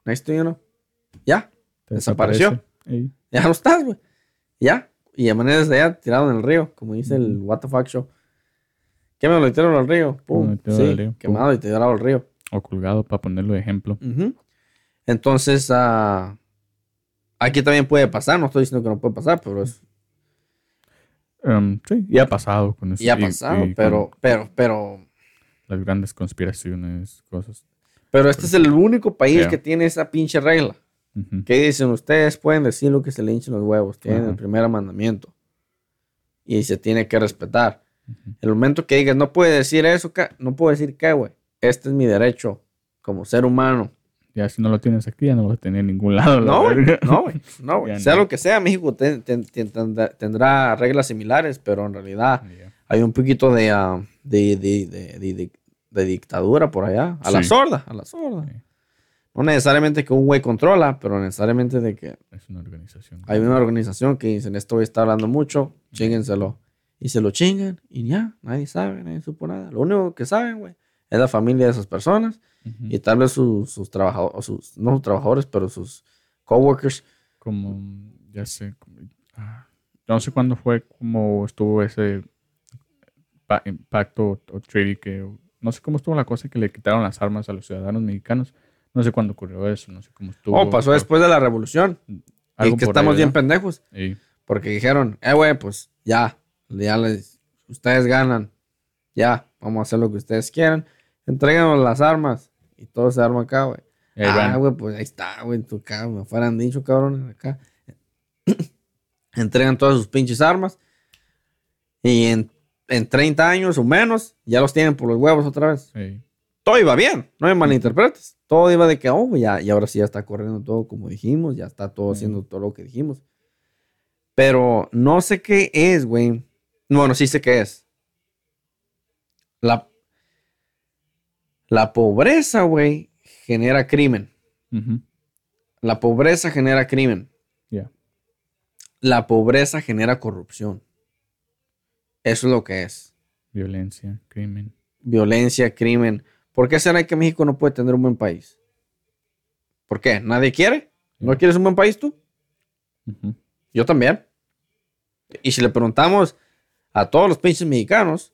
Next 0.07 0.25
to 0.25 0.33
you 0.33 0.41
know. 0.41 0.57
Ya, 1.25 1.51
Desapareció. 1.89 2.63
ya 3.29 3.41
no 3.43 3.51
estás, 3.51 3.83
güey. 3.83 3.97
Ya. 4.59 4.89
Y 5.15 5.25
de 5.25 5.33
manera 5.33 5.59
desde 5.59 5.81
allá, 5.81 5.99
tirado 5.99 6.29
en 6.31 6.37
el 6.37 6.43
río, 6.43 6.73
como 6.75 6.93
dice 6.93 7.15
el 7.15 7.37
What 7.41 7.59
the 7.59 7.67
Fuck 7.67 7.87
Show. 7.87 8.07
¿Qué 9.19 9.27
me 9.27 9.39
lo 9.39 9.51
tiraron 9.51 9.75
al 9.75 9.87
río? 9.87 10.17
Pum. 10.25 10.57
Sí, 10.65 10.95
pum. 10.95 11.13
quemado 11.15 11.51
y 11.53 11.57
tirado 11.57 11.89
al 11.89 11.99
río. 11.99 12.25
O 12.51 12.61
colgado 12.61 13.03
para 13.03 13.19
ponerlo 13.21 13.53
de 13.53 13.59
ejemplo. 13.59 13.97
Entonces, 15.05 15.69
ah, 15.71 16.37
aquí 17.39 17.61
también 17.61 17.87
puede 17.87 18.07
pasar. 18.07 18.39
No 18.39 18.45
estoy 18.45 18.61
diciendo 18.61 18.83
que 18.83 18.89
no 18.95 18.99
puede 19.01 19.13
pasar, 19.13 19.41
pero 19.41 19.61
es, 19.63 19.81
Um, 21.43 21.79
sí, 21.87 22.05
ya 22.09 22.23
ha 22.23 22.27
pasado 22.27 22.75
con 22.75 22.91
eso. 22.93 23.03
ya 23.03 23.13
ha 23.13 23.19
y- 23.19 23.21
pasado. 23.21 23.65
y 23.65 23.73
pero, 23.75 24.11
pero, 24.19 24.49
pero, 24.55 25.07
Las 25.67 25.79
grandes 25.83 26.13
conspiraciones, 26.13 27.23
cosas. 27.29 27.65
Pero 28.17 28.29
este 28.29 28.45
es 28.45 28.53
el 28.53 28.71
único 28.71 29.15
país 29.17 29.47
que 29.47 29.57
tiene 29.57 29.85
esa 29.85 30.09
pinche 30.11 30.39
regla. 30.39 30.75
Ujú. 31.15 31.43
¿Qué 31.45 31.65
dicen? 31.65 31.89
Ustedes 31.89 32.37
pueden 32.37 32.63
decir 32.63 32.91
lo 32.91 33.01
que 33.01 33.11
se 33.11 33.23
le 33.23 33.31
hinchen 33.33 33.53
los 33.53 33.63
huevos. 33.63 33.99
Tienen 33.99 34.25
el 34.25 34.35
primer 34.35 34.67
mandamiento. 34.69 35.33
Y 36.45 36.63
se 36.63 36.77
tiene 36.77 37.07
que 37.07 37.19
respetar. 37.19 37.83
El 38.41 38.49
momento 38.49 38.85
que 38.87 38.95
digas, 38.95 39.15
no 39.15 39.33
puede 39.33 39.51
decir 39.57 39.85
eso, 39.85 40.11
no 40.39 40.55
puedo 40.55 40.71
decir 40.71 40.95
qué, 40.95 41.11
güey. 41.13 41.31
Este 41.59 41.89
es 41.89 41.95
mi 41.95 42.05
derecho 42.05 42.61
como 43.01 43.25
ser 43.25 43.43
humano. 43.45 43.91
Ya 44.33 44.47
si 44.47 44.61
no 44.61 44.69
lo 44.69 44.79
tienes 44.79 45.07
aquí, 45.07 45.25
ya 45.25 45.35
no 45.35 45.41
lo 45.41 45.47
vas 45.49 45.57
a 45.57 45.61
tener 45.61 45.79
en 45.81 45.87
ningún 45.87 46.15
lado. 46.15 46.39
la 46.39 46.45
No, 46.51 46.63
güey. 46.63 46.85
No, 47.03 47.21
güey. 47.23 47.41
No, 47.61 47.79
güey. 47.79 47.99
Sea 47.99 48.13
no. 48.13 48.21
lo 48.21 48.27
que 48.27 48.37
sea, 48.37 48.59
México 48.59 48.93
ten- 48.93 49.23
ten- 49.23 49.43
ten- 49.43 49.71
tendrá- 50.17 50.75
reglas 50.75 51.07
similares, 51.07 51.57
pero 51.59 51.85
en 51.85 51.93
realidad 51.93 52.43
hay 52.87 53.01
un 53.01 53.11
poquito 53.11 53.51
de, 53.53 53.71
ah, 53.71 54.01
de, 54.23 54.55
de- 54.55 54.85
de- 55.19 55.49
de- 55.97 56.05
dictadura 56.05 56.71
por 56.71 56.85
allá. 56.85 57.17
A 57.21 57.31
la 57.31 57.43
Sí. 57.43 57.49
sorda, 57.49 57.83
a 57.87 57.93
la 57.93 58.05
sorda. 58.05 58.45
Sí. 58.45 58.53
No 59.33 59.43
necesariamente 59.43 60.03
que 60.03 60.13
un 60.13 60.25
güey 60.25 60.41
controla, 60.41 60.99
pero 60.99 61.19
necesariamente 61.21 61.79
de 61.79 61.95
que 61.95 62.17
Es 62.31 62.49
una 62.49 62.59
organización. 62.61 63.21
hay 63.27 63.39
una 63.39 63.55
organización 63.57 64.17
que 64.17 64.27
dicen 64.27 64.55
esto 64.55 64.75
güey 64.75 64.83
está 64.83 65.01
hablando 65.01 65.27
mucho, 65.27 65.75
chíngenselo. 65.91 66.57
Y 66.99 67.09
se 67.09 67.21
lo 67.21 67.29
chingan 67.29 67.79
y 67.89 68.07
ya, 68.07 68.35
nadie 68.41 68.65
sabe, 68.65 69.03
nadie 69.03 69.21
supo 69.21 69.45
nada. 69.47 69.69
Lo 69.71 69.81
único 69.81 70.15
que 70.15 70.25
saben, 70.25 70.57
güey, 70.59 70.75
es 71.11 71.19
la 71.19 71.27
familia 71.27 71.65
de 71.67 71.71
esas 71.73 71.85
personas 71.85 72.39
Ujú. 72.65 72.85
y 72.89 72.97
tal 72.99 73.19
vez 73.19 73.31
sus, 73.33 73.69
sus 73.71 73.91
trabajadores, 73.91 74.43
sus, 74.45 74.75
no 74.79 74.93
sus 74.93 75.01
trabajadores, 75.03 75.45
pero 75.45 75.69
sus 75.69 76.03
coworkers. 76.43 77.03
Como, 77.37 77.79
ya 78.31 78.45
sé, 78.47 78.73
como- 78.79 78.97
ah, 79.35 79.67
no 80.07 80.19
sé 80.19 80.31
cuándo 80.31 80.55
fue, 80.55 80.81
como 80.81 81.45
estuvo 81.45 81.83
ese 81.83 82.23
pa- 83.45 83.61
impacto 83.65 84.41
o 84.51 84.59
treaty 84.59 84.95
que, 84.97 85.23
no 85.59 85.71
sé 85.71 85.81
cómo 85.81 85.97
estuvo 85.97 86.15
la 86.15 86.25
cosa 86.25 86.49
que 86.49 86.59
le 86.59 86.71
quitaron 86.71 87.03
las 87.03 87.21
armas 87.21 87.49
a 87.49 87.53
los 87.53 87.65
ciudadanos 87.65 88.01
mexicanos. 88.01 88.53
No 88.93 89.03
sé 89.03 89.11
cuándo 89.11 89.33
ocurrió 89.33 89.67
eso, 89.67 89.91
no 89.91 90.01
sé 90.01 90.09
cómo 90.13 90.31
estuvo. 90.31 90.59
Oh, 90.59 90.69
pasó 90.69 90.87
pero 90.87 90.93
después 90.93 91.21
de 91.21 91.27
la 91.27 91.39
revolución. 91.39 91.99
algo 92.55 92.75
Y 92.75 92.79
que 92.79 92.85
estamos 92.85 93.11
ahí, 93.11 93.17
bien 93.17 93.31
pendejos. 93.31 93.81
Porque 94.45 94.69
dijeron, 94.69 95.17
eh, 95.21 95.33
güey, 95.33 95.57
pues 95.57 95.91
ya, 96.03 96.37
ya 96.69 96.97
les, 96.97 97.39
ustedes 97.67 98.05
ganan. 98.05 98.51
Ya, 99.13 99.47
vamos 99.59 99.79
a 99.79 99.81
hacer 99.83 99.99
lo 99.99 100.09
que 100.11 100.17
ustedes 100.17 100.51
quieran. 100.51 100.85
Entréganos 101.25 101.79
las 101.83 102.01
armas. 102.01 102.51
Y 102.77 102.85
todo 102.85 103.11
se 103.11 103.21
arma 103.21 103.41
acá, 103.41 103.63
güey. 103.63 103.79
Ah, 104.15 104.55
güey, 104.57 104.73
pues 104.73 104.95
ahí 104.95 105.03
está, 105.03 105.43
güey, 105.43 105.59
en 105.59 105.65
tu 105.65 105.81
casa, 105.81 106.07
me 106.07 106.25
fueran 106.25 106.57
dicho, 106.57 106.83
cabrón, 106.83 107.29
acá. 107.29 107.59
Entregan 109.33 109.77
todas 109.77 109.95
sus 109.95 110.07
pinches 110.07 110.41
armas. 110.41 110.79
Y 112.01 112.25
en, 112.25 112.49
en 112.87 113.07
30 113.07 113.49
años 113.49 113.77
o 113.77 113.83
menos, 113.83 114.35
ya 114.45 114.61
los 114.61 114.73
tienen 114.73 114.95
por 114.95 115.07
los 115.07 115.17
huevos 115.17 115.45
otra 115.45 115.71
vez. 115.71 115.91
Todo 116.63 116.79
iba 116.79 116.95
bien, 116.95 117.29
no 117.39 117.47
me 117.47 117.55
malinterpretes. 117.55 118.37
Todo 118.47 118.71
iba 118.71 118.87
de 118.87 118.99
que, 118.99 119.09
oh, 119.09 119.35
ya, 119.35 119.61
y 119.61 119.69
ahora 119.69 119.87
sí 119.87 119.99
ya 119.99 120.05
está 120.05 120.25
corriendo 120.25 120.61
todo 120.61 120.87
como 120.87 121.09
dijimos, 121.09 121.55
ya 121.55 121.65
está 121.65 121.93
todo 121.93 122.11
haciendo 122.11 122.43
todo 122.43 122.59
lo 122.59 122.73
que 122.73 122.83
dijimos. 122.83 123.21
Pero 124.35 124.89
no 124.91 125.21
sé 125.21 125.41
qué 125.41 125.71
es, 125.73 126.05
güey. 126.05 126.43
Bueno, 126.89 127.15
sí 127.15 127.27
sé 127.27 127.41
qué 127.41 127.61
es. 127.61 127.85
La, 129.59 129.89
la 131.67 131.91
pobreza, 131.91 132.63
güey, 132.63 133.11
genera 133.21 133.87
crimen. 133.87 134.31
La 135.81 135.99
pobreza 135.99 136.51
genera 136.51 136.87
crimen. 136.87 137.29
La 138.99 139.27
pobreza 139.27 139.79
genera 139.79 140.19
corrupción. 140.19 140.83
Eso 142.31 142.47
es 142.47 142.51
lo 142.51 142.63
que 142.63 142.83
es. 142.83 143.15
Violencia, 143.53 144.19
crimen. 144.27 144.73
Violencia, 144.99 145.73
crimen. 145.73 146.23
¿Por 146.51 146.67
qué 146.67 146.77
será 146.79 147.05
que 147.05 147.15
México 147.15 147.45
no 147.45 147.57
puede 147.57 147.73
tener 147.73 147.95
un 147.95 148.01
buen 148.01 148.17
país? 148.17 148.59
¿Por 149.87 150.01
qué? 150.01 150.19
¿Nadie 150.19 150.51
quiere? 150.51 150.91
¿No 151.19 151.37
quieres 151.37 151.55
un 151.55 151.63
buen 151.63 151.75
país 151.75 151.97
tú? 151.97 152.13
Yo 153.73 153.85
también. 153.85 154.25
Y 155.41 155.51
si 155.53 155.61
le 155.61 155.69
preguntamos 155.69 156.35
a 156.91 157.09
todos 157.09 157.29
los 157.29 157.37
pinches 157.37 157.65
mexicanos, 157.65 158.33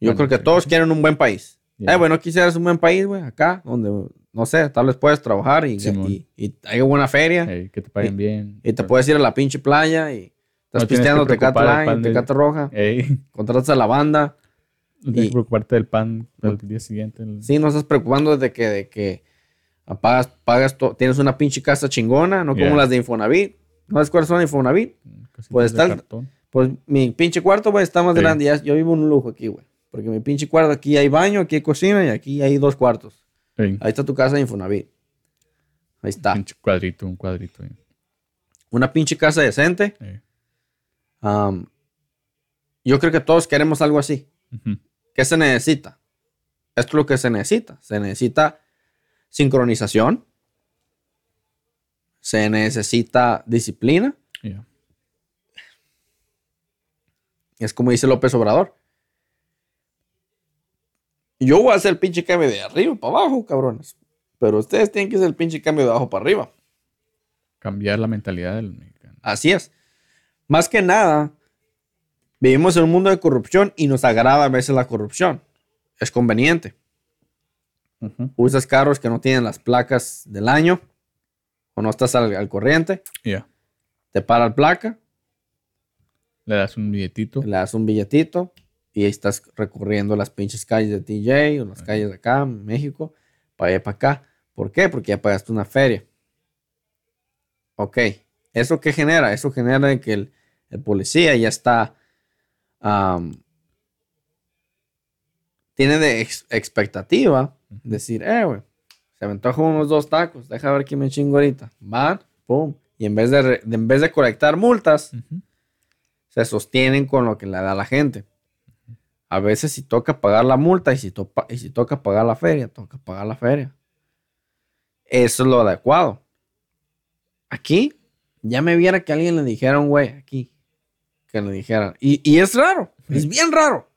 yo 0.00 0.12
Bueno, 0.12 0.16
creo 0.16 0.28
que 0.28 0.42
todos 0.42 0.64
quieren 0.66 0.90
un 0.90 1.02
buen 1.02 1.16
país. 1.16 1.60
Eh, 1.78 1.96
bueno, 1.96 2.18
quisieras 2.18 2.56
un 2.56 2.64
buen 2.64 2.78
país, 2.78 3.04
güey, 3.04 3.20
acá, 3.20 3.60
donde, 3.64 3.90
no 4.32 4.46
sé, 4.46 4.70
tal 4.70 4.86
vez 4.86 4.96
puedes 4.96 5.20
trabajar 5.20 5.66
y, 5.66 5.76
y, 5.76 6.26
y 6.36 6.54
hay 6.64 6.80
buena 6.80 7.06
feria. 7.06 7.44
Que 7.46 7.82
te 7.82 7.90
paguen 7.90 8.16
bien. 8.16 8.60
Y 8.62 8.72
te 8.72 8.82
puedes 8.82 9.06
ir 9.08 9.16
a 9.16 9.18
la 9.18 9.34
pinche 9.34 9.58
playa 9.58 10.10
y 10.12 10.32
estás 10.76 10.82
No 10.84 10.88
pisteando 10.88 11.26
Tecate 11.26 11.60
el 11.60 11.86
Line, 11.86 12.02
Tecate 12.02 12.32
Roja, 12.34 12.70
Ey, 12.72 13.18
contratas 13.30 13.68
a 13.70 13.74
la 13.76 13.86
banda. 13.86 14.36
no 15.02 15.12
tienes 15.12 15.24
Y- 15.24 15.28
que 15.28 15.32
preocuparte 15.32 15.74
del 15.76 15.86
pan 15.86 16.28
del 16.38 16.58
día 16.58 16.80
siguiente. 16.80 17.22
el- 17.22 17.42
Sí, 17.42 17.58
no 17.58 17.68
estás 17.68 17.84
preocupando 17.84 18.36
de 18.36 18.52
que, 18.52 18.68
de 18.68 18.88
que 18.88 19.22
pagas, 20.00 20.28
pagas 20.44 20.76
tienes 20.98 21.18
una 21.18 21.38
pinche 21.38 21.62
casa 21.62 21.88
chingona, 21.88 22.42
no 22.44 22.54
como 22.56 22.74
las 22.76 22.88
de 22.90 22.96
Infonavit. 22.96 23.56
¿No 23.88 23.94
sabes 23.96 24.10
cuáles 24.10 24.26
son 24.28 24.42
Infonavit? 24.42 24.96
cositas 25.32 25.48
Pues 25.50 25.70
está-. 25.72 26.02
Pues 26.50 26.70
mi 26.86 27.10
pinche 27.10 27.40
cuarto, 27.42 27.70
güey, 27.70 27.84
está 27.84 28.02
más 28.02 28.14
Sí. 28.16 28.20
grande. 28.20 28.44
Ya- 28.46 28.62
yo 28.62 28.74
vivo 28.74 28.94
en 28.94 29.00
un 29.00 29.08
lujo 29.10 29.28
aquí, 29.28 29.46
güey. 29.48 29.64
Porque 29.90 30.08
mi 30.08 30.20
pinche 30.20 30.48
cuarto, 30.48 30.72
aquí 30.72 30.96
hay 30.96 31.08
baño, 31.08 31.40
aquí 31.40 31.54
hay 31.56 31.60
cocina 31.62 32.04
y 32.04 32.08
aquí 32.08 32.42
hay 32.42 32.58
dos 32.58 32.74
cuartos. 32.76 33.24
Ahí 33.56 33.78
está 33.84 34.04
tu 34.04 34.14
casa 34.14 34.34
de 34.34 34.42
Infonavit. 34.42 34.88
Ahí 36.02 36.10
está. 36.10 36.34
pinche 36.34 36.54
cuadrito, 36.60 37.06
un 37.06 37.16
cuadrito. 37.16 37.62
Una 38.70 38.92
pinche 38.92 39.16
casa 39.16 39.40
decente. 39.42 39.94
Yo 42.84 42.98
creo 42.98 43.12
que 43.12 43.20
todos 43.20 43.48
queremos 43.48 43.82
algo 43.82 43.98
así. 43.98 44.30
¿Qué 45.14 45.24
se 45.24 45.36
necesita? 45.36 45.98
Esto 46.74 46.90
es 46.90 46.94
lo 46.94 47.06
que 47.06 47.18
se 47.18 47.30
necesita. 47.30 47.78
Se 47.80 47.98
necesita 47.98 48.60
sincronización. 49.28 50.24
Se 52.20 52.50
necesita 52.50 53.42
disciplina. 53.46 54.16
Es 57.58 57.72
como 57.72 57.90
dice 57.90 58.06
López 58.06 58.34
Obrador. 58.34 58.76
Yo 61.38 61.62
voy 61.62 61.72
a 61.72 61.76
hacer 61.76 61.92
el 61.92 61.98
pinche 61.98 62.24
cambio 62.24 62.48
de 62.48 62.62
arriba 62.62 62.94
para 62.94 63.18
abajo, 63.18 63.44
cabrones. 63.44 63.96
Pero 64.38 64.58
ustedes 64.58 64.92
tienen 64.92 65.10
que 65.10 65.16
hacer 65.16 65.28
el 65.28 65.34
pinche 65.34 65.62
cambio 65.62 65.84
de 65.84 65.90
abajo 65.90 66.10
para 66.10 66.22
arriba. 66.22 66.52
Cambiar 67.58 67.98
la 67.98 68.06
mentalidad 68.06 68.56
del 68.56 68.72
mexicano. 68.72 69.16
Así 69.22 69.52
es. 69.52 69.72
Más 70.48 70.68
que 70.68 70.82
nada, 70.82 71.32
vivimos 72.40 72.76
en 72.76 72.84
un 72.84 72.90
mundo 72.92 73.10
de 73.10 73.18
corrupción 73.20 73.72
y 73.76 73.86
nos 73.88 74.04
agrada 74.04 74.44
a 74.44 74.48
veces 74.48 74.74
la 74.74 74.86
corrupción. 74.86 75.42
Es 75.98 76.10
conveniente. 76.10 76.74
Usas 78.36 78.66
carros 78.66 79.00
que 79.00 79.08
no 79.08 79.20
tienen 79.20 79.42
las 79.44 79.58
placas 79.58 80.22
del 80.26 80.48
año 80.48 80.80
o 81.74 81.82
no 81.82 81.90
estás 81.90 82.14
al, 82.14 82.34
al 82.36 82.48
corriente, 82.48 83.02
Ya. 83.24 83.48
te 84.12 84.22
para 84.22 84.48
la 84.48 84.54
placa, 84.54 84.98
Le 86.44 86.54
das 86.56 86.76
un 86.76 86.90
billetito. 86.92 87.42
le 87.42 87.50
das 87.56 87.74
un 87.74 87.84
billetito 87.86 88.52
y 88.92 89.04
ahí 89.04 89.10
estás 89.10 89.42
recorriendo 89.56 90.14
las 90.14 90.30
pinches 90.30 90.64
calles 90.64 90.90
de 90.90 91.00
TJ 91.00 91.60
o 91.62 91.64
las 91.64 91.82
calles 91.82 92.08
de 92.08 92.14
acá, 92.14 92.44
México, 92.46 93.14
para 93.56 93.70
allá 93.70 93.82
para 93.82 93.94
acá. 93.96 94.22
¿Por 94.54 94.70
qué? 94.70 94.88
Porque 94.88 95.08
ya 95.10 95.20
pagaste 95.20 95.50
una 95.52 95.64
feria. 95.64 96.04
Ok. 97.74 97.98
¿Eso 98.56 98.80
qué 98.80 98.92
genera? 98.94 99.34
Eso 99.34 99.50
genera 99.52 100.00
que 100.00 100.14
el, 100.14 100.32
el 100.70 100.80
policía 100.80 101.36
ya 101.36 101.48
está. 101.48 101.94
tiene 105.74 105.98
de 105.98 106.22
ex- 106.22 106.46
expectativa 106.48 107.54
decir, 107.68 108.22
eh, 108.22 108.44
güey, 108.46 108.62
se 109.18 109.26
me 109.26 109.32
antojan 109.32 109.64
unos 109.66 109.88
dos 109.90 110.08
tacos, 110.08 110.48
deja 110.48 110.72
ver 110.72 110.86
quién 110.86 111.00
me 111.00 111.10
chingo 111.10 111.36
ahorita. 111.36 111.70
Van, 111.80 112.20
pum. 112.46 112.74
Y 112.96 113.04
en 113.04 113.14
vez 113.14 113.30
de, 113.30 113.42
re- 113.42 113.60
en 113.70 113.86
vez 113.86 114.00
de 114.00 114.10
colectar 114.10 114.56
multas, 114.56 115.12
se 116.28 116.44
sostienen 116.46 117.04
con 117.06 117.26
lo 117.26 117.36
que 117.36 117.44
le 117.44 117.58
da 117.58 117.74
la 117.74 117.84
gente. 117.84 118.24
A 119.28 119.38
veces 119.38 119.70
si 119.72 119.82
toca 119.82 120.18
pagar 120.22 120.46
la 120.46 120.56
multa 120.56 120.94
y 120.94 120.96
si, 120.96 121.10
topa- 121.10 121.44
y 121.50 121.58
si 121.58 121.68
toca 121.68 122.02
pagar 122.02 122.24
la 122.24 122.36
feria, 122.36 122.68
toca 122.68 122.96
pagar 122.96 123.26
la 123.26 123.36
feria. 123.36 123.74
Eso 125.04 125.42
es 125.42 125.48
lo 125.48 125.60
adecuado. 125.60 126.22
Aquí, 127.50 127.92
ya 128.48 128.62
me 128.62 128.76
viera 128.76 129.04
que 129.04 129.12
alguien 129.12 129.36
le 129.36 129.44
dijera 129.44 129.78
un 129.78 129.88
güey 129.88 130.08
aquí, 130.10 130.50
que 131.30 131.40
le 131.40 131.52
dijeran. 131.52 131.94
Y, 132.00 132.20
y 132.28 132.38
es 132.40 132.54
raro, 132.54 132.92
es 133.08 133.28
bien 133.28 133.52
raro. 133.52 133.88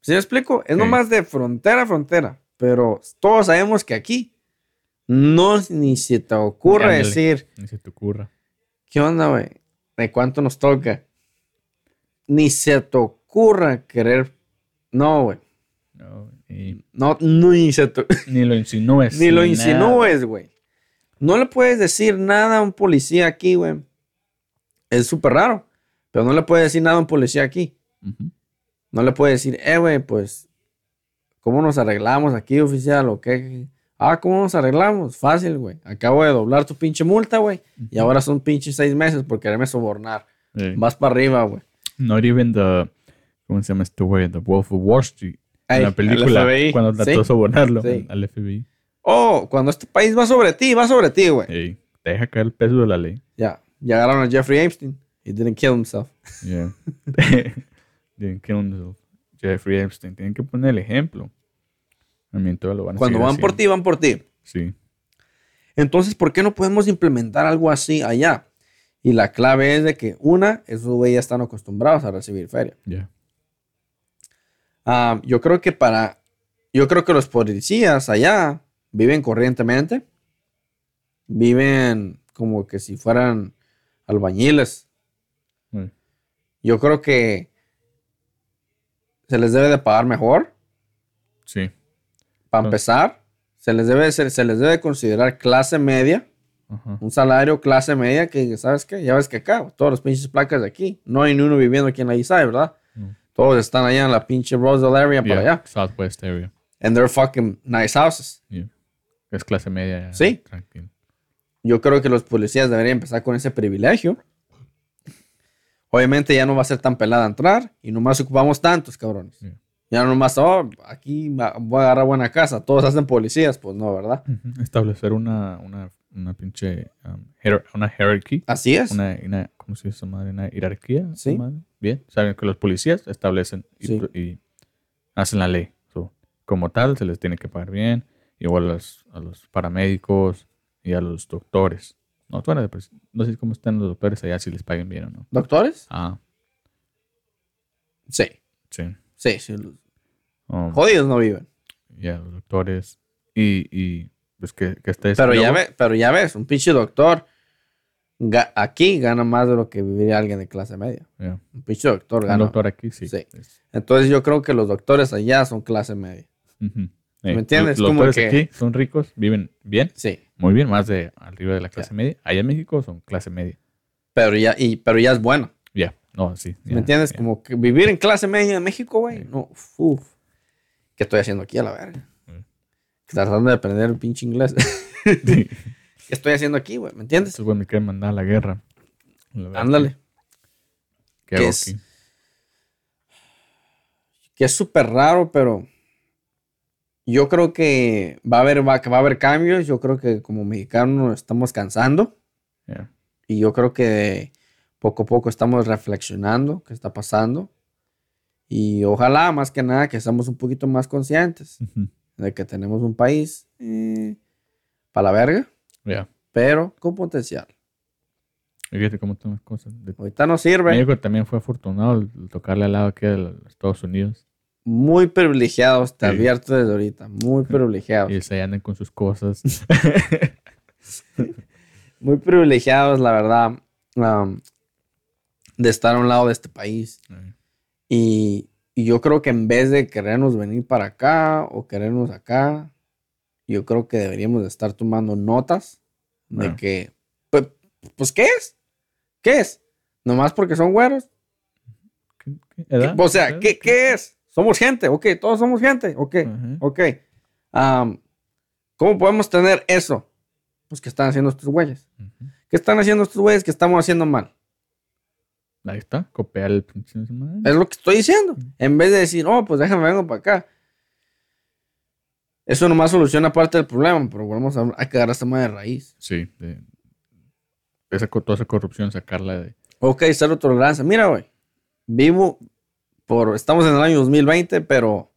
¿Sí 0.00 0.12
me 0.12 0.18
explico? 0.18 0.62
Es 0.66 0.74
Sí. 0.74 0.78
nomás 0.78 1.10
de 1.10 1.22
frontera 1.24 1.82
a 1.82 1.86
frontera, 1.86 2.38
pero 2.56 3.00
todos 3.20 3.46
sabemos 3.46 3.84
que 3.84 3.94
aquí 3.94 4.32
no 5.06 5.60
ni 5.70 5.96
se 5.96 6.20
te 6.20 6.34
ocurre 6.34 6.84
Ándale. 6.84 7.04
decir, 7.04 7.48
Ni 7.56 7.66
se 7.68 7.78
te 7.78 7.90
ocurra. 7.90 8.30
¿Qué 8.90 9.00
onda, 9.00 9.28
güey? 9.28 9.48
¿De 9.96 10.10
cuánto 10.12 10.40
nos 10.40 10.58
toca? 10.58 11.02
Ni 12.26 12.50
se 12.50 12.80
te 12.80 12.96
ocurra 12.98 13.86
querer. 13.86 14.32
No, 14.92 15.24
güey. 15.24 15.38
No, 15.94 16.30
y 16.48 16.84
No, 16.92 17.18
ni 17.20 17.72
se 17.72 17.88
te- 17.88 18.06
ni 18.28 18.44
lo 18.44 18.54
insinúes. 18.54 19.18
Ni 19.18 19.26
lo 19.30 19.36
nada. 19.42 19.46
insinúes, 19.48 20.24
güey. 20.24 20.50
No 21.20 21.36
le 21.36 21.46
puedes 21.46 21.78
decir 21.78 22.18
nada 22.18 22.58
a 22.58 22.62
un 22.62 22.72
policía 22.72 23.26
aquí, 23.26 23.54
güey. 23.54 23.80
Es 24.90 25.06
súper 25.06 25.32
raro. 25.34 25.66
Pero 26.10 26.24
no 26.24 26.32
le 26.32 26.42
puedes 26.42 26.64
decir 26.66 26.82
nada 26.82 26.96
a 26.96 27.00
un 27.00 27.06
policía 27.06 27.42
aquí. 27.42 27.74
No 28.90 29.02
le 29.02 29.12
puedes 29.12 29.42
decir, 29.42 29.58
eh, 29.62 29.76
güey, 29.78 29.98
pues, 29.98 30.48
¿cómo 31.40 31.60
nos 31.60 31.76
arreglamos 31.78 32.34
aquí, 32.34 32.60
oficial? 32.60 33.08
¿O 33.08 33.20
qué? 33.20 33.66
Ah, 33.98 34.20
¿cómo 34.20 34.42
nos 34.42 34.54
arreglamos? 34.54 35.16
Fácil, 35.16 35.58
güey. 35.58 35.76
Acabo 35.84 36.22
de 36.24 36.30
doblar 36.30 36.64
tu 36.64 36.74
pinche 36.74 37.04
multa, 37.04 37.38
güey. 37.38 37.60
Y 37.90 37.98
ahora 37.98 38.20
son 38.20 38.40
pinches 38.40 38.76
seis 38.76 38.94
meses 38.94 39.24
por 39.24 39.40
quererme 39.40 39.66
sobornar. 39.66 40.26
Sí. 40.56 40.72
Vas 40.76 40.94
para 40.96 41.12
arriba, 41.14 41.42
güey. 41.44 41.62
Not 41.98 42.24
even 42.24 42.52
the. 42.52 42.88
¿Cómo 43.46 43.62
se 43.62 43.68
llama 43.72 43.82
este 43.82 44.04
güey? 44.04 44.28
The 44.30 44.38
Wolf 44.38 44.72
of 44.72 44.80
Wall 44.82 45.00
Street. 45.00 45.36
En 45.68 45.82
la 45.82 45.88
el 45.88 45.94
película. 45.94 46.46
Cuando 46.72 46.92
trató 46.92 47.10
Sí. 47.10 47.18
de 47.18 47.24
sobornarlo 47.24 47.82
Sí. 47.82 48.06
al 48.08 48.28
FBI. 48.28 48.64
Oh, 49.10 49.48
cuando 49.48 49.70
este 49.70 49.86
país 49.86 50.14
va 50.16 50.26
sobre 50.26 50.52
ti, 50.52 50.74
va 50.74 50.86
sobre 50.86 51.08
ti, 51.08 51.30
güey. 51.30 51.46
Ey, 51.48 51.78
te 52.02 52.10
deja 52.10 52.26
caer 52.26 52.44
el 52.46 52.52
peso 52.52 52.76
de 52.76 52.86
la 52.86 52.98
ley. 52.98 53.22
Ya, 53.38 53.62
ya 53.80 53.96
agarraron 53.96 54.24
a 54.24 54.30
Jeffrey 54.30 54.58
Epstein. 54.58 54.98
He 55.24 55.32
didn't 55.32 55.54
kill 55.56 55.72
himself. 55.72 56.08
Yeah. 56.42 56.74
Tienen 58.18 58.40
que 58.40 58.52
un- 58.52 58.94
Jeffrey 59.40 59.78
Epstein. 59.78 60.14
Tienen 60.14 60.34
que 60.34 60.42
poner 60.42 60.70
el 60.70 60.78
ejemplo. 60.78 61.30
A 62.32 62.38
mí 62.38 62.54
todo 62.58 62.74
lo 62.74 62.84
van 62.84 62.96
a 62.96 62.98
Cuando 62.98 63.18
van 63.20 63.38
por 63.38 63.54
ti, 63.54 63.66
van 63.66 63.82
por 63.82 63.96
ti. 63.96 64.22
Sí. 64.42 64.74
Entonces, 65.74 66.14
¿por 66.14 66.34
qué 66.34 66.42
no 66.42 66.54
podemos 66.54 66.86
implementar 66.86 67.46
algo 67.46 67.70
así 67.70 68.02
allá? 68.02 68.46
Y 69.02 69.14
la 69.14 69.32
clave 69.32 69.76
es 69.76 69.84
de 69.84 69.96
que, 69.96 70.16
una, 70.18 70.62
esos 70.66 70.88
güeyes 70.88 71.14
ya 71.14 71.20
están 71.20 71.40
acostumbrados 71.40 72.04
a 72.04 72.10
recibir 72.10 72.46
feria. 72.48 72.76
Ya. 72.84 73.08
Ah, 74.84 75.18
yo 75.24 75.40
creo 75.40 75.62
que 75.62 75.72
para, 75.72 76.20
yo 76.74 76.86
creo 76.88 77.06
que 77.06 77.14
los 77.14 77.26
policías 77.26 78.10
allá 78.10 78.60
viven 78.92 79.22
corrientemente, 79.22 80.06
viven 81.26 82.20
como 82.32 82.66
que 82.66 82.78
si 82.78 82.96
fueran 82.96 83.54
albañiles. 84.06 84.88
Uy. 85.72 85.90
Yo 86.62 86.78
creo 86.78 87.00
que 87.00 87.50
se 89.28 89.38
les 89.38 89.52
debe 89.52 89.68
de 89.68 89.78
pagar 89.78 90.06
mejor, 90.06 90.54
Sí. 91.44 91.70
para 92.50 92.64
empezar. 92.66 93.22
Se 93.58 93.72
les 93.74 93.86
debe, 93.86 94.10
se, 94.12 94.30
se 94.30 94.44
les 94.44 94.58
debe 94.58 94.80
considerar 94.80 95.36
clase 95.38 95.78
media, 95.78 96.26
Ajá. 96.68 96.96
un 97.00 97.10
salario 97.10 97.60
clase 97.60 97.94
media 97.96 98.28
que, 98.28 98.56
¿sabes 98.56 98.86
qué? 98.86 99.02
Ya 99.02 99.14
ves 99.14 99.28
que 99.28 99.38
acá, 99.38 99.68
todos 99.76 99.90
los 99.90 100.00
pinches 100.00 100.28
placas 100.28 100.62
de 100.62 100.68
aquí, 100.68 101.00
no 101.04 101.22
hay 101.22 101.34
ni 101.34 101.42
uno 101.42 101.56
viviendo 101.56 101.88
aquí 101.88 102.00
en 102.00 102.08
la 102.08 102.14
Side, 102.14 102.46
¿verdad? 102.46 102.74
No. 102.94 103.14
Todos 103.34 103.58
están 103.58 103.84
allá 103.84 104.04
en 104.06 104.12
la 104.12 104.26
pinche 104.26 104.56
Roseville 104.56 104.96
area 104.96 105.22
para 105.22 105.42
Yeah, 105.42 105.52
allá. 105.52 105.62
Southwest 105.66 106.22
area. 106.24 106.50
And 106.80 106.94
they're 106.96 107.08
fucking 107.08 107.60
nice 107.64 107.98
houses. 107.98 108.42
Yeah. 108.48 108.66
Es 109.30 109.44
clase 109.44 109.70
media. 109.70 110.12
Sí. 110.12 110.36
Tranquilo. 110.44 110.88
Yo 111.62 111.80
creo 111.80 112.00
que 112.00 112.08
los 112.08 112.22
policías 112.22 112.70
deberían 112.70 112.96
empezar 112.98 113.22
con 113.22 113.34
ese 113.36 113.50
privilegio. 113.50 114.16
Obviamente 115.90 116.34
ya 116.34 116.44
no 116.46 116.54
va 116.54 116.62
a 116.62 116.64
ser 116.64 116.78
tan 116.78 116.96
pelada 116.96 117.26
entrar 117.26 117.72
y 117.82 117.92
nomás 117.92 118.20
ocupamos 118.20 118.60
tantos, 118.60 118.96
cabrones. 118.98 119.38
Yeah. 119.40 119.54
Ya 119.90 120.02
no 120.02 120.10
nomás, 120.10 120.36
oh, 120.36 120.68
aquí 120.84 121.30
va- 121.30 121.56
voy 121.58 121.80
a 121.80 121.84
agarrar 121.84 122.04
buena 122.04 122.30
casa, 122.30 122.62
todos 122.62 122.84
hacen 122.84 123.06
policías, 123.06 123.56
pues 123.56 123.74
no, 123.74 123.94
¿verdad? 123.94 124.22
Establecer 124.60 125.14
una, 125.14 125.58
una, 125.60 125.90
una 126.14 126.34
pinche. 126.34 126.90
um, 127.06 127.24
hier- 127.42 127.64
una 127.74 127.90
hierarchy. 127.96 128.44
Así 128.46 128.76
es. 128.76 128.90
Una, 128.90 129.18
una- 129.24 129.50
¿Cómo 129.56 129.76
se 129.76 129.88
dice 129.88 130.04
madre? 130.04 130.30
Una 130.30 130.48
jerarquía. 130.50 131.08
Sí. 131.14 131.38
madre. 131.38 131.56
Bien. 131.80 132.04
Saben 132.08 132.34
que 132.34 132.44
los 132.44 132.56
policías 132.58 133.06
establecen 133.06 133.64
y, 133.78 133.86
Sí. 133.86 133.98
pro- 133.98 134.10
y 134.12 134.38
hacen 135.14 135.38
la 135.38 135.48
ley. 135.48 135.72
So, 135.94 136.12
como 136.44 136.70
tal, 136.70 136.98
se 136.98 137.06
les 137.06 137.18
tiene 137.18 137.36
que 137.36 137.48
pagar 137.48 137.70
bien. 137.70 138.04
Igual 138.38 138.70
a 138.70 138.74
los, 138.74 139.04
a 139.12 139.20
los 139.20 139.46
paramédicos 139.48 140.46
y 140.82 140.92
a 140.92 141.00
los 141.00 141.26
doctores. 141.28 141.96
No, 142.28 142.42
tú 142.42 142.52
eres 142.52 142.62
de 142.62 142.70
pres- 142.70 142.90
no 143.12 143.24
sé 143.24 143.36
cómo 143.36 143.52
están 143.52 143.78
los 143.78 143.88
doctores 143.88 144.22
allá, 144.24 144.38
si 144.38 144.50
les 144.50 144.62
paguen 144.62 144.88
bien 144.88 145.04
o 145.04 145.10
no. 145.10 145.26
¿Doctores? 145.30 145.86
Ah, 145.90 146.18
Sí, 148.08 148.24
sí. 148.70 148.84
sí, 149.16 149.38
sí. 149.38 149.54
Um, 150.46 150.72
Jodidos 150.72 151.06
no 151.06 151.18
viven. 151.18 151.46
ya, 151.98 152.18
los 152.18 152.32
doctores. 152.32 152.98
Y, 153.34 153.68
y 153.70 154.10
pues 154.38 154.52
que, 154.52 154.76
que 154.76 154.90
estés. 154.90 155.16
Pero 155.16 155.34
ya, 155.34 155.52
ve, 155.52 155.74
pero 155.76 155.94
ya 155.94 156.10
ves, 156.10 156.34
un 156.34 156.46
pinche 156.46 156.72
doctor 156.72 157.26
ga- 158.18 158.52
aquí 158.54 158.98
gana 158.98 159.24
más 159.24 159.46
de 159.48 159.54
lo 159.56 159.68
que 159.68 159.82
viviría 159.82 160.18
alguien 160.18 160.38
de 160.38 160.48
clase 160.48 160.76
media. 160.76 161.06
Un 161.18 161.62
pinche 161.64 161.88
doctor 161.88 162.22
Un 162.22 162.28
gana. 162.28 162.44
doctor 162.44 162.66
aquí, 162.66 162.90
sí. 162.90 163.08
Sí. 163.08 163.26
Es- 163.32 163.62
Entonces 163.72 164.08
yo 164.10 164.22
creo 164.22 164.40
que 164.42 164.54
los 164.54 164.68
doctores 164.68 165.12
allá 165.12 165.44
son 165.44 165.60
clase 165.60 165.94
media. 165.94 166.26
ujú. 166.60 166.88
¿Me 167.22 167.32
entiendes? 167.32 167.78
Los 167.78 167.90
doctores 167.90 168.14
que- 168.14 168.26
aquí 168.26 168.48
son 168.52 168.72
ricos, 168.72 169.12
viven 169.16 169.50
bien, 169.62 169.90
Sí. 169.94 170.20
muy 170.36 170.54
bien, 170.54 170.68
más 170.68 170.86
de 170.86 171.12
arriba 171.16 171.54
de 171.54 171.60
la 171.60 171.68
clase 171.68 171.92
media. 171.94 172.16
Allá 172.24 172.40
en 172.40 172.46
México 172.46 172.82
son 172.82 173.00
clase 173.00 173.28
media. 173.30 173.58
Pero 174.14 174.36
ya, 174.36 174.54
y, 174.56 174.76
pero 174.76 174.98
ya 174.98 175.12
es 175.12 175.20
bueno. 175.20 175.52
Ya, 175.74 175.94
no, 176.12 176.36
sí. 176.36 176.56
¿Me 176.64 176.78
entiendes? 176.78 177.12
Como 177.12 177.42
que 177.42 177.54
vivir 177.56 177.88
en 177.88 177.96
clase 177.96 178.26
media 178.26 178.56
en 178.56 178.62
México, 178.62 179.00
güey. 179.00 179.24
No, 179.24 179.50
uf. 179.76 180.14
¿Qué 180.96 181.04
estoy 181.04 181.20
haciendo 181.20 181.42
aquí 181.42 181.58
a 181.58 181.62
la 181.62 181.72
verga? 181.72 182.08
Mm. 182.26 182.44
Tratando 183.06 183.50
de 183.50 183.56
aprender 183.56 183.90
el 183.90 183.96
pinche 183.98 184.24
inglés. 184.26 184.54
¿Qué 185.04 185.48
estoy 186.14 186.32
haciendo 186.32 186.56
aquí, 186.58 186.76
güey? 186.76 186.92
¿Me 186.94 187.02
entiendes? 187.02 187.30
Estos 187.30 187.44
güeyes 187.44 187.58
me 187.60 187.66
quieren 187.66 187.86
mandar 187.86 188.10
a 188.10 188.12
la 188.12 188.24
guerra. 188.24 188.62
La 189.32 189.60
Ándale. 189.60 189.96
¿Qué 191.26 191.36
¿Qué 191.36 191.36
hago 191.36 191.48
es? 191.50 191.68
aquí? 191.68 191.80
Que 194.34 194.44
es 194.44 194.54
súper 194.54 194.86
raro, 194.86 195.30
pero 195.32 195.66
yo 197.12 197.28
creo 197.28 197.52
que 197.52 198.20
va 198.30 198.38
a 198.38 198.40
haber, 198.40 198.66
va, 198.66 198.80
que 198.80 198.90
va 198.90 198.96
a 198.98 199.00
haber 199.00 199.18
cambios. 199.18 199.66
Yo 199.66 199.80
creo 199.80 199.98
que 199.98 200.22
como 200.22 200.44
mexicanos 200.44 200.96
nos 200.96 201.14
estamos 201.14 201.52
cansando. 201.52 202.16
Y 203.26 203.38
yo 203.40 203.52
creo 203.52 203.72
que 203.72 204.32
poco 204.78 205.02
a 205.02 205.06
poco 205.06 205.28
estamos 205.28 205.66
reflexionando 205.66 206.62
qué 206.64 206.72
está 206.74 206.92
pasando. 206.92 207.50
Y 208.48 208.84
ojalá, 208.84 209.30
más 209.32 209.50
que 209.50 209.62
nada, 209.62 209.88
que 209.88 210.00
seamos 210.00 210.28
un 210.28 210.36
poquito 210.36 210.66
más 210.66 210.88
conscientes 210.88 211.58
de 212.16 212.34
que 212.34 212.44
tenemos 212.44 212.82
un 212.82 212.94
país 212.94 213.46
para 214.92 215.04
la 215.04 215.12
verga, 215.12 215.48
Ya. 215.84 216.08
pero 216.32 216.74
con 216.78 216.94
potencial. 216.94 217.46
Fíjate 218.70 218.98
cómo 218.98 219.14
están 219.14 219.32
las 219.32 219.40
cosas. 219.40 219.72
De- 219.84 219.94
Ahorita 219.96 220.26
no 220.26 220.36
sirve. 220.36 220.72
México 220.72 220.98
también 220.98 221.24
fue 221.24 221.38
afortunado 221.38 221.92
al 221.92 222.10
tocarle 222.28 222.66
al 222.66 222.72
lado 222.72 222.88
aquí 222.88 223.06
de 223.06 223.16
los 223.16 223.46
Estados 223.46 223.82
Unidos. 223.82 224.26
Muy 224.70 225.06
privilegiados, 225.06 225.96
te 225.96 226.04
Sí. 226.06 226.12
advierto 226.14 226.54
desde 226.54 226.70
ahorita. 226.72 227.08
Muy 227.08 227.44
privilegiados. 227.44 228.12
Y 228.12 228.20
se 228.20 228.42
andan 228.42 228.60
con 228.60 228.74
sus 228.74 228.90
cosas. 228.90 229.42
Muy 232.00 232.18
privilegiados, 232.18 233.00
la 233.00 233.12
verdad, 233.12 233.52
um, 233.96 234.38
de 235.56 235.68
estar 235.70 235.96
a 235.96 235.98
un 235.98 236.08
lado 236.08 236.26
de 236.26 236.32
este 236.32 236.48
país. 236.50 237.00
Y, 237.88 238.50
y 238.74 238.84
yo 238.84 239.00
creo 239.00 239.22
que 239.22 239.30
en 239.30 239.48
vez 239.48 239.70
de 239.70 239.86
querernos 239.86 240.36
venir 240.36 240.66
para 240.66 240.84
acá 240.84 241.44
o 241.50 241.66
querernos 241.66 242.10
acá, 242.10 242.70
yo 243.46 243.64
creo 243.64 243.88
que 243.88 243.96
deberíamos 243.96 244.42
de 244.42 244.48
estar 244.48 244.74
tomando 244.74 245.16
notas 245.16 245.80
de 246.28 246.36
Bueno. 246.36 246.56
que, 246.56 246.92
pues, 247.30 247.48
pues, 247.96 248.12
¿qué 248.12 248.26
es? 248.38 248.54
¿Qué 249.22 249.40
es? 249.40 249.62
Nomás 250.04 250.32
porque 250.34 250.54
son 250.56 250.72
güeros. 250.74 251.08
¿Qué- 252.22 252.34
qué 252.54 252.66
edad? 252.68 252.94
O 253.00 253.08
sea. 253.08 253.40
¿qué, 253.40 253.58
¿qué 253.58 253.94
es? 253.94 254.17
Somos 254.38 254.56
gente, 254.56 254.86
ok, 254.86 255.04
todos 255.20 255.40
somos 255.40 255.60
gente, 255.60 255.96
ok, 255.96 256.14
Ajá. 256.14 256.56
ok. 256.60 256.80
¿Cómo 258.76 258.96
podemos 258.96 259.28
tener 259.28 259.64
eso? 259.66 260.08
Pues, 260.68 260.80
¿qué 260.80 260.88
están 260.88 261.08
haciendo 261.08 261.30
estos 261.30 261.48
güeyes? 261.48 261.88
¿Qué 262.48 262.54
están 262.54 262.78
haciendo 262.78 263.02
estos 263.02 263.20
güeyes 263.20 263.42
que 263.42 263.50
estamos 263.50 263.80
haciendo 263.80 264.06
mal? 264.06 264.32
Ahí 265.64 265.78
está, 265.78 266.08
copiar 266.12 266.52
el 266.52 266.62
pinche. 266.62 267.00
Es 267.44 267.54
lo 267.56 267.66
que 267.66 267.72
estoy 267.72 267.96
diciendo. 267.96 268.36
En 268.58 268.78
vez 268.78 268.92
de 268.92 268.98
decir, 268.98 269.26
oh, 269.26 269.44
pues 269.44 269.58
déjame 269.58 269.82
vengo 269.82 270.06
para 270.06 270.20
acá. 270.20 270.46
Eso 272.46 272.68
nomás 272.68 272.92
soluciona 272.92 273.32
parte 273.32 273.58
del 273.58 273.66
problema, 273.66 274.08
pero 274.08 274.28
vamos 274.28 274.56
a, 274.56 274.72
hay 274.76 274.86
que 274.88 274.98
agarrar 274.98 275.14
esta 275.14 275.26
madre 275.26 275.48
de 275.48 275.54
raíz. 275.54 275.96
Sí, 275.98 276.32
de- 276.38 276.62
esa, 277.90 278.06
toda 278.06 278.34
esa 278.36 278.44
corrupción, 278.44 278.92
sacarla 278.92 279.40
de. 279.40 279.56
Ok, 279.80 280.04
cero 280.12 280.38
tolerancia. 280.38 280.84
Mira, 280.84 281.06
güey. 281.08 281.28
Vivo 281.88 282.38
por. 283.08 283.34
Estamos 283.34 283.66
en 283.66 283.74
el 283.74 283.82
año 283.82 283.98
2020, 283.98 284.60
pero 284.60 285.10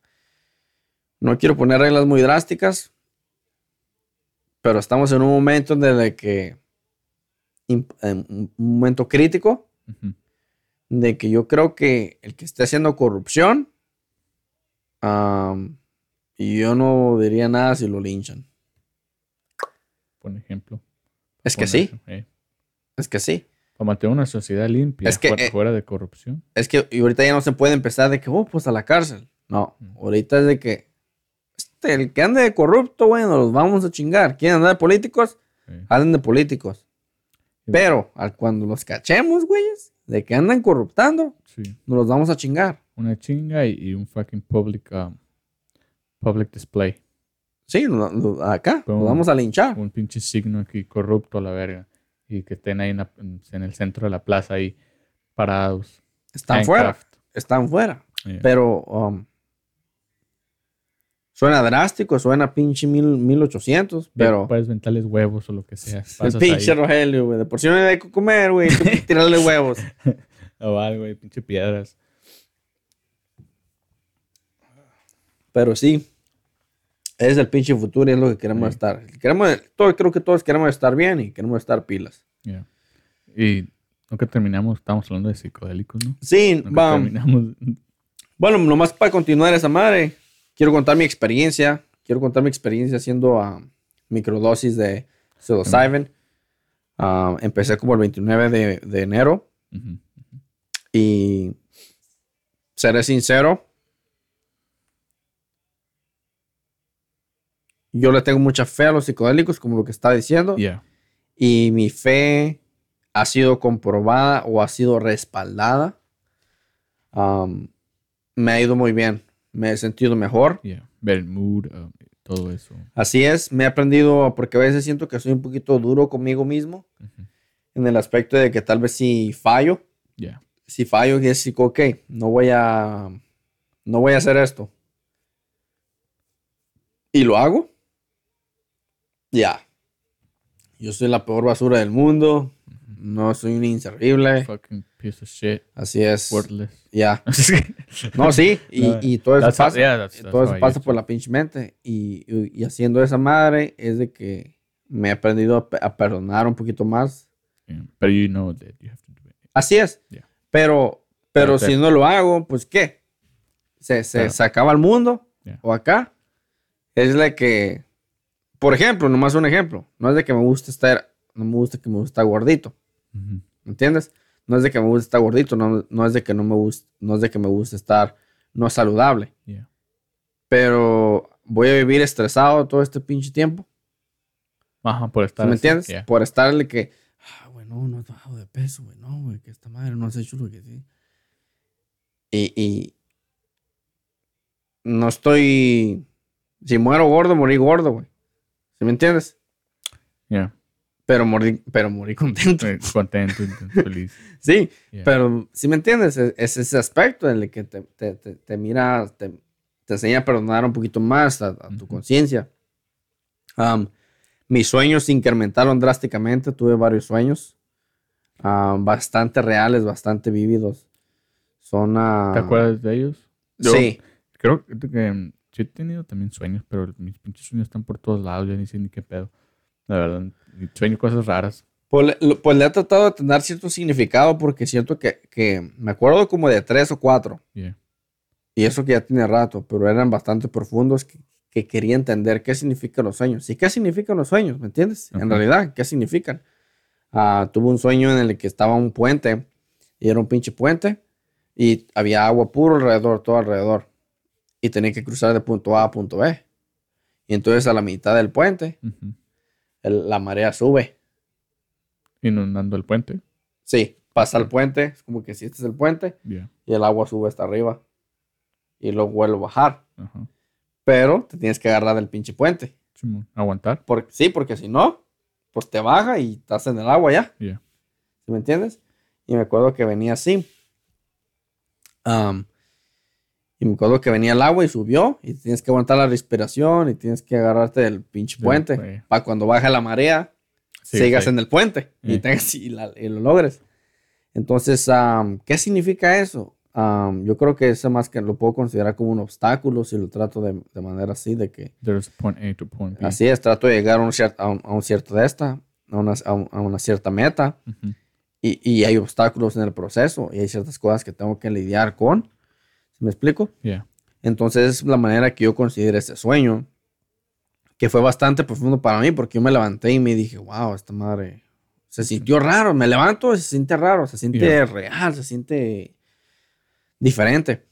no 1.19 1.37
quiero 1.37 1.55
poner 1.55 1.79
reglas 1.79 2.07
muy 2.07 2.21
drásticas. 2.21 2.91
Pero 4.61 4.79
estamos 4.79 5.11
en 5.11 5.21
un 5.21 5.29
momento 5.29 5.73
en 5.73 6.15
que. 6.15 6.57
en 7.67 7.85
un 8.01 8.51
momento 8.57 9.07
crítico. 9.07 9.67
Ujú. 9.87 10.13
de 10.89 11.17
que 11.17 11.29
yo 11.29 11.47
creo 11.47 11.73
que 11.73 12.19
el 12.21 12.35
que 12.35 12.45
esté 12.45 12.63
haciendo 12.63 12.95
corrupción, 12.95 13.69
y 16.37 16.59
yo 16.59 16.75
no 16.75 17.17
diría 17.19 17.49
nada 17.49 17.75
si 17.75 17.87
lo 17.87 17.99
linchan. 17.99 18.45
Por 20.19 20.35
ejemplo. 20.35 20.79
Es 21.43 21.57
que 21.57 21.65
sí, 21.65 21.91
eh. 22.07 22.25
es 22.97 23.07
que 23.07 23.19
sí. 23.19 23.47
Para 23.81 23.87
mantener 23.87 24.13
una 24.13 24.27
sociedad 24.27 24.69
limpia, 24.69 25.09
Es 25.09 25.17
que, 25.17 25.29
fuera, 25.29 25.43
eh, 25.43 25.49
fuera 25.49 25.71
de 25.71 25.83
corrupción. 25.83 26.43
Es 26.53 26.67
que 26.67 26.87
y 26.91 26.99
ahorita 26.99 27.25
ya 27.25 27.33
no 27.33 27.41
se 27.41 27.51
puede 27.51 27.73
empezar 27.73 28.11
de 28.11 28.21
que, 28.21 28.29
oh, 28.29 28.45
pues 28.45 28.67
a 28.67 28.71
la 28.71 28.85
cárcel. 28.85 29.27
No, 29.47 29.75
Mm. 29.79 29.97
ahorita 29.97 30.37
es 30.41 30.45
de 30.45 30.59
que 30.59 30.91
este, 31.57 31.95
el 31.95 32.13
que 32.13 32.21
ande 32.21 32.43
de 32.43 32.53
corrupto, 32.53 33.07
bueno, 33.07 33.35
los 33.37 33.51
vamos 33.51 33.83
a 33.83 33.89
chingar. 33.89 34.37
¿Quieren 34.37 34.57
andar 34.57 34.73
de 34.73 34.77
políticos? 34.77 35.39
eh. 35.67 35.83
Anden 35.89 36.11
de 36.11 36.19
políticos. 36.19 36.85
Pero 37.65 38.11
al 38.13 38.35
cuando 38.35 38.67
los 38.67 38.85
cachemos, 38.85 39.45
güeyes, 39.47 39.93
de 40.05 40.23
que 40.25 40.35
andan 40.35 40.61
corruptando, 40.61 41.33
Sí. 41.45 41.63
nos 41.87 41.97
los 41.97 42.07
vamos 42.07 42.29
a 42.29 42.35
chingar. 42.35 42.83
Una 42.95 43.17
chinga 43.17 43.65
y, 43.65 43.73
y 43.79 43.93
un 43.95 44.05
fucking 44.05 44.41
public, 44.41 44.91
um, 44.91 45.17
public 46.19 46.51
display. 46.51 46.97
Sí, 47.65 47.85
lo- 47.87 48.11
lo- 48.13 48.43
acá, 48.43 48.83
los 48.85 49.03
vamos 49.03 49.27
a 49.27 49.33
linchar. 49.33 49.79
Un 49.79 49.89
pinche 49.89 50.19
signo 50.19 50.59
aquí 50.59 50.83
corrupto 50.83 51.39
a 51.39 51.41
la 51.41 51.49
verga. 51.49 51.87
Y 52.31 52.43
que 52.43 52.53
estén 52.55 52.79
ahí 52.81 52.89
en, 52.91 52.97
la- 52.97 53.11
en- 53.17 53.63
el 53.63 53.73
centro 53.73 54.05
de 54.05 54.09
la 54.11 54.23
plaza 54.23 54.55
ahí 54.55 54.77
parados. 55.35 56.01
Están 56.33 56.63
fuera. 56.65 56.97
Están 57.33 57.67
fuera. 57.69 58.05
Yeah. 58.25 58.39
Pero 58.41 58.81
um, 58.83 59.25
suena 61.33 61.61
drástico, 61.61 62.17
suena 62.19 62.53
pinche 62.53 62.87
mil, 62.87 63.03
1800, 63.03 64.05
Ya 64.07 64.11
pero 64.15 64.47
Puedes 64.47 64.67
ventarles 64.67 65.05
huevos 65.05 65.49
o 65.49 65.53
lo 65.53 65.65
que 65.65 65.75
sea. 65.77 66.03
el 66.21 66.37
pinche 66.37 66.71
ahí. 66.71 66.77
Rogelio, 66.77 67.25
güey. 67.25 67.37
De 67.39 67.45
por 67.45 67.59
si 67.59 67.67
no 67.67 67.75
hay 67.75 67.99
que 67.99 68.09
comer, 68.11 68.51
güey, 68.51 68.69
tirarle 69.07 69.37
huevos. 69.39 69.79
O 70.63 70.77
algo, 70.77 71.07
y 71.07 71.15
pinche 71.15 71.41
piedras. 71.41 71.97
Pero 75.51 75.75
sí, 75.75 76.10
es 77.29 77.37
el 77.37 77.47
pinche 77.47 77.75
futuro 77.75 78.09
y 78.09 78.13
es 78.13 78.19
lo 78.19 78.29
que 78.29 78.37
queremos 78.37 78.67
Sí. 78.69 78.73
estar. 78.73 79.05
Queremos, 79.19 79.61
todo, 79.75 79.95
creo 79.95 80.11
que 80.11 80.19
todos 80.19 80.43
queremos 80.43 80.69
estar 80.69 80.95
bien 80.95 81.19
y 81.19 81.31
queremos 81.31 81.59
estar 81.59 81.85
pilas. 81.85 82.25
Yeah. 82.43 82.65
Y 83.35 83.67
nunca 84.09 84.25
terminamos, 84.25 84.79
estamos 84.79 85.05
hablando 85.05 85.29
de 85.29 85.35
psicodélicos, 85.35 86.03
¿no? 86.05 86.15
Sí, 86.21 86.55
Nunca 86.55 86.69
va. 86.81 86.93
terminamos. 86.93 87.55
Bueno, 88.37 88.57
nomás 88.57 88.91
para 88.91 89.11
continuar 89.11 89.53
esa 89.53 89.69
madre, 89.69 90.15
quiero 90.55 90.71
contar 90.71 90.97
mi 90.97 91.03
experiencia. 91.05 91.83
Quiero 92.03 92.19
contar 92.19 92.41
mi 92.43 92.49
experiencia 92.49 92.97
haciendo 92.97 93.39
ah, 93.39 93.61
microdosis 94.09 94.75
de 94.75 95.05
psilocybin. 95.39 96.09
Ah, 96.97 97.37
empecé 97.41 97.77
como 97.77 97.93
el 97.93 97.99
29 97.99 98.49
de, 98.49 98.77
de 98.79 99.01
enero 99.01 99.47
y 100.91 101.53
seré 102.75 103.03
sincero. 103.03 103.65
Yo 107.91 108.11
le 108.11 108.21
tengo 108.21 108.39
mucha 108.39 108.65
fe 108.65 108.85
a 108.85 108.91
los 108.91 109.05
psicodélicos, 109.05 109.59
como 109.59 109.77
lo 109.77 109.83
que 109.83 109.91
está 109.91 110.11
diciendo. 110.11 110.55
Yeah. 110.55 110.83
Y 111.35 111.71
mi 111.73 111.89
fe 111.89 112.61
ha 113.13 113.25
sido 113.25 113.59
comprobada 113.59 114.43
o 114.45 114.61
ha 114.61 114.67
sido 114.67 114.99
respaldada. 114.99 115.97
Um, 117.11 117.67
me 118.35 118.51
ha 118.53 118.61
ido 118.61 118.75
muy 118.75 118.93
bien. 118.93 119.23
Me 119.51 119.71
he 119.71 119.77
sentido 119.77 120.15
mejor. 120.15 120.61
Yeah. 120.63 120.87
Ver 121.01 121.17
el 121.17 121.25
mood, 121.25 121.65
um, 121.73 121.91
todo 122.23 122.51
eso. 122.51 122.75
Así 122.93 123.23
es, 123.25 123.51
me 123.51 123.63
he 123.65 123.67
aprendido, 123.67 124.33
porque 124.35 124.57
a 124.57 124.61
veces 124.61 124.83
siento 124.85 125.07
que 125.07 125.19
soy 125.19 125.33
un 125.33 125.41
poquito 125.41 125.77
duro 125.79 126.07
conmigo 126.07 126.45
mismo, 126.45 126.85
en 127.73 127.87
el 127.87 127.97
aspecto 127.97 128.37
de 128.37 128.51
que 128.51 128.61
tal 128.61 128.79
vez 128.79 128.93
si 128.93 129.33
fallo, 129.33 129.81
Yeah. 130.15 130.41
si 130.67 130.85
fallo, 130.85 131.19
y 131.19 131.27
es 131.27 131.51
ok, 131.55 131.79
no 132.07 132.29
voy 132.29 132.49
a, 132.49 133.09
no 133.83 133.99
voy 133.99 134.13
a 134.13 134.17
hacer 134.17 134.37
esto. 134.37 134.69
Y 137.11 137.23
lo 137.23 137.37
hago. 137.37 137.70
Ya. 139.31 139.65
Yo 140.77 140.91
soy 140.93 141.07
la 141.07 141.25
peor 141.25 141.45
basura 141.45 141.79
del 141.79 141.91
mundo. 141.91 142.53
No 142.97 143.33
soy 143.33 143.55
un 143.57 143.63
inservible. 143.63 144.43
Fucking 144.45 144.85
piece 144.97 145.23
of 145.23 145.29
shit. 145.29 145.63
Así 145.73 146.03
es. 146.03 146.31
Worthless. 146.31 146.69
Ya. 146.91 147.23
No, 148.15 148.31
sí. 148.31 148.57
Y, 148.69 148.81
No, 148.87 148.99
y 149.01 149.17
todo 149.17 149.37
eso 149.37 149.47
That's- 149.47 149.57
pasa. 149.57 149.77
yeah, 149.77 149.97
that's- 149.97 150.21
that's 150.21 150.31
todo 150.31 150.43
eso 150.45 150.57
pasa 150.61 150.79
por 150.79 150.95
la 150.95 151.05
pinche 151.05 151.29
mente. 151.29 151.75
Y, 151.83 152.23
y- 152.27 152.63
haciendo 152.63 153.03
esa 153.03 153.17
madre 153.17 153.75
es 153.77 153.97
de 153.97 154.11
que 154.13 154.55
me 154.87 155.09
he 155.09 155.11
aprendido 155.11 155.57
a, 155.57 155.69
pe- 155.69 155.79
a 155.81 155.97
perdonar 155.97 156.47
un 156.47 156.55
poquito 156.55 156.85
más. 156.85 157.27
Yeah. 157.67 157.83
But 157.99 158.09
you 158.11 158.27
know 158.29 158.53
that 158.53 158.75
you 158.79 158.89
have 158.89 159.01
to 159.05 159.11
do 159.11 159.27
it. 159.29 159.35
Así 159.53 159.75
es. 159.77 160.01
Yeah. 160.09 160.25
Pero, 160.51 161.05
pero 161.33 161.57
Pero 161.57 161.59
si 161.59 161.75
no 161.75 161.91
lo 161.91 162.05
hago, 162.05 162.47
pues 162.47 162.65
¿qué? 162.65 163.01
Se, 163.79 164.03
se, 164.05 164.29
se 164.29 164.43
acaba 164.43 164.71
el 164.71 164.77
mundo. 164.77 165.27
Yeah. 165.43 165.59
O 165.63 165.73
acá. 165.73 166.13
Es 166.95 167.13
de 167.13 167.35
que, 167.35 167.83
por 168.61 168.75
ejemplo, 168.75 169.09
nomás 169.09 169.33
un 169.33 169.47
ejemplo. 169.47 169.87
No 169.97 170.09
es 170.09 170.15
de 170.15 170.23
que 170.23 170.35
me 170.35 170.39
guste 170.39 170.69
estar, 170.69 171.11
no 171.33 171.43
me 171.45 171.55
gusta 171.55 171.79
que 171.79 171.89
me 171.89 171.95
gusta 171.95 172.21
gordito. 172.21 172.75
¿Me 173.11 173.41
entiendes? 173.65 174.13
No 174.45 174.55
es 174.55 174.61
de 174.61 174.69
que 174.69 174.79
me 174.79 174.85
guste 174.85 175.05
estar 175.05 175.19
gordito, 175.19 175.55
no, 175.55 175.83
no 175.89 176.05
es 176.05 176.13
de 176.13 176.21
que 176.21 176.35
no 176.35 176.43
me 176.43 176.53
guste, 176.53 176.87
no 176.99 177.15
es 177.15 177.21
de 177.21 177.31
que 177.31 177.39
me 177.39 177.47
guste 177.47 177.75
estar 177.75 178.15
no 178.53 178.69
saludable. 178.69 179.33
Yeah. 179.45 179.67
Pero 180.47 181.31
voy 181.43 181.69
a 181.69 181.73
vivir 181.73 182.03
estresado 182.03 182.67
todo 182.67 182.83
este 182.83 182.99
pinche 182.99 183.31
tiempo. 183.31 183.67
Ajá, 184.83 185.07
por 185.07 185.23
¿Sí 185.23 185.25
estar 185.25 185.47
¿Me 185.47 185.53
así, 185.53 185.57
entiendes? 185.67 185.87
yeah. 185.87 186.05
Por 186.05 186.21
estarle 186.21 186.67
que, 186.67 186.91
ah, 187.19 187.47
güey, 187.47 187.65
no, 187.65 187.87
no 187.87 187.97
has 187.97 188.05
bajado 188.07 188.35
de 188.35 188.45
peso, 188.45 188.83
güey, 188.83 188.95
no, 188.99 189.23
güey, 189.23 189.39
que 189.39 189.49
esta 189.49 189.69
madre 189.69 189.95
no 189.95 190.05
has 190.05 190.15
hecho 190.17 190.37
lo 190.37 190.47
que 190.51 190.61
sí. 190.61 190.83
Y, 192.29 192.53
y 192.55 192.95
no 194.83 195.07
estoy, 195.07 196.05
si 196.63 196.77
muero 196.77 197.07
gordo, 197.07 197.35
morí 197.35 197.57
gordo, 197.57 197.91
güey. 197.91 198.10
¿Sí 198.81 198.85
me 198.85 198.89
entiendes? 198.93 199.37
Yeah. 200.27 200.55
Pero 201.05 201.23
morí, 201.23 201.61
pero 201.71 201.91
morí 201.91 202.15
contento. 202.15 202.65
Eh, 202.65 202.79
Contento, 202.91 203.35
feliz. 203.75 204.11
Sí, 204.39 204.71
Yeah. 204.91 205.03
pero 205.03 205.47
si 205.53 205.67
me 205.67 205.75
entiendes, 205.75 206.17
es, 206.17 206.33
es 206.35 206.57
ese 206.57 206.79
aspecto 206.79 207.29
en 207.29 207.43
el 207.43 207.51
que 207.51 207.63
te, 207.63 207.83
te, 207.83 208.15
te, 208.15 208.33
te 208.37 208.57
mira, 208.57 209.07
te, 209.15 209.33
enseña 209.87 210.17
a 210.17 210.25
perdonar 210.25 210.65
un 210.65 210.73
poquito 210.73 210.99
más 210.99 211.43
a, 211.43 211.49
a 211.49 211.67
tu 211.67 211.85
Ujú. 211.85 211.89
conciencia. 211.89 212.49
Am, 213.55 213.87
mis 214.47 214.67
sueños 214.67 215.03
se 215.03 215.11
incrementaron 215.11 215.79
drásticamente, 215.79 216.51
tuve 216.51 216.73
varios 216.73 217.05
sueños, 217.05 217.55
bastante 218.41 219.43
reales, 219.43 219.85
bastante 219.85 220.31
vívidos. 220.31 220.87
Son... 221.59 221.93
ah, 221.97 222.31
¿Te 222.33 222.39
acuerdas 222.39 222.81
de 222.81 222.95
ellos? 222.95 223.29
Yo 223.59 223.73
Sí, 223.73 224.01
Creo 224.39 224.65
que 224.65 225.31
sí 225.51 225.61
he 225.63 225.65
tenido 225.65 226.03
también 226.03 226.31
sueños, 226.31 226.63
pero 226.67 226.93
mis 226.97 227.19
pinches 227.19 227.47
sueños 227.47 227.65
están 227.65 227.83
por 227.83 227.97
todos 227.97 228.23
lados, 228.23 228.47
ya 228.47 228.55
ni 228.55 228.65
sé 228.65 228.79
ni 228.79 228.89
qué 228.89 229.01
pedo. 229.01 229.29
La 229.87 229.97
verdad, 229.97 230.31
sueño 230.73 230.97
cosas 230.97 231.25
raras. 231.25 231.65
Pues, 231.89 232.17
pues 232.41 232.57
le 232.57 232.65
he 232.65 232.69
tratado 232.69 233.05
de 233.05 233.11
tener 233.11 233.41
cierto 233.41 233.69
significado 233.69 234.37
porque 234.37 234.65
siento 234.65 234.97
que, 234.97 235.19
que 235.29 235.71
me 235.77 235.91
acuerdo 235.91 236.27
como 236.27 236.47
de 236.47 236.61
tres 236.61 236.91
o 236.91 236.99
cuatro. 236.99 237.41
Yeah. 237.53 237.77
Y 238.55 238.63
eso 238.63 238.85
que 238.85 238.93
ya 238.93 239.01
tiene 239.01 239.27
rato, 239.27 239.65
pero 239.67 239.89
eran 239.89 240.09
bastante 240.09 240.47
profundos 240.47 241.03
que, 241.03 241.19
que 241.49 241.67
quería 241.67 241.95
entender 241.95 242.43
qué 242.43 242.55
significan 242.55 243.05
los 243.05 243.17
sueños. 243.17 243.49
¿Y 243.49 243.57
qué 243.57 243.69
significan 243.69 244.15
los 244.15 244.29
sueños? 244.29 244.57
¿Me 244.59 244.67
entiendes? 244.67 245.11
En 245.11 245.29
realidad, 245.29 245.73
¿qué 245.73 245.83
significan? 245.83 246.41
Ah, 247.11 247.49
tuve 247.51 247.67
un 247.67 247.77
sueño 247.77 248.09
en 248.11 248.19
el 248.19 248.37
que 248.37 248.47
estaba 248.47 248.73
un 248.73 248.91
puente 248.91 249.45
y 249.99 250.09
era 250.09 250.19
un 250.19 250.27
pinche 250.27 250.53
puente 250.53 251.01
y 251.55 251.87
había 251.93 252.25
agua 252.25 252.51
puro 252.51 252.75
alrededor, 252.75 253.21
todo 253.21 253.37
alrededor. 253.37 253.90
Y 254.61 254.69
tenía 254.69 254.91
que 254.93 255.03
cruzar 255.03 255.33
de 255.33 255.39
punto 255.41 255.75
A 255.75 255.83
a 255.83 255.91
punto 255.91 256.17
B. 256.17 256.45
Y 257.27 257.33
entonces 257.33 257.65
a 257.67 257.73
la 257.73 257.81
mitad 257.81 258.15
del 258.15 258.31
puente, 258.31 258.77
el- 259.81 260.07
la 260.09 260.19
marea 260.19 260.53
sube. 260.53 260.97
Inundando 262.21 262.75
el 262.75 262.85
puente. 262.85 263.19
Sí, 263.63 263.97
pasa 264.13 264.37
el 264.37 264.47
puente, 264.47 264.83
es 264.85 265.03
como 265.03 265.23
que 265.23 265.33
si 265.33 265.45
este 265.45 265.57
es 265.57 265.63
el 265.63 265.73
puente 265.73 266.17
Yeah. 266.23 266.49
y 266.65 266.73
el 266.73 266.83
agua 266.83 267.07
sube 267.07 267.27
hasta 267.27 267.43
arriba. 267.43 267.81
Y 268.79 268.91
luego 268.91 269.09
vuelve 269.11 269.37
a 269.37 269.39
bajar. 269.39 269.83
Pero 270.83 271.25
te 271.29 271.37
tienes 271.37 271.57
que 271.59 271.69
agarrar 271.69 271.95
del 271.95 272.09
pinche 272.09 272.33
puente. 272.33 272.75
Aguantar. 273.33 273.83
Por- 273.85 274.07
sí, 274.11 274.29
porque 274.29 274.57
si 274.57 274.67
no, 274.67 275.01
pues 275.51 275.69
te 275.69 275.79
baja 275.79 276.19
y 276.19 276.33
estás 276.33 276.67
en 276.67 276.77
el 276.79 276.87
agua 276.89 277.11
ya. 277.11 277.33
Yeah. 277.39 277.61
¿Sí 278.25 278.31
me 278.31 278.37
entiendes? 278.37 278.79
Y 279.25 279.35
me 279.35 279.41
acuerdo 279.41 279.73
que 279.73 279.85
venía 279.85 280.13
así. 280.13 280.47
Y 283.61 283.65
me 283.65 283.73
acuerdo 283.75 284.01
que 284.01 284.09
venía 284.09 284.33
el 284.33 284.41
agua 284.41 284.65
y 284.65 284.67
subió. 284.67 285.19
Y 285.21 285.35
tienes 285.35 285.61
que 285.61 285.71
aguantar 285.71 285.97
la 285.97 286.07
respiración 286.07 286.89
y 286.89 286.95
tienes 286.95 287.21
que 287.21 287.37
agarrarte 287.37 287.79
del 287.81 288.01
pinche 288.01 288.37
puente. 288.41 288.75
cuello. 288.75 289.03
Para 289.07 289.23
cuando 289.23 289.45
baje 289.47 289.69
la 289.69 289.79
marea, 289.81 290.33
Sí, 290.83 290.97
sigas 290.97 291.23
sí. 291.25 291.29
en 291.29 291.37
el 291.39 291.47
puente 291.47 291.93
y, 292.03 292.15
Sí. 292.15 292.19
tengas- 292.19 292.55
y 292.55 292.69
la- 292.69 292.91
y 292.97 293.07
lo 293.07 293.19
logres. 293.21 293.61
Entonces, 294.33 294.87
am, 294.89 295.39
¿qué 295.45 295.57
significa 295.57 296.19
eso? 296.19 296.55
Am, 296.73 297.23
yo 297.25 297.35
creo 297.37 297.55
que 297.55 297.69
eso 297.69 297.89
más 297.89 298.09
que 298.09 298.21
lo 298.21 298.35
puedo 298.35 298.53
considerar 298.53 298.95
como 298.95 299.11
un 299.11 299.19
obstáculo 299.19 299.83
si 299.83 299.97
lo 299.97 300.07
trato 300.09 300.41
de, 300.41 300.59
de 300.73 300.81
manera 300.81 301.11
así, 301.11 301.35
de 301.35 301.51
que 301.51 301.73
There's 301.83 302.09
point 302.09 302.37
A 302.41 302.53
to 302.55 302.65
point 302.65 302.97
B. 302.97 303.05
así 303.05 303.27
es, 303.27 303.41
trato 303.41 303.67
de 303.67 303.75
llegar 303.75 303.99
a 303.99 304.03
un, 304.03 304.11
cier- 304.11 304.35
a 304.37 304.47
un, 304.47 304.61
a 304.63 304.73
un 304.73 304.81
cierto 304.81 305.13
de 305.15 305.25
esta, 305.25 305.59
a 305.91 305.97
una, 305.97 306.13
a 306.25 306.33
un- 306.33 306.47
a 306.51 306.61
una 306.61 306.79
cierta 306.79 307.11
meta 307.11 307.57
Ujú. 307.67 307.93
y, 308.41 308.71
y 308.71 308.85
hay 308.85 308.95
obstáculos 308.97 309.57
en 309.57 309.63
el 309.63 309.73
proceso 309.73 310.29
y 310.31 310.39
hay 310.39 310.47
ciertas 310.47 310.79
cosas 310.79 311.03
que 311.03 311.11
tengo 311.11 311.37
que 311.37 311.49
lidiar 311.51 311.95
con. 311.97 312.29
¿Sí 313.01 313.05
¿Me 313.05 313.09
explico? 313.11 313.49
Yeah. 313.63 313.87
Entonces 314.21 314.69
es 314.81 314.83
la 314.83 314.95
manera 314.97 315.33
que 315.33 315.45
yo 315.45 315.55
considero 315.55 315.97
ese 315.97 316.15
sueño, 316.15 316.67
que 317.77 317.89
fue 317.89 317.99
bastante 317.99 318.43
profundo 318.43 318.79
para 318.79 318.99
mí 318.99 319.11
porque 319.11 319.39
yo 319.39 319.41
me 319.41 319.49
levanté 319.49 319.91
y 319.91 319.99
me 319.99 320.13
dije, 320.13 320.37
wow, 320.37 320.75
esta 320.75 320.93
madre 320.93 321.41
se 321.89 322.03
sintió 322.03 322.39
raro, 322.39 322.75
me 322.75 322.87
levanto 322.87 323.33
y 323.33 323.37
se 323.37 323.43
siente 323.43 323.75
raro, 323.75 324.05
se 324.05 324.19
siente 324.19 324.37
Yeah. 324.37 324.65
real, 324.65 325.15
se 325.15 325.23
siente 325.23 325.95
diferente. 326.99 327.65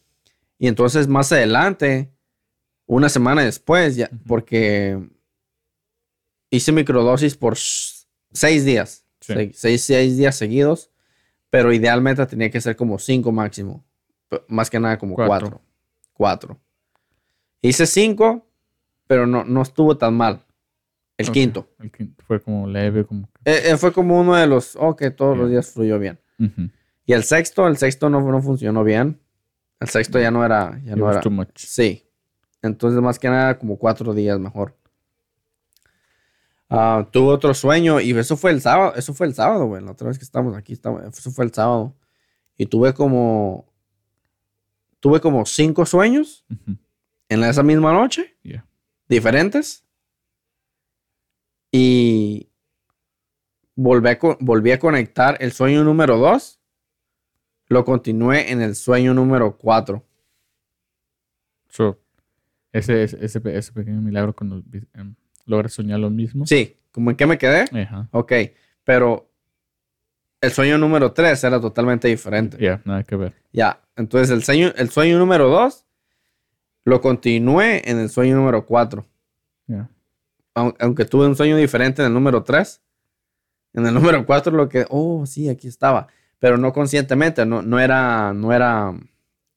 Y 0.58 0.68
entonces 0.68 1.08
más 1.08 1.32
adelante, 1.32 2.12
una 2.88 3.08
semana 3.08 3.44
después, 3.44 3.96
ya, 3.96 4.10
Ujú. 4.12 4.24
porque 4.26 5.00
hice 6.50 6.72
microdosis 6.72 7.36
por 7.36 7.56
seis 8.34 8.66
días, 8.66 9.06
Sí. 9.22 9.34
se- 9.34 9.54
seis, 9.54 9.82
seis 9.84 10.18
días 10.18 10.36
seguidos, 10.36 10.90
pero 11.52 11.72
idealmente 11.72 12.26
tenía 12.26 12.50
que 12.50 12.62
ser 12.62 12.76
como 12.76 12.98
cinco 12.98 13.32
máximo, 13.32 13.86
más 14.48 14.70
que 14.70 14.80
nada 14.80 14.98
como 14.98 15.16
Cuatro. 15.16 15.50
cuatro. 15.50 15.62
Cuatro. 16.14 16.60
Hice 17.62 17.86
cinco, 17.88 18.46
pero 19.08 19.26
no, 19.28 19.44
no 19.44 19.62
estuvo 19.62 19.98
tan 19.98 20.14
mal. 20.16 20.46
El 21.18 21.32
quinto. 21.32 21.68
El 21.80 21.92
quinto 21.92 22.24
fue 22.26 22.40
como 22.42 22.66
leve, 22.68 23.06
como 23.06 23.28
Eh, 23.44 23.62
eh, 23.66 23.78
fue 23.78 23.92
como 23.92 24.20
uno 24.20 24.36
de 24.36 24.48
los, 24.48 24.76
ok, 24.78 25.04
todos 25.16 25.38
los 25.38 25.50
días 25.50 25.72
fluyó 25.74 26.00
bien. 26.00 26.20
Y 27.06 27.12
el 27.14 27.24
sexto, 27.24 27.68
el 27.68 27.76
sexto 27.78 28.10
no, 28.10 28.22
no 28.22 28.42
funcionó 28.42 28.84
bien. 28.84 29.20
El 29.82 29.90
sexto 29.90 30.20
ya 30.20 30.32
no 30.32 30.46
era, 30.46 30.80
ya 30.84 30.92
It 30.94 30.98
no 30.98 31.06
was 31.06 31.16
era. 31.16 31.22
too 31.22 31.32
much. 31.32 31.50
Sí. 31.56 32.06
Entonces, 32.62 33.02
más 33.02 33.18
que 33.20 33.30
nada, 33.30 33.58
como 33.58 33.78
cuatro 33.78 34.14
días 34.14 34.40
mejor. 34.40 34.76
Ah, 36.70 37.08
tuve 37.12 37.30
otro 37.34 37.54
sueño 37.54 38.00
y 38.00 38.12
eso 38.18 38.38
fue 38.38 38.52
el 38.52 38.62
sábado. 38.62 38.94
Eso 38.96 39.14
fue 39.14 39.28
el 39.28 39.34
sábado, 39.34 39.66
güey. 39.66 39.84
La 39.84 39.92
otra 39.92 40.08
vez 40.10 40.20
que 40.20 40.24
estamos 40.26 40.56
aquí, 40.56 40.74
estamos, 40.74 41.02
eso 41.04 41.32
fue 41.32 41.46
el 41.46 41.54
sábado. 41.54 41.96
Y 42.58 42.66
tuve 42.68 42.94
como. 42.94 43.66
Tuve 45.00 45.22
como 45.22 45.46
cinco 45.46 45.86
sueños 45.86 46.46
en 47.30 47.44
esa 47.44 47.64
misma 47.64 47.94
noche, 47.94 48.36
Yeah. 48.44 48.66
diferentes. 49.08 49.86
Y 51.72 52.50
volví 53.76 54.10
a, 54.10 54.20
volví 54.40 54.72
a 54.72 54.80
conectar 54.80 55.38
el 55.40 55.52
sueño 55.52 55.84
número 55.84 56.18
dos. 56.18 56.60
Lo 57.68 57.86
continué 57.86 58.52
en 58.52 58.62
el 58.62 58.76
sueño 58.76 59.14
número 59.14 59.56
cuatro. 59.58 60.04
So, 61.70 62.00
ese, 62.72 63.04
ese, 63.04 63.24
ese, 63.24 63.40
pe- 63.42 63.56
ese 63.56 63.72
pequeño 63.72 64.02
milagro 64.02 64.34
cuando 64.36 64.64
logras 65.46 65.74
soñar 65.74 66.00
lo 66.00 66.10
mismo. 66.10 66.46
Sí, 66.48 66.78
¿como 66.92 67.12
en 67.12 67.16
qué 67.18 67.28
me 67.28 67.38
quedé? 67.38 67.66
Ajá. 67.84 68.10
Ok, 68.12 68.34
pero 68.84 69.29
el 70.42 70.52
sueño 70.52 70.78
número 70.78 71.12
3 71.12 71.44
era 71.44 71.60
totalmente 71.60 72.08
diferente. 72.08 72.58
Yeah, 72.58 72.82
nada 72.86 73.04
que 73.04 73.16
ver. 73.16 73.34
Ya, 73.52 73.82
entonces 73.96 74.30
el 74.30 74.44
sueño, 74.44 74.72
el 74.76 74.90
sueño 74.90 75.20
número 75.20 75.50
2 75.50 75.86
lo 76.86 77.02
continué 77.02 77.82
en 77.86 78.00
el 78.00 78.10
sueño 78.10 78.36
número 78.36 78.66
4. 78.66 79.06
Yeah. 79.68 79.90
Aunque 80.54 81.06
tuve 81.06 81.28
un 81.28 81.36
sueño 81.36 81.58
diferente 81.58 82.02
en 82.02 82.08
el 82.08 82.14
número 82.14 82.44
3. 82.44 82.82
En 83.74 83.86
el 83.86 83.94
número 83.96 84.26
4 84.26 84.56
lo 84.56 84.70
que, 84.70 84.86
oh, 84.90 85.26
sí, 85.26 85.50
aquí 85.50 85.68
estaba. 85.68 86.08
Pero 86.40 86.58
no 86.58 86.72
conscientemente, 86.72 87.46
no, 87.46 87.62
no 87.62 87.80
era, 87.80 88.34
no 88.34 88.54
era... 88.54 88.94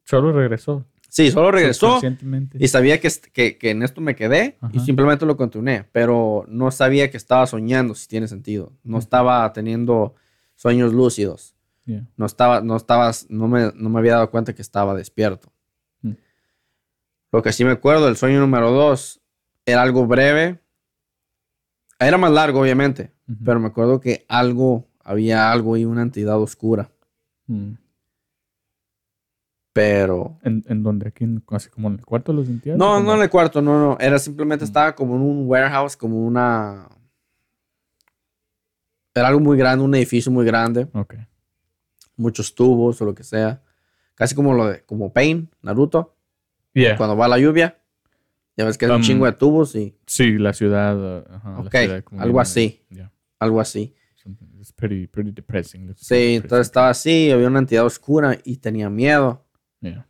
Solo 0.04 0.32
regresó. 0.32 0.84
Sí, 1.08 1.30
solo 1.30 1.50
regresó 1.50 1.86
Subconscientemente. 1.88 2.56
y 2.58 2.68
sabía 2.68 2.98
que, 2.98 3.10
que, 3.32 3.58
que 3.58 3.70
en 3.70 3.82
esto 3.82 4.00
me 4.00 4.16
quedé 4.16 4.56
y 4.72 4.80
simplemente 4.80 5.26
lo 5.26 5.36
continué, 5.36 5.84
pero 5.92 6.46
no 6.48 6.70
sabía 6.70 7.10
que 7.10 7.18
estaba 7.18 7.46
soñando, 7.46 7.94
si 7.94 8.08
tiene 8.08 8.28
sentido. 8.28 8.72
No 8.82 8.98
estaba 8.98 9.52
teniendo 9.52 10.14
sueños 10.62 10.92
lúcidos. 10.92 11.56
Yeah. 11.86 12.06
No 12.16 12.26
estaba, 12.26 12.60
no 12.60 12.76
estabas, 12.76 13.26
no 13.28 13.48
me, 13.48 13.72
no 13.74 13.88
me 13.90 13.98
había 13.98 14.12
dado 14.12 14.30
cuenta 14.30 14.54
que 14.54 14.62
estaba 14.62 14.94
despierto. 14.94 15.52
Mm. 16.02 16.12
Lo 17.32 17.42
que 17.42 17.52
sí 17.52 17.64
me 17.64 17.72
acuerdo, 17.72 18.06
el 18.08 18.16
sueño 18.16 18.38
número 18.38 18.70
dos 18.70 19.20
era 19.66 19.82
algo 19.82 20.06
breve. 20.06 20.60
Era 21.98 22.16
más 22.18 22.30
largo, 22.30 22.60
obviamente, 22.60 23.12
pero 23.44 23.58
me 23.58 23.66
acuerdo 23.66 23.98
que 23.98 24.24
algo, 24.28 24.86
había 25.02 25.50
algo 25.50 25.76
y 25.76 25.84
una 25.84 26.02
entidad 26.02 26.38
oscura. 26.40 26.92
Mm. 27.46 27.72
Pero. 29.72 30.38
¿En, 30.42 30.64
en 30.68 30.82
donde? 30.84 31.08
Aquí, 31.08 31.24
así 31.48 31.70
como 31.70 31.88
en 31.88 31.94
el 31.94 32.04
cuarto 32.06 32.32
lo 32.32 32.44
sentías? 32.44 32.76
No, 32.76 32.96
¿O 32.96 33.00
no 33.02 33.14
en 33.16 33.22
el 33.22 33.30
cuarto, 33.30 33.60
no, 33.62 33.80
no. 33.80 33.96
Era 33.98 34.18
simplemente 34.18 34.64
Mm. 34.64 34.68
estaba 34.68 34.94
como 34.94 35.16
en 35.16 35.22
un 35.22 35.48
warehouse, 35.48 35.96
como 35.96 36.24
una. 36.24 36.88
Era 39.14 39.28
algo 39.28 39.40
muy 39.40 39.56
grande, 39.58 39.84
un 39.84 39.94
edificio 39.94 40.32
muy 40.32 40.44
grande, 40.46 40.88
Ok. 40.94 41.14
muchos 42.16 42.54
tubos 42.54 43.00
o 43.02 43.04
lo 43.04 43.14
que 43.14 43.24
sea. 43.24 43.62
Casi 44.14 44.34
como 44.34 44.54
lo 44.54 44.68
de, 44.68 44.84
como 44.84 45.12
Pain, 45.12 45.50
Naruto. 45.62 46.16
Yeah. 46.74 46.96
cuando 46.96 47.14
va 47.16 47.28
la 47.28 47.38
lluvia. 47.38 47.78
Ya 48.56 48.64
ves 48.64 48.78
que 48.78 48.86
es 48.86 48.90
un 48.90 48.96
Um, 48.98 49.02
chingo 49.02 49.26
de 49.26 49.32
tubos 49.32 49.74
y 49.74 49.94
Sí, 50.06 50.38
la 50.38 50.52
ciudad. 50.54 50.96
uh, 50.96 51.24
ajá, 51.34 51.50
la 51.52 51.58
Ok, 51.60 51.70
ciudad 51.76 52.04
algo 52.18 52.40
así. 52.40 52.82
yeah, 52.90 53.12
algo 53.38 53.60
así. 53.60 53.94
It's 54.58 54.72
pretty, 54.72 55.06
pretty 55.06 55.32
depressing. 55.32 55.90
It's 55.90 56.00
Sí, 56.06 56.14
pretty 56.14 56.24
entonces 56.36 56.42
depressing. 56.42 56.62
estaba 56.62 56.88
así, 56.90 57.30
había 57.30 57.48
una 57.48 57.58
entidad 57.58 57.84
oscura 57.84 58.38
y 58.44 58.56
tenía 58.58 58.88
miedo, 58.88 59.44
Yeah. 59.80 60.06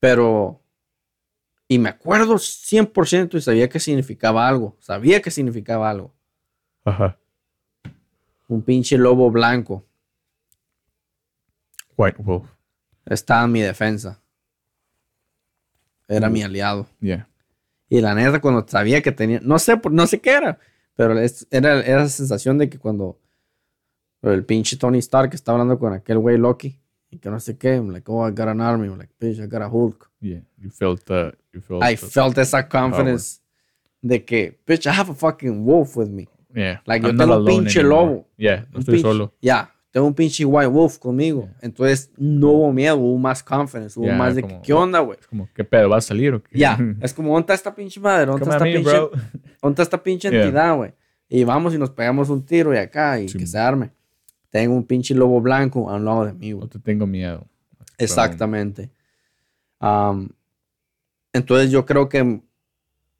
pero... 0.00 0.56
Y 1.68 1.78
me 1.78 1.88
acuerdo 1.90 2.34
100% 2.38 3.36
y 3.38 3.40
sabía 3.42 3.68
que 3.68 3.78
significaba 3.78 4.48
algo. 4.48 4.76
Sabía 4.80 5.22
que 5.22 5.30
significaba 5.30 5.88
algo. 5.88 6.12
Ajá. 6.84 7.16
Un 8.50 8.62
pinche 8.62 8.98
lobo 8.98 9.30
blanco 9.30 9.84
White 11.96 12.22
Wolf. 12.22 12.48
estaba 13.06 13.44
en 13.44 13.52
mi 13.52 13.60
defensa. 13.60 14.20
Era 16.08 16.28
Uh. 16.28 16.32
mi 16.32 16.42
aliado. 16.42 16.86
Yeah. 17.00 17.28
Y 17.88 18.00
la 18.00 18.14
neta, 18.14 18.40
cuando 18.40 18.66
sabía 18.66 19.02
que 19.02 19.12
tenía, 19.12 19.40
no 19.42 19.58
sé, 19.58 19.80
no 19.90 20.06
sé 20.06 20.20
qué 20.20 20.30
era, 20.32 20.58
pero 20.94 21.18
es- 21.18 21.46
era, 21.50 21.80
era 21.84 22.02
esa 22.04 22.16
sensación 22.16 22.58
de 22.58 22.68
que 22.68 22.78
cuando 22.78 23.18
el 24.22 24.44
pinche 24.44 24.76
Tony 24.76 24.98
Stark 24.98 25.34
estaba 25.34 25.56
hablando 25.60 25.78
con 25.78 25.92
aquel 25.92 26.18
güey 26.18 26.36
Loki 26.38 26.78
y 27.10 27.18
que 27.18 27.30
no 27.30 27.38
sé 27.40 27.56
qué, 27.58 27.74
I'm 27.76 27.90
like, 27.90 28.10
oh, 28.10 28.26
I 28.28 28.30
got 28.32 28.48
an 28.48 28.60
army, 28.60 28.86
I'm 28.88 28.98
like, 28.98 29.12
bitch, 29.20 29.38
I 29.42 29.46
got 29.46 29.62
a 29.62 29.68
Hulk. 29.68 30.10
Yeah. 30.20 30.42
You 30.58 30.70
felt 30.70 31.08
uh, 31.10 31.32
you 31.52 31.60
felt 31.60 31.82
I 31.84 31.96
felt 31.96 32.36
esa 32.38 32.68
confidence 32.68 33.40
de 34.02 34.24
que, 34.24 34.60
bitch, 34.66 34.86
I 34.86 34.90
have 34.98 35.10
a 35.10 35.14
fucking 35.14 35.64
wolf 35.64 35.96
with 35.96 36.08
me. 36.08 36.28
Yeah. 36.54 36.82
like, 36.86 37.02
yo 37.04 37.10
I'm 37.10 37.18
tengo 37.18 37.38
un 37.38 37.44
pinche 37.46 37.80
anymore. 37.80 38.06
lobo. 38.06 38.28
Yeah, 38.36 38.66
no 38.72 38.80
estoy 38.80 38.94
pinche- 38.96 39.02
solo. 39.02 39.34
Ya, 39.40 39.72
tengo 39.92 40.06
un 40.06 40.14
pinche 40.14 40.44
white 40.44 40.68
wolf 40.68 40.98
conmigo. 40.98 41.42
Yeah. 41.42 41.58
Entonces, 41.62 42.10
no 42.16 42.48
hubo 42.50 42.72
miedo, 42.72 42.96
hubo 42.96 43.18
más 43.18 43.42
confidence, 43.42 43.98
hubo 43.98 44.06
Yeah, 44.06 44.16
más 44.16 44.34
de 44.34 44.42
que, 44.42 44.48
como- 44.48 44.62
¿qué 44.62 44.72
onda, 44.72 45.00
güey? 45.00 45.18
Es 45.20 45.26
como, 45.26 45.48
¿qué 45.54 45.64
pedo? 45.64 45.88
¿Vas 45.88 46.04
a 46.04 46.08
salir 46.08 46.34
o 46.34 46.42
qué? 46.42 46.58
Ya, 46.58 46.78
es 47.00 47.14
como, 47.14 47.28
¿dónde 47.34 47.40
está 47.42 47.54
esta 47.54 47.74
pinche 47.74 48.00
madre? 48.00 48.26
¿Dónde 48.26 48.42
está 48.44 48.54
esta 48.56 48.64
me, 48.64 48.74
pinche. 48.74 48.96
¿Dónde 49.62 49.82
esta 49.82 50.02
pinche 50.02 50.30
Yeah. 50.30 50.42
entidad, 50.44 50.76
güey? 50.76 50.92
Y 51.28 51.44
vamos 51.44 51.74
y 51.74 51.78
nos 51.78 51.90
pegamos 51.90 52.28
un 52.28 52.44
tiro 52.44 52.74
y 52.74 52.78
acá 52.78 53.20
y 53.20 53.28
Sí. 53.28 53.38
que 53.38 53.46
se 53.46 53.58
arme. 53.58 53.92
Tengo 54.50 54.74
un 54.74 54.84
pinche 54.84 55.14
lobo 55.14 55.40
blanco 55.40 55.88
a 55.88 55.94
un 55.94 56.04
lado 56.04 56.24
de 56.24 56.32
mí, 56.32 56.50
güey. 56.52 56.64
No 56.64 56.68
te 56.68 56.80
tengo 56.80 57.06
miedo. 57.06 57.46
Exactamente. 57.98 58.90
Am, 59.78 60.28
entonces 61.32 61.70
yo 61.70 61.86
creo 61.86 62.08
que 62.08 62.40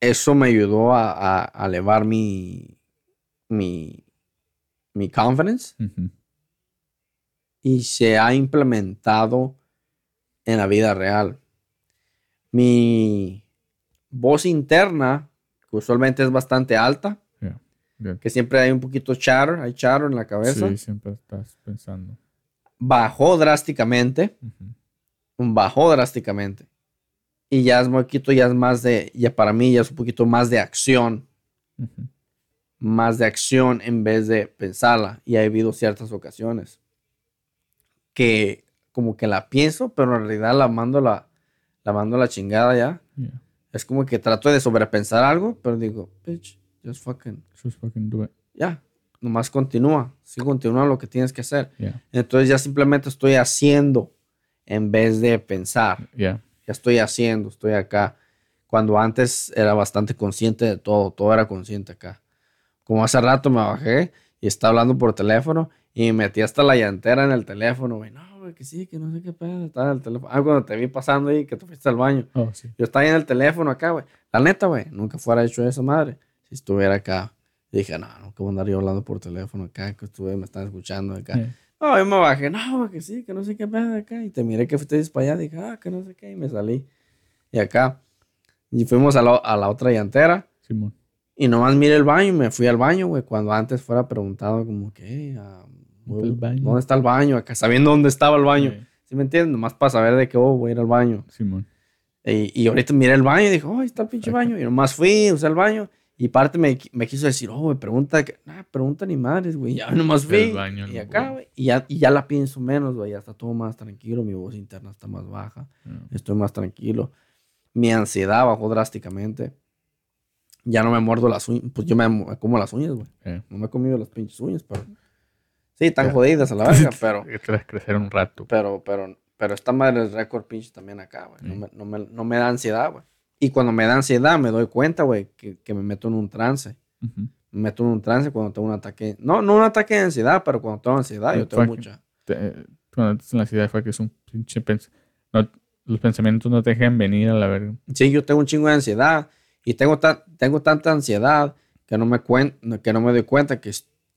eso 0.01 0.35
me 0.35 0.48
ayudó 0.48 0.93
a, 0.93 1.12
a- 1.44 1.52
a 1.55 1.66
elevar 1.66 2.05
mi, 2.05 2.77
mi, 3.51 4.05
mi 4.94 5.10
confidence 5.10 5.74
y 7.62 7.82
se 7.82 8.18
ha 8.18 8.32
implementado 8.35 9.55
en 10.47 10.56
la 10.56 10.66
vida 10.66 10.94
real. 10.94 11.39
Mi 12.52 13.44
voz 14.10 14.47
interna, 14.47 15.28
que 15.70 15.77
usualmente 15.77 16.22
es 16.22 16.31
bastante 16.31 16.77
alta, 16.77 17.18
Yeah. 18.02 18.16
Que 18.16 18.31
siempre 18.31 18.59
hay 18.59 18.70
un 18.70 18.81
poquito 18.81 19.14
chatter, 19.14 19.56
hay 19.60 19.74
chatter 19.74 20.06
en 20.06 20.14
la 20.16 20.27
cabeza, 20.27 20.66
Sí, 20.70 20.78
siempre 20.78 21.12
estás 21.12 21.59
pensando. 21.62 22.16
bajó 22.78 23.36
drásticamente. 23.36 24.39
Bajó 25.36 25.90
drásticamente. 25.90 26.66
Y 27.51 27.62
ya 27.62 27.81
es 27.82 27.89
un 27.89 27.93
poquito, 27.93 28.32
ya 28.32 28.47
es 28.47 28.55
más 28.55 28.82
de, 28.82 29.12
ya 29.14 29.36
para 29.36 29.52
mí 29.52 29.72
ya 29.72 29.82
es 29.82 29.90
un 29.90 29.97
poquito 29.97 30.24
más 30.24 30.48
de 30.48 30.60
acción, 30.60 31.27
Ujú. 31.77 32.09
Más 32.81 33.19
de 33.19 33.27
acción 33.27 33.81
en 33.85 34.02
vez 34.02 34.27
de 34.27 34.47
pensarla. 34.48 35.20
Y 35.24 35.36
ha 35.36 35.43
habido 35.44 35.73
ciertas 35.73 36.11
ocasiones 36.11 36.81
que 38.15 38.65
como 38.93 39.16
que 39.16 39.27
la 39.27 39.48
pienso, 39.48 39.90
pero 39.90 40.16
en 40.16 40.27
realidad 40.27 40.57
la 40.57 40.66
mando 40.66 41.01
la, 41.01 41.28
la 41.85 41.93
mando 41.93 42.16
la 42.19 42.27
chingada 42.28 42.77
ya. 42.77 43.01
Yeah. 43.16 43.40
Es 43.73 43.85
como 43.85 44.05
que 44.05 44.19
trato 44.19 44.51
de 44.51 44.59
sobrepensar 44.61 45.23
algo, 45.23 45.57
pero 45.62 45.77
digo, 45.77 46.11
bitch, 46.27 46.59
just 46.85 47.05
fucking, 47.05 47.43
Just 47.62 47.78
fucking 47.78 48.11
do 48.11 48.24
it. 48.24 48.31
ya, 48.55 48.82
nomás 49.20 49.48
continúa, 49.51 50.12
sí 50.24 50.40
continúa 50.40 50.86
lo 50.86 50.98
que 50.98 51.07
tienes 51.07 51.32
que 51.32 51.43
hacer. 51.43 51.70
Yeah. 51.78 52.02
Entonces 52.11 52.48
ya 52.48 52.59
simplemente 52.59 53.09
estoy 53.09 53.35
haciendo 53.35 54.12
en 54.66 54.90
vez 54.90 55.20
de 55.20 55.39
pensar. 55.39 56.09
Yeah. 56.16 56.43
ya 56.66 56.73
estoy 56.73 56.98
haciendo, 56.98 57.48
estoy 57.51 57.74
acá. 57.74 58.16
Cuando 58.66 58.98
antes 58.98 59.52
era 59.55 59.74
bastante 59.74 60.15
consciente 60.15 60.65
de 60.65 60.77
todo, 60.78 61.12
todo 61.12 61.32
era 61.32 61.47
consciente 61.47 61.93
acá. 61.93 62.23
Como 62.91 63.05
hace 63.05 63.21
rato 63.21 63.51
me 63.51 63.59
bajé 63.59 64.11
y 64.41 64.49
estaba 64.49 64.71
hablando 64.71 64.99
por 64.99 65.12
teléfono 65.12 65.71
y 65.95 66.07
me 66.07 66.25
metí 66.25 66.41
hasta 66.41 66.65
la 66.65 66.75
llantera 66.75 67.25
en 67.25 67.31
el 67.31 67.45
teléfono, 67.45 67.99
güey. 67.99 68.11
No, 68.11 68.41
güey, 68.41 68.53
que 68.53 68.65
sí, 68.65 68.89
que 68.89 68.99
no 68.99 69.12
sé 69.12 69.23
qué 69.23 69.33
pedo, 69.33 69.65
estaba 69.67 69.93
en 69.93 69.99
el 69.99 70.03
teléfono. 70.03 70.29
Ah, 70.35 70.43
cuando 70.43 70.65
te 70.65 70.75
vi 70.75 70.89
pasando 70.89 71.31
ahí, 71.31 71.47
que 71.47 71.55
te 71.55 71.67
fuiste 71.67 71.89
al 71.89 71.95
baño. 71.95 72.27
Oh, 72.35 72.51
sí. 72.53 72.69
Yo 72.77 72.87
estaba 72.87 73.05
ahí 73.05 73.11
en 73.11 73.15
el 73.15 73.27
teléfono 73.27 73.71
acá, 73.71 73.93
güey. 73.93 74.05
La 74.33 74.41
neta, 74.41 74.67
güey, 74.67 74.87
nunca 74.91 75.19
fuera 75.19 75.45
hecho 75.45 75.65
eso, 75.65 75.85
madre. 75.85 76.19
Si 76.49 76.57
estuviera 76.57 76.97
acá. 76.97 77.33
Y 77.71 77.79
dije, 77.79 77.97
no, 77.97 78.09
no, 78.19 78.35
que 78.35 78.43
voy 78.43 78.49
a 78.49 78.51
andar 78.51 78.67
yo 78.67 78.79
hablando 78.79 79.05
por 79.05 79.21
teléfono 79.21 79.67
acá, 79.67 79.93
que 79.95 80.07
estuve, 80.07 80.37
me 80.37 80.47
están 80.47 80.67
escuchando 80.67 81.15
acá. 81.15 81.35
Yeah. 81.35 81.55
No, 81.81 81.97
yo 81.97 82.05
me 82.05 82.19
bajé, 82.19 82.51
no, 82.51 82.79
güey, 82.79 82.91
que 82.91 83.01
sí, 83.01 83.23
que 83.23 83.33
no 83.33 83.45
sé 83.45 83.57
qué 83.57 83.69
pedo 83.69 83.99
acá. 83.99 84.21
Y 84.25 84.31
te 84.31 84.43
miré 84.43 84.67
que 84.67 84.77
fuiste 84.77 85.01
para 85.12 85.27
allá, 85.27 85.37
dije, 85.37 85.57
ah, 85.61 85.79
que 85.81 85.93
no 85.93 86.03
sé 86.03 86.17
qué, 86.17 86.33
y 86.33 86.35
me 86.35 86.49
salí. 86.49 86.85
Y 87.53 87.61
acá. 87.61 88.01
Y 88.69 88.85
fuimos 88.85 89.15
a 89.15 89.23
la, 89.23 89.37
a 89.37 89.57
la 89.57 89.69
otra 89.69 89.93
llantera. 89.93 90.49
Simón. 90.62 90.93
Y 91.43 91.49
nomás 91.49 91.75
miré 91.75 91.97
el 91.97 92.05
baño 92.05 92.29
y 92.29 92.33
me 92.33 92.51
fui 92.51 92.67
al 92.67 92.77
baño, 92.77 93.07
güey. 93.07 93.23
Cuando 93.23 93.51
antes 93.53 93.81
fuera 93.81 94.07
preguntado, 94.07 94.67
como 94.67 94.93
que, 94.93 95.35
ah, 95.39 95.65
¿Dónde 96.05 96.29
está 96.29 96.35
el 96.35 96.37
baño? 96.37 96.62
¿dónde 96.65 96.81
está 96.81 96.95
el 96.97 97.03
baño? 97.03 97.37
Acá, 97.39 97.55
sabiendo 97.55 97.91
dónde 97.91 98.09
estaba 98.11 98.37
el 98.37 98.45
baño. 98.45 98.71
Yeah. 98.73 98.89
¿Sí 99.05 99.17
me 99.17 99.23
entiendes? 99.23 99.51
Nomás 99.51 99.73
para 99.73 99.89
saber 99.89 100.17
de 100.17 100.29
que, 100.29 100.37
oh, 100.37 100.57
voy 100.59 100.71
a 100.71 100.73
ir 100.73 100.79
al 100.81 100.87
baño. 100.87 101.25
Simón. 101.29 101.67
Y, 102.25 102.53
y 102.62 102.67
ahorita 102.67 102.93
miré 102.93 103.15
el 103.15 103.23
baño 103.23 103.47
y 103.47 103.51
dije, 103.53 103.67
oh, 103.67 103.81
ahí 103.81 103.87
está 103.87 104.03
el 104.03 104.09
pinche 104.09 104.31
baño. 104.31 104.59
Y 104.59 104.65
nomás 104.65 104.95
fui, 104.95 105.33
usé 105.33 105.47
el 105.47 105.55
baño. 105.55 105.89
Y 106.19 106.29
parte 106.29 106.59
me, 106.59 106.77
me 106.93 107.07
quiso 107.07 107.25
decir, 107.25 107.49
oh, 107.49 107.59
güey, 107.59 107.79
pregunta, 107.79 108.23
que- 108.23 108.37
nah, 108.45 108.62
pregunta 108.71 109.07
ni 109.07 109.17
madres, 109.17 109.57
güey. 109.57 109.77
Ya 109.77 109.91
nomás 109.93 110.27
fui. 110.27 110.53
Baño, 110.53 110.87
y 110.89 110.99
acá, 110.99 111.31
güey. 111.31 111.49
Y 111.55 111.65
ya, 111.65 111.87
y 111.89 111.97
ya 111.97 112.11
la 112.11 112.29
pienso 112.29 112.61
menos, 112.61 112.95
güey. 112.95 113.12
Ya 113.12 113.19
está 113.19 113.33
todo 113.33 113.55
más 113.55 113.79
tranquilo. 113.79 114.23
Mi 114.23 114.35
voz 114.35 114.55
interna 114.55 114.91
está 114.91 115.07
más 115.07 115.27
baja. 115.27 115.67
Yeah. 115.87 116.03
Estoy 116.11 116.35
más 116.37 116.53
tranquilo. 116.53 117.12
Mi 117.73 117.91
ansiedad 117.93 118.45
bajó 118.45 118.69
drásticamente. 118.69 119.55
Ya 120.65 120.82
no 120.82 120.91
me 120.91 121.01
muerdo 121.01 121.28
las 121.28 121.49
uñas. 121.49 121.65
Pues 121.73 121.87
yo 121.87 121.97
me, 121.97 122.37
como 122.39 122.59
las 122.59 122.73
uñas, 122.73 122.93
güey. 122.93 123.07
Yeah. 123.24 123.45
No 123.49 123.59
me 123.59 123.66
he 123.66 123.69
comido 123.70 123.97
las 123.99 124.09
pinches 124.09 124.39
uñas, 124.41 124.62
pero. 124.62 124.82
Sí, 125.77 125.87
están 125.87 126.09
Ya. 126.09 126.12
jodidas 126.12 126.53
a 126.53 126.55
la 126.55 126.69
verga, 126.69 126.91
pero. 127.01 127.24
Hay 127.24 127.39
que 127.39 127.66
crecer 127.66 127.97
un 127.97 128.11
rato. 128.11 128.47
Pero, 128.47 128.82
pero, 128.85 129.16
pero 129.37 129.55
esta 129.55 129.73
madre 129.73 130.05
es 130.05 130.12
récord 130.12 130.45
pinche 130.45 130.70
también 130.70 131.01
acá, 131.01 131.27
güey. 131.27 131.41
No, 131.43 131.55
Mm. 131.55 131.59
me, 131.61 131.69
no, 131.73 131.85
me, 131.85 131.99
no 132.12 132.24
me 132.24 132.37
da 132.37 132.49
ansiedad, 132.49 132.93
güey. 132.93 133.05
Y 133.39 133.51
cuando 133.51 133.73
me 133.73 133.87
da 133.87 133.95
ansiedad, 133.95 134.39
me 134.39 134.51
doy 134.51 134.66
cuenta, 134.66 135.03
güey, 135.05 135.31
que, 135.37 135.59
que 135.61 135.73
me 135.73 135.82
meto 135.82 136.09
en 136.09 136.15
un 136.15 136.28
trance. 136.28 136.77
Ujú. 137.03 137.23
Me 137.53 137.62
meto 137.62 137.82
en 137.82 137.89
un 137.89 138.03
trance 138.03 138.31
cuando 138.31 138.53
tengo 138.53 138.69
un 138.69 138.74
ataque. 138.74 139.16
No, 139.19 139.41
no 139.41 139.57
un 139.57 139.62
ataque 139.62 139.95
de 139.95 140.01
ansiedad, 140.01 140.43
pero 140.45 140.61
cuando 140.61 140.82
tengo 140.82 140.99
ansiedad, 140.99 141.35
yo 141.37 141.49
tengo 141.49 141.65
mucha. 141.65 142.03
Te- 142.24 142.55
Cuando 142.95 143.12
estás 143.12 143.32
en 143.32 143.39
la 143.39 143.47
ciudad 143.47 143.70
fue 143.70 143.82
que 143.82 143.91
es 143.91 143.99
un 144.01 144.11
pinche 144.31 144.62
pens- 144.65 144.91
no- 145.32 145.49
los 145.87 145.99
pensamientos 146.01 146.53
no 146.53 146.62
te 146.62 146.70
dejan 146.74 146.99
venir 146.99 147.31
a 147.31 147.35
la 147.35 147.47
verga. 147.47 147.74
Sí, 147.95 148.11
yo 148.11 148.24
tengo 148.24 148.41
un 148.41 148.47
chingo 148.47 148.69
de 148.69 148.74
ansiedad. 148.74 149.31
Y 149.71 149.75
tengo, 149.75 150.01
ta- 150.01 150.25
tengo 150.37 150.61
tanta 150.63 150.91
ansiedad 150.91 151.55
que 151.87 151.97
no 151.97 152.05
me, 152.05 152.19
cuen 152.19 152.59
que 152.83 152.93
no 152.93 153.01
me 153.01 153.13
doy 153.13 153.23
cuenta 153.23 153.61
que, 153.61 153.71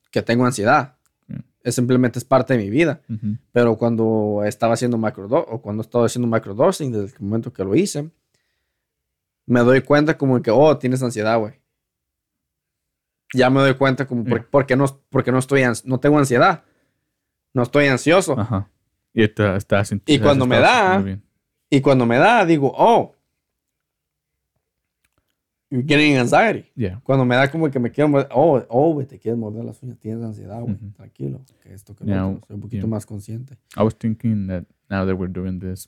que 0.09 0.21
tengo 0.23 0.45
ansiedad. 0.47 0.95
Mm. 1.27 1.39
Es 1.63 1.75
simplemente 1.75 2.17
es 2.17 2.25
parte 2.25 2.57
de 2.57 2.63
mi 2.63 2.71
vida. 2.71 3.01
Ujú. 3.07 3.37
Pero 3.51 3.77
cuando 3.77 4.41
estaba 4.45 4.73
haciendo 4.73 4.97
microdosing, 4.97 5.53
o 5.53 5.61
cuando 5.61 5.81
estaba 5.83 6.07
haciendo 6.07 6.27
microdosing, 6.27 6.91
desde 6.91 7.15
el 7.17 7.21
momento 7.23 7.53
que 7.53 7.63
lo 7.63 7.75
hice, 7.75 8.09
me 9.45 9.59
doy 9.59 9.81
cuenta 9.81 10.17
como 10.17 10.41
que, 10.41 10.49
oh, 10.49 10.75
tienes 10.79 11.03
ansiedad, 11.03 11.37
güey. 11.37 11.53
Ya 13.35 13.49
me 13.51 13.61
doy 13.61 13.75
cuenta 13.75 14.07
como, 14.07 14.23
Yeah. 14.23 14.47
porque, 14.49 14.75
no, 14.75 14.85
porque 15.09 15.31
no, 15.31 15.37
estoy 15.37 15.61
no 15.85 15.99
tengo 15.99 16.17
ansiedad. 16.17 16.63
No 17.53 17.61
estoy 17.63 17.87
ansioso. 17.87 18.39
Ajá. 18.39 18.69
Y 19.13 19.23
está, 19.23 19.55
estás 19.55 19.91
en- 19.91 20.01
Y 20.07 20.17
cuando 20.19 20.47
me 20.47 20.57
da-. 20.59 21.03
Y 21.69 21.81
cuando 21.81 22.05
me 22.07 22.17
da, 22.17 22.43
digo, 22.45 22.71
oh, 22.75 23.15
you're 25.73 25.81
getting 25.81 26.15
anxiety. 26.17 26.71
Yeah. 26.75 26.99
Cuando 27.03 27.25
me 27.25 27.35
da 27.35 27.47
como 27.47 27.71
que 27.71 27.79
me 27.79 27.89
quiero 27.89 28.07
morder, 28.07 28.27
oh, 28.29 28.63
oh, 28.69 28.93
güey, 28.93 29.07
te 29.07 29.17
quieres 29.17 29.39
morder 29.39 29.65
las 29.65 29.81
uñas, 29.81 29.97
tienes 29.97 30.23
ansiedad, 30.23 30.61
güey. 30.61 30.75
Ujú. 30.75 30.91
Tranquilo, 30.95 31.41
que 31.63 31.73
esto, 31.73 31.95
que 31.95 32.05
lo. 32.05 32.39
Soy 32.47 32.55
un 32.55 32.61
poquito 32.61 32.85
yeah. 32.85 32.87
más 32.87 33.07
consciente. 33.07 33.57
I 33.75 33.81
was 33.81 33.95
thinking 33.95 34.47
that 34.47 34.65
now 34.91 35.03
that 35.03 35.15
we're 35.15 35.33
doing 35.33 35.59
this, 35.59 35.87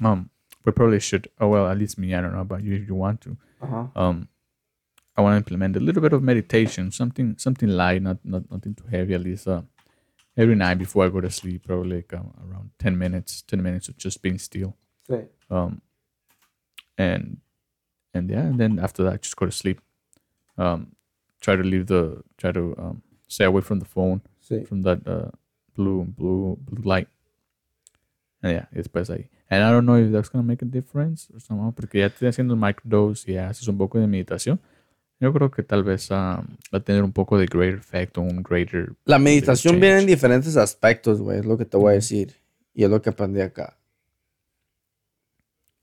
um, 0.00 0.30
we 0.64 0.70
probably 0.70 1.00
should. 1.00 1.28
Oh 1.40 1.48
well, 1.48 1.66
at 1.66 1.76
least 1.76 1.98
me. 1.98 2.14
I 2.14 2.20
don't 2.20 2.32
know 2.32 2.40
about 2.40 2.62
you 2.62 2.74
if 2.74 2.86
you 2.86 2.94
want 2.94 3.20
to. 3.22 3.36
Ajá. 3.60 3.90
Um, 3.96 4.28
I 5.16 5.22
want 5.22 5.32
to 5.32 5.38
implement 5.38 5.76
a 5.76 5.80
little 5.80 6.00
bit 6.00 6.12
of 6.12 6.22
meditation, 6.22 6.92
something 6.92 7.34
something 7.36 7.68
light, 7.68 8.02
not 8.02 8.18
not 8.22 8.48
nothing 8.48 8.76
too 8.76 8.86
heavy. 8.88 9.14
At 9.14 9.22
least 9.22 9.48
uh, 9.48 9.62
every 10.36 10.54
night 10.54 10.78
before 10.78 11.04
I 11.04 11.08
go 11.08 11.20
to 11.20 11.30
sleep, 11.30 11.66
probably 11.66 11.96
like 11.96 12.14
um, 12.14 12.32
around 12.48 12.70
ten 12.78 12.96
minutes, 12.96 13.42
ten 13.42 13.60
minutes 13.60 13.88
of 13.88 13.96
just 13.98 14.22
being 14.22 14.38
still. 14.38 14.76
Sí. 15.08 15.26
Um, 15.50 15.82
and 16.96 17.38
and 18.14 18.30
yeah, 18.30 18.46
and 18.46 18.58
then 18.58 18.78
after 18.78 19.02
that, 19.04 19.22
just 19.22 19.36
go 19.36 19.46
to 19.46 19.52
sleep. 19.52 19.80
Um, 20.56 20.92
try 21.40 21.56
to 21.56 21.62
leave 21.62 21.86
the 21.86 22.22
try 22.36 22.52
to 22.52 22.74
um, 22.78 23.02
stay 23.28 23.44
away 23.44 23.62
from 23.62 23.78
the 23.80 23.86
phone 23.86 24.20
Sí. 24.42 24.66
from 24.66 24.82
that 24.82 24.98
uh, 25.06 25.30
blue 25.76 26.04
blue 26.04 26.56
blue 26.60 26.82
light. 26.82 27.08
And 28.42 28.52
yeah, 28.52 28.66
después 28.72 29.10
ahí. 29.10 29.28
And 29.48 29.62
I 29.64 29.70
don't 29.70 29.84
know 29.84 29.96
if 29.96 30.10
that's 30.12 30.28
gonna 30.28 30.44
make 30.46 30.62
a 30.62 30.66
difference 30.68 31.28
or 31.34 31.40
somehow, 31.40 31.72
porque 31.72 31.98
ya 32.00 32.06
estoy 32.06 32.28
haciendo 32.28 32.54
el 32.54 32.60
microdose 32.60 33.30
y 33.30 33.36
haces 33.36 33.68
un 33.68 33.78
poco 33.78 33.98
de 33.98 34.06
meditación. 34.06 34.60
Yo 35.20 35.32
creo 35.34 35.50
que 35.50 35.62
tal 35.62 35.84
vez 35.84 36.10
um, 36.10 36.16
va 36.72 36.78
a 36.78 36.80
tener 36.80 37.02
un 37.04 37.12
poco 37.12 37.36
de 37.38 37.44
greater 37.46 37.78
effect 37.78 38.16
o 38.16 38.22
un 38.22 38.42
greater. 38.42 38.94
La 39.04 39.18
meditación 39.18 39.78
viene 39.78 40.00
en 40.00 40.06
diferentes 40.06 40.56
aspectos, 40.56 41.20
güey, 41.20 41.40
es 41.40 41.44
lo 41.44 41.58
que 41.58 41.66
te 41.66 41.76
voy 41.76 41.90
a 41.90 41.94
decir. 41.94 42.36
Y 42.72 42.84
es 42.84 42.90
lo 42.90 43.02
que 43.02 43.10
aprendí 43.10 43.40
acá. 43.40 43.76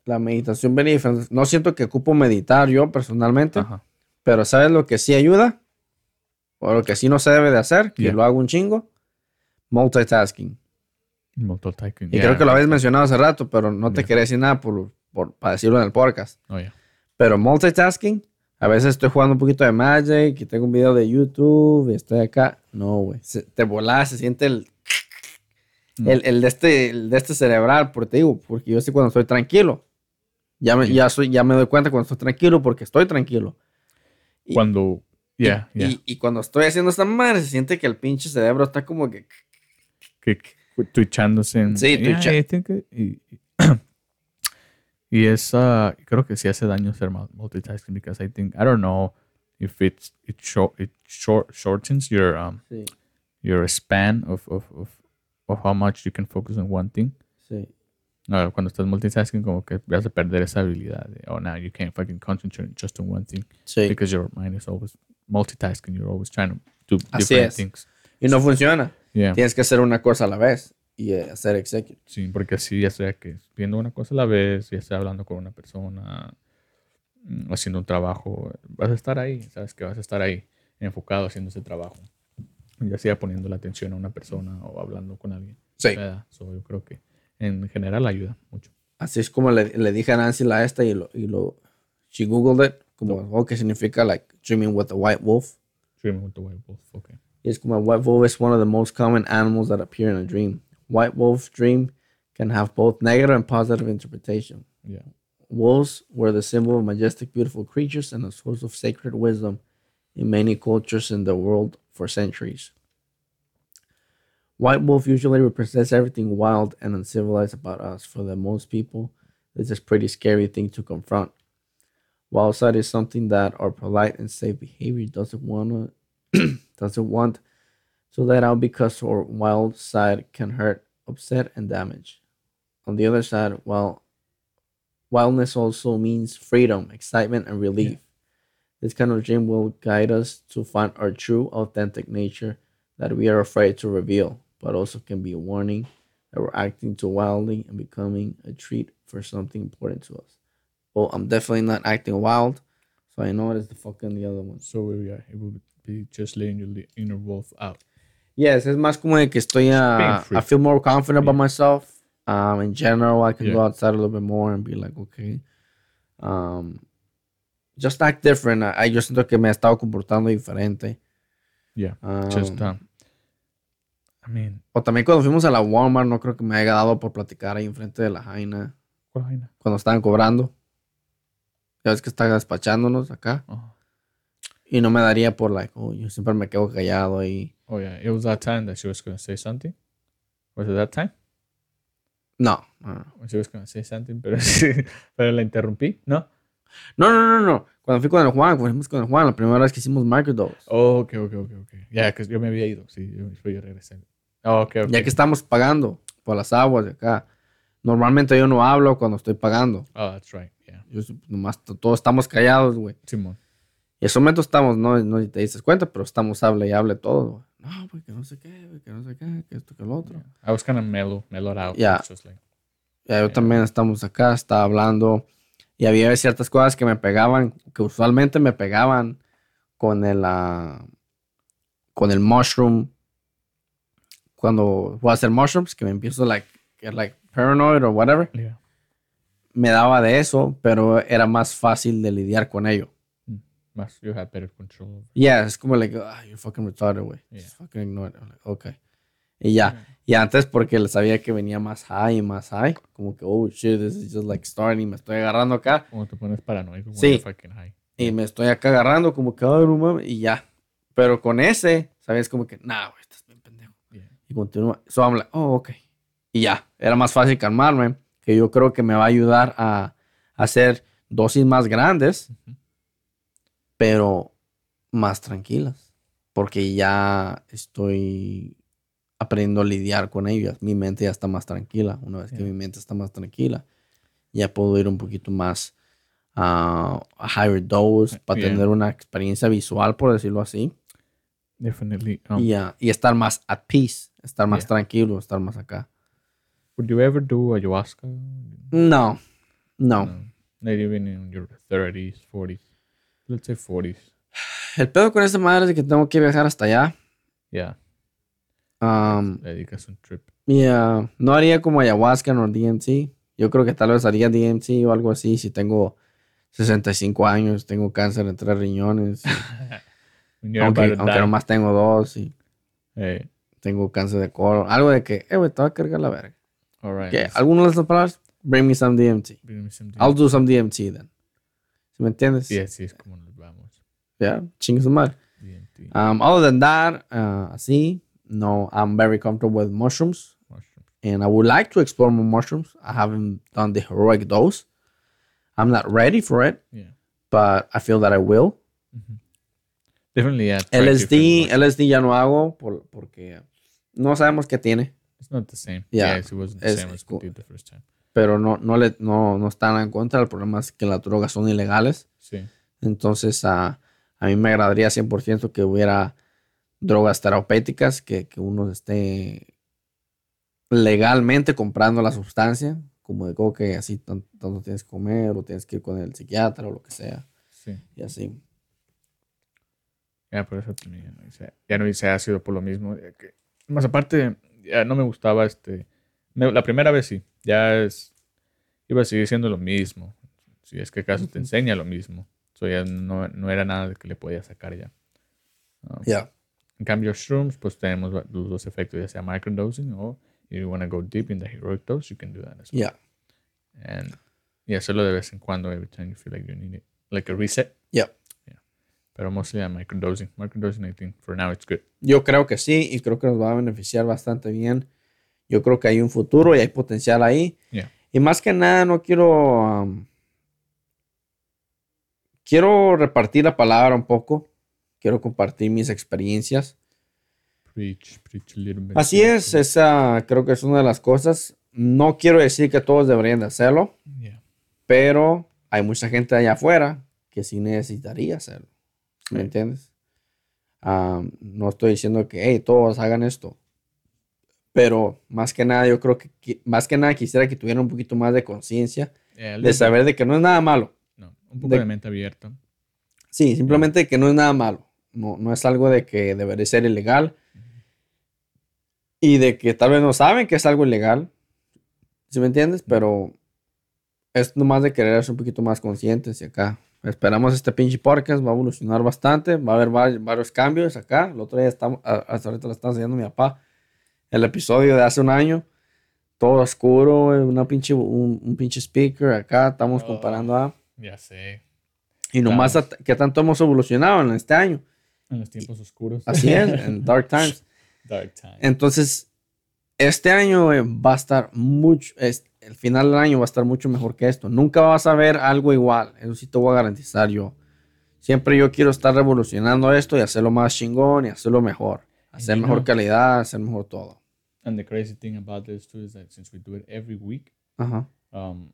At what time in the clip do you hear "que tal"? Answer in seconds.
313.65-313.91, 459.57-459.91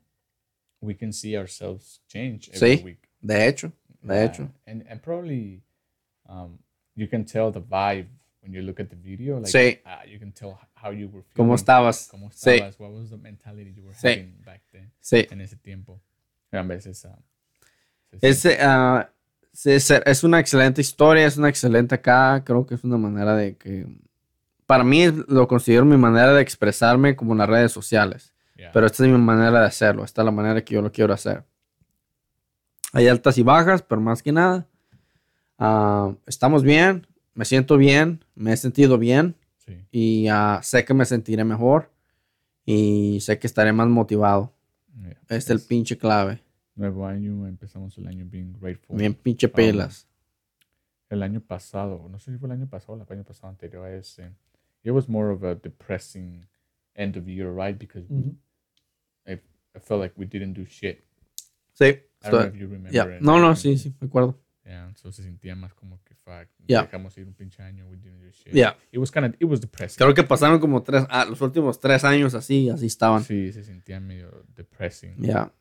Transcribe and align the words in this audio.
we 0.80 0.94
can 0.96 1.12
see 1.12 1.36
ourselves 1.36 2.02
change 2.08 2.50
every 2.52 2.78
Sí. 2.78 2.84
week. 2.84 3.08
De 3.20 3.46
hecho, 3.46 3.72
de 4.02 4.14
Yeah, 4.14 4.24
hecho. 4.24 4.48
And 4.66 4.84
and 4.90 5.00
probably 5.00 5.62
um, 6.28 6.58
you 6.96 7.06
can 7.08 7.24
tell 7.24 7.52
the 7.52 7.60
vibe 7.60 8.08
when 8.44 8.52
you 8.52 8.62
look 8.62 8.78
at 8.78 8.88
the 8.88 8.96
video. 8.96 9.40
Like 9.40 9.48
Sí. 9.50 9.80
ah, 9.84 10.04
you 10.06 10.18
can 10.20 10.30
tell 10.32 10.54
how 10.74 10.92
you 10.92 11.06
were 11.08 11.22
feeling. 11.22 11.34
¿Cómo 11.34 11.54
estabas? 11.56 12.08
¿Cómo 12.10 12.30
Sí. 12.30 12.50
estabas? 12.50 12.78
What 12.78 12.90
was 12.92 13.10
the 13.10 13.16
mentality 13.16 13.74
you 13.74 13.82
were 13.84 13.96
Sí. 13.96 14.08
having 14.08 14.42
back 14.44 14.62
then 14.70 14.92
Sí. 15.00 15.26
en 15.30 15.40
ese 15.40 15.56
tiempo? 15.56 16.00
A 16.52 16.62
veces 16.62 16.98
se 16.98 17.08
Es, 18.20 18.38
sí, 19.52 19.70
es, 20.04 20.22
una 20.24 20.38
excelente 20.38 20.80
historia, 20.80 21.26
es 21.26 21.36
una 21.36 21.48
excelente 21.48 21.96
acá. 21.96 22.42
Creo 22.44 22.64
que 22.64 22.74
es 22.76 22.84
una 22.84 22.96
manera 22.96 23.34
de 23.34 23.56
que. 23.56 23.86
Para 24.66 24.84
mí 24.84 25.04
lo 25.28 25.48
considero 25.48 25.84
mi 25.84 25.96
manera 25.96 26.32
de 26.32 26.40
expresarme 26.40 27.16
como 27.16 27.32
en 27.32 27.38
las 27.38 27.48
redes 27.48 27.72
sociales. 27.72 28.32
yeah. 28.56 28.70
Pero 28.72 28.86
esta 28.86 29.04
es 29.04 29.10
mi 29.10 29.18
manera 29.18 29.60
de 29.60 29.66
hacerlo. 29.66 30.04
Esta 30.04 30.22
es 30.22 30.24
la 30.26 30.30
manera 30.30 30.64
que 30.64 30.74
yo 30.74 30.80
lo 30.82 30.92
quiero 30.92 31.12
hacer. 31.12 31.42
Hay 32.92 33.08
altas 33.08 33.36
y 33.38 33.42
bajas, 33.42 33.82
pero 33.82 34.00
más 34.00 34.22
que 34.22 34.30
nada. 34.32 34.66
ah, 35.58 36.12
estamos 36.26 36.62
bien, 36.62 37.06
me 37.34 37.44
siento 37.44 37.76
bien, 37.76 38.24
me 38.34 38.52
he 38.52 38.56
sentido 38.56 38.98
bien 38.98 39.34
sí. 39.58 39.76
y 39.90 40.28
ah, 40.28 40.60
sé 40.62 40.84
que 40.84 40.94
me 40.94 41.04
sentiré 41.04 41.44
mejor 41.44 41.90
y 42.64 43.20
sé 43.20 43.38
que 43.38 43.46
estaré 43.46 43.72
más 43.72 43.88
motivado. 43.88 44.52
Yeah. 44.96 45.10
Este 45.22 45.36
es 45.36 45.50
el 45.50 45.60
pinche 45.60 45.98
clave. 45.98 46.40
nuevo 46.76 47.06
año, 47.06 47.46
empezamos 47.46 47.96
el 47.98 48.06
año 48.06 48.26
being 48.28 48.52
grateful. 48.60 48.96
Bien 48.96 49.14
pinche 49.14 49.48
pilas. 49.48 50.08
el 51.10 51.22
año 51.22 51.40
pasado, 51.40 52.08
no 52.10 52.18
sé 52.18 52.32
si 52.32 52.38
fue 52.38 52.48
el 52.48 52.52
año 52.52 52.68
pasado 52.68 52.94
o 52.94 52.96
el 52.96 53.06
año 53.08 53.24
pasado 53.24 53.48
anterior 53.48 53.84
a 53.84 53.94
ese, 53.94 54.32
it 54.82 54.90
was 54.90 55.08
more 55.08 55.32
of 55.32 55.44
a 55.44 55.54
depressing 55.54 56.46
end 56.94 57.16
of 57.16 57.28
year, 57.28 57.50
right? 57.50 57.78
Because. 57.78 58.06
I, 59.26 59.40
I 59.74 59.78
felt 59.80 60.00
like 60.00 60.14
we 60.16 60.26
didn't 60.26 60.54
do 60.54 60.64
shit. 60.64 61.04
Sí. 61.72 62.00
I 62.22 62.30
don't 62.30 62.32
know 62.32 62.48
if 62.48 62.56
you 62.56 62.68
remember. 62.68 63.16
it. 63.16 63.22
No, 63.22 63.38
no, 63.38 63.54
sí, 63.54 63.76
sí, 63.76 63.94
me 64.00 64.06
acuerdo. 64.06 64.38
Yeah, 64.64 64.94
so 64.96 65.12
se 65.12 65.22
sentía 65.22 65.54
más 65.54 65.74
como 65.74 66.02
que 66.04 66.14
fuck. 66.14 66.48
Yeah. 66.66 66.82
Dejamos 66.84 67.16
ir 67.18 67.26
un 67.26 67.34
pinche 67.34 67.62
año, 67.62 67.86
we 67.88 67.96
didn't 67.98 68.20
do 68.22 68.30
shit. 68.30 68.52
Yeah. 68.54 68.76
It 68.90 68.98
was 68.98 69.10
kind 69.10 69.26
of, 69.26 69.34
it 69.38 69.44
was 69.44 69.60
depressing. 69.60 69.98
Creo 69.98 70.14
que 70.14 70.22
pasaron 70.22 70.58
como 70.58 70.82
tres, 70.82 71.04
ah, 71.10 71.26
los 71.26 71.40
últimos 71.42 71.78
tres 71.78 72.02
años 72.04 72.34
así, 72.34 72.70
así 72.70 72.86
estaban. 72.86 73.22
Sí, 73.24 73.52
se 73.52 73.62
sentía 73.62 74.00
medio 74.00 74.44
depressing. 74.54 75.16
Ya, 75.18 75.52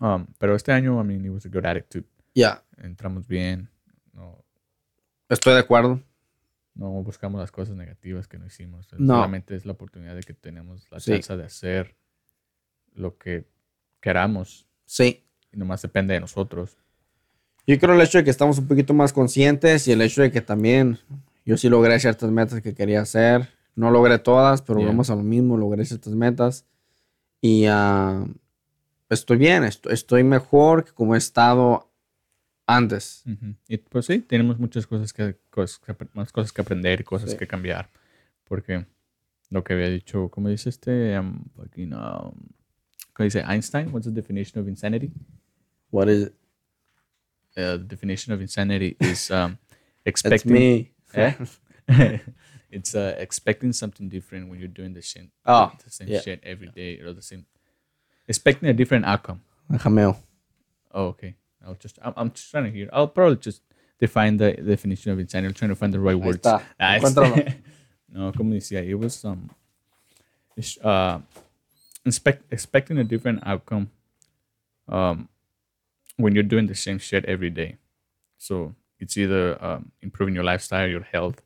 Um, 0.00 0.26
pero 0.38 0.56
este 0.56 0.72
año, 0.72 1.00
I 1.00 1.04
mean, 1.06 1.24
it 1.24 1.30
was 1.30 1.46
a 1.46 1.48
good 1.48 1.64
attitude. 1.64 2.04
ya, 2.34 2.62
Entramos 2.78 3.26
bien. 3.28 3.70
No, 4.12 4.44
estoy 5.28 5.54
de 5.54 5.60
acuerdo. 5.60 6.02
no 6.74 6.90
buscamos 7.04 7.40
las 7.40 7.52
cosas 7.52 7.76
negativas 7.76 8.26
que 8.26 8.36
no 8.36 8.44
hicimos. 8.46 8.88
No. 8.98 9.14
Solamente 9.14 9.54
es 9.54 9.64
la 9.64 9.72
oportunidad 9.72 10.16
de 10.16 10.22
que 10.24 10.34
tenemos 10.34 10.90
la 10.90 10.98
Sí. 11.00 11.12
chance 11.12 11.36
de 11.36 11.44
hacer 11.44 11.96
lo 12.92 13.16
que 13.16 13.48
queramos. 14.00 14.66
Sí. 14.84 15.24
Y 15.52 15.56
nomás 15.56 15.80
depende 15.82 16.12
de 16.14 16.20
nosotros. 16.20 16.76
Yo 17.66 17.78
creo 17.78 17.94
el 17.94 18.00
hecho 18.00 18.18
de 18.18 18.24
que 18.24 18.30
estamos 18.30 18.58
un 18.58 18.66
poquito 18.66 18.92
más 18.94 19.12
conscientes 19.12 19.88
y 19.88 19.92
el 19.92 20.02
hecho 20.02 20.22
de 20.22 20.30
que 20.30 20.40
también 20.40 20.98
yo 21.46 21.56
sí 21.56 21.68
logré 21.68 21.98
ciertas 21.98 22.30
metas 22.30 22.60
que 22.60 22.74
quería 22.74 23.00
hacer. 23.00 23.48
No 23.74 23.90
logré 23.90 24.18
todas, 24.18 24.62
pero 24.62 24.78
Yeah. 24.80 24.88
vamos 24.88 25.10
a 25.10 25.16
lo 25.16 25.22
mismo, 25.22 25.56
logré 25.56 25.84
ciertas 25.84 26.14
metas. 26.14 26.64
Y 27.40 27.64
ah, 27.66 28.24
estoy 29.08 29.36
bien, 29.38 29.64
estoy, 29.64 29.92
estoy 29.94 30.24
mejor 30.24 30.84
que 30.84 30.92
como 30.92 31.14
he 31.14 31.18
estado 31.18 31.90
antes. 32.66 33.22
Ujú. 33.26 33.54
Y 33.68 33.78
pues 33.78 34.06
sí, 34.06 34.20
tenemos 34.20 34.58
muchas 34.58 34.86
cosas 34.86 35.12
que, 35.12 35.36
cosas 35.50 35.80
más 36.14 36.32
cosas 36.32 36.52
que 36.52 36.60
aprender 36.62 37.00
y 37.00 37.04
cosas 37.04 37.30
Sí. 37.32 37.36
que 37.36 37.46
cambiar. 37.46 37.88
Porque 38.44 38.86
lo 39.50 39.64
que 39.64 39.72
había 39.72 39.88
dicho, 39.88 40.28
como 40.28 40.48
dice 40.50 40.68
este, 40.68 41.18
um, 41.18 41.44
fucking, 41.56 41.92
um, 41.94 42.32
¿cómo 43.12 43.24
dice 43.24 43.40
Einstein? 43.46 43.88
What's 43.92 44.06
the 44.06 44.12
definition 44.12 44.62
of 44.62 44.68
insanity? 44.68 45.10
What 45.90 46.08
is 46.08 46.26
it? 46.28 46.34
Uh, 47.56 47.72
the 47.76 47.78
definition 47.78 48.32
of 48.32 48.40
insanity 48.40 48.96
is 49.00 49.30
um, 49.30 49.58
expecting. 50.06 50.52
me. 50.52 50.90
Eh? 51.14 51.34
it's 52.70 52.94
uh, 52.94 53.14
expecting 53.18 53.72
something 53.72 54.08
different 54.08 54.48
when 54.50 54.58
you're 54.58 54.66
doing 54.68 54.92
the 54.94 55.00
shit, 55.02 55.28
Oh, 55.46 55.70
the 55.84 55.90
same 55.90 56.08
yeah. 56.08 56.20
shit 56.20 56.40
every 56.42 56.66
day 56.68 56.98
or 57.00 57.12
the 57.12 57.22
same, 57.22 57.46
expecting 58.26 58.68
a 58.68 58.72
different 58.72 59.04
outcome. 59.04 59.40
Jameo. 59.70 60.16
Oh, 60.92 61.06
okay. 61.14 61.36
I'll 61.64 61.74
just, 61.76 61.98
I'm, 62.02 62.12
I'm 62.16 62.30
just 62.32 62.50
trying 62.50 62.64
to 62.64 62.70
hear. 62.70 62.88
I'll 62.92 63.06
probably 63.06 63.36
just 63.36 63.62
define 64.00 64.36
the 64.36 64.52
definition 64.54 65.12
of 65.12 65.18
insanity. 65.20 65.46
I'm 65.50 65.54
trying 65.54 65.68
to 65.70 65.76
find 65.76 65.92
the 65.94 66.00
right 66.00 66.16
Ahí 66.16 66.24
words. 66.24 66.38
está. 66.46 66.62
Ah, 66.80 66.96
este- 66.96 67.54
no, 68.12 68.32
como 68.32 68.54
decía, 68.54 68.82
it 68.84 68.94
was 68.94 69.24
um, 69.24 69.50
uh, 70.82 71.20
expect, 72.04 72.42
expecting 72.52 72.98
a 72.98 73.04
different 73.04 73.46
outcome 73.46 73.90
um, 74.88 75.28
when 76.16 76.34
you're 76.34 76.42
doing 76.42 76.66
the 76.66 76.74
same 76.74 76.98
shit 76.98 77.24
every 77.24 77.50
day. 77.50 77.76
So 78.38 78.74
it's 79.00 79.16
either 79.16 79.62
um, 79.64 79.92
improving 80.02 80.34
your 80.34 80.44
lifestyle, 80.44 80.88
your 80.88 81.02
health, 81.02 81.42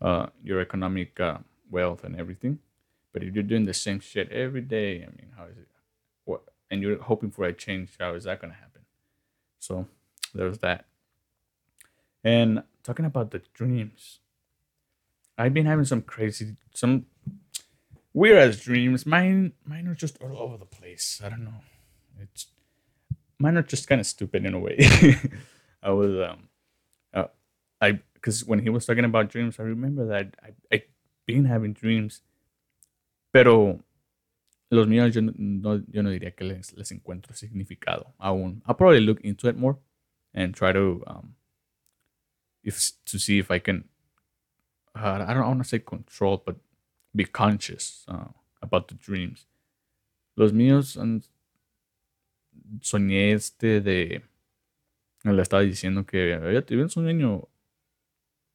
uh, 0.00 0.26
your 0.42 0.60
economic 0.60 1.18
uh, 1.20 1.38
wealth, 1.70 2.04
and 2.04 2.18
everything. 2.18 2.58
But 3.12 3.22
if 3.22 3.34
you're 3.34 3.42
doing 3.42 3.64
the 3.64 3.74
same 3.74 4.00
shit 4.00 4.30
every 4.30 4.60
day, 4.60 4.96
I 4.96 5.06
mean, 5.06 5.32
how 5.36 5.44
is 5.44 5.56
it? 5.56 5.68
What? 6.24 6.42
And 6.70 6.82
you're 6.82 7.02
hoping 7.02 7.30
for 7.30 7.44
a 7.44 7.52
change, 7.52 7.90
how 7.98 8.14
is 8.14 8.24
that 8.24 8.40
going 8.40 8.52
to 8.52 8.58
happen? 8.58 8.82
So 9.58 9.86
there's 10.34 10.58
that. 10.58 10.84
And 12.22 12.62
talking 12.82 13.04
about 13.04 13.30
the 13.30 13.42
dreams, 13.54 14.20
I've 15.38 15.54
been 15.54 15.66
having 15.66 15.84
some 15.84 16.02
crazy, 16.02 16.56
some 16.74 17.06
weird 18.12 18.38
ass 18.38 18.56
dreams. 18.56 19.06
Mine, 19.06 19.52
mine 19.64 19.86
are 19.86 19.94
just 19.94 20.20
all 20.22 20.38
over 20.38 20.56
the 20.56 20.64
place. 20.64 21.20
I 21.24 21.28
don't 21.28 21.44
know. 21.44 21.60
It's 22.20 22.46
mine 23.38 23.56
are 23.56 23.62
just 23.62 23.88
kind 23.88 24.00
of 24.00 24.06
stupid 24.06 24.44
in 24.44 24.54
a 24.54 24.58
way. 24.58 24.76
I 25.82 25.90
was 25.90 26.10
um, 26.30 26.48
uh, 27.14 27.28
I 27.80 28.00
because 28.14 28.44
when 28.44 28.58
he 28.60 28.70
was 28.70 28.86
talking 28.86 29.04
about 29.04 29.28
dreams, 29.28 29.58
I 29.60 29.64
remember 29.64 30.06
that 30.08 30.34
I 30.42 30.50
I 30.74 30.82
been 31.26 31.44
having 31.44 31.72
dreams, 31.72 32.22
pero 33.32 33.80
los 34.70 34.86
míos 34.86 35.14
yo 35.14 35.20
no 35.22 35.82
yo 35.90 36.02
no 36.02 36.10
diría 36.10 36.34
que 36.34 36.46
les, 36.46 36.72
les 36.76 36.90
encuentro 36.92 37.34
significado 37.34 38.12
aún. 38.18 38.62
I'll 38.66 38.74
probably 38.74 39.00
look 39.00 39.20
into 39.20 39.48
it 39.48 39.56
more 39.56 39.78
and 40.34 40.54
try 40.54 40.72
to 40.72 41.02
um 41.06 41.34
if 42.64 42.92
to 43.06 43.18
see 43.18 43.38
if 43.38 43.50
I 43.50 43.58
can 43.60 43.84
uh, 44.94 45.24
I 45.28 45.34
don't 45.34 45.46
want 45.46 45.62
to 45.62 45.68
say 45.68 45.78
control, 45.78 46.42
but 46.44 46.56
be 47.14 47.24
conscious 47.24 48.04
uh, 48.08 48.28
about 48.62 48.88
the 48.88 48.94
dreams. 48.94 49.46
Los 50.36 50.52
míos 50.52 50.96
han- 50.96 51.22
soñé 52.80 53.32
este 53.32 53.80
de 53.80 54.22
le 55.24 55.42
estaba 55.42 55.62
diciendo 55.62 56.06
que 56.06 56.34
había 56.34 56.64
tenido 56.64 56.84
un 56.84 56.90
sueño 56.90 57.48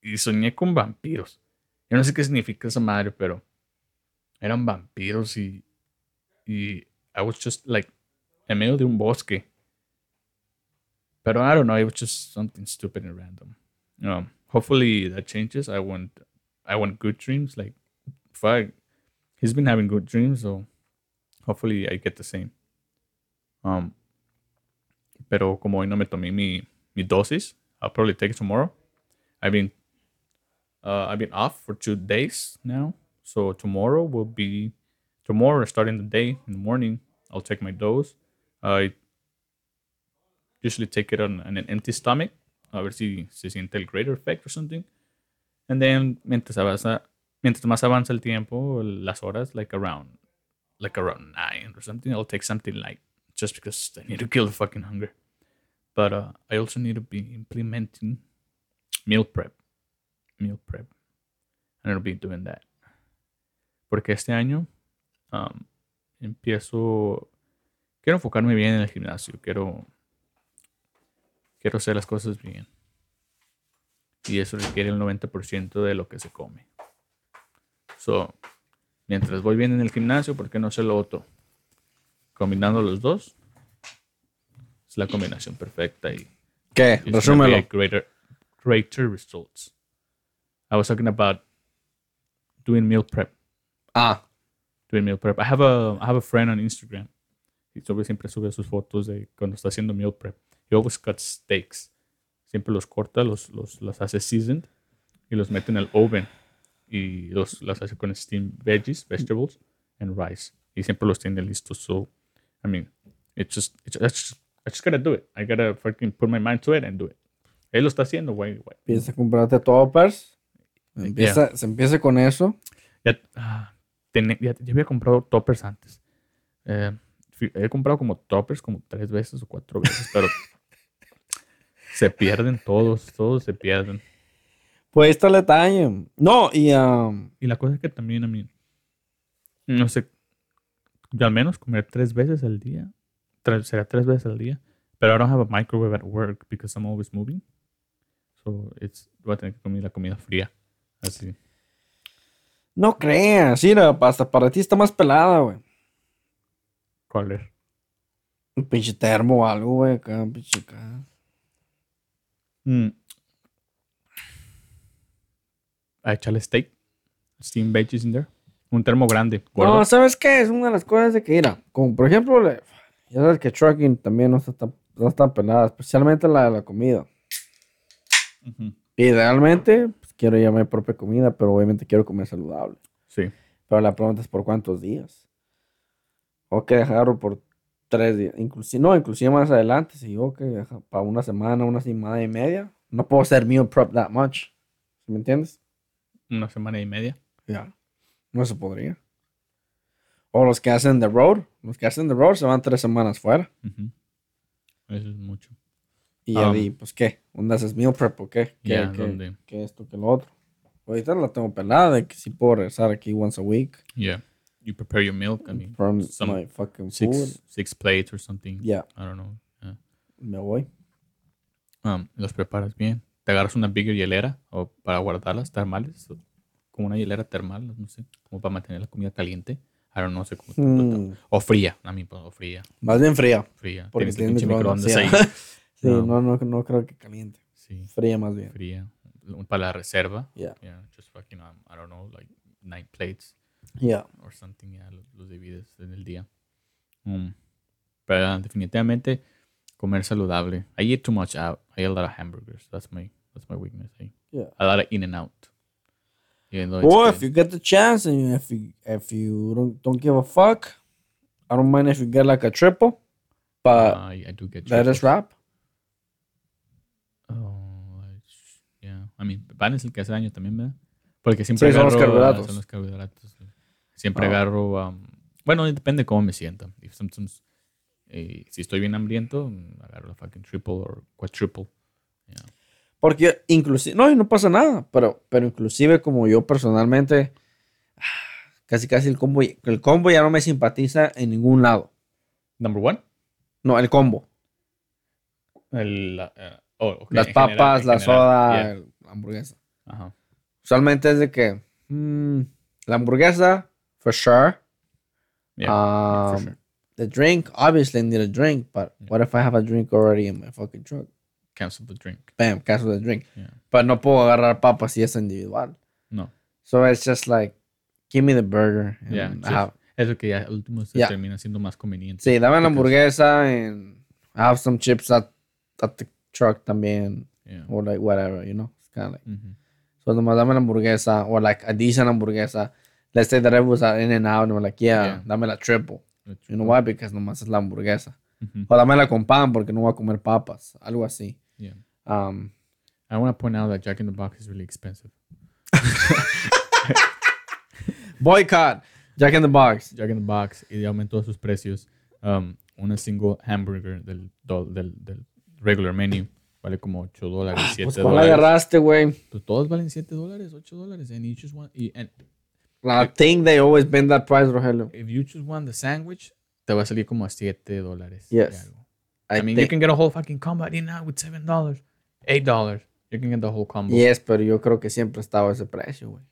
y 0.02 0.18
soñé 0.18 0.56
con 0.56 0.74
vampiros. 0.74 1.40
Yo 1.90 1.98
no 1.98 2.04
sé 2.04 2.14
qué 2.14 2.24
significa 2.24 2.68
esa 2.68 2.80
madre, 2.80 3.12
pero 3.12 3.44
eran 4.40 4.66
vampiros 4.66 5.38
y 5.38 5.64
y 6.46 6.88
I 7.16 7.22
was 7.22 7.38
just 7.44 7.68
like 7.68 7.90
en 8.48 8.58
medio 8.58 8.78
de 8.78 8.86
un 8.86 8.98
bosque. 8.98 9.46
Pero 11.24 11.42
I 11.42 11.54
don't 11.54 11.66
know, 11.66 11.78
it 11.78 11.84
was 11.84 11.94
just 11.94 12.34
something 12.34 12.66
stupid 12.66 13.06
and 13.06 13.18
random. 13.18 13.56
Um, 14.04 14.32
hopefully 14.48 15.10
that 15.10 15.28
changes. 15.28 15.70
I 15.70 15.80
want 15.80 16.12
I 16.66 16.76
want 16.76 17.00
good 17.00 17.18
dreams. 17.18 17.58
Like 17.58 17.74
I 18.44 18.72
he's 19.36 19.54
been 19.54 19.68
having 19.68 19.88
good 19.88 20.06
dreams, 20.06 20.42
so 20.42 20.66
hopefully 21.46 21.88
I 21.88 21.98
get 21.98 22.16
the 22.16 22.24
same. 22.24 22.52
Um 23.64 23.94
pero 25.32 25.58
como 25.58 25.80
hoy 25.80 25.88
no 25.88 25.96
me 25.96 26.06
tomé 26.06 26.30
mi, 26.30 26.62
mi 26.94 27.04
dosis, 27.04 27.56
I'll 27.82 27.90
probably 27.90 28.14
take 28.14 28.32
it 28.32 28.38
tomorrow. 28.38 28.70
I've 29.42 29.54
been 29.54 29.72
uh, 30.84 31.08
I've 31.08 31.20
been 31.20 31.32
off 31.32 31.62
for 31.66 31.74
two 31.74 31.96
days 31.96 32.60
now, 32.66 32.94
so 33.24 33.54
tomorrow 33.54 34.04
will 34.04 34.26
be 34.26 34.74
tomorrow 35.24 35.64
starting 35.64 35.98
the 35.98 36.04
day 36.04 36.38
in 36.46 36.52
the 36.52 36.60
morning. 36.60 37.00
I'll 37.32 37.40
take 37.40 37.62
my 37.62 37.72
dose. 37.72 38.14
I 38.62 38.92
usually 40.62 40.88
take 40.88 41.14
it 41.14 41.22
on, 41.22 41.40
an 41.40 41.66
empty 41.70 41.94
stomach. 41.94 42.32
A 42.74 42.84
ver 42.84 42.92
si 42.92 43.30
se 43.32 43.48
siente 43.48 43.76
el 43.76 43.86
greater 43.86 44.12
effect 44.12 44.46
or 44.46 44.50
something. 44.50 44.84
And 45.70 45.82
then 45.82 46.18
mientras 46.26 46.58
avanza, 46.58 47.04
mientras 47.42 47.64
más 47.66 47.84
avanza 47.84 48.12
el 48.12 48.20
tiempo, 48.20 48.82
las 48.84 49.22
horas, 49.22 49.56
like 49.56 49.74
around 49.74 50.18
like 50.78 50.98
around 50.98 51.34
nine 51.38 51.74
or 51.74 51.82
something, 51.82 52.12
I'll 52.12 52.26
take 52.26 52.44
something 52.44 52.76
light 52.76 53.00
just 53.34 53.56
because 53.56 53.92
I 53.98 54.08
need 54.10 54.20
to 54.20 54.28
kill 54.28 54.46
the 54.46 54.52
fucking 54.52 54.84
hunger. 54.84 55.14
But 55.96 56.14
uh, 56.14 56.32
I 56.50 56.58
also 56.58 56.80
need 56.80 56.96
to 56.96 57.02
be 57.02 57.34
implementing 57.34 58.20
meal 59.06 59.26
prep. 59.26 59.54
Meal 60.40 60.60
prep. 60.66 60.86
And 61.84 61.94
I'll 61.94 62.00
be 62.00 62.14
doing 62.14 62.44
that. 62.46 62.62
Porque 63.90 64.14
este 64.14 64.32
año 64.32 64.68
um, 65.32 65.66
empiezo. 66.22 67.30
Quiero 68.02 68.18
enfocarme 68.18 68.56
bien 68.56 68.76
en 68.76 68.82
el 68.82 68.90
gimnasio. 68.90 69.40
Quiero. 69.42 69.86
Quiero 71.60 71.78
hacer 71.78 71.96
las 71.96 72.06
cosas 72.06 72.42
bien. 72.42 72.68
Y 74.28 74.40
eso 74.40 74.58
requiere 74.58 74.90
el 74.90 75.00
90% 75.00 75.84
de 75.84 75.96
lo 75.96 76.08
que 76.08 76.20
se 76.20 76.30
come. 76.30 76.68
So, 77.98 78.34
mientras 79.08 79.42
voy 79.42 79.56
bien 79.56 79.74
en 79.74 79.82
el 79.82 79.92
gimnasio, 79.92 80.36
¿por 80.36 80.50
qué 80.50 80.60
no 80.60 80.68
hacer 80.68 80.86
lo 80.86 80.98
otro? 80.98 81.26
Combinando 82.34 82.82
los 82.82 83.02
dos, 83.02 83.36
es 84.92 84.98
la 84.98 85.08
combinación 85.08 85.56
perfecta 85.56 86.14
y 86.14 86.28
¿Qué? 86.74 87.02
Resúmelo. 87.06 87.66
greater, 87.70 88.06
greater 88.64 89.10
results. 89.10 89.74
I 90.70 90.76
was 90.76 90.88
talking 90.88 91.08
about 91.08 91.42
doing 92.66 92.88
meal 92.88 93.04
prep. 93.04 93.32
Ah, 93.94 94.26
Doing 94.90 95.06
meal 95.06 95.18
prep. 95.18 95.40
I 95.40 95.44
have 95.46 95.62
a 95.62 95.98
I 96.02 96.06
have 96.06 96.18
a 96.18 96.22
friend 96.22 96.50
on 96.52 96.60
Instagram. 96.60 97.08
Y 97.74 97.80
sobre 97.82 98.04
siempre 98.04 98.28
sube 98.28 98.52
sus 98.52 98.68
fotos 98.68 99.08
de 99.08 99.30
cuando 99.38 99.56
está 99.56 99.70
haciendo 99.70 99.94
meal 99.94 100.14
prep. 100.14 100.36
He 100.70 100.76
always 100.76 100.98
cuts 100.98 101.24
steaks. 101.24 101.92
Siempre 102.48 102.74
los 102.74 102.86
corta, 102.86 103.24
los, 103.24 103.50
los, 103.50 103.82
los 103.82 104.02
hace 104.02 104.20
seasoned 104.20 104.66
y 105.30 105.36
los 105.38 105.50
mete 105.50 105.72
en 105.72 105.78
el 105.78 105.90
oven. 105.94 106.28
Y 106.90 107.30
los, 107.30 107.62
las 107.62 107.82
hace 107.82 107.96
con 107.96 108.14
steamed 108.14 108.52
veggies, 108.64 109.08
vegetables, 109.08 109.58
and 110.00 110.18
rice. 110.18 110.52
Y 110.76 110.84
siempre 110.84 111.08
los 111.08 111.18
tiene 111.20 111.42
listos. 111.42 111.78
So, 111.78 112.10
I 112.66 112.68
mean, 112.68 112.90
it's 113.38 113.56
just, 113.56 113.76
it's, 113.86 113.96
I 113.96 114.10
just, 114.10 114.34
I 114.66 114.70
just 114.70 114.84
gotta 114.84 114.98
do 114.98 115.14
it. 115.14 115.28
I 115.36 115.46
gotta 115.46 115.76
fucking 115.76 116.12
put 116.12 116.30
my 116.30 116.40
mind 116.40 116.62
to 116.62 116.74
it 116.76 116.84
and 116.84 116.98
do 117.00 117.06
it. 117.06 117.18
Él 117.72 117.84
lo 117.84 117.88
está 117.88 118.04
haciendo, 118.04 118.34
güey. 118.34 118.58
güey. 118.58 118.78
empieza 118.86 119.12
a 119.12 119.16
comprarte 119.16 119.60
toppers. 119.60 120.38
Empieza, 120.96 121.56
Se 121.56 121.66
empieza 121.66 122.00
con 122.00 122.18
eso. 122.18 122.56
Ya, 123.04 123.20
ah, 123.36 123.76
tenía- 124.12 124.38
ya, 124.40 124.56
ya 124.60 124.74
había 124.74 124.86
comprado 124.86 125.24
toppers 125.24 125.64
antes. 125.64 126.02
Eh, 126.66 126.92
he 127.56 127.70
comprado 127.70 127.98
como 127.98 128.18
toppers 128.18 128.62
como 128.62 128.84
tres 128.88 129.10
veces 129.10 129.42
o 129.42 129.48
cuatro 129.48 129.80
veces, 129.82 130.10
pero 130.14 130.28
se 131.94 132.10
pierden 132.10 132.60
todos, 132.64 133.12
todos 133.14 133.44
se 133.44 133.54
pierden. 133.54 134.02
Pues 134.92 135.12
está 135.12 135.28
el 135.28 135.34
detalle. 135.34 136.06
No, 136.18 136.50
y 136.54 136.74
um, 136.74 137.32
Y 137.40 137.48
la 137.48 137.56
cosa 137.56 137.76
es 137.76 137.80
que 137.80 137.90
también 137.90 138.24
a 138.24 138.28
mí, 138.28 138.48
no 139.66 139.88
sé, 139.88 140.08
yo 141.12 141.26
al 141.26 141.32
menos 141.32 141.58
comer 141.58 141.88
tres 141.90 142.14
veces 142.14 142.44
al 142.44 142.60
día, 142.60 142.92
tres, 143.42 143.68
será 143.68 143.86
tres 143.86 144.06
veces 144.06 144.26
al 144.26 144.38
día, 144.38 144.60
pero 145.00 145.16
I 145.16 145.18
don't 145.18 145.32
have 145.32 145.42
a 145.42 145.46
microwave 145.46 145.96
at 145.96 146.04
work 146.04 146.46
because 146.50 146.76
I'm 146.78 146.86
always 146.86 147.14
moving. 147.14 147.42
So, 148.44 148.74
it's, 148.80 149.10
voy 149.20 149.34
a 149.34 149.38
tener 149.38 149.54
que 149.54 149.62
comer 149.62 149.84
la 149.84 149.90
comida 149.90 150.16
fría. 150.16 150.52
Así. 151.02 151.36
no 152.76 152.98
creas. 152.98 153.64
Mira, 153.64 153.90
hasta 154.02 154.30
para 154.30 154.50
ti 154.50 154.60
está 154.60 154.76
más 154.76 154.92
pelada, 154.92 155.40
güey. 155.40 155.58
¿Cuál 157.08 157.32
es? 157.34 157.42
Un 158.56 158.66
pinche 158.66 158.94
termo 158.94 159.42
o 159.42 159.46
algo, 159.48 159.74
güey. 159.76 159.96
Acá, 159.96 160.22
un 160.24 160.32
pinche 160.32 160.60
acá. 160.60 161.04
Mm. 162.64 162.90
A 166.04 166.14
echarle 166.14 166.40
steak, 166.42 166.72
steam 167.42 167.72
veggies 167.72 168.04
in 168.06 168.12
there. 168.12 168.28
Un 168.70 168.84
termo 168.84 169.06
grande, 169.08 169.44
gordo. 169.54 169.76
No, 169.80 169.86
¿sabes 169.86 170.16
qué? 170.16 170.42
Es 170.42 170.50
una 170.50 170.68
de 170.68 170.72
las 170.72 170.86
cosas 170.86 171.14
de 171.14 171.22
que, 171.24 171.34
mira, 171.34 171.62
como 171.72 171.96
por 171.96 172.08
ejemplo, 172.08 172.40
le- 172.42 172.62
ya 173.12 173.22
sabes 173.22 173.40
que 173.40 173.52
trucking 173.52 173.98
también 173.98 174.32
no 174.32 174.38
está 174.38 174.54
tan, 174.54 174.74
no 174.96 175.08
está 175.08 175.26
tan 175.26 175.34
pelada, 175.34 175.66
especialmente 175.68 176.28
la 176.28 176.46
de 176.46 176.52
la 176.52 176.62
comida. 176.62 177.06
Ujú. 178.48 178.74
Idealmente, 178.96 179.90
pues, 179.90 180.14
quiero 180.14 180.38
ya 180.38 180.52
mi 180.52 180.64
propia 180.64 180.96
comida, 180.96 181.36
pero 181.36 181.54
obviamente 181.54 181.86
quiero 181.86 182.06
comer 182.06 182.28
saludable. 182.28 182.78
Sí. 183.08 183.32
Pero 183.68 183.82
la 183.82 183.96
pregunta 183.96 184.22
es 184.22 184.28
por 184.28 184.44
cuántos 184.44 184.82
días. 184.82 185.28
O 186.50 186.66
que 186.66 186.76
dejarlo 186.76 187.20
por 187.20 187.42
tres 187.88 188.18
días. 188.18 188.34
Inclusive, 188.38 188.82
no, 188.82 188.96
inclusive 188.96 189.30
más 189.30 189.52
adelante, 189.52 189.98
si 189.98 190.14
yo 190.14 190.34
que 190.34 190.64
para 190.90 191.04
una 191.04 191.22
semana, 191.24 191.66
una 191.66 191.82
semana 191.82 192.22
y 192.24 192.28
media, 192.28 192.72
no 192.90 193.08
puedo 193.08 193.22
hacer 193.22 193.46
meal 193.46 193.68
prep 193.68 193.92
that 193.94 194.10
much. 194.10 194.46
¿Sí 195.06 195.12
¿Me 195.12 195.18
entiendes? 195.18 195.62
Una 196.30 196.50
semana 196.50 196.80
y 196.80 196.86
media. 196.86 197.18
Ya. 197.48 197.74
No 198.32 198.46
se 198.46 198.56
podría. 198.56 198.98
O 200.32 200.46
los 200.46 200.62
que 200.62 200.70
hacen 200.72 201.00
the 201.00 201.08
road. 201.08 201.44
Los 201.62 201.78
que 201.78 201.86
hacen 201.86 202.08
the 202.08 202.14
road 202.14 202.36
se 202.36 202.46
van 202.46 202.62
tres 202.62 202.82
semanas 202.82 203.20
fuera. 203.20 203.52
Eso 204.88 205.10
es 205.10 205.16
mucho. 205.18 205.50
Y 206.26 206.36
Um, 206.38 206.54
di, 206.54 206.70
pues 206.70 206.94
qué, 206.94 207.20
¿dónde 207.34 207.56
haces 207.56 207.76
meal 207.76 207.94
prep 207.94 208.20
o 208.22 208.30
qué? 208.30 208.56
¿Qué, 208.64 208.90
qué- 208.96 209.36
qué 209.46 209.64
esto, 209.64 209.88
que 209.88 209.98
lo 209.98 210.08
otro? 210.08 210.30
Ahorita 210.86 211.16
la 211.16 211.30
tengo 211.30 211.54
pelada 211.54 211.92
de 211.96 212.06
que 212.06 212.16
sí 212.16 212.30
puedo 212.30 212.56
regresar 212.56 212.92
aquí 212.92 213.14
once 213.14 213.40
a 213.40 213.44
week 213.44 213.78
Yeah. 213.96 214.22
You 214.64 214.76
prepare 214.76 215.04
your 215.04 215.16
milk. 215.16 215.48
I 215.50 215.54
mean, 215.54 215.76
from 215.76 216.02
some 216.04 216.32
my 216.34 216.46
fucking 216.46 216.92
food. 216.92 217.14
six, 217.14 217.42
six 217.48 217.74
plates 217.76 218.14
or 218.14 218.20
something. 218.20 218.60
Ya, 218.62 218.86
I 218.96 219.02
don't 219.06 219.16
know. 219.16 219.40
Yeah. 219.62 219.78
me 220.20 220.38
voy. 220.38 220.68
Um, 221.84 222.08
los 222.16 222.32
preparas 222.34 222.76
bien. 222.76 223.02
te 223.24 223.32
agarras 223.32 223.56
una 223.56 223.68
bigger 223.68 223.96
hielera 223.96 224.40
o 224.52 224.68
para 224.84 225.00
guardarlas 225.00 225.52
termales, 225.52 226.08
como 226.70 226.88
una 226.88 226.98
hielera 226.98 227.24
termal, 227.24 227.74
no 227.76 227.88
sé, 227.88 228.06
como 228.24 228.40
para 228.40 228.54
mantener 228.54 228.82
la 228.82 228.88
comida 228.88 229.10
caliente. 229.12 229.58
Ahora 229.94 230.10
no 230.10 230.24
sé 230.26 230.38
cómo. 230.38 230.54
Mm, 230.56 231.14
O 231.30 231.40
fría, 231.42 231.78
a 231.84 231.92
mí, 231.92 232.06
pues, 232.06 232.22
o 232.24 232.32
fría, 232.32 232.64
más 232.80 233.02
bien 233.02 233.16
fría. 233.16 233.44
fría. 233.56 233.90
Porque 233.92 234.12
tiene 234.14 234.34
microondas, 234.34 234.96
ahí. 234.96 235.08
Sí, 235.76 235.88
No. 235.88 236.04
no, 236.06 236.22
no, 236.22 236.38
no 236.38 236.64
creo 236.64 236.86
que 236.86 236.96
caliente. 236.96 237.40
Sí, 237.54 237.84
Fría 237.88 238.18
más 238.18 238.36
bien. 238.36 238.52
fría. 238.52 238.88
Para 239.48 239.66
la 239.68 239.74
reserva. 239.74 240.30
Yeah. 240.36 240.54
Yeah, 240.62 240.80
just 240.96 241.12
fucking, 241.12 241.40
um, 241.42 241.58
I 241.68 241.76
don't 241.76 241.90
know, 241.90 242.08
like 242.14 242.28
nine 242.62 242.88
plates. 242.92 243.36
Yeah. 243.80 244.06
or 244.24 244.32
something, 244.34 244.72
ya 244.74 244.90
los, 244.92 245.28
divides 245.30 245.74
en 245.80 245.94
el 245.94 246.04
día. 246.04 246.28
Mm. 247.04 247.30
Pero 248.06 248.28
ah, 248.28 248.40
definitivamente 248.40 249.24
comer 249.78 250.04
saludable. 250.04 250.66
I 250.78 250.84
eat 250.94 251.04
too 251.04 251.12
much 251.12 251.36
out. 251.36 251.60
I 251.76 251.82
eat 251.82 251.86
a 251.88 251.90
lot 251.90 252.06
of 252.06 252.12
hamburgers. 252.12 252.68
That's 252.72 252.92
my 252.92 253.10
that's 253.34 253.50
my 253.50 253.56
weakness. 253.56 253.92
Yeah. 254.32 254.50
a 254.60 254.66
lot 254.66 254.80
of 254.80 254.88
in 254.92 255.04
and 255.04 255.16
out. 255.16 255.32
Even 256.52 256.70
though 256.70 256.82
Or 256.82 257.08
if 257.10 257.22
you 257.22 257.30
get 257.30 257.50
the 257.50 257.60
chance 257.60 258.06
and 258.06 258.34
if 258.36 258.52
you 258.52 258.74
if 258.86 259.12
you 259.12 259.54
don't 259.56 259.82
don't 259.82 260.02
give 260.02 260.16
a 260.16 260.24
fuck, 260.24 260.74
I 261.50 261.56
don't 261.56 261.72
mind 261.72 261.88
if 261.90 262.00
you 262.00 262.06
get 262.08 262.26
like 262.26 262.44
a 262.44 262.52
triple, 262.52 263.00
but 263.64 263.96
Uh, 263.96 264.10
I, 264.28 264.32
do 264.36 264.48
get 264.48 264.68
that 264.68 264.88
is 264.88 265.02
rap. 265.04 265.34
Oh, 267.30 268.04
yeah. 268.82 269.08
I 269.18 269.24
mean, 269.24 269.46
pan 269.58 269.74
es 269.74 269.86
el 269.86 269.92
que 269.92 270.02
hace 270.02 270.12
daño 270.12 270.32
también, 270.32 270.58
¿verdad? 270.58 270.74
Porque 271.22 271.46
siempre 271.46 271.70
Sí, 271.72 271.74
son 271.76 271.86
los 271.86 271.94
agarro, 271.96 272.12
carbohidratos. 272.14 272.46
son 272.48 272.56
los 272.56 272.66
carbohidratos. 272.66 273.38
Siempre 273.96 274.26
Ah. 274.26 274.30
agarro, 274.30 274.88
um, 274.90 275.04
bueno, 275.46 275.66
depende 275.66 276.02
de 276.02 276.06
cómo 276.06 276.22
me 276.24 276.34
sienta. 276.34 276.70
If 276.82 276.94
sometimes, 276.94 277.44
eh, 278.08 278.46
si 278.50 278.62
estoy 278.62 278.80
bien 278.80 278.96
hambriento, 278.96 279.52
agarro 279.82 280.08
la 280.10 280.16
fucking 280.16 280.42
triple 280.42 280.74
o 280.74 281.04
quadruple. 281.16 281.68
Yeah. 282.28 282.44
Porque 283.02 283.42
inclusive, 283.48 283.96
no, 283.96 284.12
y 284.12 284.16
no 284.16 284.30
pasa 284.30 284.48
nada, 284.48 284.86
pero, 284.92 285.24
pero 285.28 285.48
inclusive 285.48 286.04
como 286.04 286.28
yo 286.28 286.46
personalmente, 286.46 287.34
casi 288.68 288.88
casi 288.88 289.10
el 289.10 289.18
combo, 289.18 289.42
el 289.42 289.82
combo 289.82 290.12
ya 290.12 290.22
no 290.22 290.30
me 290.30 290.40
simpatiza 290.40 291.12
en 291.16 291.32
ningún 291.32 291.64
lado. 291.64 291.92
Number 292.60 292.84
one. 292.86 293.02
No, 293.64 293.80
el 293.80 293.90
combo. 293.90 294.30
El, 295.72 296.20
eh, 296.20 296.58
oh, 296.78 297.08
Las 297.10 297.28
en 297.28 297.34
papas, 297.34 297.82
general, 297.82 297.86
la 297.88 298.00
soda, 298.00 298.64
yeah. 298.76 298.84
la 299.04 299.12
hamburguesa. 299.12 299.56
Ajá. 299.88 300.14
Usualmente 300.64 301.10
es 301.10 301.18
de 301.18 301.32
que 301.32 301.60
mm, 301.88 302.42
la 302.86 302.96
hamburguesa, 302.96 303.68
for 303.98 304.14
sure. 304.14 304.60
Yeah, 305.56 305.68
yeah, 305.68 306.28
for 306.28 306.38
Um, 306.38 306.44
sure. 306.44 306.58
The 306.98 307.08
drink, 307.08 307.50
obviously 307.56 308.02
I 308.02 308.04
need 308.04 308.22
a 308.22 308.28
drink, 308.28 308.68
but 308.72 308.94
what 309.00 309.22
if 309.22 309.34
I 309.34 309.42
have 309.42 309.56
a 309.56 309.64
drink 309.64 309.92
already 309.92 310.28
in 310.28 310.40
my 310.40 310.52
fucking 310.52 310.84
truck? 310.84 311.08
Cancel 311.62 311.86
the 311.86 311.94
drink. 311.94 312.20
Bam, 312.38 312.60
caso 312.62 312.90
de 312.90 313.00
drink. 313.00 313.26
Yeah. 313.36 313.54
Pero 313.70 313.84
no 313.84 314.02
puedo 314.02 314.22
agarrar 314.24 314.60
papas 314.60 314.94
si 314.94 315.04
es 315.04 315.16
individual. 315.16 315.76
No. 316.10 316.30
So 316.64 316.84
it's 316.88 317.06
just 317.06 317.28
like, 317.28 317.54
give 318.10 318.24
me 318.24 318.34
the 318.34 318.42
burger. 318.42 318.98
and 319.06 319.14
Yeah, 319.16 319.34
I 319.44 319.54
have- 319.54 319.74
Es 319.96 320.08
lo 320.08 320.18
que 320.18 320.30
ya 320.30 320.40
al 320.40 320.54
último 320.54 320.84
se 320.86 320.98
Yeah. 320.98 321.08
termina 321.10 321.38
siendo 321.38 321.60
más 321.60 321.78
conveniente. 321.78 322.24
Sí, 322.24 322.40
dame 322.40 322.60
la 322.62 322.68
hamburguesa 322.68 323.44
and 323.46 323.98
I 324.34 324.42
have 324.42 324.58
some 324.58 324.80
chips 324.80 325.12
at, 325.12 325.30
at 325.84 325.98
the 325.98 326.08
truck 326.32 326.64
también. 326.66 327.28
Yeah. 327.46 327.66
Or 327.68 327.84
like 327.84 328.00
whatever, 328.00 328.44
you 328.44 328.54
know? 328.54 328.72
It's 328.80 328.90
kind 328.90 329.08
of 329.08 329.12
like, 329.14 329.26
Ujú. 329.28 329.54
so 330.04 330.14
nomás 330.14 330.38
dame 330.38 330.54
la 330.54 330.60
hamburguesa 330.62 331.26
or 331.28 331.42
like 331.42 331.64
a 331.68 331.74
decent 331.74 332.08
hamburguesa. 332.10 332.72
Let's 333.14 333.30
say 333.30 333.40
that 333.42 333.54
I 333.54 333.60
was 333.60 333.82
In 333.82 334.12
and 334.12 334.26
Out 334.26 334.44
and 334.44 334.54
we're 334.54 334.62
like, 334.62 334.82
yeah, 334.84 335.06
Yeah. 335.06 335.22
dame 335.28 335.46
la 335.46 335.58
triple. 335.58 336.02
You 336.48 336.56
know 336.56 336.66
why? 336.66 336.82
Because 336.82 337.14
nomás 337.14 337.42
es 337.42 337.48
la 337.50 337.58
hamburguesa. 337.60 338.18
Ujú. 338.42 338.66
O 338.70 338.76
dámela 338.78 339.08
con 339.08 339.26
pan 339.26 339.52
porque 339.52 339.72
no 339.74 339.82
voy 339.82 339.92
a 339.92 339.96
comer 339.96 340.20
papas. 340.20 340.76
Algo 340.82 341.04
así. 341.06 341.38
Yeah. 341.62 341.74
Um, 342.06 342.52
I 343.10 343.18
want 343.18 343.38
to 343.38 343.42
point 343.42 343.56
out 343.56 343.68
that 343.70 343.82
Jack 343.84 344.00
in 344.00 344.06
the 344.06 344.12
Box 344.12 344.40
is 344.40 344.48
really 344.50 344.64
expensive. 344.64 345.12
boycott. 348.20 348.84
Jack 349.18 349.34
in 349.34 349.42
the 349.42 349.48
Box. 349.48 349.92
Jack 349.92 350.10
in 350.10 350.16
the 350.16 350.26
Box 350.26 350.66
y 350.70 350.86
aumentó 350.86 351.24
sus 351.24 351.38
precios. 351.38 351.88
Um, 352.24 352.58
una 352.78 352.98
single 352.98 353.38
hamburger 353.44 354.02
del, 354.04 354.32
del, 354.44 354.94
del 355.04 355.26
regular 355.62 355.94
menu 355.94 356.28
vale 356.62 356.80
como 356.80 357.02
8 357.02 357.30
dólares, 357.30 357.64
7 357.76 357.84
Pues 357.86 357.96
¿cuál 357.96 358.16
dólares. 358.16 358.34
agarraste, 358.34 358.78
güey? 358.78 359.12
Pues 359.30 359.44
todos 359.44 359.68
valen 359.68 359.90
7 359.90 360.16
dólares, 360.16 360.54
8 360.54 360.76
dólares. 360.76 361.12
And 361.12 361.26
you 361.26 361.36
just 361.40 361.54
want, 361.56 361.72
y, 361.76 361.92
and 361.96 362.10
I 362.84 363.08
think 363.08 363.46
they 363.46 363.60
always 363.60 363.90
bend 363.90 364.10
that 364.12 364.26
price, 364.26 364.48
Rogelio. 364.52 364.90
if 364.94 365.08
you 365.08 365.24
just 365.24 365.46
want 365.46 365.66
the 365.66 365.74
sandwich, 365.74 366.34
te 366.66 366.74
va 366.74 366.84
a 366.84 366.86
salir 366.86 367.06
como 367.06 367.26
a 367.26 367.30
7 367.30 367.82
dólares. 367.82 368.28
Yes. 368.30 368.72
I, 369.32 369.38
I 369.40 369.42
mean, 369.42 369.56
think- 369.56 369.66
you 369.66 369.70
can 369.70 369.80
get 369.80 369.90
a 369.90 369.96
whole 369.96 370.10
fucking 370.12 370.40
combo 370.40 370.66
at 370.66 370.74
In-N-Out 370.74 371.06
with 371.06 371.18
seven 371.18 371.46
dollars, 371.46 371.80
eight 372.28 372.44
dollars. 372.46 372.82
You 373.12 373.20
can 373.20 373.30
get 373.30 373.42
the 373.42 373.48
whole 373.48 373.66
combo. 373.66 373.94
Yes, 373.96 374.20
pero 374.20 374.42
yo 374.44 374.60
creo 374.62 374.80
que 374.80 374.90
siempre 374.90 375.22
estaba 375.22 375.52
ese 375.52 375.66
precio, 375.66 376.10
güey. 376.12 376.24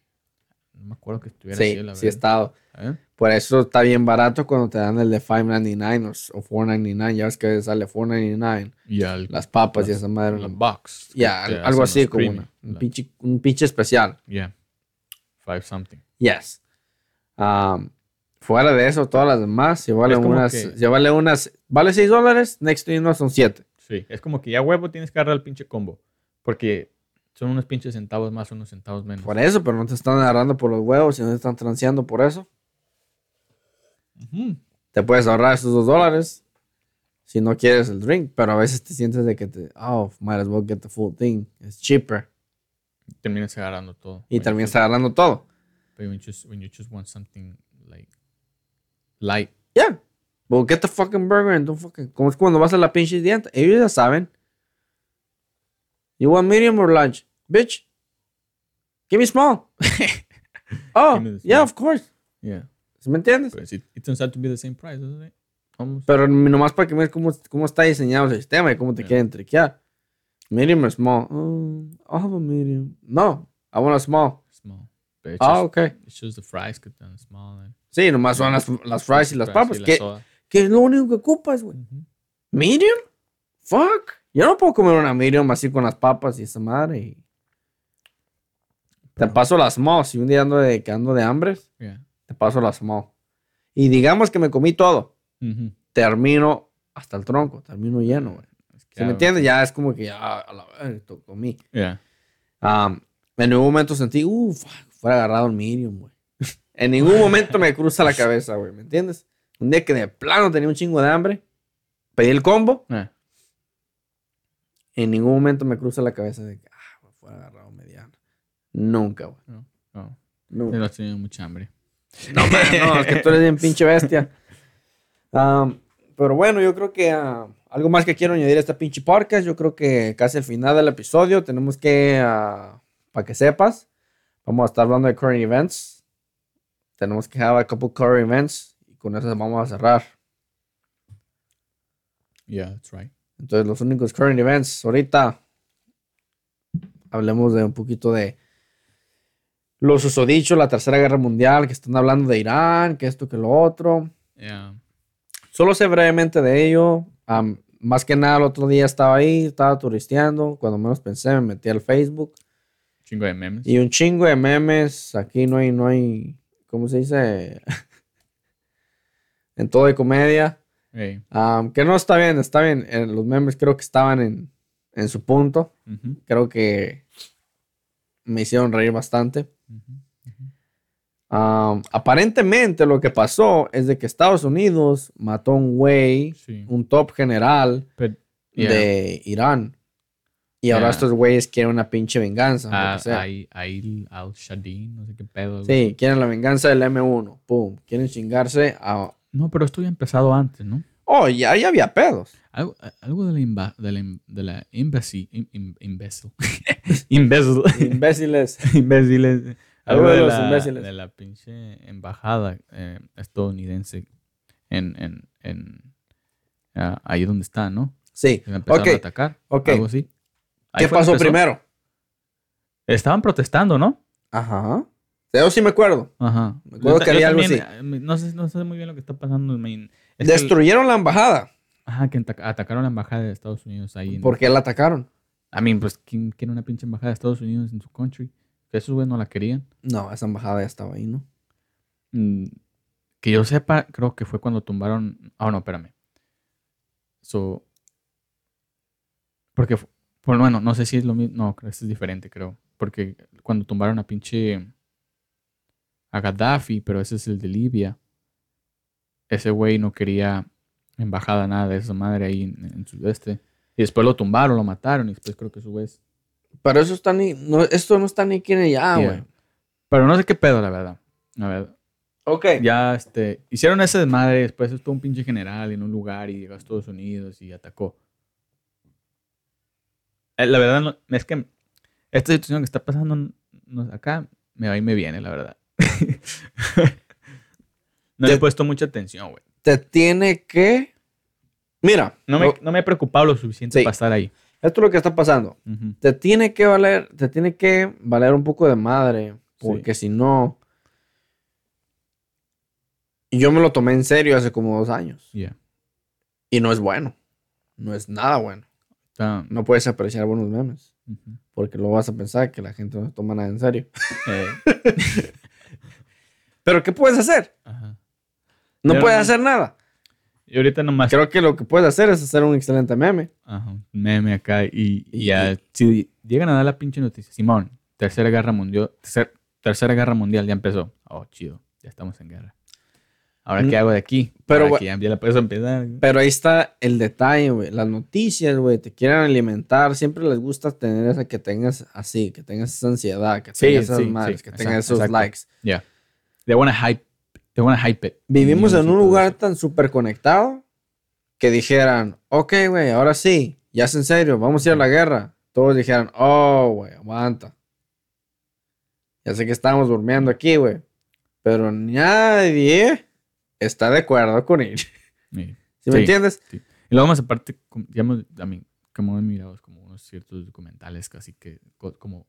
No 0.73 0.85
me 0.85 0.93
acuerdo 0.93 1.19
que 1.19 1.27
estuviera 1.29 1.57
Sí, 1.57 1.71
así, 1.73 1.83
la 1.83 1.93
sí 1.95 2.05
verdad. 2.05 2.15
estado. 2.15 2.53
¿Eh? 2.77 2.95
Por 3.17 3.31
eso 3.31 3.59
está 3.59 3.81
bien 3.81 4.05
barato 4.05 4.47
cuando 4.47 4.69
te 4.69 4.77
dan 4.77 4.97
el 4.97 5.09
de 5.09 5.19
$5.99 5.19 6.31
o, 6.33 6.37
o 6.37 6.41
$4.99. 6.41 7.15
Ya 7.15 7.25
ves 7.25 7.37
que 7.37 7.61
sale 7.61 7.85
$4.99. 7.85 8.71
Y 8.87 9.03
al, 9.03 9.27
Las 9.29 9.45
papas 9.47 9.87
y 9.87 9.89
las- 9.89 9.97
esa 9.97 10.07
madre. 10.07 10.39
la 10.39 10.47
box. 10.47 11.09
Ya, 11.15 11.47
te 11.47 11.57
algo 11.59 11.83
así 11.83 12.07
como 12.07 12.29
una- 12.29 12.49
un, 12.63 12.75
pinche, 12.75 13.09
un 13.19 13.41
pinche 13.41 13.65
especial. 13.65 14.17
Yeah. 14.25 14.55
Five 15.43 15.63
something. 15.63 15.97
Yes. 16.17 16.61
Um, 17.37 17.89
fuera 18.41 18.73
de 18.73 18.87
eso, 18.87 19.07
todas 19.07 19.27
las 19.27 19.39
demás, 19.39 19.79
si 19.81 19.91
vale 19.91 20.15
unas, 20.15 20.51
que- 20.51 20.77
si 20.77 20.85
vale 20.85 21.11
unas, 21.11 21.51
vale 21.67 21.93
6 21.93 22.09
dólares, 22.09 22.57
next 22.61 22.85
to 22.85 22.91
you 22.91 23.01
no 23.01 23.13
son 23.13 23.29
7. 23.29 23.63
Sí. 23.77 24.05
Es 24.09 24.21
como 24.21 24.41
que 24.41 24.51
ya 24.51 24.61
huevo 24.61 24.89
tienes 24.91 25.11
que 25.11 25.19
agarrar 25.19 25.35
el 25.35 25.43
pinche 25.43 25.65
combo. 25.67 25.99
Porque 26.43 26.91
son 27.33 27.49
unos 27.49 27.65
pinches 27.65 27.93
centavos 27.93 28.31
más, 28.31 28.51
unos 28.51 28.69
centavos 28.69 29.05
menos. 29.05 29.23
Por 29.25 29.37
eso, 29.39 29.63
pero 29.63 29.77
no 29.77 29.85
te 29.85 29.93
están 29.93 30.17
agarrando 30.19 30.55
por 30.57 30.69
los 30.71 30.81
huevos 30.81 31.17
y 31.19 31.21
no 31.23 31.29
te 31.29 31.35
están 31.35 31.55
transeando 31.55 32.05
por 32.05 32.21
eso. 32.21 32.47
Te 34.91 35.03
puedes 35.03 35.27
ahorrar 35.27 35.53
esos 35.53 35.73
2 35.73 35.85
dólares 35.85 36.43
si 37.25 37.41
no 37.41 37.55
quieres 37.55 37.89
el 37.89 37.99
drink, 37.99 38.31
pero 38.35 38.51
a 38.53 38.55
veces 38.55 38.83
te 38.83 38.93
sientes 38.93 39.23
de 39.25 39.35
que 39.35 39.47
te, 39.47 39.69
oh, 39.75 40.11
might 40.19 40.39
as 40.39 40.47
well 40.47 40.65
get 40.67 40.79
the 40.79 40.89
full 40.89 41.13
thing. 41.15 41.45
It's 41.61 41.79
cheaper. 41.79 42.27
Terminas 43.21 43.57
agarrando 43.57 43.93
todo. 43.95 44.25
Y 44.29 44.37
está 44.37 44.79
agarrando 44.79 45.13
todo. 45.13 45.45
But 45.97 46.07
when 46.07 46.13
you 46.19 46.25
just, 46.25 46.45
when 46.45 46.59
you 46.59 46.69
just 46.75 46.91
want 46.91 47.07
something 47.07 47.55
like 47.87 48.09
light. 49.19 49.49
Yeah. 49.75 49.97
Well, 50.49 50.63
get 50.63 50.81
the 50.81 50.87
fucking 50.87 51.27
burger 51.27 51.51
and 51.51 51.65
don't 51.67 51.77
fucking. 51.77 52.09
Como 52.13 52.29
es 52.29 52.35
cuando 52.35 52.59
vas 52.59 52.73
a 52.73 52.77
la 52.77 52.91
pinche 52.91 53.21
dieta. 53.21 53.49
Ellos 53.53 53.79
ya 53.79 53.87
saben. 53.89 54.27
You 56.17 56.31
want 56.31 56.47
medium 56.47 56.79
or 56.79 56.91
large? 56.91 57.25
Bitch. 57.51 57.85
Give 59.09 59.19
me 59.19 59.25
small. 59.25 59.69
oh, 60.95 61.19
me 61.19 61.31
the 61.31 61.41
yeah, 61.43 61.57
small. 61.57 61.63
of 61.63 61.75
course. 61.75 62.11
Yeah. 62.41 62.63
¿Sí 62.99 63.09
¿Me 63.09 63.17
entiendes? 63.17 63.53
But 63.55 63.71
it, 63.71 63.83
it 63.95 64.03
turns 64.03 64.21
out 64.21 64.33
to 64.33 64.39
be 64.39 64.49
the 64.49 64.57
same 64.57 64.75
price, 64.75 64.99
doesn't 64.99 65.21
it? 65.21 65.33
Almost. 65.79 66.05
Pero 66.05 66.27
nomás 66.27 66.73
para 66.73 66.87
que 66.87 66.93
veas 66.95 67.09
cómo, 67.09 67.31
cómo 67.49 67.65
está 67.65 67.83
diseñado 67.83 68.25
el 68.29 68.35
sistema 68.35 68.71
y 68.71 68.75
cómo 68.75 68.93
te 68.93 69.03
Yeah. 69.03 69.07
quieren 69.07 69.29
triquear. 69.29 69.79
Medium 70.49 70.83
or 70.83 70.91
small? 70.91 71.27
Oh, 71.31 71.87
I'll 72.09 72.19
have 72.19 72.33
a 72.33 72.39
medium. 72.39 72.97
No, 73.07 73.47
I 73.71 73.79
want 73.79 73.95
a 73.95 73.99
small. 73.99 74.43
Small. 74.51 74.89
But 75.23 75.33
it's 75.33 75.41
Ah, 75.41 75.53
just, 75.53 75.65
okay. 75.65 75.93
it's 76.05 76.19
just 76.19 76.35
the 76.35 76.41
fries 76.41 76.79
cut 76.79 76.97
down 76.99 77.17
small. 77.17 77.59
And 77.59 77.73
Sí, 77.91 78.11
nomás 78.11 78.37
son 78.37 78.53
las, 78.53 78.67
las 78.85 79.03
fries 79.03 79.31
y 79.31 79.35
las 79.35 79.49
papas. 79.49 79.77
y 79.77 79.79
la 79.81 79.85
Que, 79.85 79.97
soda. 79.97 80.25
que 80.47 80.61
es 80.63 80.69
lo 80.69 80.79
único 80.79 81.07
que 81.07 81.15
ocupas, 81.15 81.63
güey. 81.63 81.77
Ujú. 81.77 82.03
¿Medium? 82.51 82.99
Fuck. 83.61 84.11
Yo 84.33 84.45
no 84.45 84.57
puedo 84.57 84.73
comer 84.73 84.93
una 84.95 85.13
medium 85.13 85.49
así 85.51 85.71
con 85.71 85.83
las 85.83 85.95
papas 85.95 86.39
y 86.39 86.43
esa 86.43 86.59
madre. 86.59 86.99
y- 86.99 87.17
Te 89.15 89.27
paso 89.27 89.57
las 89.57 89.73
small. 89.75 90.05
Si 90.05 90.17
un 90.17 90.27
día 90.27 90.41
ando 90.41 90.57
de, 90.57 90.81
que 90.83 90.91
ando 90.91 91.13
de 91.13 91.23
hambre, 91.23 91.57
Yeah. 91.79 92.01
te 92.25 92.33
paso 92.33 92.61
las 92.61 92.77
small. 92.77 93.05
Y 93.73 93.89
digamos 93.89 94.31
que 94.31 94.39
me 94.39 94.49
comí 94.49 94.73
todo. 94.73 95.15
Termino 95.93 96.69
hasta 96.93 97.17
el 97.17 97.25
tronco. 97.25 97.61
Termino 97.61 98.01
lleno, 98.01 98.31
güey. 98.33 98.45
Es 98.75 98.85
que 98.85 98.95
¿Se 98.99 99.05
me 99.05 99.11
entiendes? 99.11 99.43
Ya 99.43 99.61
es 99.63 99.71
como 99.71 99.93
que 99.95 100.05
ya 100.05 100.39
a 100.39 100.53
la 100.53 100.65
to- 101.05 101.21
comí. 101.25 101.57
Yeah. 101.71 101.99
Um, 102.61 102.99
en 103.37 103.49
ningún 103.49 103.65
momento 103.65 103.95
sentí, 103.95 104.23
uff, 104.25 104.63
fuera 104.89 105.17
agarrado 105.17 105.47
el 105.47 105.53
medium, 105.53 105.99
güey. 105.99 106.11
En 106.79 106.91
ningún 106.91 107.19
momento 107.19 107.59
me 107.59 107.73
cruza 107.73 108.03
la 108.05 108.13
cabeza, 108.13 108.55
güey. 108.55 108.71
¿Me 108.71 108.83
entiendes? 108.83 109.27
Un 109.59 109.69
día 109.69 109.83
que 109.83 109.93
de 109.93 110.07
plano 110.07 110.49
tenía 110.49 110.69
un 110.69 110.75
chingo 110.75 111.01
de 111.01 111.09
hambre, 111.09 111.43
pedí 112.15 112.29
el 112.29 112.41
combo. 112.41 112.85
Eh, 112.89 113.09
En 114.95 115.11
ningún 115.11 115.33
momento 115.33 115.65
me 115.65 115.77
cruza 115.77 116.01
la 116.01 116.13
cabeza 116.13 116.43
de 116.43 116.57
que, 116.57 116.67
ah, 116.71 116.99
güey, 117.01 117.13
fuera 117.19 117.35
agarrado 117.37 117.69
mediano. 117.71 118.13
Nunca, 118.71 119.25
güey. 119.25 119.37
no, 119.47 119.65
no. 119.93 120.17
Nunca. 120.47 120.77
Yo 120.77 120.79
no 120.79 120.89
tenía 120.89 121.15
mucha 121.17 121.43
hambre. 121.43 121.69
No, 122.33 122.41
man, 122.47 122.61
no, 122.79 122.99
es 123.01 123.07
que 123.07 123.15
tú 123.17 123.29
eres 123.29 123.41
bien 123.41 123.57
pinche 123.57 123.83
bestia. 123.85 124.29
Um, 125.31 125.79
pero 126.15 126.35
bueno, 126.35 126.59
yo 126.61 126.73
creo 126.73 126.91
que 126.93 127.11
ah, 127.11 127.45
algo 127.69 127.89
más 127.89 128.03
que 128.05 128.15
quiero 128.15 128.33
añadir 128.35 128.57
a 128.57 128.59
esta 128.61 128.77
pinche 128.77 129.01
podcast. 129.01 129.45
Yo 129.45 129.55
creo 129.55 129.75
que 129.75 130.15
casi 130.17 130.37
al 130.37 130.43
final 130.45 130.75
del 130.77 130.87
episodio 130.87 131.43
tenemos 131.43 131.77
que, 131.77 132.19
ah, 132.23 132.81
para 133.11 133.25
que 133.25 133.35
sepas, 133.35 133.89
vamos 134.45 134.63
a 134.63 134.65
estar 134.67 134.83
hablando 134.85 135.07
de 135.09 135.15
current 135.15 135.43
events. 135.43 135.98
Tenemos 136.99 137.27
que 137.27 137.41
have 137.41 137.59
a 137.59 137.65
couple 137.65 137.89
current 137.93 138.29
events 138.29 138.75
y 138.85 138.95
con 138.95 139.15
eso 139.15 139.27
vamos 139.27 139.63
a 139.63 139.77
cerrar. 139.77 140.03
Yeah, 142.45 142.73
that's 142.73 142.91
right. 142.91 143.11
Entonces, 143.39 143.65
los 143.65 143.79
únicos 143.81 144.11
current 144.11 144.39
events 144.39 144.83
ahorita 144.83 145.39
hablemos 147.09 147.53
de 147.53 147.63
un 147.63 147.73
poquito 147.73 148.11
de 148.11 148.37
los 149.79 150.03
usodichos, 150.03 150.57
la 150.57 150.67
tercera 150.67 150.97
guerra 150.97 151.17
mundial, 151.17 151.67
que 151.67 151.73
están 151.73 151.95
hablando 151.95 152.27
de 152.27 152.39
Irán, 152.39 152.97
que 152.97 153.07
esto, 153.07 153.29
que 153.29 153.37
lo 153.37 153.49
otro. 153.49 154.09
Yeah. 154.35 154.75
Solo 155.51 155.73
sé 155.73 155.87
brevemente 155.87 156.41
de 156.41 156.67
ello. 156.67 157.05
Am, 157.25 157.61
más 157.79 158.03
que 158.03 158.15
nada, 158.15 158.37
el 158.37 158.43
otro 158.43 158.67
día 158.67 158.85
estaba 158.85 159.15
ahí, 159.15 159.45
estaba 159.45 159.77
turisteando. 159.79 160.57
Cuando 160.57 160.77
menos 160.77 160.99
pensé, 160.99 161.29
me 161.35 161.41
metí 161.41 161.69
al 161.69 161.79
Facebook. 161.79 162.33
Chingo 163.05 163.25
de 163.25 163.33
memes. 163.33 163.65
Y 163.65 163.77
un 163.77 163.89
chingo 163.89 164.25
de 164.25 164.35
memes. 164.35 165.15
Aquí 165.15 165.47
no 165.47 165.57
hay, 165.57 165.71
no 165.71 165.87
hay, 165.87 166.38
¿cómo 166.69 166.87
se 166.87 166.99
dice? 166.99 167.61
en 169.55 169.69
todo 169.69 169.85
de 169.87 169.95
comedia. 169.95 170.59
Que 170.93 171.85
no 171.85 171.95
está 171.95 172.17
bien, 172.17 172.39
está 172.39 172.61
bien. 172.61 172.85
Eh, 172.89 173.05
los 173.05 173.25
memes 173.25 173.55
creo 173.55 173.75
que 173.77 173.81
estaban 173.83 174.19
en, 174.21 174.51
en 174.93 175.09
su 175.09 175.23
punto. 175.23 175.73
Creo 176.25 176.49
que 176.49 177.03
me 178.25 178.41
hicieron 178.41 178.71
reír 178.71 178.91
bastante. 178.91 179.47
aparentemente 181.29 182.85
lo 182.85 182.99
que 182.99 183.09
pasó 183.11 183.69
es 183.71 183.87
de 183.87 183.97
que 183.97 184.05
Estados 184.05 184.43
Unidos 184.43 185.11
mató 185.15 185.51
a 185.51 185.55
un 185.55 185.77
güey, 185.77 186.33
Sí. 186.33 186.65
un 186.67 186.85
top 186.87 187.11
general 187.11 187.87
Pero, 187.95 188.15
yeah. 188.53 188.69
de 188.71 189.21
Irán. 189.25 189.75
Y 190.61 190.71
ahora 190.71 190.87
Yeah. 190.87 190.89
estos 190.91 191.11
güeyes 191.13 191.47
quieren 191.47 191.71
una 191.71 191.89
pinche 191.89 192.19
venganza. 192.19 192.69
Ah, 192.71 192.97
que 192.97 193.03
sea. 193.03 193.21
ahí, 193.21 193.47
ahí 193.51 194.05
al 194.09 194.33
Shadin, 194.33 194.95
no 194.95 195.05
sé 195.05 195.15
qué 195.15 195.23
pedo. 195.23 195.63
güey. 195.63 195.65
Sí, 195.89 195.95
quieren 195.95 196.19
la 196.19 196.25
venganza 196.25 196.67
del 196.69 196.81
M1. 196.81 197.39
Pum. 197.45 197.77
Quieren 197.85 198.07
chingarse 198.09 198.75
a. 198.81 199.13
No, 199.31 199.49
pero 199.49 199.63
esto 199.65 199.81
ya 199.81 199.87
ha 199.87 199.89
empezado 199.89 200.33
antes, 200.33 200.65
¿no? 200.65 200.83
Oh, 201.05 201.27
ya, 201.29 201.55
ya 201.55 201.69
había 201.69 201.93
pedos. 201.93 202.33
Algo, 202.51 202.75
algo 203.01 203.25
de 203.25 203.33
la, 203.33 203.39
imba- 203.39 203.75
de 203.77 203.91
la, 203.91 204.03
de 204.27 204.43
la 204.43 204.67
embassy, 204.71 205.27
im- 205.31 205.47
im- 205.53 205.75
imbécil. 205.79 206.31
imbécil. 207.09 207.61
Imbéciles. 207.79 208.57
imbéciles. 208.75 209.57
Algo 209.85 210.01
Algo 210.03 210.09
de 210.09 210.15
de, 210.15 210.21
los 210.21 210.33
la, 210.33 210.45
imbéciles. 210.45 210.83
de 210.83 210.91
la 210.93 211.07
pinche 211.07 211.89
embajada 211.89 212.57
eh, 212.71 212.99
estadounidense 213.15 214.05
en, 214.69 214.95
en, 215.01 215.29
en 215.41 215.81
ah, 216.75 217.01
ahí 217.05 217.25
donde 217.25 217.41
está, 217.43 217.69
¿no? 217.69 217.95
Sí. 218.13 218.43
Empezaron 218.45 218.81
Ok. 218.81 218.87
a 218.93 218.95
atacar. 218.97 219.39
ok. 219.47 219.69
Algo 219.69 219.85
así. 219.85 220.07
Ahí 220.71 220.85
¿Qué 220.85 220.89
pasó 220.89 221.17
primero? 221.17 221.61
Estaban 222.87 223.21
protestando, 223.21 223.77
¿no? 223.77 224.01
Ajá. 224.31 224.85
Eso 225.31 225.51
sí 225.51 225.61
me 225.61 225.69
acuerdo. 225.69 226.13
Ajá. 226.17 226.59
Me 226.63 226.77
acuerdo 226.77 226.99
Yo 226.99 227.05
que 227.05 227.11
había 227.11 227.27
algo 227.27 227.41
también, 227.41 227.61
eh, 227.61 227.99
No 228.01 228.17
sé, 228.17 228.33
no 228.33 228.49
sé 228.49 228.63
muy 228.63 228.77
bien 228.77 228.87
lo 228.87 228.95
que 228.95 228.99
está 228.99 229.13
pasando. 229.13 229.59
Es 230.17 230.27
Destruyeron 230.27 230.87
la 230.87 230.95
embajada. 230.95 231.51
ajá, 231.85 232.09
que 232.09 232.17
ata- 232.19 232.49
atacaron 232.49 232.83
la 232.83 232.89
embajada 232.89 233.23
de 233.23 233.31
Estados 233.31 233.65
Unidos 233.65 233.95
ahí. 233.95 234.15
En, 234.15 234.21
¿Por 234.21 234.37
qué 234.37 234.49
la 234.49 234.59
atacaron? 234.59 235.09
I 235.55 235.61
mean, 235.61 235.79
pues, 235.79 235.97
¿quién 235.97 236.31
quiere 236.31 236.51
una 236.51 236.61
pinche 236.63 236.85
embajada 236.85 237.09
de 237.09 237.13
Estados 237.13 237.41
Unidos 237.41 237.71
en 237.73 237.81
su 237.81 237.89
country? 237.89 238.31
Esos 238.71 238.93
güeyes 238.93 239.07
no 239.09 239.17
la 239.17 239.25
querían. 239.25 239.65
No, 239.81 240.11
esa 240.11 240.25
embajada 240.27 240.61
ya 240.61 240.67
estaba 240.67 240.95
ahí, 240.95 241.07
¿no? 241.07 241.23
Mm, 242.11 242.45
que 243.19 243.31
yo 243.31 243.43
sepa, 243.43 243.83
creo 243.87 244.15
que 244.15 244.25
fue 244.25 244.39
cuando 244.39 244.61
tumbaron. 244.61 245.31
Ah, 245.39 245.49
no, 245.51 245.57
espérame. 245.59 245.93
So. 247.21 247.65
Porque, 249.55 249.77
bueno, 250.37 250.59
no 250.61 250.75
sé 250.75 250.85
si 250.85 250.97
es 250.97 251.05
lo 251.05 251.15
mismo. 251.15 251.35
No, 251.37 251.55
creo 251.55 251.69
que 251.69 251.75
es 251.75 251.87
diferente, 251.87 252.29
creo. 252.29 252.57
Porque 252.77 253.15
cuando 253.43 253.65
tumbaron 253.65 253.97
a 253.99 254.05
pinche. 254.05 254.67
A 256.11 256.21
Gaddafi, 256.21 256.81
pero 256.81 256.99
ese 256.99 257.15
es 257.15 257.27
el 257.27 257.37
de 257.39 257.47
Libia. 257.47 257.97
Ese 259.29 259.51
güey 259.51 259.77
no 259.77 259.91
quería 259.91 260.45
embajada, 260.97 261.47
nada 261.47 261.67
de 261.67 261.77
esa 261.77 261.93
madre 261.93 262.25
ahí 262.25 262.43
en, 262.43 262.65
en 262.65 262.87
su 262.87 263.07
este. 263.07 263.39
Y 263.77 263.83
después 263.83 264.03
lo 264.03 264.15
tumbaron, 264.15 264.57
lo 264.57 264.63
mataron. 264.63 265.07
Y 265.09 265.13
después 265.13 265.35
creo 265.35 265.51
que 265.51 265.61
su 265.61 265.79
es- 265.79 266.01
Pero 266.63 266.79
eso 266.79 266.93
está 266.93 267.13
ni. 267.13 267.33
No, 267.33 267.61
esto 267.63 267.97
no 267.99 268.05
está 268.05 268.25
ni 268.25 268.41
quién 268.41 268.59
allá, 268.59 268.97
Yeah. 268.97 269.05
güey. 269.07 269.23
Pero 269.87 270.07
no 270.07 270.15
sé 270.17 270.23
qué 270.23 270.35
pedo, 270.35 270.61
la 270.61 270.69
verdad. 270.69 270.99
La 271.35 271.47
verdad. 271.47 271.75
Ok. 272.25 272.45
ya 272.61 272.93
este, 272.93 273.41
hicieron 273.49 273.81
ese 273.81 273.97
desmadre, 273.97 274.41
después 274.41 274.71
estuvo 274.71 274.93
un 274.93 274.99
pinche 274.99 275.23
general 275.23 275.71
en 275.71 275.81
un 275.81 275.91
lugar 275.91 276.29
y 276.29 276.39
llegó 276.39 276.53
a 276.53 276.57
Estados 276.57 276.87
Unidos 276.87 277.41
y 277.41 277.51
atacó. 277.51 277.97
Eh, 280.39 280.45
La 280.47 280.57
verdad, 280.59 280.81
no- 280.81 280.97
es 281.15 281.25
que 281.25 281.45
esta 282.11 282.31
situación 282.33 282.61
que 282.61 282.65
está 282.65 282.83
pasando 282.83 283.15
no- 283.67 283.93
acá 283.93 284.25
me 284.55 284.67
va 284.69 284.77
y 284.77 284.81
me 284.81 284.95
viene, 284.95 285.21
la 285.21 285.29
verdad. 285.29 285.57
no 288.17 288.27
le 288.27 288.33
he 288.33 288.37
puesto 288.37 288.63
mucha 288.63 288.85
atención, 288.85 289.31
güey. 289.31 289.43
Te 289.61 289.77
tiene 289.77 290.43
que. 290.43 290.93
Mira, 291.81 292.17
No 292.27 292.39
me, 292.39 292.45
lo- 292.47 292.55
no 292.61 292.71
me 292.71 292.79
he 292.79 292.83
preocupado 292.83 293.25
lo 293.25 293.35
suficiente 293.37 293.79
Sí. 293.79 293.83
para 293.83 293.91
estar 293.91 294.11
ahí. 294.11 294.31
esto 294.61 294.81
es 294.81 294.83
lo 294.85 294.91
que 294.91 294.97
está 294.97 295.13
pasando. 295.15 295.57
Te 295.99 296.11
tiene 296.13 296.53
que 296.53 296.65
valer, 296.65 297.07
te 297.15 297.29
tiene 297.29 297.55
que 297.55 297.93
valer 297.99 298.33
un 298.33 298.43
poco 298.43 298.67
de 298.67 298.75
madre. 298.75 299.35
Porque 299.57 299.93
si 299.93 300.07
no. 300.09 300.57
Y 303.29 303.39
yo 303.39 303.51
me 303.51 303.61
lo 303.61 303.71
tomé 303.71 303.93
en 303.93 304.03
serio 304.03 304.35
hace 304.37 304.51
como 304.51 304.79
dos 304.79 304.89
años. 304.89 305.29
Yeah. 305.33 305.55
Y 306.49 306.61
no 306.61 306.71
es 306.71 306.79
bueno. 306.79 307.15
No 307.77 307.93
es 307.93 308.09
nada 308.09 308.37
bueno. 308.37 308.65
Está- 309.19 309.45
No 309.49 309.65
puedes 309.65 309.85
apreciar 309.85 310.25
buenos 310.25 310.47
memes. 310.47 310.95
Porque 311.53 311.77
luego 311.77 311.95
vas 311.95 312.07
a 312.07 312.15
pensar 312.15 312.51
que 312.51 312.61
la 312.61 312.71
gente 312.71 312.97
no 312.97 313.05
se 313.07 313.11
toma 313.11 313.35
nada 313.35 313.49
en 313.49 313.59
serio. 313.59 313.85
Eh, 314.27 314.45
Pero 316.63 316.83
¿qué 316.83 316.91
puedes 316.93 317.17
hacer? 317.19 317.53
ajá. 317.65 317.97
No 318.81 318.93
Pero 318.93 319.01
puedes 319.01 319.19
hacer 319.19 319.39
nada. 319.41 319.75
Y 320.45 320.55
ahorita 320.55 320.83
nomás 320.83 321.09
Creo 321.11 321.27
que 321.29 321.41
lo 321.41 321.55
que 321.57 321.65
puedes 321.65 321.85
hacer 321.87 322.09
es 322.09 322.23
hacer 322.23 322.43
un 322.43 322.55
excelente 322.55 322.95
meme. 322.95 323.29
Ajá, 323.43 323.75
meme 323.91 324.33
acá 324.33 324.63
y, 324.63 324.69
y 324.71 325.05
Y- 325.11 325.25
ya, 325.25 325.57
si 325.73 326.09
llegan 326.23 326.47
a 326.47 326.53
dar 326.53 326.63
la 326.65 326.77
pinche 326.77 327.01
noticia, 327.01 327.33
Simón, 327.33 327.77
tercera 327.97 328.29
guerra 328.29 328.53
mundial, 328.53 328.89
tercer- 329.01 329.33
tercera 329.61 329.93
guerra 329.95 330.13
mundial 330.13 330.47
ya 330.47 330.53
empezó. 330.53 330.93
Oh, 331.03 331.25
chido, 331.25 331.61
ya 331.83 331.89
estamos 331.89 332.19
en 332.21 332.29
guerra. 332.29 332.55
Ahora, 333.49 333.67
¿qué 333.67 333.77
hago 333.77 333.89
de 333.89 333.97
aquí? 333.97 334.31
pero, 334.45 334.67
Ahora 334.67 334.79
ya, 334.79 334.95
la 335.09 335.19
puedes 335.19 335.35
empezar. 335.35 335.87
Pero 335.99 336.19
ahí 336.19 336.27
está 336.27 336.77
el 336.81 336.99
detalle, 336.99 337.49
güey. 337.49 337.71
Las 337.71 337.87
noticias, 337.87 338.55
güey, 338.55 338.77
te 338.77 338.93
quieren 338.93 339.17
alimentar. 339.17 339.95
Siempre 339.95 340.23
les 340.23 340.37
gusta 340.37 340.69
tener 340.71 341.09
esa 341.09 341.25
que 341.25 341.39
tengas 341.39 341.87
así, 341.93 342.29
que 342.29 342.43
tengas 342.43 342.75
esa 342.75 342.89
ansiedad, 342.89 343.41
que 343.41 343.49
Sí, 343.55 343.65
tengas 343.65 343.85
esas 343.85 343.97
sí, 343.97 344.05
madres, 344.05 344.37
sí, 344.37 344.43
que 344.43 344.49
exacto, 344.51 344.69
tengas 344.69 344.85
esos 344.85 344.99
exacto. 344.99 345.13
likes. 345.13 345.39
Ya. 345.63 345.83
They 346.45 346.53
wanna 346.53 346.73
hype, 346.73 347.03
they 347.53 347.63
wanna 347.63 347.83
hype 347.83 348.07
it. 348.07 348.13
Vivimos 348.27 348.71
en 348.73 348.87
un 348.87 348.99
lugar 348.99 349.33
tan 349.33 349.55
súper 349.55 349.89
conectado 349.89 350.63
que 351.39 351.49
dijeran, 351.49 352.19
ok, 352.27 352.53
güey, 352.69 352.91
ahora 352.91 353.15
sí, 353.15 353.59
ya 353.71 353.85
es 353.85 353.95
en 353.95 354.03
serio, 354.03 354.37
vamos 354.37 354.63
a 354.63 354.69
ir 354.69 354.73
a 354.73 354.75
la 354.75 354.87
guerra. 354.87 355.33
Todos 355.53 355.75
dijeran, 355.75 356.11
oh, 356.13 356.71
güey, 356.75 356.93
aguanta. 356.93 357.55
Ya 359.25 359.33
sé 359.33 359.47
que 359.47 359.51
estamos 359.51 359.87
durmiendo 359.87 360.29
aquí, 360.29 360.55
güey. 360.55 360.83
Pero 361.41 361.71
nadie 361.71 363.08
está 363.59 363.89
de 363.89 363.99
acuerdo 363.99 364.45
con 364.45 364.61
ir. 364.61 364.79
Sí. 364.79 364.87
¿Sí 365.81 365.89
me 365.91 365.93
Sí. 365.93 365.99
entiendes? 365.99 366.41
Y 366.51 366.95
luego 366.95 367.07
más 367.07 367.19
aparte, 367.19 367.57
digamos, 367.89 368.25
a 368.37 368.45
mí, 368.45 368.63
como 368.93 369.17
he 369.17 369.21
mirado 369.21 369.57
como 369.61 369.81
unos 369.83 370.01
ciertos 370.01 370.45
documentales 370.45 371.07
casi 371.09 371.33
que 371.33 371.59
co- 371.77 371.97
como, 371.97 372.27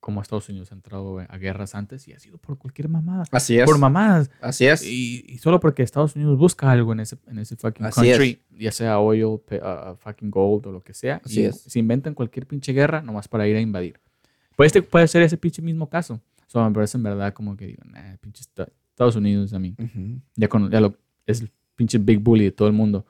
como 0.00 0.20
Estados 0.20 0.48
Unidos 0.48 0.70
ha 0.72 0.74
entrado 0.74 1.18
a 1.20 1.38
guerras 1.38 1.74
antes 1.74 2.06
y 2.08 2.12
ha 2.12 2.18
sido 2.18 2.36
por 2.38 2.58
cualquier 2.58 2.88
mamada. 2.88 3.24
Así 3.30 3.58
es. 3.58 3.64
Por 3.64 3.78
mamadas. 3.78 4.30
Así 4.40 4.66
es. 4.66 4.82
Y, 4.82 5.24
y 5.28 5.38
solo 5.38 5.60
porque 5.60 5.82
Estados 5.82 6.16
Unidos 6.16 6.36
busca 6.38 6.70
algo 6.70 6.92
en 6.92 7.00
ese, 7.00 7.16
en 7.26 7.38
ese 7.38 7.56
fucking 7.56 7.86
Así 7.86 8.08
es. 8.08 8.18
country, 8.18 8.42
ya 8.58 8.72
sea 8.72 8.98
oil, 8.98 9.24
uh, 9.24 9.40
fucking 9.98 10.30
gold 10.30 10.66
o 10.66 10.72
lo 10.72 10.82
que 10.82 10.92
sea, 10.94 11.20
Así 11.24 11.40
y 11.40 11.44
es. 11.44 11.60
se 11.62 11.78
inventan 11.78 12.14
cualquier 12.14 12.46
pinche 12.46 12.72
guerra 12.72 13.00
nomás 13.02 13.28
para 13.28 13.46
ir 13.48 13.56
a 13.56 13.60
invadir. 13.60 14.00
Pues 14.56 14.68
este 14.68 14.82
puede 14.82 15.06
ser 15.08 15.22
ese 15.22 15.36
pinche 15.38 15.62
mismo 15.62 15.88
caso. 15.88 16.20
So, 16.48 16.62
me 16.68 16.74
parece 16.74 16.98
en 16.98 17.04
verdad 17.04 17.32
como 17.32 17.56
que 17.56 17.66
digo, 17.66 17.82
nah, 17.86 18.16
pinche 18.20 18.42
Estados 19.00 19.16
Unidos 19.16 19.54
a 19.54 19.58
mí. 19.58 19.74
Ya, 20.36 20.48
con, 20.48 20.70
ya 20.70 20.78
lo, 20.78 20.94
es 21.24 21.40
el 21.40 21.50
pinche 21.74 21.96
big 21.96 22.18
bully 22.18 22.44
de 22.44 22.52
todo 22.52 22.68
el 22.68 22.74
mundo. 22.74 23.06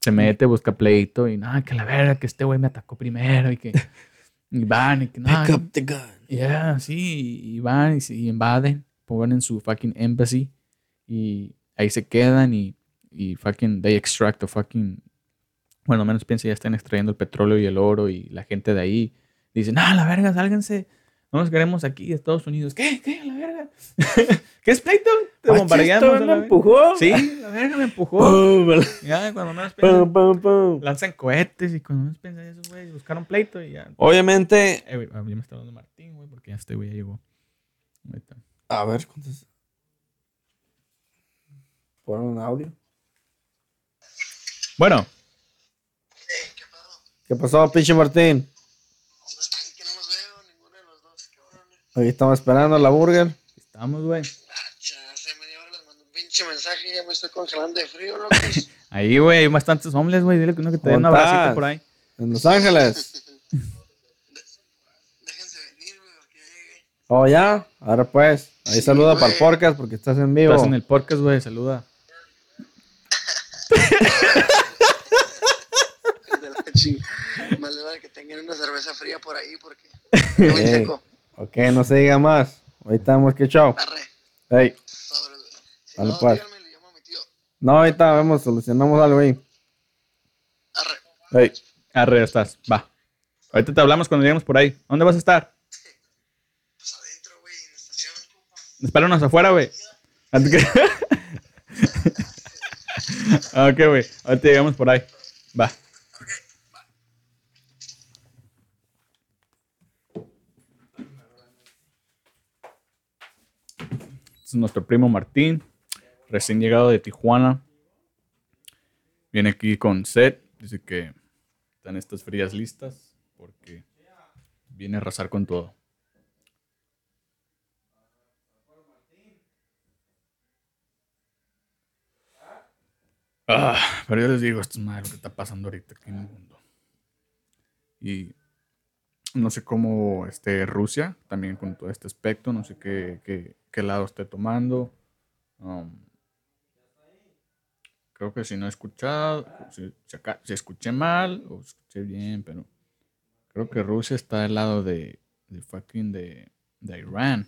Se 0.00 0.10
mete, 0.10 0.44
busca 0.44 0.76
pleito 0.76 1.28
y 1.28 1.36
nada, 1.36 1.62
que 1.62 1.74
la 1.74 1.84
verga, 1.84 2.16
que 2.16 2.26
este 2.26 2.42
güey 2.42 2.58
me 2.58 2.66
atacó 2.66 2.96
primero 2.96 3.52
y 3.52 3.56
que 3.56 3.70
y 4.50 4.64
van 4.64 5.02
y 5.02 5.06
que 5.06 5.20
no. 5.20 5.28
Pick 5.28 5.54
up 5.54 5.70
the 5.70 5.80
gun. 5.82 6.26
Yeah, 6.26 6.80
sí, 6.80 7.40
y 7.44 7.60
van 7.60 7.98
y, 7.98 8.12
y 8.12 8.28
invaden, 8.28 8.84
ponen 9.04 9.40
su 9.40 9.60
fucking 9.60 9.92
embassy 9.94 10.50
y 11.06 11.54
ahí 11.76 11.90
se 11.90 12.08
quedan 12.08 12.52
y, 12.52 12.74
y 13.12 13.36
fucking 13.36 13.82
they 13.82 13.94
extract 13.94 14.40
the 14.40 14.48
fucking, 14.48 15.00
bueno, 15.84 16.04
menos 16.04 16.24
piensa 16.24 16.48
ya 16.48 16.54
están 16.54 16.74
extrayendo 16.74 17.10
el 17.10 17.16
petróleo 17.16 17.56
y 17.56 17.66
el 17.66 17.78
oro 17.78 18.08
y 18.08 18.24
la 18.30 18.42
gente 18.42 18.74
de 18.74 18.80
ahí 18.80 19.14
dicen, 19.54 19.78
ah, 19.78 19.94
la 19.94 20.08
verga, 20.08 20.32
sálganse, 20.32 20.88
no 21.32 21.40
nos 21.40 21.50
queremos 21.50 21.84
aquí 21.84 22.08
de 22.08 22.14
Estados 22.14 22.46
Unidos. 22.46 22.74
¿Qué? 22.74 23.00
¿Qué? 23.02 23.24
¿La 23.24 23.34
verga? 23.34 23.68
¿Qué 24.62 24.70
es 24.70 24.80
pleito? 24.80 25.10
Te 25.40 25.50
bombardeamos. 25.52 26.20
¿me 26.26 26.32
empujó? 26.34 26.96
Sí, 26.96 27.10
la 27.40 27.48
verga 27.50 27.76
me 27.76 27.84
empujó. 27.84 28.20
Ya, 29.02 29.32
cuando 29.32 29.54
menos 29.54 29.72
piensan, 29.74 30.12
pum, 30.12 30.12
pum, 30.12 30.40
pum. 30.40 30.82
lanzan 30.82 31.12
cohetes 31.12 31.72
y 31.74 31.80
cuando 31.80 32.04
menos 32.04 32.18
piensan 32.18 32.46
esos 32.48 32.68
güeyes 32.68 32.92
buscaron 32.92 33.24
pleito 33.24 33.62
y 33.62 33.72
ya. 33.72 33.90
Obviamente, 33.96 34.84
Eh, 34.86 34.96
güey, 34.96 35.08
ya 35.08 35.22
me 35.36 35.40
está 35.42 35.56
dando 35.56 35.72
Martín, 35.72 36.14
güey, 36.16 36.28
porque 36.28 36.50
ya 36.50 36.56
este 36.56 36.74
güey 36.74 36.88
ya 36.90 36.94
llegó. 36.96 37.20
A 38.68 38.84
ver, 38.84 39.06
¿cuántos? 39.06 39.46
Pon 42.04 42.20
un 42.20 42.38
audio. 42.40 42.72
Bueno, 44.78 45.06
¿Qué 47.26 47.36
pasó, 47.36 47.70
pinche 47.70 47.94
Martín? 47.94 48.38
¿Dónde 48.38 49.40
están? 49.40 49.60
Que 49.76 49.84
no 49.84 49.90
los 49.94 50.08
veo, 50.08 50.42
ni 50.48 50.54
Ahí 51.94 52.08
estamos 52.08 52.38
esperando 52.38 52.78
la 52.78 52.88
burger. 52.88 53.28
Estamos, 53.56 54.02
güey. 54.04 54.20
Hace 54.20 55.34
media 55.40 55.58
hora 55.60 55.70
les 55.72 55.86
mandé 55.86 56.02
un 56.04 56.10
pinche 56.12 56.44
mensaje 56.46 56.88
y 56.92 56.94
ya 56.94 57.02
me 57.04 57.12
estoy 57.12 57.30
congelando 57.30 57.80
de 57.80 57.86
frío, 57.86 58.16
locos. 58.16 58.68
Ahí, 58.90 59.18
güey, 59.18 59.38
hay 59.40 59.46
bastantes 59.46 59.94
hombres, 59.94 60.22
güey. 60.24 60.38
Dile 60.38 60.54
que 60.54 60.60
uno 60.60 60.70
que 60.72 60.78
te 60.78 60.88
dé 60.90 60.96
un 60.96 61.02
¿Cómo 61.02 61.14
abracito 61.14 61.40
estás? 61.40 61.54
por 61.54 61.64
ahí. 61.64 61.80
En 62.18 62.32
Los 62.32 62.44
Ángeles. 62.46 63.22
Déjense 65.22 65.58
venir, 65.76 65.94
güey, 66.00 66.10
porque 66.18 66.38
ya 66.38 66.44
llegué. 66.44 66.84
Oh, 67.06 67.26
ya. 67.28 67.66
Ahora 67.80 68.04
pues. 68.04 68.48
Ahí 68.66 68.74
Sí, 68.74 68.82
saluda 68.82 69.12
güey. 69.12 69.20
para 69.20 69.32
el 69.32 69.38
podcast 69.38 69.76
porque 69.76 69.94
estás 69.94 70.18
en 70.18 70.34
vivo. 70.34 70.52
Estás 70.54 70.66
en 70.66 70.74
el 70.74 70.82
podcast, 70.82 71.22
güey. 71.22 71.40
Saluda. 71.40 71.84
De 76.40 76.50
la 76.50 76.64
ching- 76.74 77.00
Más 77.58 77.74
le 77.74 77.82
vale 77.82 78.00
que 78.00 78.08
tengan 78.08 78.40
una 78.40 78.54
cerveza 78.54 78.92
fría 78.94 79.18
por 79.20 79.36
ahí 79.36 79.56
porque 79.60 79.88
muy 80.38 80.66
seco. 80.66 81.00
Ok, 81.40 81.56
no 81.72 81.84
se 81.84 81.94
diga 81.94 82.18
más. 82.18 82.60
Ahí 82.84 82.96
estamos, 82.96 83.34
que 83.34 83.48
chao. 83.48 83.74
Arre. 83.78 84.00
Hey. 84.50 84.76
Si 85.84 86.02
no, 86.02 86.18
pues. 86.18 86.34
díganme, 86.34 86.60
le 86.60 86.70
llamo 86.72 86.88
a 86.88 86.92
mi 86.92 87.00
tío. 87.00 87.18
No, 87.60 87.78
ahorita 87.78 88.12
vemos, 88.16 88.42
solucionamos 88.42 89.00
algo 89.00 89.20
ahí. 89.20 89.40
Arre. 90.74 90.98
Hey. 91.30 91.52
Arre, 91.94 92.24
estás. 92.24 92.58
Va. 92.70 92.90
Ahorita 93.52 93.72
te 93.72 93.80
hablamos 93.80 94.08
cuando 94.08 94.24
lleguemos 94.24 94.44
por 94.44 94.58
ahí. 94.58 94.76
¿Dónde 94.88 95.04
vas 95.04 95.14
a 95.14 95.18
estar? 95.18 95.54
Pues 96.76 96.94
adentro, 96.94 97.40
güey, 97.40 97.54
en 97.54 97.70
la 97.70 97.76
estación. 97.76 98.14
Espéranos 98.82 99.22
afuera, 99.22 99.50
güey. 99.50 99.70
Antes 100.32 100.50
que- 100.52 100.58
ok, 103.70 103.76
güey. 103.88 104.06
Ahorita 104.24 104.48
llegamos 104.48 104.74
por 104.76 104.90
ahí. 104.90 105.02
Va. 105.58 105.70
Este 114.50 114.56
es 114.56 114.60
nuestro 114.62 114.84
primo 114.84 115.08
Martín, 115.08 115.62
recién 116.28 116.58
llegado 116.58 116.88
de 116.88 116.98
Tijuana. 116.98 117.64
Viene 119.30 119.50
aquí 119.50 119.76
con 119.76 120.04
set. 120.04 120.42
Dice 120.58 120.82
que 120.82 121.14
están 121.76 121.96
estas 121.96 122.24
frías 122.24 122.52
listas 122.52 123.16
porque 123.36 123.84
viene 124.70 124.96
a 124.96 125.00
arrasar 125.02 125.28
con 125.28 125.46
todo. 125.46 125.72
Ah, 133.46 133.78
pero 134.08 134.22
yo 134.22 134.26
les 134.26 134.40
digo, 134.40 134.60
esto 134.60 134.80
es 134.80 134.84
madre 134.84 135.02
lo 135.04 135.10
que 135.10 135.14
está 135.14 135.32
pasando 135.32 135.68
ahorita 135.68 135.94
aquí 135.94 136.10
en 136.10 136.18
el 136.18 136.26
mundo. 136.26 136.60
Y 138.00 138.34
no 139.34 139.50
sé 139.50 139.64
cómo 139.64 140.26
esté 140.26 140.66
Rusia 140.66 141.16
también 141.28 141.56
con 141.56 141.76
todo 141.76 141.90
este 141.90 142.06
aspecto, 142.06 142.52
no 142.52 142.64
sé 142.64 142.76
qué, 142.76 143.20
qué, 143.70 143.82
lado 143.82 144.04
esté 144.04 144.24
tomando. 144.24 144.92
Um, 145.58 145.90
creo 148.12 148.32
que 148.32 148.44
si 148.44 148.56
no 148.56 148.66
he 148.66 148.68
escuchado, 148.68 149.46
si, 149.70 149.92
escuché 150.52 150.92
mal 150.92 151.44
o 151.48 151.60
escuché 151.60 152.02
bien, 152.02 152.42
pero 152.42 152.66
creo 153.48 153.68
que 153.68 153.82
Rusia 153.82 154.16
está 154.16 154.42
del 154.42 154.54
lado 154.54 154.82
de, 154.82 155.18
de 155.48 155.62
fucking 155.62 156.12
de, 156.12 156.50
de 156.80 156.98
Irán. 156.98 157.46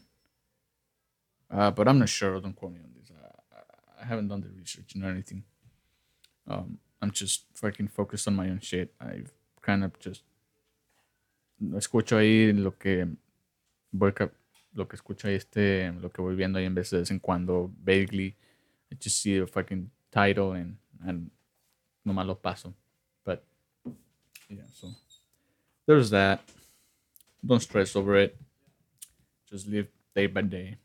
Uh, 1.50 1.70
but 1.70 1.86
I'm 1.86 1.98
not 1.98 2.08
sure, 2.08 2.40
don't 2.40 2.54
quote 2.54 2.72
me 2.72 2.80
on 2.80 2.92
this. 2.94 3.10
I, 3.10 4.02
I 4.02 4.06
haven't 4.06 4.28
done 4.28 4.40
the 4.40 4.48
research 4.48 4.96
nor 4.96 5.10
anything. 5.10 5.44
Um, 6.48 6.78
I'm 7.02 7.10
just 7.10 7.44
fucking 7.54 7.88
focused 7.88 8.26
on 8.26 8.34
my 8.34 8.48
own 8.48 8.60
shit. 8.60 8.94
I've 9.00 9.32
kind 9.60 9.84
of 9.84 9.98
just 9.98 10.22
escucho 11.76 12.16
ahí 12.16 12.52
lo 12.52 12.76
que 12.76 13.06
voy 13.90 14.12
lo 14.74 14.88
que 14.88 14.96
escucho 14.96 15.28
este 15.28 15.92
lo 16.00 16.10
que 16.10 16.22
voy 16.22 16.34
viendo 16.34 16.58
ahí 16.58 16.64
en 16.64 16.74
vez 16.74 16.90
de 16.90 17.04
en 17.08 17.18
cuando 17.18 17.70
vaguely 17.84 18.34
I 18.90 18.96
just 19.02 19.22
see 19.22 19.38
the 19.38 19.46
fucking 19.46 19.90
title 20.10 20.52
and 20.52 20.76
and 21.06 21.30
nomás 22.04 22.26
lo 22.26 22.34
paso. 22.34 22.74
But 23.24 23.42
yeah 24.48 24.66
so 24.72 24.88
there's 25.86 26.10
that. 26.10 26.40
Don't 27.44 27.62
stress 27.62 27.96
over 27.96 28.16
it. 28.16 28.36
Just 29.50 29.66
live 29.66 29.88
day 30.14 30.26
by 30.26 30.42
day 30.42 30.76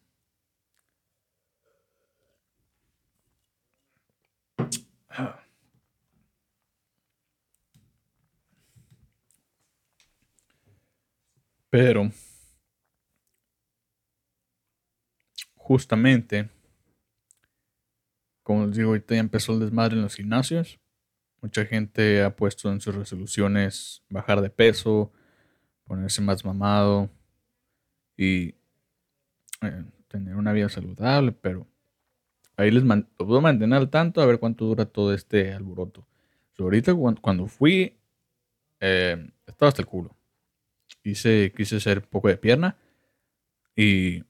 Pero, 11.69 12.11
justamente, 15.57 16.49
como 18.44 18.65
les 18.65 18.76
digo, 18.77 18.89
ahorita 18.89 19.15
ya 19.15 19.19
empezó 19.19 19.53
el 19.53 19.60
desmadre 19.60 19.95
en 19.95 20.02
los 20.03 20.15
gimnasios. 20.15 20.80
Mucha 21.41 21.65
gente 21.65 22.23
ha 22.23 22.35
puesto 22.35 22.72
en 22.72 22.81
sus 22.81 22.95
resoluciones 22.95 24.03
bajar 24.10 24.41
de 24.41 24.49
peso, 24.49 25.11
ponerse 25.85 26.22
más 26.22 26.45
mamado 26.45 27.10
y 28.18 28.56
eh, 29.61 29.84
tener 30.07 30.35
una 30.35 30.53
vida 30.53 30.69
saludable, 30.69 31.31
pero 31.31 31.68
ahí 32.57 32.72
les 32.72 32.85
man- 32.85 33.10
mantener 33.41 33.80
al 33.80 33.91
tanto 33.91 34.22
a 34.22 34.27
ver 34.27 34.39
cuánto 34.39 34.65
dura 34.65 34.85
todo 34.88 35.14
este 35.14 35.53
alboroto. 35.53 36.07
Ahorita 36.60 36.95
cuan- 36.95 37.18
cuando 37.18 37.48
fui, 37.48 37.98
eh, 38.81 39.31
estaba 39.48 39.69
hasta 39.69 39.84
el 39.84 39.88
culo 39.89 40.16
hice, 41.11 41.53
quise 41.55 41.77
hacer 41.77 42.01
poco 42.01 42.27
de 42.27 42.38
pierna 42.38 42.77
y 43.75 44.23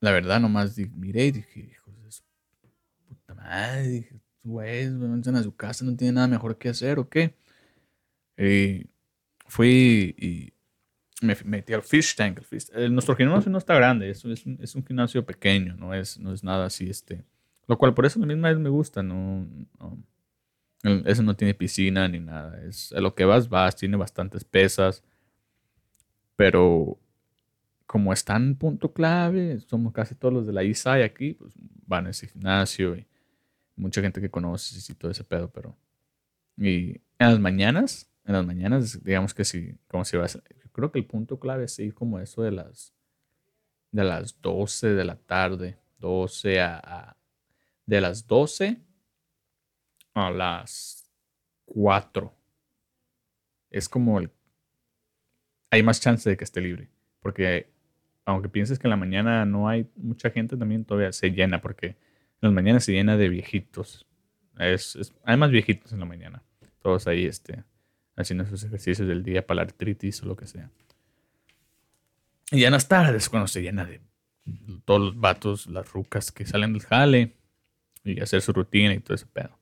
la 0.00 0.12
verdad 0.12 0.40
nomás 0.40 0.76
miré 0.78 1.26
y 1.26 1.30
dije, 1.32 1.60
hijos 1.60 1.94
de 1.94 2.08
puta 3.08 3.34
madre, 3.34 3.88
dije, 3.88 4.20
güeyes, 4.42 4.98
van 4.98 5.36
a 5.36 5.42
su 5.42 5.54
casa, 5.54 5.84
no 5.84 5.96
tiene 5.96 6.12
nada 6.12 6.28
mejor 6.28 6.58
que 6.58 6.68
hacer 6.68 6.98
o 6.98 7.08
qué. 7.08 7.34
Y 8.38 8.86
fui 9.46 10.14
y 10.18 10.52
me 11.22 11.36
metí 11.44 11.72
al 11.74 11.82
fish 11.82 12.14
tank. 12.16 12.40
el 12.50 12.84
eh, 12.84 12.88
nuestro 12.88 13.14
gimnasio 13.14 13.50
no 13.50 13.58
está 13.58 13.74
grande, 13.74 14.10
es, 14.10 14.24
es, 14.24 14.74
un, 14.74 14.84
gimnasio 14.86 15.24
pequeño, 15.24 15.76
no 15.76 15.92
es, 15.92 16.18
no 16.18 16.32
es 16.32 16.42
nada 16.42 16.66
así, 16.66 16.88
este. 16.88 17.24
Lo 17.66 17.76
cual 17.78 17.94
por 17.94 18.06
eso 18.06 18.18
la 18.18 18.26
misma 18.26 18.52
me 18.54 18.70
gusta, 18.70 19.02
no, 19.02 19.46
no- 19.78 20.04
ese 21.04 21.22
no 21.22 21.36
tiene 21.36 21.52
piscina 21.54 22.08
ni 22.08 22.20
nada, 22.20 22.62
es 22.64 22.92
a 22.92 23.00
lo 23.00 23.14
que 23.14 23.24
vas, 23.26 23.48
vas, 23.48 23.76
tiene 23.76 23.96
bastantes 23.96 24.44
pesas 24.44 25.04
pero 26.40 26.98
como 27.86 28.14
está 28.14 28.36
en 28.36 28.56
punto 28.56 28.94
clave, 28.94 29.60
somos 29.60 29.92
casi 29.92 30.14
todos 30.14 30.32
los 30.32 30.46
de 30.46 30.54
la 30.54 30.64
ISAI 30.64 31.02
aquí, 31.02 31.34
pues 31.34 31.52
van 31.86 32.06
a 32.06 32.10
ese 32.12 32.28
gimnasio 32.28 32.96
y 32.96 33.06
mucha 33.76 34.00
gente 34.00 34.22
que 34.22 34.30
conoces 34.30 34.88
y 34.88 34.94
todo 34.94 35.10
ese 35.10 35.22
pedo, 35.22 35.50
pero... 35.50 35.76
Y 36.56 36.92
en 36.92 37.02
las 37.18 37.40
mañanas, 37.40 38.10
en 38.24 38.32
las 38.32 38.46
mañanas, 38.46 39.04
digamos 39.04 39.34
que 39.34 39.44
sí, 39.44 39.76
como 39.86 40.06
si 40.06 40.16
vas, 40.16 40.34
yo 40.64 40.70
creo 40.72 40.90
que 40.90 41.00
el 41.00 41.06
punto 41.06 41.38
clave 41.38 41.64
es 41.64 41.78
ir 41.78 41.92
como 41.92 42.18
eso 42.18 42.42
de 42.42 42.52
las, 42.52 42.94
de 43.92 44.04
las 44.04 44.40
12 44.40 44.88
de 44.94 45.04
la 45.04 45.16
tarde, 45.16 45.78
12 45.98 46.62
a, 46.62 46.78
a- 46.78 47.16
de 47.84 48.00
las 48.00 48.26
12 48.26 48.80
a 50.14 50.30
las 50.30 51.10
4. 51.66 52.32
Es 53.70 53.88
como 53.88 54.18
el 54.18 54.30
hay 55.70 55.82
más 55.82 56.00
chance 56.00 56.28
de 56.28 56.36
que 56.36 56.44
esté 56.44 56.60
libre. 56.60 56.88
Porque 57.20 57.70
aunque 58.24 58.48
pienses 58.48 58.78
que 58.78 58.86
en 58.86 58.90
la 58.90 58.96
mañana 58.96 59.44
no 59.44 59.68
hay 59.68 59.86
mucha 59.96 60.30
gente, 60.30 60.56
también 60.56 60.84
todavía 60.84 61.12
se 61.12 61.30
llena, 61.30 61.60
porque 61.60 61.86
en 61.86 61.96
las 62.40 62.52
mañanas 62.52 62.84
se 62.84 62.92
llena 62.92 63.16
de 63.16 63.28
viejitos. 63.28 64.06
Hay 64.56 65.36
más 65.36 65.50
viejitos 65.50 65.92
en 65.92 66.00
la 66.00 66.04
mañana. 66.04 66.42
Todos 66.82 67.06
ahí 67.06 67.26
este, 67.26 67.64
haciendo 68.16 68.46
sus 68.46 68.64
ejercicios 68.64 69.08
del 69.08 69.22
día 69.22 69.46
para 69.46 69.56
la 69.56 69.62
artritis 69.62 70.22
o 70.22 70.26
lo 70.26 70.36
que 70.36 70.46
sea. 70.46 70.70
Y 72.50 72.60
ya 72.60 72.68
en 72.68 72.72
las 72.72 72.88
tardes 72.88 73.28
cuando 73.28 73.46
se 73.46 73.62
llena 73.62 73.84
de 73.84 74.00
todos 74.84 75.00
los 75.00 75.20
vatos, 75.20 75.66
las 75.66 75.90
rucas 75.92 76.32
que 76.32 76.46
salen 76.46 76.72
del 76.72 76.82
jale 76.82 77.36
y 78.04 78.20
hacer 78.20 78.42
su 78.42 78.52
rutina 78.52 78.94
y 78.94 79.00
todo 79.00 79.14
ese 79.14 79.26
pedo. 79.26 79.56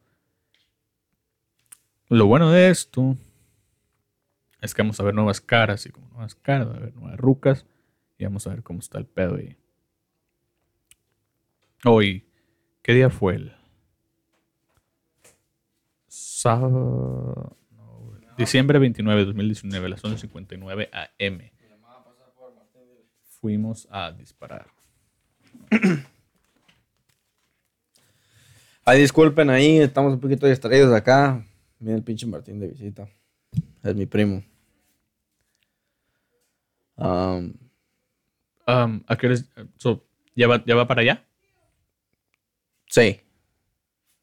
Lo 2.08 2.26
bueno 2.26 2.50
de 2.50 2.70
esto 2.70 3.16
es 4.60 4.74
que 4.74 4.82
vamos 4.82 4.98
a 5.00 5.04
ver 5.04 5.14
nuevas 5.14 5.40
caras 5.40 5.86
y 5.86 5.90
como 5.90 6.08
nuevas 6.08 6.34
caras, 6.34 6.68
a 6.68 6.78
ver 6.78 6.94
nuevas 6.94 7.18
rucas 7.18 7.66
y 8.18 8.24
vamos 8.24 8.46
a 8.46 8.50
ver 8.50 8.62
cómo 8.62 8.80
está 8.80 8.98
el 8.98 9.06
pedo 9.06 9.36
ahí. 9.36 9.56
Hoy, 11.84 12.26
¿qué 12.82 12.92
día 12.92 13.08
fue 13.08 13.36
el? 13.36 13.52
Sábado. 16.08 17.56
no, 17.70 18.12
diciembre 18.36 18.80
29 18.80 19.20
de 19.20 19.26
2019, 19.26 19.86
a 19.86 19.88
las 19.88 20.02
11.59 20.02 20.88
am. 20.92 21.40
Fuimos 23.40 23.86
a 23.90 24.10
disparar. 24.10 24.66
Ay, 28.84 29.00
disculpen 29.00 29.50
ahí, 29.50 29.78
estamos 29.78 30.14
un 30.14 30.20
poquito 30.20 30.46
distraídos 30.46 30.92
acá. 30.92 31.44
Viene 31.78 31.98
el 31.98 32.02
pinche 32.02 32.26
Martín 32.26 32.58
de 32.58 32.68
visita. 32.68 33.08
Es 33.82 33.94
mi 33.94 34.06
primo. 34.06 34.42
Um, 36.96 37.54
¿A 38.66 39.16
qué 39.16 39.26
hora 39.26 39.34
es- 39.34 39.48
so, 39.76 40.04
¿ya, 40.34 40.46
va, 40.48 40.62
¿Ya 40.66 40.74
va 40.74 40.86
para 40.86 41.00
allá? 41.02 41.24
Sí. 42.86 43.20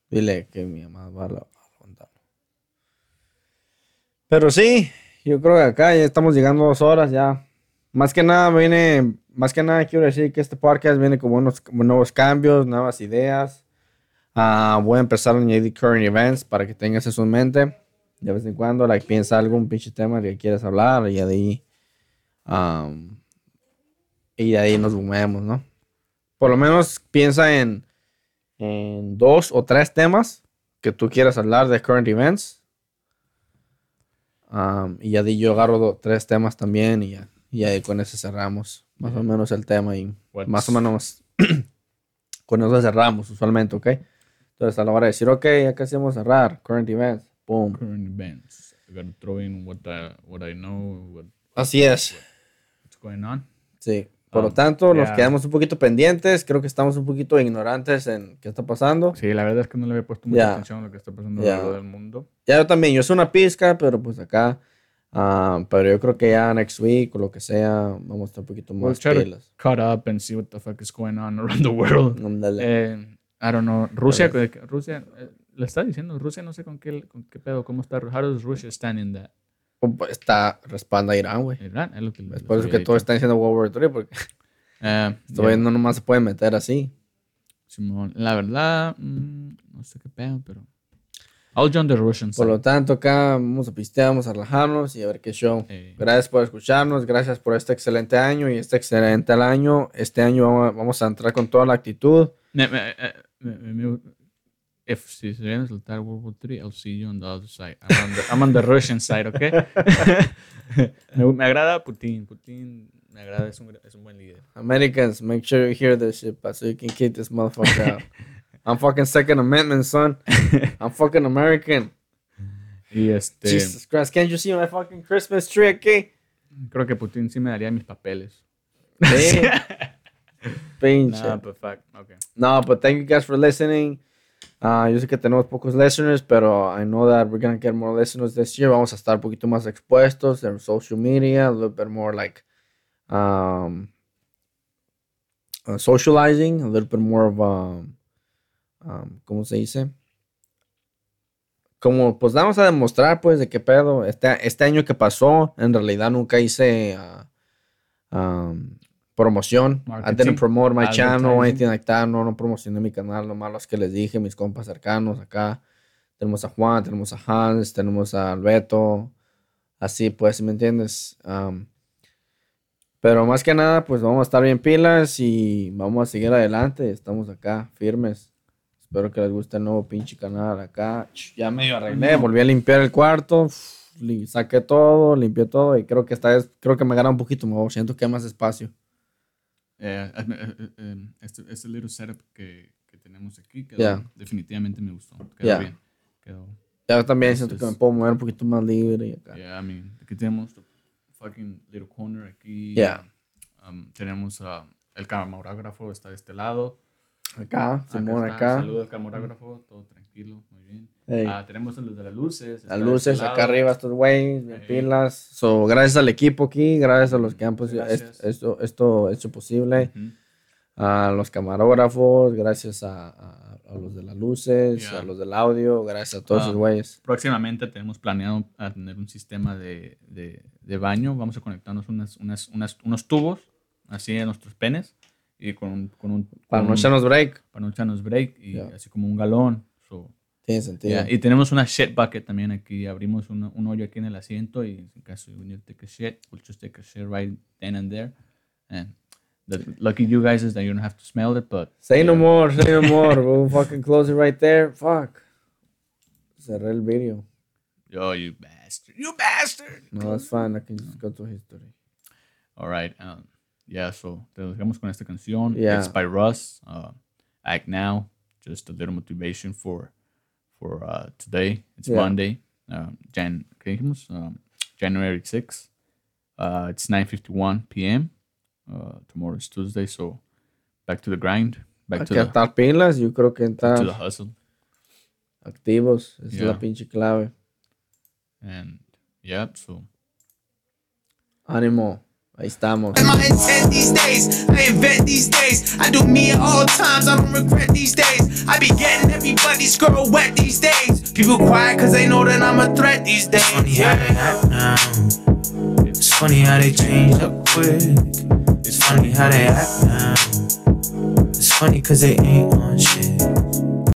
Dile 0.10 0.48
que 0.52 0.66
mi 0.66 0.82
mamá 0.84 1.10
va 1.10 1.26
a 1.26 1.28
levantarlo. 1.30 2.22
Pero 4.28 4.52
sí, 4.52 4.92
yo 5.24 5.42
creo 5.42 5.56
que 5.56 5.64
acá 5.64 5.96
ya 5.96 6.04
estamos 6.04 6.36
llegando 6.36 6.64
a 6.64 6.68
dos 6.68 6.82
horas 6.82 7.12
ya. 7.12 7.48
Más 7.92 8.14
que 8.14 8.24
nada 8.24 8.50
viene, 8.50 9.16
más 9.34 9.54
que 9.54 9.64
nada 9.64 9.86
quiero 9.86 10.06
decir 10.06 10.32
que 10.34 10.42
este 10.42 10.58
podcast 10.58 11.00
viene 11.00 11.18
con 11.18 11.32
buenos, 11.32 11.62
con 11.62 11.78
nuevos 11.88 12.12
cambios, 12.12 12.68
nuevas 12.68 13.00
ideas. 13.02 13.64
Ah, 14.36 14.80
voy 14.84 14.98
a 14.98 15.02
empezar 15.02 15.36
a 15.36 15.40
añadir 15.40 15.74
current 15.74 16.06
events 16.06 16.44
para 16.44 16.68
que 16.68 16.74
tengas 16.76 17.08
eso 17.08 17.24
en 17.24 17.30
mente. 17.30 17.78
De 18.22 18.32
vez 18.34 18.46
en 18.46 18.54
cuando, 18.54 18.88
like, 18.88 19.06
piensa 19.06 19.38
algún 19.38 19.68
pinche 19.70 19.92
tema 19.92 20.22
que 20.22 20.38
quieras 20.38 20.64
hablar 20.64 21.08
y 21.10 21.16
de 21.16 21.22
ahí, 21.24 21.64
um, 22.48 23.18
y 24.36 24.52
de 24.52 24.58
ahí 24.58 24.78
nos 24.78 24.94
movemos, 24.94 25.42
¿no? 25.42 25.64
Por 26.38 26.50
lo 26.50 26.58
menos 26.58 27.00
piensa 27.12 27.56
en, 27.60 27.86
en 28.58 29.18
dos 29.18 29.52
o 29.52 29.64
tres 29.64 29.94
temas 29.94 30.44
que 30.82 30.92
tú 30.92 31.10
quieras 31.10 31.38
hablar 31.38 31.68
de 31.68 31.82
current 31.82 32.08
events. 32.08 32.62
Um, 34.52 34.98
y 35.02 35.12
ya 35.12 35.22
ahí 35.22 35.38
yo 35.38 35.54
agarro 35.54 35.80
do- 35.80 36.00
tres 36.02 36.28
temas 36.28 36.56
también 36.56 37.04
y 37.04 37.12
ya, 37.12 37.28
y 37.52 37.64
ahí 37.64 37.82
con 37.82 38.00
eso 38.00 38.16
cerramos 38.16 38.86
más 38.98 39.14
o 39.16 39.24
menos 39.24 39.52
el 39.52 39.66
tema 39.66 39.98
y 39.98 40.16
What's- 40.34 40.48
más 40.48 40.70
o 40.70 40.72
menos 40.72 41.24
con 42.46 42.62
eso 42.62 42.82
cerramos 42.82 43.30
usualmente, 43.30 43.76
¿ok? 43.76 43.88
Entonces 44.54 44.80
a 44.80 44.86
la 44.86 44.92
hora 44.92 45.08
de 45.08 45.10
decir, 45.12 45.28
ok, 45.28 45.46
ya 45.64 45.76
casi 45.76 45.96
vamos 45.96 46.16
a 46.16 46.22
cerrar, 46.22 46.62
current 46.62 46.88
events, 46.90 47.26
boom. 47.48 47.74
Current 47.74 48.08
events. 48.08 48.76
I 48.90 48.94
gotta 48.94 49.14
throw 49.20 49.40
in 49.40 49.66
what 49.66 49.78
I, 49.86 50.16
what 50.28 50.42
I 50.48 50.54
know, 50.54 51.12
what, 51.14 51.26
Así 51.56 51.84
es. 51.84 52.16
what's 52.84 52.98
going 53.02 53.24
on. 53.24 53.46
Sí. 53.80 54.08
Por 54.30 54.42
lo 54.44 54.50
Um, 54.50 54.54
tanto, 54.54 54.94
nos 54.94 55.08
yeah. 55.08 55.16
quedamos 55.16 55.46
un 55.46 55.52
poquito 55.52 55.80
pendientes. 55.80 56.44
Creo 56.44 56.60
que 56.60 56.68
estamos 56.68 56.98
un 56.98 57.06
poquito 57.06 57.40
ignorantes 57.40 58.06
en 58.08 58.38
qué 58.42 58.50
está 58.50 58.66
pasando. 58.66 59.16
Sí, 59.16 59.34
la 59.34 59.44
verdad 59.46 59.62
es 59.62 59.68
que 59.70 59.78
no 59.78 59.86
le 59.86 59.94
había 59.94 60.06
puesto 60.06 60.28
mucha 60.28 60.42
Ya. 60.42 60.52
atención 60.54 60.80
a 60.80 60.82
lo 60.82 60.92
que 60.92 60.98
está 60.98 61.12
pasando 61.14 61.42
Ya. 61.42 61.54
alrededor 61.56 61.76
del 61.82 61.90
mundo. 61.90 62.28
Ya 62.46 62.58
yo 62.58 62.68
también, 62.68 62.94
yo 62.94 63.02
soy 63.02 63.14
una 63.14 63.32
pizca, 63.32 63.78
pero 63.78 64.02
pues 64.02 64.20
acá. 64.20 64.60
ah, 65.14 65.66
pero 65.70 65.90
yo 65.90 66.00
creo 66.02 66.18
que 66.18 66.32
ya 66.32 66.54
next 66.54 66.80
week 66.82 67.16
o 67.16 67.20
lo 67.20 67.32
que 67.32 67.40
sea, 67.40 67.96
vamos 68.02 68.24
a 68.24 68.26
estar 68.26 68.42
un 68.42 68.46
poquito 68.48 68.74
We'll 68.74 68.90
más 68.90 69.00
to 69.00 69.12
pilas. 69.12 69.50
cut 69.56 69.80
up 69.80 70.04
and 70.10 70.20
see 70.20 70.36
what 70.36 70.46
the 70.50 70.60
fuck 70.60 70.82
is 70.82 70.92
going 70.92 71.18
on 71.18 71.40
around 71.40 71.62
the 71.64 71.70
world. 71.70 72.20
Eh, 72.60 72.98
I 73.42 73.52
don't 73.54 73.64
know. 73.64 73.88
Rusia, 73.94 74.30
Rusia, 74.68 75.06
eh, 75.18 75.30
le 75.56 75.66
está 75.66 75.84
diciendo, 75.84 76.18
Rusia 76.20 76.44
no 76.44 76.54
sé 76.54 76.64
con 76.64 76.80
qué, 76.80 77.04
con 77.04 77.24
qué 77.24 77.40
pedo, 77.40 77.64
cómo 77.64 77.82
está. 77.82 77.98
How 77.98 78.22
does 78.22 78.44
Russia 78.44 78.70
stand 78.70 79.00
in 79.00 79.14
that? 79.14 79.32
Pues, 79.80 80.12
Está 80.12 80.60
respalda 80.64 81.14
a 81.14 81.18
Irán, 81.18 81.44
güey. 81.44 81.64
Irán, 81.64 81.92
es 81.96 82.02
lo 82.02 82.12
que 82.14 82.24
Es 82.34 82.44
por 82.44 82.60
eso 82.60 82.70
que 82.70 82.80
todos 82.80 82.98
están 82.98 83.16
diciendo 83.18 83.36
World 83.36 83.74
War 83.76 83.84
III, 83.84 83.90
porque 83.90 84.16
Eh, 84.82 85.16
güeyes 85.30 85.56
yeah, 85.56 85.64
no 85.64 85.72
nomás 85.72 85.96
se 85.98 86.02
pueden 86.02 86.24
meter 86.24 86.56
así. 86.56 86.92
Simón. 87.68 88.14
La 88.16 88.36
verdad, 88.36 88.96
mm, 88.98 89.50
no 89.74 89.84
sé 89.84 90.00
qué 90.00 90.10
pedo, 90.10 90.42
pero. 90.46 90.66
I'll 91.58 91.72
join 91.74 91.88
the 91.88 91.96
Russian 91.96 92.32
Por 92.32 92.48
lo 92.48 92.60
tanto, 92.60 92.94
acá 92.94 93.34
vamos 93.34 93.70
a 93.70 93.74
pistear, 93.74 94.10
vamos 94.10 94.28
a 94.28 94.34
relajarnos 94.34 94.94
y 94.98 95.04
a 95.04 95.08
ver 95.08 95.22
qué 95.22 95.32
show. 95.32 95.66
Eh, 95.70 95.96
Gracias 95.98 96.28
por 96.28 96.44
escucharnos, 96.44 97.06
gracias 97.06 97.40
por 97.40 97.56
este 97.56 97.72
excelente 97.72 98.18
año 98.18 98.50
y 98.50 98.58
este 98.58 98.76
excelente 98.76 99.32
año. 99.32 99.90
Este 99.94 100.22
año 100.22 100.44
vamos- 100.52 100.76
vamos 100.76 101.02
a 101.02 101.08
entrar 101.08 101.32
con 101.32 101.48
toda 101.48 101.66
la 101.66 101.74
actitud. 101.74 102.30
me- 102.52 102.68
me- 102.68 102.90
eh, 102.92 103.14
me- 103.40 103.56
me- 103.58 103.74
me- 103.74 104.00
if 104.86 105.10
si 105.10 105.34
se 105.34 105.42
viene 105.42 105.68
a 105.88 106.02
World 106.02 106.24
War 106.24 106.34
III, 106.44 106.60
I'll 106.60 106.72
see 106.72 106.92
you 106.92 107.08
on 107.08 107.20
the 107.20 107.28
other 107.28 107.48
side. 107.48 107.78
I'm 107.82 108.04
on 108.04 108.14
the, 108.14 108.26
I'm 108.32 108.44
on 108.44 108.54
the 108.54 108.62
Russian 108.62 109.00
side, 109.00 109.28
¿ok? 109.28 109.42
me, 111.16 111.26
me 111.34 111.46
agrada 111.46 111.84
Putin. 111.84 112.26
Putin 112.26 112.88
me 113.12 113.22
agrada, 113.22 113.48
es 113.48 113.60
un, 113.60 113.78
es 113.84 113.96
un 113.96 114.04
buen 114.04 114.18
líder. 114.18 114.44
Americans, 114.56 115.22
make 115.22 115.46
sure 115.46 115.68
you 115.68 115.74
hear 115.74 115.96
this 115.98 116.20
shit, 116.20 116.42
pa, 116.42 116.52
so 116.52 116.66
you 116.66 116.76
can 116.76 116.90
kick 116.90 117.14
this 117.14 117.30
motherfucker 117.30 117.94
out. 117.94 118.04
I'm 118.66 118.78
fucking 118.78 119.06
Second 119.06 119.40
Amendment, 119.40 119.86
son. 119.86 120.18
I'm 120.80 120.92
fucking 120.92 121.26
American. 121.26 121.92
Y 122.92 123.10
este. 123.10 123.48
Jesus 123.48 123.86
Christ, 123.86 124.14
can't 124.14 124.30
you 124.30 124.38
see 124.38 124.54
my 124.54 124.68
fucking 124.68 125.04
Christmas 125.04 125.48
tree 125.48 125.68
aquí? 125.68 126.12
Creo 126.70 126.86
que 126.88 126.96
Putin 126.96 127.30
sí 127.30 127.40
me 127.40 127.52
daría 127.52 127.72
mis 127.72 127.84
papeles. 127.84 128.44
Pinche. 130.80 131.24
Nah, 131.24 131.38
but 131.38 131.58
fuck. 131.58 131.80
Okay. 131.96 132.16
No, 132.36 132.62
but 132.62 132.82
thank 132.82 132.98
you 132.98 133.04
guys 133.04 133.26
for 133.26 133.38
listening. 133.38 134.00
Ah, 134.62 134.90
yo 134.90 135.00
sé 135.00 135.08
que 135.08 135.18
tenemos 135.18 135.46
pocos 135.48 135.76
listeners, 135.76 136.22
pero 136.22 136.72
I 136.76 136.86
know 136.86 137.08
that 137.10 137.28
we're 137.28 137.40
gonna 137.40 137.60
get 137.60 137.74
more 137.74 137.94
listeners 137.98 138.34
this 138.34 138.58
year. 138.58 138.70
Vamos 138.72 138.94
a 138.94 138.96
estar 138.96 139.16
un 139.16 139.22
poquito 139.22 139.48
más 139.48 139.68
expuestos 139.68 140.44
en 140.44 140.60
social 140.60 141.00
media, 141.00 141.48
a 141.48 141.52
little 141.52 141.70
bit 141.70 141.88
more 141.88 142.16
like 142.16 142.44
um, 143.10 143.90
uh, 145.68 145.78
socializing, 145.78 146.62
a 146.62 146.68
little 146.68 146.88
bit 146.88 147.00
more 147.00 147.26
of 147.28 147.40
um, 147.40 147.96
um, 148.86 149.20
¿cómo 149.26 149.46
se 149.46 149.58
dice? 149.58 149.92
Como 151.80 152.18
pues 152.18 152.34
vamos 152.34 152.58
a 152.58 152.66
demostrar 152.66 153.22
pues 153.22 153.40
de 153.40 153.50
qué 153.50 153.60
pedo. 153.60 154.06
Este, 154.06 154.48
este 154.48 154.64
año 154.64 154.86
que 154.86 154.96
pasó, 154.96 155.54
en 155.58 155.74
realidad 155.74 156.10
nunca 156.12 156.40
hice 156.40 156.96
ah, 156.98 157.28
um, 158.12 158.78
promoción. 159.16 159.84
I 159.86 159.90
Marketing. 159.90 160.16
didn't 160.18 160.40
promote 160.40 160.76
my 160.76 160.88
channel 160.90 161.32
or 161.32 161.46
anything 161.46 161.68
like 161.68 161.86
that. 161.86 162.08
No, 162.08 162.24
no 162.24 162.36
promocioné 162.36 162.80
mi 162.80 162.92
canal, 162.92 163.28
nomás 163.28 163.52
los 163.52 163.68
que 163.68 163.78
les 163.78 163.92
dije, 163.94 164.20
mis 164.20 164.36
compas 164.36 164.66
cercanos 164.66 165.20
acá. 165.20 165.62
Tenemos 166.18 166.46
a 166.46 166.50
Juan, 166.50 166.84
tenemos 166.84 167.14
a 167.14 167.20
Hans, 167.26 167.74
tenemos 167.74 168.14
a 168.14 168.32
Alberto. 168.32 169.12
Así 169.80 170.10
pues, 170.10 170.42
¿me 170.42 170.52
entiendes? 170.52 171.18
Um, 171.24 171.66
pero 173.00 173.26
más 173.26 173.44
que 173.44 173.54
nada, 173.54 173.86
pues 173.86 174.02
vamos 174.02 174.20
a 174.20 174.24
estar 174.24 174.42
bien 174.42 174.60
pilas 174.60 175.20
y 175.20 175.70
vamos 175.72 176.08
a 176.08 176.12
seguir 176.12 176.34
adelante. 176.34 176.90
Estamos 176.90 177.30
acá, 177.30 177.70
firmes. 177.76 178.34
Espero 178.80 179.12
que 179.12 179.22
les 179.22 179.32
guste 179.32 179.58
el 179.58 179.64
nuevo 179.64 179.88
pinche 179.88 180.16
canal 180.16 180.60
acá. 180.60 181.08
Ya 181.36 181.52
medio 181.52 181.78
arreglé, 181.78 182.16
volví 182.16 182.40
a 182.40 182.44
limpiar 182.44 182.82
el 182.82 182.92
cuarto. 182.92 183.48
Saqué 184.28 184.62
todo, 184.62 185.16
limpié 185.16 185.46
todo 185.46 185.78
y 185.78 185.86
creo 185.86 186.06
que 186.06 186.14
esta 186.14 186.30
vez, 186.30 186.50
creo 186.60 186.78
que 186.78 186.86
me 186.86 186.96
gana 186.96 187.10
un 187.10 187.18
poquito 187.18 187.46
mejor. 187.46 187.72
Siento 187.72 187.96
que 187.96 188.06
hay 188.06 188.12
más 188.12 188.26
espacio. 188.26 188.70
Eh, 189.88 190.12
eh, 190.18 190.26
eh, 190.58 190.70
eh, 190.78 191.10
este, 191.22 191.44
este 191.48 191.68
little 191.68 191.90
setup 191.90 192.20
que, 192.34 192.72
que 192.88 192.98
tenemos 192.98 193.38
aquí 193.38 193.66
quedó, 193.66 193.78
Yeah. 193.78 194.12
definitivamente 194.16 194.82
me 194.82 194.92
gustó. 194.94 195.16
Quedó 195.36 195.48
Yeah. 195.48 195.60
bien. 195.60 195.78
Quedó. 196.22 196.48
Ya 196.88 197.04
también 197.06 197.34
Este 197.34 197.46
siento 197.46 197.64
que 197.64 197.72
me 197.72 197.78
puedo 197.78 197.92
mover 197.92 198.14
un 198.14 198.18
poquito 198.18 198.46
más 198.46 198.64
libre 198.64 199.08
y 199.08 199.14
acá. 199.14 199.36
Yeah, 199.36 199.60
I 199.60 199.64
mean, 199.64 199.98
aquí 200.02 200.16
tenemos 200.16 200.54
the 200.56 200.62
fucking 201.12 201.62
little 201.72 201.88
corner 201.88 202.28
aquí. 202.28 202.74
Yeah. 202.74 203.06
Um, 203.68 203.92
tenemos 203.94 204.42
ah, 204.42 204.68
el 204.96 205.06
camarógrafo 205.08 205.92
está 205.92 206.10
de 206.10 206.16
este 206.16 206.34
lado. 206.34 206.80
Acá, 207.38 207.86
Simón 207.92 208.24
acá. 208.30 208.60
Saludos 208.62 208.84
al 208.84 208.90
camarógrafo, 208.90 209.66
todo 209.68 209.84
tranquilo, 209.84 210.44
bien. 210.66 210.88
Hey. 211.08 211.26
Ah, 211.30 211.44
tenemos 211.46 211.78
los 211.78 211.96
de 211.96 212.04
las 212.04 212.14
luces. 212.14 212.64
Las 212.66 212.80
luces 212.80 213.14
este 213.16 213.26
acá 213.28 213.44
arriba, 213.44 213.72
estos 213.72 213.92
güeyes, 213.92 214.46
bien 214.46 214.62
Ey. 214.62 214.68
pilas. 214.68 215.14
So, 215.16 215.66
gracias 215.66 215.98
al 215.98 216.10
equipo 216.10 216.46
aquí, 216.46 216.80
gracias 216.80 217.14
a 217.14 217.18
los 217.20 217.36
que 217.36 217.46
han 217.46 217.56
puesto 217.56 217.80
esto, 217.86 218.58
esto 218.60 219.10
hecho 219.12 219.32
posible. 219.32 219.92
Ujú. 219.96 220.12
A 220.78 221.12
los 221.16 221.32
camarógrafos, 221.32 222.34
gracias 222.34 222.84
a, 222.84 223.10
a- 223.10 223.60
a 223.70 223.76
los 223.78 223.96
de 223.96 224.04
las 224.04 224.16
luces, 224.16 224.82
Yeah. 224.90 225.00
a 225.00 225.04
los 225.04 225.18
del 225.18 225.34
audio, 225.34 225.84
gracias 225.86 226.22
a 226.22 226.26
todos 226.26 226.42
Ah. 226.42 226.46
esos 226.46 226.56
güeyes. 226.58 227.02
Próximamente 227.04 227.68
tenemos 227.68 227.98
planeado 227.98 228.44
a 228.58 228.72
tener 228.74 228.98
un 228.98 229.08
sistema 229.08 229.56
de, 229.58 229.98
de, 230.08 230.44
de 230.62 230.78
baño. 230.78 231.16
Vamos 231.16 231.38
a 231.38 231.42
conectarnos 231.42 231.88
unas, 231.88 232.18
unas, 232.18 232.50
unas- 232.50 232.78
unos 232.84 233.08
tubos 233.08 233.40
así 233.88 234.18
a 234.20 234.26
nuestros 234.26 234.54
penes 234.56 234.96
y 235.40 235.54
con 235.54 235.72
un, 235.72 235.88
con 235.98 236.12
un, 236.12 236.30
Para 236.50 236.64
no 236.64 236.74
echarnos 236.74 237.04
break, 237.04 237.42
para 237.52 237.62
no 237.62 237.70
echarnos 237.70 238.04
break 238.04 238.38
y 238.40 238.54
Yeah. 238.54 238.72
así 238.76 238.90
como 238.90 239.08
un 239.08 239.16
galón. 239.16 239.64
So, 239.88 240.12
tiene 240.46 240.62
sentido. 240.62 240.90
yeah. 241.04 241.08
Y 241.12 241.18
tenemos 241.20 241.52
una 241.52 241.66
shit 241.66 241.96
bucket 241.96 242.26
también 242.26 242.52
aquí. 242.52 242.86
Abrimos 242.86 243.30
una- 243.30 243.50
un 243.56 243.68
hoyo 243.68 243.86
aquí 243.86 244.00
en 244.00 244.06
el 244.06 244.16
asiento 244.16 244.64
y 244.64 244.90
en 244.96 245.02
caso 245.04 245.32
we 245.34 245.44
need 245.46 245.60
to 245.60 245.66
take 245.74 245.86
a 245.86 245.88
shit, 245.88 246.20
we'll 246.32 246.42
just 246.46 246.60
take 246.62 246.80
a 246.80 246.84
shit 246.84 247.08
right 247.08 247.34
then 247.60 247.76
and 247.76 247.92
there. 247.92 248.14
And 248.70 248.94
the 249.48 249.76
lucky 249.80 250.06
you 250.06 250.22
guys 250.24 250.44
is 250.44 250.54
that 250.54 250.64
you 250.64 250.72
don't 250.74 250.82
have 250.84 250.96
to 250.98 251.06
smell 251.06 251.36
it, 251.38 251.48
but 251.50 251.72
Say 251.80 252.04
no 252.04 252.16
more, 252.16 252.52
say 252.52 252.72
no 252.72 252.82
more. 252.82 253.16
We'll 253.24 253.50
fucking 253.50 253.82
close 253.84 254.10
it 254.10 254.16
right 254.16 254.38
there. 254.40 254.72
Fuck. 254.72 255.22
Cerré 256.40 256.70
el 256.72 256.82
video. 256.82 257.24
Yo, 257.90 258.12
you 258.14 258.34
bastard, 258.40 258.96
you 258.98 259.14
bastard. 259.18 259.84
No, 259.92 260.12
that's 260.12 260.28
fine. 260.28 260.56
I 260.56 260.60
can 260.60 260.78
just 260.78 261.00
go 261.00 261.10
to 261.12 261.26
history. 261.26 261.74
All 262.58 262.68
right. 262.68 262.94
Um, 263.00 263.26
yeah, 263.68 263.92
so 263.92 264.26
te 264.36 264.42
dejamos 264.42 264.80
con 264.80 264.90
esta 264.90 265.06
canción. 265.06 265.56
Yeah. 265.56 265.78
It's 265.80 265.88
by 265.88 266.04
Russ. 266.06 266.60
Uh, 266.68 266.92
Act 267.44 267.68
Now. 267.68 268.10
Just 268.46 268.70
a 268.70 268.74
little 268.74 268.94
motivation 268.94 269.54
for 269.54 269.92
for 270.60 270.84
uh, 270.84 271.10
today. 271.18 271.64
It's 271.78 271.88
Yeah. 271.88 271.98
Monday. 271.98 272.40
Um, 272.70 272.98
Jan. 273.12 273.46
Um, 274.10 274.40
January 274.78 275.22
6th. 275.22 275.70
Uh, 276.38 276.68
it's 276.70 276.88
9.51 276.88 277.68
p.m. 277.70 278.10
Uh, 278.72 279.00
tomorrow 279.08 279.36
is 279.38 279.48
Tuesday, 279.48 279.86
so 279.86 280.20
back 280.86 281.02
to 281.02 281.10
the 281.10 281.18
grind. 281.18 281.64
Back 281.88 282.00
Hay 282.02 282.06
to 282.06 282.14
que 282.14 282.24
the, 282.24 282.30
estar 282.30 282.54
pilas, 282.56 283.00
yo 283.00 283.12
creo 283.12 283.34
que 283.34 283.48
to 283.48 283.84
the 283.86 283.94
hustle. 283.94 284.30
activos. 285.46 286.20
Es 286.26 286.34
Yeah. 286.34 286.48
la 286.48 286.58
pinche 286.60 286.88
clave. 286.90 287.32
And 288.42 288.80
yeah, 289.24 289.48
so 289.56 289.84
Ánimo. 291.48 292.00
Ahí 292.38 292.48
estamos. 292.48 293.02
my 293.02 293.14
intent 293.26 293.72
these 293.72 293.94
days. 293.94 294.46
I 294.50 294.68
invent 294.68 295.06
these 295.06 295.30
days. 295.30 295.78
I 295.80 295.90
do 295.90 296.04
me 296.06 296.32
at 296.32 296.40
all 296.40 296.66
times. 296.66 297.08
I 297.08 297.16
don't 297.16 297.32
regret 297.32 297.70
these 297.70 297.96
days. 297.96 298.46
I 298.46 298.60
be 298.60 298.68
getting 298.68 299.10
everybody's 299.12 299.78
girl 299.78 300.12
wet 300.12 300.36
these 300.36 300.60
days. 300.60 301.14
People 301.14 301.38
quiet 301.38 301.80
cause 301.80 301.94
they 301.94 302.10
know 302.10 302.26
that 302.26 302.42
I'm 302.42 302.60
a 302.60 302.76
threat 302.76 303.06
these 303.06 303.28
days. 303.28 303.42
Funny 303.52 303.76
how 303.76 303.96
they 303.96 304.16
act 304.18 304.50
now. 304.50 304.76
It's 305.88 306.14
funny 306.14 306.42
how 306.42 306.60
they 306.60 306.72
change 306.72 307.16
up 307.22 307.48
quick. 307.48 307.82
It's 308.68 308.84
funny 308.84 309.12
how 309.12 309.30
they 309.30 309.48
act 309.48 309.86
now. 309.86 310.14
It's 311.30 311.54
funny 311.54 311.82
cause 311.82 312.02
they 312.02 312.18
ain't 312.18 312.54
on 312.54 312.78
shit. 312.78 313.45